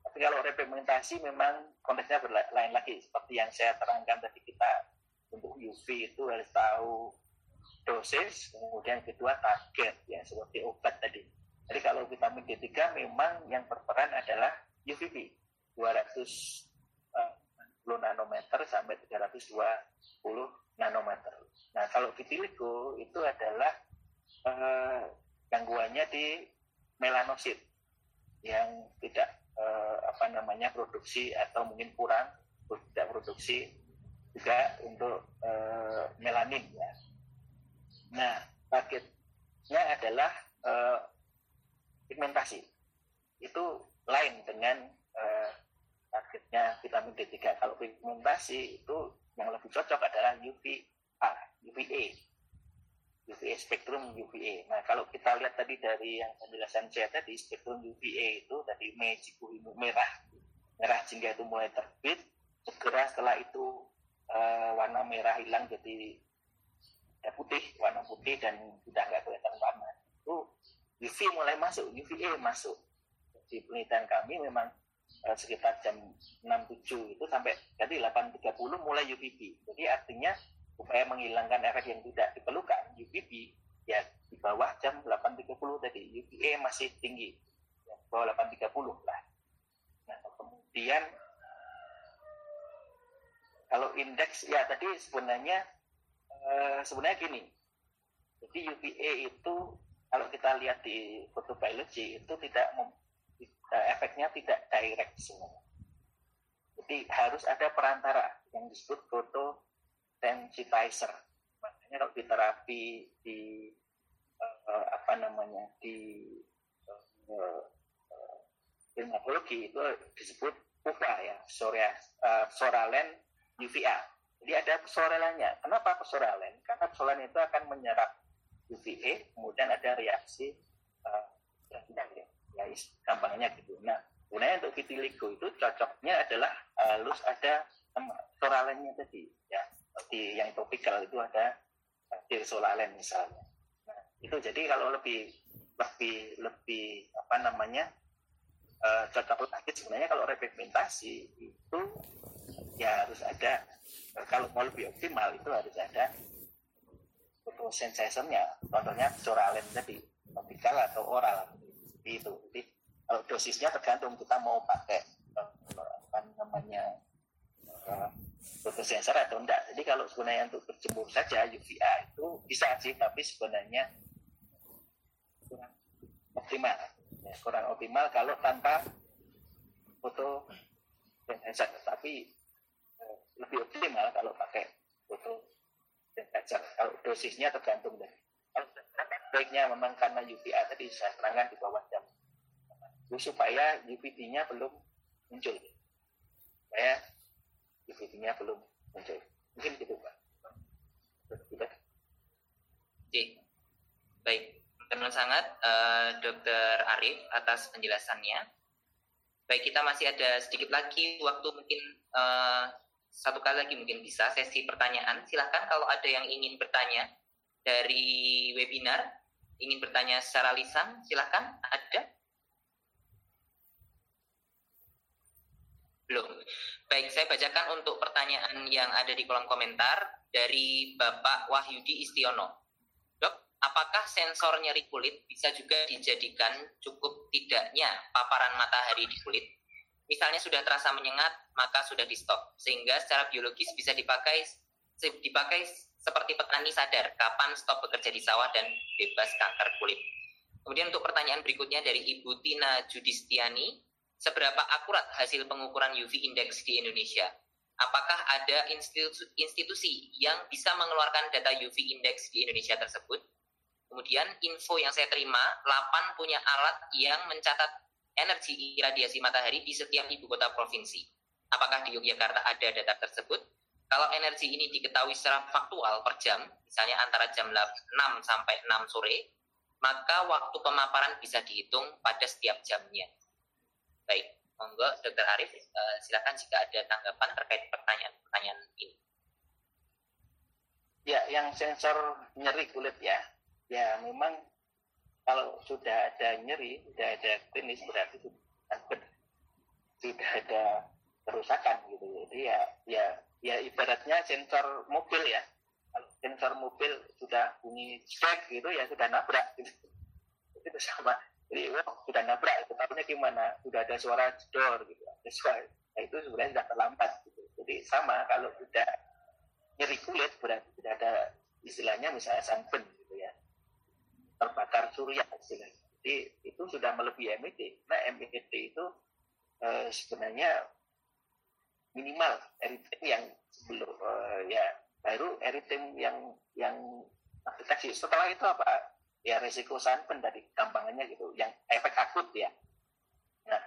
Tapi 0.05 0.21
kalau 0.21 0.45
repigmentasi 0.45 1.25
memang 1.25 1.73
konteksnya 1.81 2.21
lain 2.53 2.73
lagi 2.77 3.01
seperti 3.01 3.41
yang 3.41 3.49
saya 3.49 3.73
terangkan 3.81 4.21
tadi 4.21 4.45
kita 4.45 4.73
untuk 5.33 5.57
UV 5.57 6.13
itu 6.13 6.23
harus 6.29 6.47
tahu 6.53 7.11
dosis, 7.83 8.53
kemudian 8.55 9.03
kedua 9.03 9.35
target 9.41 9.97
ya 10.07 10.21
seperti 10.23 10.63
obat 10.63 11.01
tadi. 11.01 11.25
Jadi 11.67 11.81
kalau 11.83 12.07
vitamin 12.07 12.47
D3 12.47 12.95
memang 12.95 13.51
yang 13.51 13.67
berperan 13.67 14.13
adalah 14.15 14.55
UVB 14.87 15.35
200 15.75 16.66
120 19.41 20.81
nanometer. 20.81 21.37
Nah, 21.73 21.85
kalau 21.93 22.13
vitiligo 22.17 22.97
itu 23.01 23.21
adalah 23.21 23.73
eh, 24.49 25.03
gangguannya 25.53 26.05
di 26.13 26.45
melanosit 27.01 27.61
yang 28.45 28.87
tidak 29.01 29.29
eh, 29.57 29.97
apa 30.09 30.33
namanya 30.33 30.73
produksi 30.73 31.33
atau 31.33 31.69
mungkin 31.69 31.93
kurang 31.97 32.33
tidak 32.93 33.07
produksi 33.15 33.71
juga 34.37 34.76
penjelasan 56.87 57.11
saya 57.11 57.23
tadi 57.23 57.35
spektrum 57.35 57.83
UVA 57.83 58.47
itu 58.47 58.57
tadi 58.63 58.95
Mejiku 58.95 59.51
merah. 59.75 60.11
Merah 60.79 61.01
jingga 61.09 61.35
itu 61.35 61.43
mulai 61.43 61.67
terbit 61.75 62.23
segera 62.63 63.11
setelah 63.11 63.35
itu 63.39 63.83
uh, 64.31 64.71
warna 64.79 65.03
merah 65.07 65.39
hilang 65.43 65.67
jadi 65.67 66.19
ya 67.27 67.31
putih 67.35 67.63
warna 67.83 68.07
putih 68.07 68.39
dan 68.39 68.55
sudah 68.87 69.03
nggak 69.03 69.23
kelihatan 69.27 69.55
warna. 69.59 69.89
Itu 70.23 70.47
UV 71.03 71.19
mulai 71.35 71.59
masuk 71.59 71.91
UVA 71.91 72.39
masuk. 72.39 72.77
Di 73.47 73.63
penelitian 73.63 74.07
kami 74.07 74.43
memang 74.43 74.71
uh, 75.27 75.37
sekitar 75.39 75.79
jam 75.83 75.95
6.7 76.43 77.15
itu 77.19 77.25
sampai 77.27 77.55
jadi 77.79 78.03
8.30 78.11 78.43
mulai 78.83 79.07
UVB 79.07 79.39
jadi 79.71 79.95
artinya 79.95 80.35
supaya 80.75 81.07
menghilangkan 81.07 81.63
efek 81.63 81.95
yang 81.95 82.03
tidak 82.03 82.35
diperlukan 82.35 82.99
UVB 82.99 83.55
ya 83.87 84.03
di 84.27 84.37
bawah 84.43 84.69
jam 84.83 84.99
8.30 85.07 85.47
tadi 85.79 86.01
UVA 86.11 86.59
masih 86.59 86.91
tinggi 86.99 87.39
ya, 87.87 87.95
bawah 88.11 88.35
8.30 88.35 88.67
lah 89.07 89.21
nah 90.11 90.19
kemudian 90.35 91.03
indeks 94.37 94.53
ya 94.53 94.69
tadi 94.69 94.89
sebenarnya 95.01 95.59
eh, 96.29 96.81
sebenarnya 96.85 97.17
gini 97.17 97.43
jadi 98.45 98.59
UVA 98.77 99.13
itu 99.33 99.57
kalau 100.13 100.27
kita 100.29 100.61
lihat 100.61 100.85
di 100.85 101.25
fotobiologi 101.33 102.21
itu 102.21 102.35
tidak 102.45 102.67
efeknya 103.97 104.29
tidak 104.37 104.61
direct 104.69 105.17
semua 105.17 105.57
jadi 106.77 107.09
harus 107.09 107.49
ada 107.49 107.73
perantara 107.73 108.29
yang 108.53 108.69
disebut 108.71 109.01
foto 109.11 109.59
sensitizer. 110.23 111.11
Makanya 111.59 111.99
kalau 111.99 112.15
di 112.15 112.23
terapi 112.23 112.83
di 113.27 113.41
uh, 114.39 114.87
apa 114.95 115.19
namanya 115.19 115.67
di 115.83 116.31
uh, 116.87 117.67
uh, 118.15 118.39
itu 119.51 119.83
disebut 120.15 120.55
UVA 120.87 121.15
ya, 121.27 121.37
soria, 121.51 121.91
uh, 122.23 122.47
soralen 122.55 123.19
UVA. 123.59 124.16
Jadi 124.47 124.63
ada 124.63 124.79
psoralen-nya. 124.87 125.59
Kenapa 125.59 125.99
psoralen? 125.99 126.55
Karena 126.63 126.87
psoralen 126.87 127.27
itu 127.27 127.35
akan 127.35 127.67
menyerap 127.67 128.15
UVA, 128.71 129.27
kemudian 129.35 129.67
ada 129.75 129.99
reaksi 129.99 130.55
uh, 131.03 131.27
ya, 131.67 131.83
ya, 131.91 132.25
ya 132.55 132.65
gampangnya 133.03 133.51
gitu. 133.59 133.75
Nah, 133.83 133.99
kemudian 134.31 134.63
untuk 134.63 134.79
vitiligo 134.79 135.35
itu 135.35 135.51
cocoknya 135.59 136.23
adalah 136.23 136.55
halus 136.79 137.19
ada 137.27 137.67
psoralennya 138.39 138.95
tadi 138.95 139.27
ya 139.51 139.63
di 140.07 140.39
yang 140.39 140.55
topikal 140.55 141.03
itu 141.03 141.19
ada 141.19 141.59
dirsolalen 142.31 142.95
misalnya. 142.95 143.43
Nah, 143.91 143.99
itu 144.23 144.39
jadi 144.39 144.63
kalau 144.71 144.95
lebih 144.95 145.27
lebih 145.75 146.39
lebih 146.39 147.11
apa 147.19 147.51
namanya 147.51 147.91
uh, 148.79 149.11
cocok 149.11 149.51
lagi 149.51 149.75
sebenarnya 149.75 150.07
kalau 150.07 150.23
repigmentasi 150.23 151.35
itu 151.43 151.81
ya 152.77 153.05
harus 153.05 153.21
ada 153.25 153.65
kalau 154.29 154.49
mau 154.53 154.65
lebih 154.65 154.93
optimal 154.93 155.33
itu 155.33 155.49
harus 155.49 155.75
ada 155.77 156.13
photosensitizer-nya 157.45 158.43
contohnya 158.69 159.09
soralen 159.21 159.65
tadi 159.73 160.01
topikal 160.33 160.77
atau 160.93 161.03
oral 161.09 161.47
itu 162.07 162.33
jadi 162.53 162.63
kalau 163.07 163.23
dosisnya 163.31 163.71
tergantung 163.71 164.19
kita 164.19 164.37
mau 164.43 164.61
pakai 164.67 165.01
apa 165.37 166.19
namanya 166.37 166.97
uh, 167.87 168.11
sensor 168.83 169.15
atau 169.15 169.39
enggak. 169.39 169.63
Jadi 169.71 169.83
kalau 169.87 170.05
sebenarnya 170.11 170.51
untuk 170.51 170.67
berjemur 170.67 171.07
saja 171.07 171.47
UVA 171.47 171.93
itu 172.11 172.27
bisa 172.51 172.67
sih, 172.83 172.95
tapi 172.99 173.23
sebenarnya 173.23 173.87
kurang 175.47 175.73
optimal. 176.35 176.79
Ya, 177.23 177.35
kurang 177.43 177.65
optimal 177.71 178.07
kalau 178.11 178.35
tanpa 178.43 178.83
foto 180.03 180.51
sensor. 181.27 181.71
Tapi 181.87 182.27
eh, 182.27 182.36
lebih 183.37 183.59
optimal 183.69 184.07
kalau 184.13 184.33
pakai 184.37 184.65
foto 185.07 185.45
sensor. 186.17 186.63
Kalau 186.77 186.93
dosisnya 187.05 187.53
tergantung 187.53 187.97
dari 188.01 188.17
kalau 188.57 188.69
baiknya 189.33 189.69
memang 189.69 189.93
karena 190.01 190.25
UVA 190.25 190.65
tadi 190.73 190.89
saya 190.89 191.13
terangkan 191.21 191.53
di 191.53 191.57
bawah 191.61 191.85
jam 191.93 192.01
supaya 193.15 193.79
UVB-nya 193.87 194.51
belum 194.51 194.73
muncul. 195.31 195.55
Supaya 196.67 196.99
UVB-nya 197.87 198.35
belum 198.41 198.59
muncul. 198.97 199.19
Mungkin 199.55 199.73
gitu 199.79 199.95
Pak. 200.03 200.15
Sudah. 201.47 201.71
Oke. 203.07 203.23
Baik. 204.27 204.43
Teman 204.87 205.11
sangat 205.11 205.45
uh, 205.63 205.67
eh, 205.67 206.09
Dr. 206.23 206.75
Arif 206.99 207.19
atas 207.35 207.71
penjelasannya. 207.75 208.39
Baik, 209.47 209.71
kita 209.71 209.83
masih 209.87 210.11
ada 210.11 210.43
sedikit 210.43 210.75
lagi 210.75 211.23
waktu 211.23 211.49
mungkin 211.55 211.81
uh, 212.15 212.67
satu 213.17 213.41
kali 213.41 213.65
lagi 213.65 213.75
mungkin 213.81 214.05
bisa 214.05 214.29
sesi 214.37 214.69
pertanyaan. 214.69 215.25
Silahkan 215.25 215.65
kalau 215.65 215.89
ada 215.89 216.05
yang 216.05 216.29
ingin 216.29 216.61
bertanya 216.61 217.09
dari 217.65 218.53
webinar, 218.53 219.09
ingin 219.57 219.81
bertanya 219.81 220.21
secara 220.21 220.53
lisan, 220.53 221.01
silahkan 221.01 221.57
ada. 221.65 222.13
Belum. 226.07 226.29
Baik, 226.87 227.09
saya 227.11 227.27
bacakan 227.27 227.81
untuk 227.81 227.99
pertanyaan 227.99 228.69
yang 228.69 228.93
ada 228.93 229.11
di 229.17 229.25
kolom 229.25 229.49
komentar 229.49 230.29
dari 230.29 230.95
Bapak 230.95 231.49
Wahyudi 231.51 232.05
Istiono. 232.05 232.47
Dok, 233.17 233.35
apakah 233.65 234.05
sensor 234.07 234.61
nyeri 234.61 234.87
kulit 234.93 235.25
bisa 235.27 235.51
juga 235.57 235.89
dijadikan 235.89 236.53
cukup 236.79 237.33
tidaknya 237.33 237.91
paparan 238.13 238.55
matahari 238.61 239.09
di 239.09 239.19
kulit? 239.25 239.57
Misalnya 240.07 240.39
sudah 240.39 240.63
terasa 240.63 240.95
menyengat, 240.95 241.35
maka 241.59 241.83
sudah 241.83 242.07
di 242.07 242.15
stop. 242.15 242.55
Sehingga 242.59 242.99
secara 243.03 243.27
biologis 243.31 243.75
bisa 243.75 243.91
dipakai 243.91 244.47
dipakai 244.97 245.61
seperti 246.01 246.39
petani 246.39 246.73
sadar 246.73 247.13
kapan 247.19 247.53
stop 247.53 247.85
bekerja 247.85 248.09
di 248.09 248.23
sawah 248.23 248.49
dan 248.55 248.65
bebas 248.97 249.29
kanker 249.37 249.69
kulit. 249.83 250.01
Kemudian 250.65 250.89
untuk 250.91 251.05
pertanyaan 251.05 251.43
berikutnya 251.47 251.83
dari 251.83 252.03
Ibu 252.17 252.43
Tina 252.43 252.87
Judistiani, 252.91 253.83
seberapa 254.19 254.63
akurat 254.73 255.07
hasil 255.15 255.47
pengukuran 255.47 255.95
UV 255.95 256.27
index 256.27 256.65
di 256.67 256.83
Indonesia? 256.83 257.29
Apakah 257.77 258.19
ada 258.41 258.73
institusi, 258.73 259.29
institusi 259.37 260.11
yang 260.17 260.49
bisa 260.49 260.73
mengeluarkan 260.75 261.29
data 261.29 261.53
UV 261.61 261.77
index 261.93 262.33
di 262.33 262.49
Indonesia 262.49 262.75
tersebut? 262.81 263.21
Kemudian 263.87 264.27
info 264.43 264.81
yang 264.83 264.91
saya 264.91 265.07
terima, 265.07 265.39
8 265.63 266.19
punya 266.19 266.41
alat 266.43 266.77
yang 266.99 267.21
mencatat 267.31 267.86
energi 268.17 268.81
iradiasi 268.81 269.21
matahari 269.21 269.61
di 269.61 269.77
setiap 269.77 270.09
ibu 270.09 270.25
kota 270.25 270.51
provinsi. 270.57 271.05
Apakah 271.53 271.87
di 271.87 271.95
Yogyakarta 271.95 272.43
ada 272.43 272.69
data 272.73 272.95
tersebut? 272.99 273.41
Kalau 273.87 274.11
energi 274.19 274.51
ini 274.51 274.67
diketahui 274.67 275.15
secara 275.15 275.47
faktual 275.55 276.03
per 276.03 276.19
jam, 276.19 276.43
misalnya 276.43 276.99
antara 277.07 277.31
jam 277.31 277.47
6 277.55 277.63
sampai 278.19 278.59
6 278.67 278.91
sore, 278.91 279.31
maka 279.79 280.27
waktu 280.27 280.57
pemaparan 280.59 281.23
bisa 281.23 281.39
dihitung 281.47 281.87
pada 282.03 282.27
setiap 282.27 282.59
jamnya. 282.67 283.07
Baik, 284.03 284.27
monggo 284.59 284.91
Dr. 285.07 285.23
Arif, 285.39 285.55
uh, 285.55 285.97
silakan 286.03 286.35
jika 286.35 286.67
ada 286.67 286.81
tanggapan 286.91 287.31
terkait 287.39 287.63
pertanyaan-pertanyaan 287.71 288.59
ini. 288.83 288.97
Ya, 291.07 291.23
yang 291.31 291.55
sensor 291.55 291.95
nyeri 292.35 292.67
kulit 292.75 292.99
ya, 292.99 293.15
ya 293.71 294.03
memang 294.03 294.35
kalau 295.27 295.59
sudah 295.67 296.15
ada 296.15 296.39
nyeri, 296.47 296.79
sudah 296.87 297.07
ada 297.19 297.33
klinis 297.51 297.83
berarti 297.83 298.17
sudah 300.01 300.31
ada 300.39 300.63
kerusakan 301.27 301.77
gitu. 301.91 302.07
Jadi 302.07 302.39
ya, 302.47 302.61
ya, 302.87 303.05
ya 303.43 303.57
ibaratnya 303.67 304.23
sensor 304.23 304.87
mobil 304.87 305.21
ya. 305.27 305.43
Kalau 305.91 306.09
sensor 306.23 306.53
mobil 306.63 306.93
sudah 307.19 307.59
bunyi 307.61 307.99
cek 308.07 308.47
gitu 308.55 308.71
ya 308.71 308.87
sudah 308.87 309.11
nabrak 309.11 309.59
gitu. 309.59 309.73
Itu 310.63 310.79
sama 310.79 311.19
jadi 311.51 311.71
wah 311.73 311.95
sudah 312.07 312.23
nabrak 312.27 312.57
itu 312.67 312.73
tahunya 312.75 313.05
gimana 313.07 313.45
sudah 313.63 313.81
ada 313.87 313.97
suara 313.99 314.27
jedor 314.35 314.83
gitu 314.91 315.03
ada 315.07 315.31
suara 315.31 315.63
nah, 315.95 316.03
itu 316.03 316.17
sebenarnya 316.27 316.51
sudah 316.59 316.67
terlambat 316.67 317.11
gitu 317.27 317.41
jadi 317.63 317.75
sama 317.87 318.17
kalau 318.27 318.51
sudah 318.59 318.89
nyeri 319.79 319.97
kulit 320.03 320.33
berarti 320.43 320.69
tidak 320.81 320.93
ada 321.03 321.13
istilahnya 321.63 322.09
misalnya 322.11 322.43
ya 322.43 322.79
terbakar 324.37 324.93
surya 324.93 325.25
jadi 326.01 326.17
itu 326.47 326.63
sudah 326.71 326.95
melebihi 326.95 327.41
MED 327.41 327.61
nah 327.89 328.01
MED 328.15 328.47
itu 328.53 328.85
eh, 329.65 329.89
sebenarnya 329.91 330.65
minimal 331.97 332.33
eritem 332.61 333.01
yang 333.01 333.25
sebelum 333.49 333.89
eh, 333.89 334.41
ya 334.53 334.65
baru 335.01 335.41
eritem 335.41 335.97
yang 335.97 336.37
yang 336.53 336.77
deteksi 337.63 337.95
setelah 337.95 338.29
itu 338.29 338.43
apa? 338.43 338.67
Ya 339.23 339.39
resiko 339.43 339.79
sunburn 339.79 340.23
tadi 340.23 340.43
gampangannya 340.55 341.07
gitu 341.11 341.31
yang 341.35 341.51
efek 341.71 341.95
akut 341.95 342.27
ya. 342.37 342.51
Nah 343.47 343.63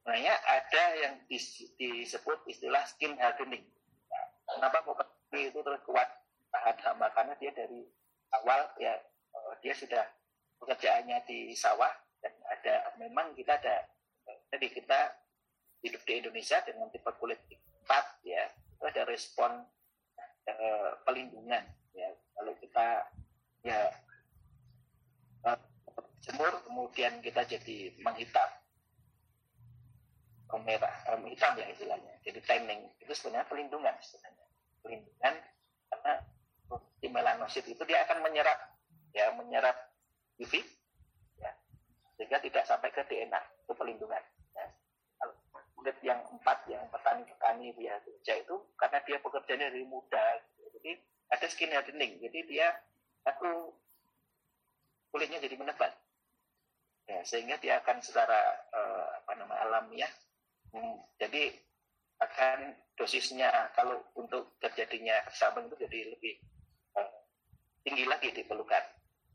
sebenarnya 0.00 0.34
ada 0.44 0.82
yang 1.00 1.14
disebut 1.28 2.38
istilah 2.48 2.84
skin 2.88 3.16
hardening. 3.16 3.64
Nah, 4.08 4.24
kenapa 4.48 4.84
kok 4.84 5.00
itu 5.34 5.60
terus 5.60 5.82
kuat? 5.88 6.08
Tahan 6.54 6.78
hama 6.86 7.10
karena 7.10 7.34
dia 7.42 7.50
dari 7.50 7.82
awal 8.30 8.70
ya 8.78 8.94
dia 9.62 9.74
sudah 9.74 10.04
pekerjaannya 10.60 11.18
di 11.26 11.52
sawah 11.56 11.90
dan 12.20 12.32
ada 12.48 12.74
memang 13.00 13.32
kita 13.36 13.56
ada 13.60 13.84
jadi 14.54 14.66
kita 14.70 15.00
hidup 15.84 16.02
di 16.08 16.12
Indonesia 16.24 16.58
dengan 16.64 16.88
tipe 16.88 17.10
kulit 17.20 17.40
empat 17.84 18.24
ya 18.24 18.48
itu 18.84 18.84
ada 18.88 19.02
respon 19.08 19.64
uh, 20.48 20.90
pelindungan 21.04 21.64
ya. 21.96 22.08
Kalau 22.34 22.52
kita 22.60 22.86
ya 23.64 23.80
uh, 25.48 25.60
jemur 26.20 26.52
kemudian 26.64 27.20
kita 27.24 27.44
jadi 27.48 27.94
menghitam. 28.02 28.50
Merah 30.54 30.94
um, 31.10 31.26
hitam 31.26 31.58
ya 31.58 31.66
istilahnya. 31.66 32.14
Jadi 32.22 32.38
tanning 32.46 32.86
itu 33.02 33.10
sebenarnya 33.10 33.50
pelindungan 33.50 33.90
sebenarnya. 33.98 34.46
Pelindungan 34.86 35.34
karena 35.90 36.14
di 37.02 37.08
melanosit 37.10 37.66
itu 37.66 37.82
dia 37.82 38.06
akan 38.06 38.22
menyerap 38.22 38.73
ya 39.14 39.30
menyerap 39.38 39.76
UV 40.36 40.60
ya 41.38 41.52
sehingga 42.18 42.42
tidak 42.42 42.64
sampai 42.66 42.90
ke 42.90 43.06
DNA 43.06 43.40
itu 43.64 43.72
pelindungan 43.72 44.22
ya. 44.58 44.66
kulit 45.78 45.96
yang 46.02 46.20
empat 46.34 46.58
yang 46.66 46.82
petani-petani 46.90 47.72
dia 47.78 47.96
kerja 48.02 48.34
itu 48.42 48.56
karena 48.76 48.98
dia 49.06 49.16
bekerjanya 49.22 49.70
dari 49.70 49.86
muda 49.86 50.24
gitu. 50.42 50.68
jadi 50.80 50.90
ada 51.30 51.46
skin 51.46 51.72
hardening 51.72 52.18
jadi 52.18 52.38
dia 52.44 52.68
aku 53.24 53.72
kulitnya 55.14 55.38
jadi 55.38 55.56
menebal 55.56 55.92
ya 57.06 57.20
sehingga 57.22 57.56
dia 57.62 57.78
akan 57.84 58.00
secara 58.02 58.40
uh, 58.74 59.06
apa 59.22 59.32
nama 59.38 59.54
alamiah 59.64 60.10
Hmm, 60.74 60.98
jadi 61.22 61.54
akan 62.18 62.74
dosisnya 62.98 63.70
kalau 63.78 64.02
untuk 64.18 64.58
terjadinya 64.58 65.22
kesabaran 65.30 65.70
itu 65.70 65.86
jadi 65.86 65.98
lebih 66.10 66.34
uh, 66.98 67.14
tinggi 67.86 68.10
lagi 68.10 68.34
diperlukan. 68.34 68.82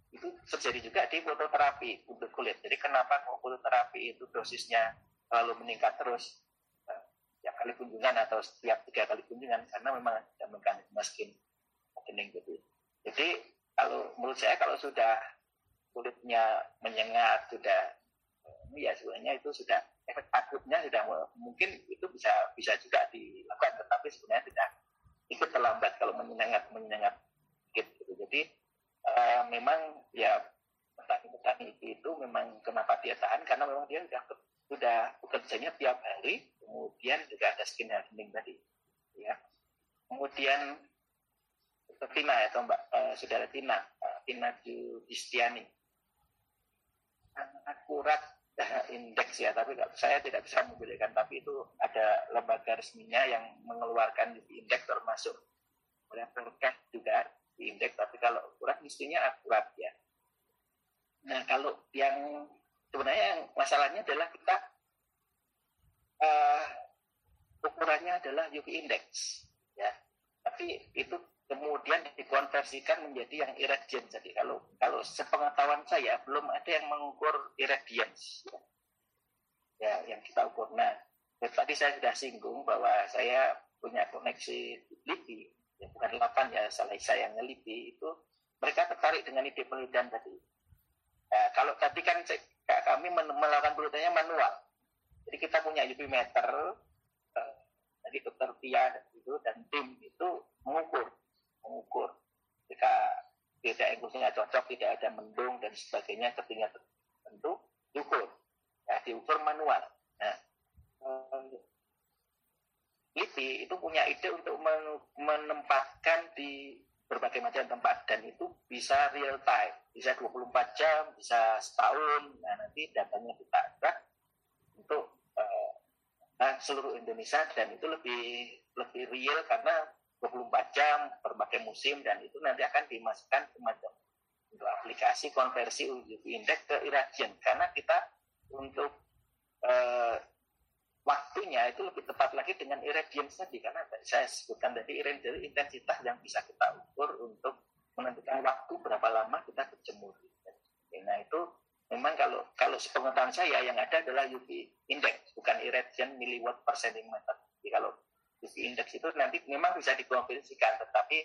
Itu 0.10 0.34
terjadi 0.50 0.80
juga 0.82 1.02
di 1.06 1.22
fototerapi 1.22 2.10
untuk 2.10 2.30
kulit. 2.34 2.58
Jadi 2.62 2.76
kenapa 2.82 3.22
fototerapi 3.26 4.18
itu 4.18 4.26
dosisnya 4.34 4.98
lalu 5.30 5.62
meningkat 5.62 5.98
terus 6.02 6.42
ya 7.40 7.56
kali 7.56 7.72
kunjungan 7.80 8.16
atau 8.28 8.44
setiap 8.44 8.84
tiga 8.92 9.08
kali 9.08 9.24
kunjungan 9.28 9.64
karena 9.72 9.90
memang 9.96 10.20
ada 10.20 10.46
mekanisme 10.52 11.00
skin 11.04 11.30
opening 11.96 12.36
gitu. 12.36 12.60
Jadi 13.08 13.40
kalau 13.80 14.12
menurut 14.20 14.36
saya 14.36 14.60
kalau 14.60 14.76
sudah 14.76 15.16
kulitnya 15.96 16.68
menyengat 16.84 17.48
sudah 17.48 17.96
uh, 18.46 18.64
ya 18.76 18.92
sebenarnya 18.94 19.40
itu 19.40 19.50
sudah 19.56 19.80
efek 20.06 20.28
takutnya 20.30 20.84
sudah 20.84 21.02
mungkin 21.40 21.80
itu 21.90 22.06
bisa 22.12 22.30
bisa 22.54 22.76
juga 22.84 23.08
dilakukan 23.10 23.74
tetapi 23.82 24.08
sebenarnya 24.12 24.44
tidak 24.52 24.70
ikut 25.30 25.50
terlambat 25.50 25.92
kalau 25.98 26.14
menyengat 26.18 26.66
menyengat 26.74 27.14
gitu 27.74 28.14
jadi 28.18 28.50
uh, 29.06 29.42
memang 29.52 30.04
ya 30.12 30.42
petani-petani 30.96 31.76
itu 31.80 32.10
memang 32.20 32.60
kenapa 32.66 33.00
dia 33.00 33.16
tahan 33.16 33.44
karena 33.48 33.66
memang 33.68 33.86
dia 33.88 34.04
sudah 34.06 34.22
sudah 34.70 34.98
bekerjanya 35.24 35.72
tiap 35.80 35.98
hari 36.04 36.46
kemudian 36.62 37.20
juga 37.32 37.56
ada 37.56 37.66
skin 37.66 37.90
hardening 37.90 38.30
tadi 38.30 38.54
ya 39.18 39.36
kemudian 40.12 40.78
Tina 42.16 42.32
ya 42.32 42.48
atau 42.48 42.64
Mbak 42.64 42.82
uh, 42.96 43.14
Saudara 43.20 43.48
Tina 43.52 43.76
uh, 43.76 44.18
Tina 44.24 44.56
Judistiani 44.64 45.68
akurat 47.68 48.20
indeks 48.92 49.40
ya, 49.40 49.56
tapi 49.56 49.78
saya 49.96 50.20
tidak 50.20 50.44
bisa 50.44 50.68
membedakan. 50.68 51.16
Tapi 51.16 51.40
itu 51.40 51.56
ada 51.80 52.28
lembaga 52.36 52.76
resminya 52.76 53.24
yang 53.24 53.44
mengeluarkan 53.64 54.36
indeks 54.52 54.84
termasuk 54.84 55.36
oleh 56.10 56.26
juga 56.90 57.24
di 57.60 57.76
indeks. 57.76 58.00
Tapi 58.00 58.16
kalau 58.24 58.40
ukuran 58.56 58.80
mestinya 58.80 59.20
akurat 59.28 59.68
ya. 59.76 59.92
Nah 61.28 61.44
kalau 61.44 61.76
yang 61.92 62.48
sebenarnya 62.88 63.26
yang 63.36 63.42
masalahnya 63.60 64.02
adalah 64.08 64.32
kita 64.32 64.56
uh, 66.24 66.64
ukurannya 67.68 68.16
adalah 68.24 68.48
UV 68.56 68.68
index 68.72 69.04
ya. 69.76 69.92
Tapi 70.48 70.96
itu 70.96 71.20
kemudian 71.50 72.06
dikonversikan 72.16 73.10
menjadi 73.10 73.50
yang 73.50 73.54
irradiance. 73.60 74.16
Jadi 74.16 74.32
kalau 74.32 74.64
kalau 74.80 75.04
sepengetahuan 75.04 75.84
saya 75.90 76.22
belum 76.24 76.48
ada 76.48 76.70
yang 76.70 76.88
mengukur 76.88 77.52
irradiance. 77.60 78.48
Ya, 79.80 80.04
yang 80.06 80.20
kita 80.24 80.44
ukur. 80.44 80.76
Nah, 80.76 80.92
tadi 81.40 81.72
saya 81.72 81.96
sudah 81.96 82.12
singgung 82.12 82.68
bahwa 82.68 82.92
saya 83.08 83.56
punya 83.80 84.04
koneksi 84.12 84.76
LIPI, 85.08 85.40
ya 85.80 85.88
bukan 85.96 86.20
8 86.20 86.56
ya, 86.56 86.68
salah 86.70 86.96
saya 87.00 87.32
yang 87.32 87.40
LIPI 87.40 87.96
itu 87.96 88.10
mereka 88.60 88.92
tertarik 88.92 89.24
dengan 89.24 89.48
ide 89.48 89.64
penelitian 89.64 90.12
tadi. 90.12 90.36
Nah, 91.30 91.48
kalau 91.56 91.74
tadi 91.80 92.04
kan 92.04 92.20
kami 92.68 93.08
melakukan 93.16 93.74
penelitiannya 93.80 94.12
manual. 94.12 94.54
Jadi 95.26 95.38
kita 95.40 95.64
punya 95.64 95.88
UV 95.88 96.10
meter, 96.10 96.48
eh, 97.38 97.56
tadi 98.04 98.18
dokter 98.20 98.50
Tia 98.60 98.92
itu 99.16 99.34
dan 99.46 99.62
tim 99.72 99.96
itu 100.02 100.28
mengukur 100.66 101.06
mengukur 101.64 102.10
jika 102.70 102.94
tidak 103.60 103.88
engkusnya 103.98 104.32
cocok, 104.32 104.64
tidak 104.72 104.90
ada 105.00 105.10
mendung 105.12 105.60
dan 105.60 105.74
sebagainya 105.76 106.32
ketinggian 106.38 106.72
tertentu, 106.72 107.60
diukur. 107.92 108.30
Ya, 108.88 108.98
diukur 109.04 109.38
manual. 109.44 109.84
Nah, 110.22 110.36
LIPI 113.18 113.68
itu 113.68 113.76
punya 113.76 114.06
ide 114.08 114.32
untuk 114.32 114.56
menempatkan 115.30 116.34
di 116.34 116.82
berbagai 117.10 117.42
macam 117.42 117.66
tempat 117.66 118.06
dan 118.06 118.22
itu 118.22 118.46
bisa 118.70 119.10
real 119.18 119.42
time, 119.42 119.74
bisa 119.94 120.14
24 120.14 120.78
jam, 120.78 121.10
bisa 121.18 121.58
setahun. 121.58 122.38
Nah, 122.38 122.54
nanti 122.62 122.90
datanya 122.94 123.34
kita 123.34 123.58
angkat 123.58 123.96
untuk 124.78 125.10
uh, 125.38 125.74
seluruh 126.62 126.94
Indonesia 126.96 127.42
dan 127.58 127.74
itu 127.74 127.86
lebih 127.90 128.24
lebih 128.78 129.04
real 129.10 129.42
karena 129.50 129.90
24 130.22 130.76
jam 130.76 131.10
berbagai 131.24 131.64
musim 131.66 132.06
dan 132.06 132.22
itu 132.22 132.38
nanti 132.44 132.62
akan 132.64 132.86
dimasukkan 132.88 133.44
ke 133.50 133.58
macam 133.60 133.92
untuk 134.50 134.70
aplikasi 134.82 135.32
konversi 135.32 135.88
UV 135.88 136.26
index 136.28 136.68
ke 136.68 136.76
irradian 136.86 137.34
karena 137.40 137.70
kita 137.72 137.98
untuk 138.54 138.92
uh, 139.64 140.18
waktunya 141.06 141.70
itu 141.72 141.82
lebih 141.86 142.04
tepat 142.06 142.36
lagi 142.36 142.54
dengan 142.60 142.82
irradiance 142.84 143.40
tadi 143.40 143.58
karena 143.64 143.82
saya 144.04 144.26
sebutkan 144.28 144.76
tadi 144.76 145.00
irradiance 145.00 145.44
intensitas 145.44 145.98
yang 146.06 146.18
bisa 146.24 146.40
kita 146.46 146.66
ukur 146.76 147.20
untuk 147.26 147.60
menentukan 148.00 148.40
waktu 148.44 148.74
berapa 148.80 149.08
lama 149.12 149.38
kita 149.44 149.68
berjemur. 149.68 150.16
Nah 151.10 151.18
itu 151.26 151.42
memang 151.90 152.14
kalau 152.14 152.46
kalau 152.54 152.78
sepengetahuan 152.78 153.34
saya 153.34 153.66
yang 153.66 153.74
ada 153.74 153.98
adalah 153.98 154.30
UV 154.30 154.70
index 154.94 155.34
bukan 155.34 155.58
irradiance 155.66 156.14
milliwatt 156.22 156.62
per 156.62 156.78
centimeter. 156.78 157.34
Jadi 157.60 157.70
kalau 157.74 157.92
UV 158.46 158.56
index 158.62 158.94
itu 158.94 159.10
nanti 159.18 159.42
memang 159.50 159.74
bisa 159.76 159.98
dikonversikan, 159.98 160.78
tetapi 160.80 161.18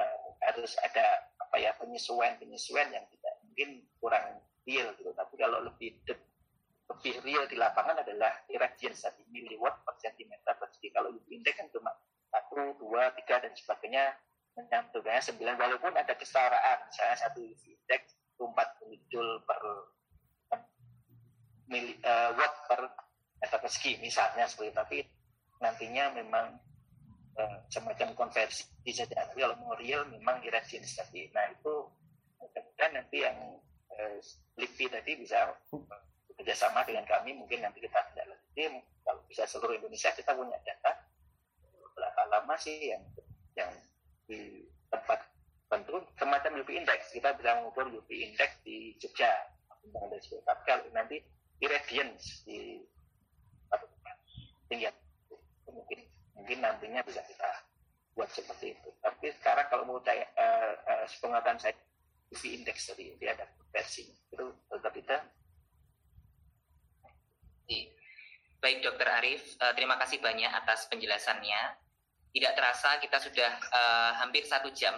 uh, 0.00 0.26
harus 0.48 0.74
ada 0.80 1.28
apa 1.38 1.56
ya 1.60 1.76
penyesuaian 1.76 2.40
penyesuaian 2.40 2.88
yang 2.88 3.04
tidak 3.12 3.34
mungkin 3.44 3.68
kurang 4.00 4.40
real 4.64 4.88
gitu. 4.96 5.12
Tapi 5.12 5.34
kalau 5.36 5.60
lebih 5.60 6.00
lebih 6.88 7.14
real 7.22 7.44
di 7.46 7.56
lapangan 7.60 7.91
sembilan 15.22 15.54
walaupun 15.56 15.94
ada 15.94 16.12
kesetaraan. 16.18 16.90
Misalnya 16.90 17.16
satu 17.16 17.40
indeks 17.40 18.18
empat 18.42 18.68
muncul 18.82 19.38
per 19.46 19.62
mili, 21.70 21.94
uh, 22.02 22.10
eh, 22.10 22.30
watt 22.34 22.54
per 22.66 22.80
meter 23.38 23.58
persegi 23.62 24.02
misalnya 24.02 24.50
seperti 24.50 24.70
itu. 24.70 24.76
tapi 24.76 24.98
nantinya 25.62 26.04
memang 26.18 26.58
uh, 27.38 27.58
semacam 27.70 28.12
konversi 28.18 28.66
bisa 28.82 29.06
tapi 29.06 29.38
kalau 29.38 29.54
mau 29.62 29.78
real 29.78 30.02
memang 30.10 30.42
iradian 30.42 30.82
tadi 30.82 31.30
nah 31.30 31.46
itu 31.48 31.86
kemudian 32.42 32.90
nanti 32.98 33.22
yang 33.22 33.38
eh, 33.94 34.18
uh, 34.18 34.58
LIPI 34.58 34.90
tadi 34.90 35.12
bisa 35.22 35.54
bekerjasama 36.42 36.82
dengan 36.82 37.06
kami. 37.06 37.38
Mungkin 37.38 37.62
nanti 37.62 37.78
kita 37.78 38.02
tidak 38.12 38.34
lebih 38.34 38.82
kalau 39.06 39.22
bisa 39.30 39.46
seluruh 39.46 39.78
Indonesia 39.78 40.10
kita 40.10 40.34
punya 40.34 40.58
data. 40.66 40.92
Berapa 41.94 42.22
lama 42.26 42.54
sih 42.58 42.90
yang 42.90 43.04
atas 70.72 70.88
penjelasannya. 70.88 71.76
Tidak 72.32 72.52
terasa 72.56 72.96
kita 72.96 73.20
sudah 73.20 73.60
uh, 73.68 74.16
hampir 74.16 74.40
satu 74.48 74.72
jam 74.72 74.96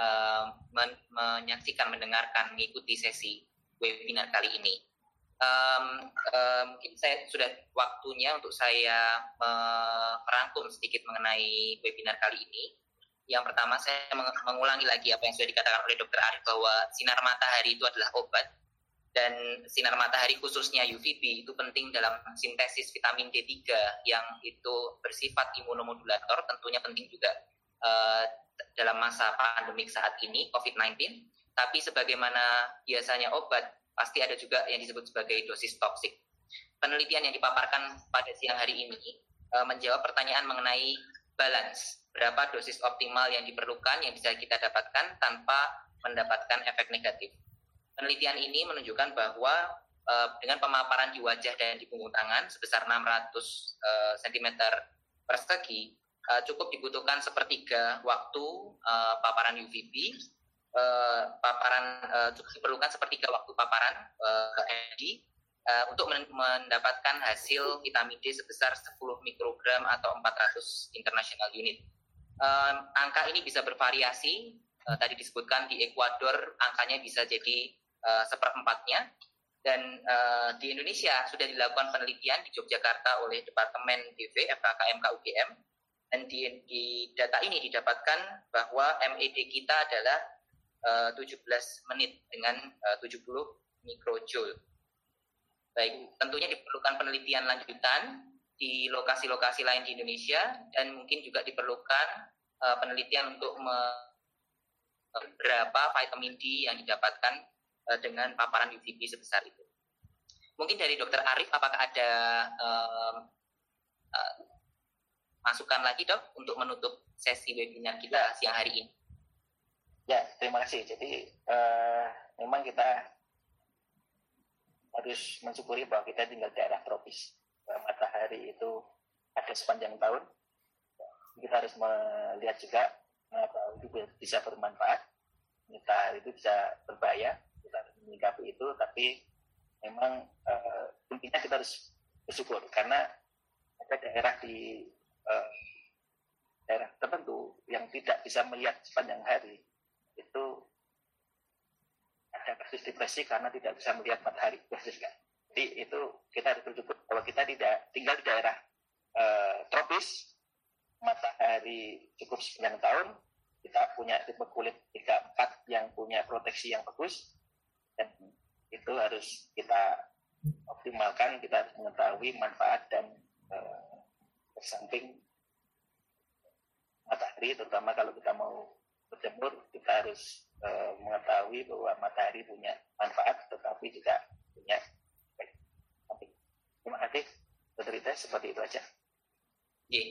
uh, 0.00 0.48
men 0.72 0.96
menyaksikan, 1.12 1.92
mendengarkan, 1.92 2.56
mengikuti 2.56 2.96
sesi 2.96 3.44
webinar 3.76 4.32
kali 4.32 4.56
ini. 4.56 4.80
Um, 5.38 6.08
um, 6.08 6.64
mungkin 6.74 6.96
saya 6.96 7.28
sudah 7.28 7.46
waktunya 7.76 8.32
untuk 8.32 8.50
saya 8.50 9.22
merangkum 10.24 10.66
sedikit 10.72 11.04
mengenai 11.04 11.76
webinar 11.84 12.16
kali 12.16 12.40
ini. 12.40 12.64
Yang 13.28 13.52
pertama 13.52 13.76
saya 13.76 14.08
mengulangi 14.48 14.88
lagi 14.88 15.12
apa 15.12 15.20
yang 15.20 15.36
sudah 15.36 15.52
dikatakan 15.52 15.84
oleh 15.84 16.00
Dr. 16.00 16.16
Arif 16.16 16.40
bahwa 16.48 16.72
sinar 16.96 17.20
matahari 17.20 17.76
itu 17.76 17.84
adalah 17.84 18.08
obat 18.16 18.57
dan 19.18 19.34
sinar 19.66 19.98
matahari 19.98 20.38
khususnya 20.38 20.86
UVB 20.86 21.42
itu 21.42 21.50
penting 21.58 21.90
dalam 21.90 22.22
sintesis 22.38 22.94
vitamin 22.94 23.34
D3 23.34 23.66
yang 24.06 24.22
itu 24.46 24.76
bersifat 25.02 25.50
imunomodulator 25.58 26.38
tentunya 26.46 26.78
penting 26.78 27.10
juga 27.10 27.34
uh, 27.82 28.22
dalam 28.78 29.02
masa 29.02 29.34
pandemik 29.34 29.90
saat 29.90 30.14
ini 30.22 30.46
COVID-19 30.54 30.94
tapi 31.58 31.82
sebagaimana 31.82 32.78
biasanya 32.86 33.34
obat 33.34 33.66
pasti 33.98 34.22
ada 34.22 34.38
juga 34.38 34.62
yang 34.70 34.78
disebut 34.78 35.10
sebagai 35.10 35.50
dosis 35.50 35.74
toksik 35.82 36.14
penelitian 36.78 37.26
yang 37.26 37.34
dipaparkan 37.34 37.98
pada 38.14 38.30
siang 38.38 38.54
hari 38.54 38.86
ini 38.86 39.18
uh, 39.58 39.66
menjawab 39.66 39.98
pertanyaan 40.06 40.46
mengenai 40.46 40.94
balance 41.34 42.06
berapa 42.14 42.54
dosis 42.54 42.78
optimal 42.86 43.26
yang 43.30 43.42
diperlukan 43.46 44.02
yang 44.02 44.14
bisa 44.14 44.30
kita 44.38 44.58
dapatkan 44.58 45.18
tanpa 45.22 45.86
mendapatkan 46.02 46.62
efek 46.66 46.90
negatif. 46.90 47.30
Penelitian 47.98 48.38
ini 48.38 48.62
menunjukkan 48.62 49.18
bahwa 49.18 49.54
uh, 50.06 50.28
dengan 50.38 50.62
pemaparan 50.62 51.10
di 51.10 51.18
wajah 51.18 51.54
dan 51.58 51.76
di 51.82 51.90
punggung 51.90 52.14
tangan 52.14 52.46
sebesar 52.46 52.86
600 52.86 53.34
uh, 53.34 54.14
cm 54.22 54.46
persegi 55.26 55.98
uh, 56.30 56.40
cukup 56.46 56.70
dibutuhkan 56.70 57.18
sepertiga 57.18 58.00
waktu 58.06 58.46
uh, 58.86 59.14
paparan 59.18 59.58
UVB. 59.58 60.14
Uh, 60.68 61.32
paparan 61.42 61.84
uh, 62.12 62.30
cukup 62.36 62.54
diperlukan 62.60 62.92
sepertiga 62.92 63.26
waktu 63.32 63.50
paparan 63.56 64.04
uh, 64.20 64.62
LED 64.62 65.24
uh, 65.64 65.84
untuk 65.90 66.12
mendapatkan 66.12 67.16
hasil 67.24 67.80
vitamin 67.80 68.20
D 68.20 68.30
sebesar 68.30 68.76
10 68.76 69.00
mikrogram 69.24 69.82
atau 69.88 70.12
400 70.20 70.92
international 70.92 71.50
unit 71.56 71.82
um, 72.42 72.76
angka 72.94 73.28
ini 73.30 73.42
bisa 73.42 73.62
bervariasi. 73.62 74.54
Uh, 74.88 74.96
tadi 74.96 75.20
disebutkan 75.20 75.68
di 75.68 75.84
Ekuador 75.84 76.56
angkanya 76.56 77.04
bisa 77.04 77.28
jadi 77.28 77.76
uh, 78.04 78.24
seperempatnya. 78.26 79.10
Dan 79.58 80.00
uh, 80.06 80.54
di 80.62 80.70
Indonesia 80.70 81.26
sudah 81.28 81.44
dilakukan 81.44 81.90
penelitian 81.90 82.40
di 82.46 82.50
Yogyakarta 82.54 83.26
oleh 83.26 83.42
Departemen 83.42 84.14
DV 84.14 84.34
FKKM 84.54 84.98
KUGM. 85.02 85.50
Dan 86.08 86.20
di, 86.24 86.40
di 86.64 86.84
data 87.12 87.42
ini 87.44 87.60
didapatkan 87.68 88.48
bahwa 88.48 88.96
MED 89.12 89.36
kita 89.50 89.76
adalah 89.76 90.18
uh, 90.88 91.10
17 91.12 91.44
menit 91.92 92.22
dengan 92.32 92.56
uh, 92.64 92.96
70 93.02 93.28
mikrojoule. 93.84 94.56
Baik, 95.76 96.16
tentunya 96.16 96.48
diperlukan 96.48 96.94
penelitian 96.96 97.44
lanjutan 97.44 98.24
di 98.58 98.90
lokasi-lokasi 98.90 99.62
lain 99.62 99.86
di 99.86 99.94
Indonesia 99.94 100.42
dan 100.74 100.96
mungkin 100.96 101.22
juga 101.22 101.46
diperlukan 101.46 102.08
uh, 102.64 102.76
penelitian 102.82 103.38
untuk 103.38 103.54
berapa 105.38 105.82
vitamin 105.94 106.34
D 106.36 106.66
yang 106.66 106.76
didapatkan 106.82 107.34
uh, 107.88 107.98
dengan 108.00 108.36
paparan 108.36 108.72
UVB 108.76 109.00
sebesar 109.08 109.42
itu. 109.44 109.64
Mungkin 110.58 110.76
dari 110.76 110.98
Dokter 110.98 111.22
Arif, 111.22 111.48
apakah 111.54 111.78
ada 111.78 112.10
uh, 112.58 113.18
uh, 114.12 114.34
masukan 115.42 115.80
lagi 115.86 116.02
dok 116.02 116.34
untuk 116.34 116.58
menutup 116.58 117.08
sesi 117.14 117.54
webinar 117.54 117.96
kita 118.02 118.34
siang 118.36 118.58
hari 118.58 118.84
ini? 118.84 118.90
Ya, 120.08 120.24
terima 120.40 120.64
kasih. 120.64 120.88
Jadi 120.88 121.30
uh, 121.46 122.06
memang 122.42 122.64
kita 122.64 123.06
harus 124.98 125.38
mensyukuri 125.46 125.86
bahwa 125.86 126.02
kita 126.08 126.26
tinggal 126.26 126.50
di 126.50 126.58
daerah 126.58 126.82
tropis 126.82 127.38
matahari 127.68 128.50
itu 128.56 128.70
ada 129.36 129.52
sepanjang 129.52 129.94
tahun. 130.00 130.22
Kita 131.38 131.54
harus 131.54 131.74
melihat 131.78 132.56
juga 132.58 132.82
mengapa 133.30 133.60
itu 133.78 133.86
bisa 134.18 134.42
bermanfaat. 134.42 135.00
Matahari 135.68 136.18
itu 136.24 136.32
bisa 136.34 136.54
berbahaya. 136.88 137.36
Harus 137.72 137.94
menyikapi 138.04 138.54
itu, 138.54 138.66
tapi 138.78 139.20
memang 139.84 140.24
uh, 140.48 140.86
intinya 141.12 141.38
kita 141.40 141.60
harus 141.60 141.92
bersyukur. 142.24 142.62
Karena 142.72 143.04
ada 143.78 143.94
daerah 144.00 144.34
di 144.42 144.84
uh, 145.28 145.50
daerah 146.68 146.88
tertentu 147.00 147.56
yang 147.64 147.88
tidak 147.88 148.20
bisa 148.20 148.44
melihat 148.52 148.76
sepanjang 148.84 149.24
hari 149.24 149.56
itu 150.20 150.44
ada 152.34 152.52
kasus 152.60 152.84
depresi 152.84 153.24
karena 153.24 153.48
tidak 153.48 153.76
bisa 153.80 153.96
melihat 153.96 154.20
matahari. 154.20 154.60
Kan 154.68 154.80
jadi 155.48 155.64
itu 155.88 156.00
kita 156.36 156.52
harus 156.52 156.62
bersyukur 156.64 156.94
kalau 157.08 157.22
kita 157.24 157.42
tidak 157.48 157.88
tinggal 157.96 158.14
di 158.20 158.24
daerah 158.28 158.56
uh, 159.16 159.64
tropis, 159.72 160.36
matahari 161.00 162.12
cukup 162.20 162.36
sepanjang 162.44 162.76
tahun, 162.84 163.06
kita 163.64 163.80
punya 163.96 164.16
tipe 164.28 164.44
kulit 164.52 164.76
34 164.92 165.72
yang 165.72 165.88
punya 165.96 166.20
proteksi 166.28 166.76
yang 166.76 166.84
bagus, 166.84 167.32
itu 168.68 168.92
harus 168.94 169.48
kita 169.56 169.96
optimalkan, 170.68 171.40
kita 171.40 171.64
harus 171.64 171.74
mengetahui 171.76 172.36
manfaat 172.36 172.84
dan 172.92 173.04
uh, 173.50 173.98
bersamping 174.54 175.18
matahari, 177.08 177.56
terutama 177.56 177.96
kalau 177.96 178.12
kita 178.12 178.32
mau 178.36 178.76
berjemur, 179.08 179.52
kita 179.72 180.04
harus 180.04 180.44
uh, 180.60 180.92
mengetahui 181.00 181.64
bahwa 181.64 181.96
matahari 181.98 182.44
punya 182.44 182.76
manfaat, 183.00 183.48
tetapi 183.48 183.88
juga 183.88 184.14
punya 184.52 184.76
Terima 186.88 187.04
kasih, 187.04 187.20
Dokter 187.76 188.00
Rita, 188.00 188.16
seperti 188.16 188.56
itu 188.56 188.60
aja. 188.64 188.80
Oke. 188.80 190.02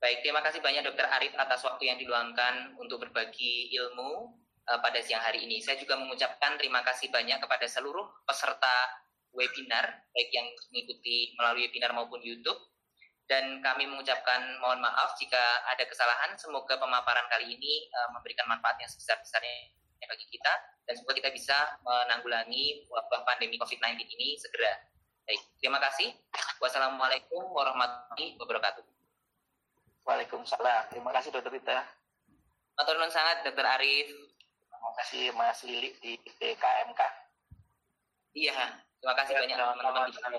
Baik, 0.00 0.24
terima 0.24 0.40
kasih 0.40 0.64
banyak 0.64 0.80
Dokter 0.80 1.04
Arif 1.04 1.36
atas 1.36 1.60
waktu 1.68 1.84
yang 1.84 2.00
diluangkan 2.00 2.80
untuk 2.80 3.04
berbagi 3.04 3.68
ilmu 3.76 4.32
uh, 4.68 4.78
pada 4.84 5.00
siang 5.00 5.24
hari 5.24 5.44
ini. 5.48 5.58
Saya 5.64 5.80
juga 5.80 5.96
mengucapkan 5.96 6.56
terima 6.60 6.84
kasih 6.84 7.08
banyak 7.08 7.40
kepada 7.40 7.66
seluruh 7.66 8.04
peserta 8.28 9.04
webinar, 9.32 10.04
baik 10.12 10.30
yang 10.32 10.48
mengikuti 10.72 11.36
melalui 11.36 11.68
webinar 11.68 11.92
maupun 11.96 12.20
YouTube. 12.20 12.58
Dan 13.28 13.60
kami 13.60 13.84
mengucapkan 13.84 14.40
mohon 14.56 14.80
maaf 14.80 15.12
jika 15.20 15.40
ada 15.68 15.84
kesalahan. 15.84 16.32
Semoga 16.40 16.80
pemaparan 16.80 17.28
kali 17.28 17.60
ini 17.60 17.88
uh, 17.92 18.08
memberikan 18.16 18.48
manfaat 18.48 18.80
yang 18.80 18.88
sebesar-besarnya 18.88 19.76
bagi 20.08 20.24
kita 20.30 20.52
dan 20.88 20.94
semoga 20.96 21.20
kita 21.20 21.28
bisa 21.34 21.56
menanggulangi 21.84 22.88
wabah 22.88 23.26
pandemi 23.28 23.60
COVID-19 23.60 24.08
ini 24.08 24.38
segera. 24.40 24.72
Baik, 25.28 25.42
terima 25.60 25.76
kasih. 25.84 26.14
Wassalamualaikum 26.62 27.52
warahmatullahi 27.52 28.40
wabarakatuh. 28.40 28.80
Waalaikumsalam. 30.08 30.88
Terima 30.88 31.12
kasih 31.12 31.28
Dokter 31.28 31.52
Rita. 31.52 31.84
Matur 32.80 32.96
sangat 33.12 33.44
Dokter 33.44 33.66
Arif. 33.68 34.27
Terima 34.78 34.94
kasih 34.94 35.24
Mas 35.34 35.58
Lili 35.66 35.90
di 35.98 36.14
PKMK. 36.38 37.02
Iya, 38.38 38.78
terima 39.02 39.14
kasih 39.18 39.34
ya, 39.34 39.38
banyak 39.42 39.58
teman-teman. 39.58 40.38